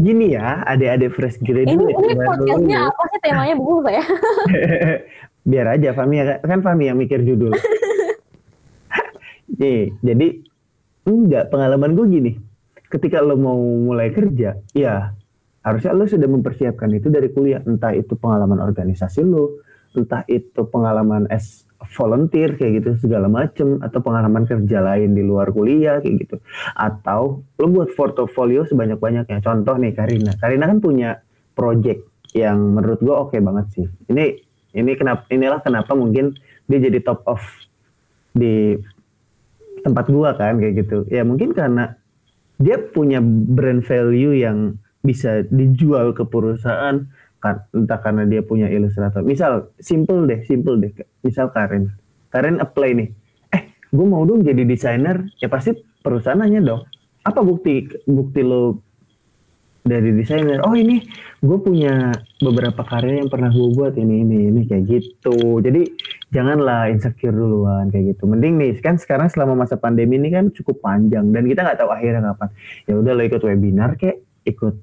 Gini 0.01 0.33
ya 0.33 0.65
adik-adik 0.65 1.13
fresh 1.13 1.37
graduate 1.45 1.77
Ini 1.77 1.93
ini 1.93 2.15
podcastnya 2.25 2.79
apa 2.89 3.03
sih 3.11 3.21
temanya? 3.21 3.55
Buku 3.57 3.85
saya? 3.85 4.05
biar 5.51 5.67
aja 5.75 5.91
Fahmi 5.91 6.23
ya 6.23 6.39
kan 6.39 6.63
Fahmi 6.63 6.87
yang 6.87 6.97
mikir 6.97 7.27
judul. 7.27 7.51
Nih 9.61 9.91
jadi 9.99 10.39
enggak 11.11 11.51
pengalaman 11.51 11.99
gue 11.99 12.07
gini. 12.07 12.33
Ketika 12.91 13.23
lo 13.23 13.35
mau 13.35 13.59
mulai 13.59 14.15
kerja 14.15 14.55
ya 14.71 15.11
harusnya 15.67 15.93
lo 15.93 16.07
sudah 16.07 16.31
mempersiapkan 16.31 16.87
itu 16.95 17.11
dari 17.11 17.35
kuliah. 17.35 17.59
Entah 17.67 17.91
itu 17.91 18.15
pengalaman 18.15 18.63
organisasi 18.63 19.27
lo 19.27 19.51
entah 19.91 20.23
itu 20.31 20.63
pengalaman 20.71 21.27
as 21.35 21.67
volunteer 21.99 22.61
kayak 22.61 22.85
gitu 22.85 23.09
segala 23.09 23.27
macem 23.27 23.81
atau 23.81 24.05
pengalaman 24.05 24.45
kerja 24.45 24.85
lain 24.85 25.17
di 25.17 25.25
luar 25.25 25.51
kuliah 25.51 25.99
kayak 25.99 26.29
gitu. 26.29 26.37
Atau 26.77 27.43
lo 27.59 27.67
buat 27.67 27.91
portofolio 27.99 28.63
sebanyak-banyaknya. 28.69 29.43
Contoh 29.43 29.75
nih 29.81 29.97
Karina. 29.97 30.33
Karina 30.39 30.71
kan 30.71 30.79
punya 30.79 31.19
project 31.57 32.07
yang 32.37 32.79
menurut 32.79 33.03
gue 33.03 33.15
oke 33.15 33.37
banget 33.43 33.67
sih. 33.75 33.87
Ini 34.13 34.50
ini 34.77 34.95
kenapa 34.95 35.27
inilah 35.33 35.61
kenapa 35.63 35.93
mungkin 35.95 36.37
dia 36.71 36.79
jadi 36.79 37.03
top 37.03 37.27
of 37.27 37.43
di 38.37 38.79
tempat 39.83 40.07
gua 40.13 40.37
kan 40.39 40.61
kayak 40.61 40.87
gitu. 40.87 41.09
Ya 41.11 41.27
mungkin 41.27 41.57
karena 41.57 41.99
dia 42.61 42.77
punya 42.79 43.19
brand 43.25 43.81
value 43.83 44.37
yang 44.37 44.77
bisa 45.01 45.43
dijual 45.49 46.13
ke 46.13 46.23
perusahaan 46.29 47.09
kan 47.41 47.57
entah 47.73 47.99
karena 48.05 48.29
dia 48.29 48.45
punya 48.45 48.69
ilustrator. 48.69 49.25
Misal 49.25 49.73
simple 49.81 50.29
deh 50.29 50.45
simple 50.45 50.77
deh. 50.77 50.93
Misal 51.25 51.49
Karen 51.51 51.91
Karen 52.31 52.61
apply 52.61 52.91
nih. 52.95 53.09
Eh 53.57 53.63
gue 53.91 54.07
mau 54.07 54.23
dong 54.23 54.45
jadi 54.45 54.63
desainer. 54.63 55.25
Ya 55.41 55.49
pasti 55.49 55.75
perusahaan 56.05 56.39
nanya 56.39 56.61
dong 56.61 56.83
apa 57.21 57.41
bukti 57.45 57.89
bukti 58.09 58.41
lo 58.41 58.81
dari 59.91 60.15
desainer 60.15 60.63
oh 60.63 60.71
ini 60.79 61.03
gue 61.43 61.59
punya 61.59 62.15
beberapa 62.39 62.87
karya 62.87 63.19
yang 63.19 63.27
pernah 63.27 63.51
gue 63.51 63.69
buat 63.75 63.99
ini 63.99 64.23
ini 64.23 64.39
ini 64.55 64.63
kayak 64.71 64.85
gitu. 64.87 65.59
Jadi 65.59 65.91
janganlah 66.31 66.87
insecure 66.95 67.35
duluan 67.35 67.91
kayak 67.91 68.15
gitu. 68.15 68.31
Mending 68.31 68.55
nih 68.63 68.79
kan 68.79 68.95
sekarang 69.03 69.27
selama 69.27 69.67
masa 69.67 69.75
pandemi 69.75 70.23
ini 70.23 70.31
kan 70.31 70.55
cukup 70.55 70.79
panjang 70.79 71.35
dan 71.35 71.43
kita 71.51 71.67
nggak 71.67 71.79
tahu 71.83 71.91
akhirnya 71.91 72.23
kapan. 72.31 72.49
Ya 72.87 72.95
udah 72.95 73.13
lo 73.19 73.23
ikut 73.27 73.43
webinar 73.43 73.99
kayak 73.99 74.23
ikut 74.47 74.79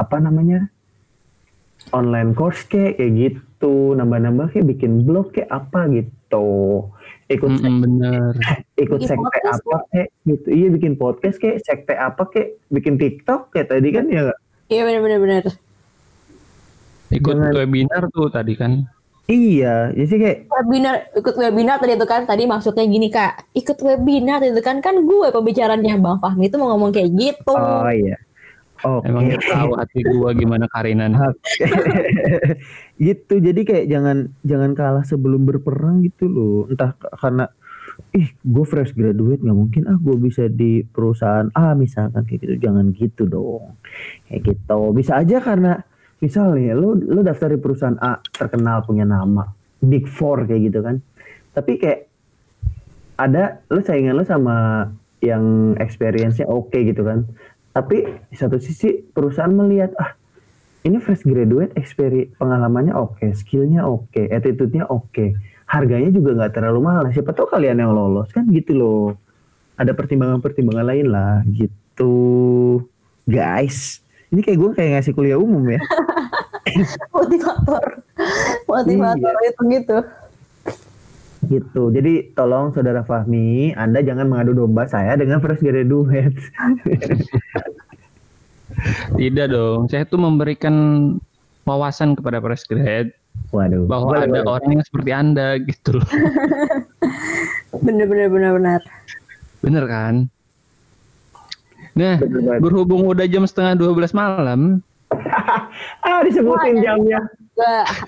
apa 0.00 0.16
namanya 0.16 0.72
online 1.92 2.32
course 2.32 2.64
kayak 2.64 2.96
kayak 2.96 3.12
gitu. 3.20 3.92
Nambah-nambah 3.92 4.56
kayak 4.56 4.66
bikin 4.72 5.04
blog 5.04 5.36
kayak 5.36 5.52
apa 5.52 5.84
gitu 5.92 6.88
ikut 7.30 7.46
Mm-mm, 7.48 7.76
bener. 7.80 8.32
ikut 8.82 8.98
Bikin 8.98 9.08
sekte 9.08 9.22
podcast 9.22 9.62
apa 9.62 9.76
kayak 9.88 10.08
gitu 10.24 10.46
iya 10.50 10.68
bikin 10.68 10.92
podcast 10.94 11.36
kayak 11.36 11.58
sekte 11.60 11.94
apa 11.94 12.22
kayak 12.26 12.48
bikin 12.68 12.94
TikTok 12.96 13.40
kayak 13.50 13.68
tadi 13.68 13.88
kan 13.88 14.06
ya 14.06 14.34
Iya 14.66 14.82
benar-benar 14.84 15.18
benar. 15.20 15.44
Ikut 17.10 17.34
Jangan- 17.34 17.54
webinar 17.56 18.02
tuh 18.08 18.28
tadi 18.28 18.54
kan. 18.54 18.86
iya 19.26 19.90
jadi 19.90 20.06
sih 20.06 20.18
kayak 20.18 20.38
Webinar 20.48 20.94
ikut 21.12 21.34
webinar 21.36 21.78
tadi 21.78 21.94
itu 21.94 22.02
kan 22.04 22.22
tadi 22.24 22.42
maksudnya 22.44 22.82
gini 22.82 23.06
kak 23.08 23.46
ikut 23.52 23.78
webinar 23.78 24.38
tadi 24.38 24.50
itu 24.50 24.58
kan 24.60 24.78
kan 24.78 24.98
gue 24.98 25.28
pembicaranya 25.30 25.94
bang 25.96 26.18
Fahmi 26.18 26.44
itu 26.44 26.56
mau 26.56 26.70
ngomong 26.70 26.90
kayak 26.90 27.10
gitu. 27.12 27.50
oh 27.50 27.86
iya 27.86 28.18
oke. 28.84 29.04
Emang 29.06 29.28
dia 29.28 29.38
tahu 29.40 29.76
hati 29.76 30.00
gua 30.04 30.30
gimana 30.32 30.66
Karinan. 30.70 31.16
gitu 33.06 33.34
jadi 33.40 33.60
kayak 33.64 33.86
jangan 33.88 34.16
jangan 34.44 34.70
kalah 34.76 35.04
sebelum 35.04 35.44
berperang 35.44 36.04
gitu 36.06 36.28
loh. 36.28 36.58
Entah 36.68 36.96
karena 37.18 37.48
ih 38.16 38.32
gue 38.32 38.64
fresh 38.64 38.96
graduate 38.96 39.44
nggak 39.44 39.58
mungkin 39.58 39.82
ah 39.84 39.98
gue 40.00 40.16
bisa 40.16 40.48
di 40.48 40.80
perusahaan 40.82 41.52
A 41.52 41.76
misalkan 41.76 42.24
kayak 42.24 42.40
gitu. 42.46 42.54
Jangan 42.68 42.92
gitu 42.96 43.28
dong. 43.28 43.76
Kayak 44.28 44.56
gitu. 44.56 44.80
Bisa 44.96 45.20
aja 45.20 45.36
karena 45.40 45.80
misalnya 46.20 46.76
lo 46.76 46.96
lo 46.96 47.20
daftar 47.24 47.52
di 47.52 47.60
perusahaan 47.60 47.98
A 48.00 48.20
terkenal 48.32 48.84
punya 48.84 49.04
nama 49.08 49.48
big 49.80 50.08
four 50.08 50.44
kayak 50.48 50.72
gitu 50.72 50.80
kan. 50.84 51.00
Tapi 51.56 51.72
kayak 51.76 52.00
ada 53.20 53.60
lo 53.68 53.84
saingan 53.84 54.16
lo 54.16 54.24
sama 54.24 54.88
yang 55.20 55.76
experience-nya 55.76 56.48
oke 56.48 56.72
gitu 56.72 57.04
kan 57.04 57.28
tapi 57.70 58.06
di 58.28 58.36
satu 58.36 58.58
sisi 58.58 58.98
perusahaan 59.14 59.52
melihat 59.52 59.94
ah 59.98 60.14
ini 60.82 60.96
fresh 60.98 61.22
graduate 61.28 61.76
experi 61.76 62.32
pengalamannya 62.40 62.96
oke 62.96 63.30
skillnya 63.36 63.84
oke 63.86 64.18
attitude-nya 64.18 64.88
oke 64.88 65.36
harganya 65.70 66.10
juga 66.10 66.34
nggak 66.34 66.52
terlalu 66.58 66.80
mahal. 66.82 67.06
Nah, 67.06 67.14
siapa 67.14 67.30
tahu 67.30 67.46
kalian 67.46 67.78
yang 67.78 67.94
lolos 67.94 68.26
kan 68.34 68.42
gitu 68.50 68.74
loh. 68.74 69.14
Ada 69.78 69.94
pertimbangan-pertimbangan 69.94 70.82
lain 70.82 71.06
lah 71.14 71.46
gitu. 71.46 72.82
Guys 73.30 74.02
ini 74.30 74.46
kayak 74.46 74.58
gue 74.62 74.70
kayak 74.78 74.90
ngasih 74.98 75.12
kuliah 75.14 75.38
umum 75.38 75.62
ya. 75.66 75.82
Motivator. 77.14 78.02
Motivator 78.70 79.34
itu 79.42 79.62
gitu 79.74 79.96
gitu 81.50 81.90
jadi 81.90 82.30
tolong 82.38 82.70
saudara 82.70 83.02
Fahmi 83.02 83.74
anda 83.74 84.00
jangan 84.00 84.30
mengadu 84.30 84.54
domba 84.54 84.86
saya 84.86 85.18
dengan 85.18 85.42
fresh 85.42 85.60
graduate 85.60 86.38
Tidak 89.18 89.46
dong. 89.50 89.90
Saya 89.90 90.06
tuh 90.08 90.16
memberikan 90.16 90.74
wawasan 91.68 92.16
kepada 92.16 92.40
fresh 92.40 92.64
grad 92.66 93.12
waduh 93.54 93.86
bahwa 93.86 94.14
Boleh, 94.18 94.26
ada 94.26 94.40
boleh. 94.42 94.52
orang 94.58 94.70
yang 94.78 94.84
seperti 94.86 95.10
Anda 95.14 95.48
gitu 95.62 96.02
loh. 96.02 96.08
bener 97.86 98.06
bener 98.10 98.26
bener 98.26 98.50
bener 98.58 98.80
Bener 99.60 99.84
kan? 99.86 100.14
Nah, 101.94 102.16
Bener 102.18 102.58
berhubung 102.58 103.04
udah 103.06 103.26
jam 103.28 103.44
setengah 103.44 103.76
12 103.76 104.16
malam, 104.16 104.80
ah 106.06 106.22
disebutin 106.24 106.80
Wah, 106.80 106.82
jamnya 106.82 107.20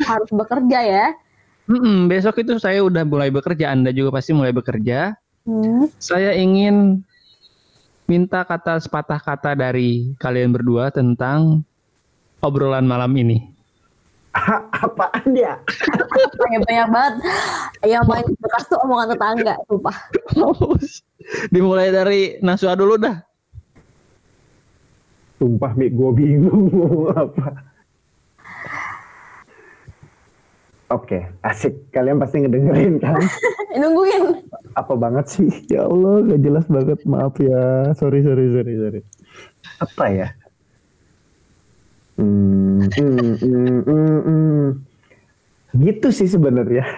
harus 0.07 0.31
bekerja 0.33 0.79
ya 0.81 1.07
mm-mm, 1.69 2.11
besok 2.11 2.43
itu 2.43 2.59
saya 2.59 2.83
udah 2.83 3.03
mulai 3.07 3.31
bekerja, 3.31 3.71
Anda 3.71 3.91
juga 3.95 4.19
pasti 4.19 4.35
mulai 4.35 4.51
bekerja. 4.51 5.15
hmm. 5.47 5.95
Saya 5.99 6.35
ingin 6.35 7.03
minta 8.11 8.43
kata 8.45 8.83
sepatah 8.83 9.21
kata 9.23 9.55
dari 9.57 10.13
kalian 10.19 10.53
berdua 10.53 10.91
tentang 10.91 11.63
obrolan 12.43 12.85
malam 12.85 13.15
ini. 13.17 13.49
apaan 14.73 15.29
ya 15.37 15.61
banyak 16.41 16.61
banyak 16.65 16.89
banget 16.89 17.15
yang 17.85 18.01
paling 18.09 18.33
bekas 18.41 18.65
tuh 18.65 18.81
omongan 18.81 19.13
tetangga 19.13 19.55
sumpah 19.69 19.97
Dimulai 21.53 21.93
dari 21.93 22.41
Nasua 22.41 22.73
dulu 22.73 22.97
dah. 22.97 23.21
sumpah 25.37 25.77
Mi 25.77 25.93
gue 25.93 26.11
bingung 26.17 27.13
apa 27.13 27.72
Oke, 30.93 31.25
asik. 31.41 31.89
Kalian 31.89 32.21
pasti 32.21 32.45
ngedengerin 32.45 33.01
kan? 33.01 33.17
nungguin 33.81 34.45
Apa 34.77 34.93
banget 34.93 35.25
sih? 35.33 35.49
Ya 35.73 35.89
Allah, 35.89 36.21
gak 36.29 36.41
jelas 36.45 36.69
banget. 36.69 37.01
Maaf 37.09 37.41
ya. 37.41 37.97
Sorry, 37.97 38.21
sorry, 38.21 38.53
sorry, 38.53 38.75
sorry. 38.77 39.01
Apa 39.81 40.05
ya? 40.13 40.29
Hmm, 42.21 42.93
hmm, 42.93 43.33
hmm, 43.41 43.79
hmm, 43.89 44.21
hmm. 44.21 44.67
Gitu 45.81 46.13
sih 46.13 46.29
sebenarnya. 46.29 46.85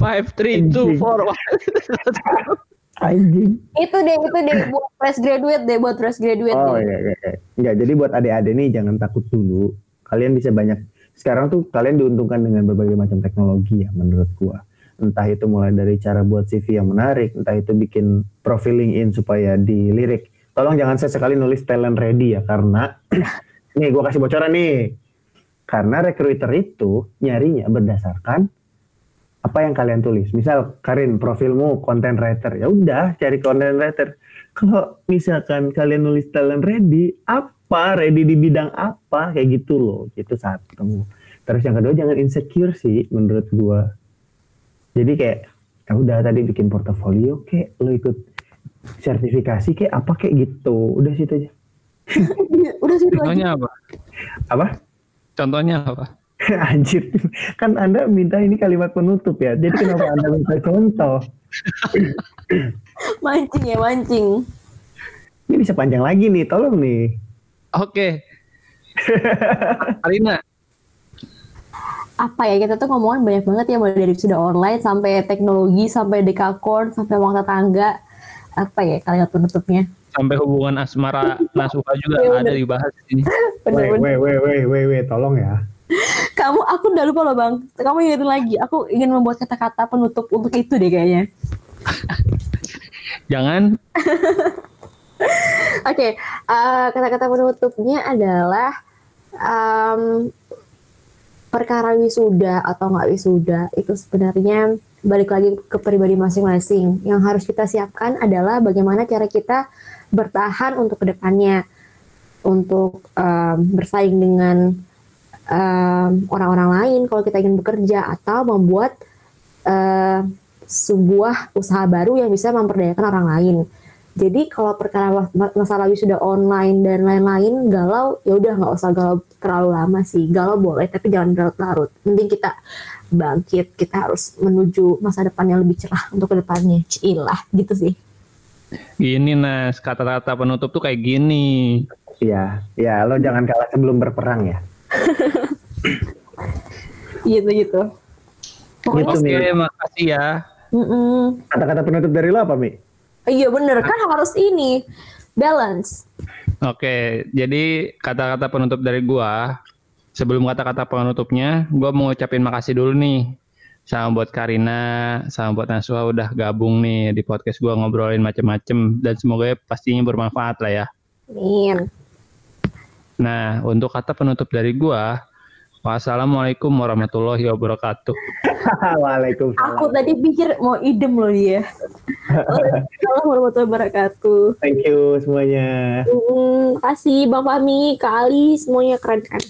Five, 0.00 0.32
three, 0.32 0.64
two, 0.72 0.96
four, 0.96 1.28
one. 1.28 1.36
Anjing. 3.02 3.58
itu 3.82 3.98
deh 3.98 4.14
itu 4.14 4.38
deh 4.46 4.70
buat 4.70 4.86
fresh 4.94 5.18
graduate 5.18 5.66
deh 5.66 5.74
buat 5.82 5.98
fresh 5.98 6.22
graduate 6.22 6.54
Oh 6.54 6.78
deh. 6.78 6.86
iya, 6.86 6.96
iya, 7.02 7.14
iya. 7.18 7.34
Enggak, 7.58 7.74
jadi 7.82 7.92
buat 7.98 8.14
adik-adik 8.14 8.54
nih 8.54 8.68
jangan 8.70 8.94
takut 8.94 9.26
dulu. 9.26 9.74
Kalian 10.06 10.38
bisa 10.38 10.54
banyak. 10.54 10.86
Sekarang 11.12 11.52
tuh 11.52 11.68
kalian 11.68 12.00
diuntungkan 12.00 12.40
dengan 12.40 12.66
berbagai 12.66 12.96
macam 12.96 13.18
teknologi 13.20 13.84
ya 13.84 13.90
menurut 13.92 14.30
gua. 14.36 14.64
Entah 15.00 15.26
itu 15.26 15.44
mulai 15.50 15.74
dari 15.74 15.98
cara 15.98 16.22
buat 16.22 16.46
CV 16.46 16.78
yang 16.78 16.92
menarik, 16.92 17.34
entah 17.34 17.56
itu 17.56 17.74
bikin 17.74 18.22
profiling 18.44 18.94
in 18.96 19.10
supaya 19.10 19.58
dilirik. 19.58 20.30
Tolong 20.52 20.76
jangan 20.76 21.00
sesekali 21.00 21.32
nulis 21.32 21.64
talent 21.64 21.96
ready 21.96 22.36
ya 22.36 22.44
karena 22.44 23.00
nih 23.78 23.88
gua 23.90 24.08
kasih 24.08 24.20
bocoran 24.20 24.52
nih. 24.52 24.96
Karena 25.62 26.04
recruiter 26.04 26.50
itu 26.52 27.08
nyarinya 27.24 27.64
berdasarkan 27.70 28.44
apa 29.42 29.58
yang 29.66 29.74
kalian 29.74 30.00
tulis. 30.00 30.30
Misal 30.30 30.78
Karin 30.80 31.18
profilmu 31.18 31.82
content 31.82 32.16
writer, 32.16 32.62
ya 32.62 32.70
udah 32.70 33.18
cari 33.18 33.38
content 33.42 33.76
writer. 33.76 34.16
Kalau 34.54 35.02
misalkan 35.10 35.74
kalian 35.74 36.06
nulis 36.06 36.30
talent 36.30 36.62
ready, 36.62 37.10
apa 37.26 37.50
ready 37.72 38.22
di 38.28 38.36
bidang 38.36 38.68
apa 38.76 39.32
kayak 39.32 39.62
gitu 39.62 39.80
loh. 39.80 40.00
Itu 40.12 40.36
satu. 40.36 41.08
Terus 41.42 41.62
yang 41.64 41.76
kedua 41.80 41.92
jangan 41.96 42.16
insecure 42.20 42.76
sih 42.76 43.08
menurut 43.08 43.48
gua. 43.50 43.88
Jadi 44.92 45.12
kayak 45.16 45.38
ya 45.88 45.92
udah 45.98 46.22
tadi 46.22 46.46
bikin 46.46 46.70
portofolio 46.70 47.42
kayak 47.48 47.74
lo 47.82 47.90
ikut 47.90 48.14
sertifikasi 49.02 49.70
kayak 49.74 49.92
apa 49.92 50.12
kayak 50.18 50.34
gitu. 50.48 50.98
Udah 50.98 51.12
situ 51.16 51.32
aja. 51.32 51.50
udah 52.84 52.96
sih 52.98 53.08
itu 53.08 53.16
aja 53.16 53.22
Contohnya 53.22 53.46
apa? 53.54 53.68
Apa? 54.50 54.66
Contohnya 55.38 55.76
apa? 55.86 56.04
Anjir. 56.70 57.02
Kan 57.58 57.78
Anda 57.78 58.10
minta 58.10 58.42
ini 58.42 58.58
kalimat 58.58 58.92
penutup 58.92 59.38
ya. 59.38 59.54
Jadi 59.54 59.74
kenapa 59.74 60.06
Anda 60.10 60.28
minta 60.34 60.54
contoh? 60.60 61.18
mancing 63.24 63.64
ya 63.68 63.76
mancing 63.76 64.40
Ini 65.50 65.56
bisa 65.60 65.76
panjang 65.76 66.00
lagi 66.00 66.32
nih, 66.32 66.48
tolong 66.48 66.80
nih. 66.80 67.12
Oke. 67.72 68.20
Karina, 70.04 70.36
apa 72.20 72.42
ya 72.44 72.56
kita 72.60 72.76
tuh 72.76 72.86
ngomongin 72.92 73.24
banyak 73.24 73.44
banget 73.48 73.66
ya 73.72 73.76
mulai 73.80 73.96
dari 73.96 74.14
sudah 74.14 74.38
online 74.38 74.78
sampai 74.84 75.24
teknologi 75.24 75.88
sampai 75.88 76.20
dekakorn 76.20 76.92
sampai 76.92 77.16
uang 77.16 77.34
tetangga. 77.40 77.98
Apa 78.52 78.84
ya 78.84 79.00
kalimat 79.00 79.32
penutupnya? 79.32 79.88
Sampai 80.12 80.36
hubungan 80.36 80.76
asmara 80.84 81.40
Nasuha 81.56 81.92
juga 82.04 82.20
Iya, 82.20 82.44
ada 82.44 82.52
dibahas 82.52 82.92
di 83.00 83.02
sini. 83.08 83.22
Weh, 83.72 83.96
weh, 83.96 84.16
weh, 84.18 84.60
weh, 84.66 84.84
weh, 84.90 85.02
tolong 85.06 85.38
ya. 85.38 85.64
kamu 86.40 86.60
aku 86.64 86.84
udah 86.92 87.04
lupa 87.04 87.20
loh 87.20 87.36
bang. 87.36 87.54
Kamu 87.76 87.98
ingetin 88.00 88.28
lagi 88.28 88.54
aku 88.56 88.88
ingin 88.88 89.12
membuat 89.12 89.44
kata-kata 89.44 89.86
penutup 89.88 90.26
untuk 90.32 90.52
itu 90.56 90.74
deh 90.76 90.90
kayaknya. 90.90 91.28
Jangan 93.28 93.76
oke 95.90 96.08
eh, 96.16 96.86
kata-kata 96.92 97.26
penutupnya 97.30 97.98
adalah 98.06 98.70
em, 99.34 100.30
perkara 101.52 101.96
wisuda 101.98 102.64
atau 102.64 102.88
nggak 102.88 103.08
wisuda 103.12 103.60
itu 103.76 103.92
sebenarnya 103.92 104.76
balik 105.02 105.34
lagi 105.34 105.58
ke 105.58 105.78
pribadi 105.82 106.14
masing-masing 106.14 107.02
yang 107.02 107.20
harus 107.26 107.42
kita 107.44 107.66
siapkan 107.66 108.16
adalah 108.22 108.62
bagaimana 108.62 109.04
cara 109.04 109.26
kita 109.26 109.68
bertahan 110.14 110.78
untuk 110.78 111.02
ke 111.02 111.12
depannya 111.12 111.66
untuk 112.42 113.02
em, 113.18 113.58
bersaing 113.76 114.16
dengan 114.16 114.74
em, 115.50 116.10
orang-orang 116.30 116.70
lain 116.80 117.00
kalau 117.10 117.22
kita 117.26 117.42
ingin 117.42 117.58
bekerja 117.58 118.06
atau 118.06 118.46
membuat 118.46 118.94
eh, 119.66 120.22
sebuah 120.72 121.52
usaha 121.52 121.84
baru 121.84 122.16
yang 122.16 122.30
bisa 122.32 122.48
memperdayakan 122.48 123.04
orang 123.04 123.26
lain. 123.36 123.56
Jadi 124.12 124.52
kalau 124.52 124.76
perkara 124.76 125.08
mas- 125.32 125.56
masalah 125.56 125.88
wisuda 125.88 126.20
online 126.20 126.84
dan 126.84 127.00
lain-lain 127.00 127.72
galau 127.72 128.20
ya 128.28 128.36
udah 128.36 128.52
nggak 128.60 128.72
usah 128.76 128.92
galau 128.92 129.24
terlalu 129.40 129.68
lama 129.72 130.00
sih. 130.04 130.28
Galau 130.28 130.60
boleh 130.60 130.84
tapi 130.84 131.08
jangan 131.08 131.32
larut-larut. 131.32 131.90
Mending 132.04 132.28
kita 132.28 132.52
bangkit, 133.08 133.72
kita 133.72 134.08
harus 134.08 134.36
menuju 134.36 135.00
masa 135.00 135.24
depan 135.24 135.48
yang 135.48 135.64
lebih 135.64 135.80
cerah 135.80 136.12
untuk 136.12 136.28
ke 136.28 136.36
depannya. 136.44 136.84
Cilah 136.84 137.40
gitu 137.56 137.72
sih. 137.72 137.94
gini 138.96 139.36
Nas, 139.36 139.80
kata-kata 139.84 140.32
penutup 140.32 140.72
tuh 140.72 140.80
kayak 140.80 141.00
gini. 141.00 141.84
Iya, 142.20 142.64
ya 142.76 143.04
lo 143.04 143.20
jangan 143.20 143.44
kalah 143.44 143.68
sebelum 143.68 144.00
berperang 144.00 144.48
ya. 144.48 144.58
Gitu 147.24 147.48
gitu. 147.52 147.80
Pokoknya 148.82 149.14
Gitu. 149.14 149.28
Oke, 149.28 149.52
makasih 149.56 150.04
ya. 150.16 150.26
mm-mm. 150.72 151.44
Kata-kata 151.48 151.80
penutup 151.84 152.10
dari 152.10 152.28
lo 152.32 152.40
apa, 152.42 152.54
Mi? 152.56 152.91
Iya 153.26 153.48
bener 153.50 153.78
kan 153.82 153.98
harus 154.10 154.32
ini 154.34 154.82
balance. 155.36 156.06
Oke, 156.62 157.26
jadi 157.34 157.94
kata-kata 157.98 158.46
penutup 158.46 158.80
dari 158.82 159.02
gua. 159.02 159.58
Sebelum 160.12 160.44
kata-kata 160.44 160.84
penutupnya, 160.84 161.64
gua 161.72 161.88
mau 161.90 162.12
ngucapin 162.12 162.44
makasih 162.44 162.76
dulu 162.76 162.92
nih 162.92 163.32
sama 163.82 164.22
buat 164.22 164.30
Karina, 164.30 165.24
sama 165.32 165.56
buat 165.58 165.66
Naswa 165.66 166.06
udah 166.12 166.28
gabung 166.36 166.84
nih 166.84 167.16
di 167.16 167.22
podcast 167.26 167.58
gua 167.58 167.74
ngobrolin 167.74 168.22
macem-macem 168.22 169.00
dan 169.02 169.14
semoga 169.18 169.50
ya 169.50 169.56
pastinya 169.58 170.04
bermanfaat 170.06 170.60
lah 170.62 170.72
ya. 170.84 170.86
Amin. 171.32 171.88
Nah, 173.18 173.64
untuk 173.64 173.90
kata 173.90 174.12
penutup 174.14 174.46
dari 174.52 174.76
gua, 174.76 175.18
wassalamualaikum 175.82 176.70
warahmatullahi 176.70 177.42
wabarakatuh. 177.50 178.14
Waalaikumsalam. 179.02 179.74
Aku 179.74 179.90
tadi 179.90 180.14
pikir 180.14 180.54
mau 180.62 180.78
idem 180.78 181.12
loh 181.18 181.34
dia. 181.34 181.66
Assalamualaikum 182.30 183.28
warahmatullahi 183.28 183.68
wabarakatuh. 183.68 184.42
Thank 184.62 184.86
you 184.86 185.18
semuanya. 185.18 186.02
Hmm, 186.06 186.78
kasih 186.78 187.26
Bang 187.26 187.44
Fahmi, 187.44 187.98
Kak 187.98 188.30
Ali, 188.30 188.54
semuanya 188.56 188.96
keren 189.02 189.26
kan. 189.26 189.42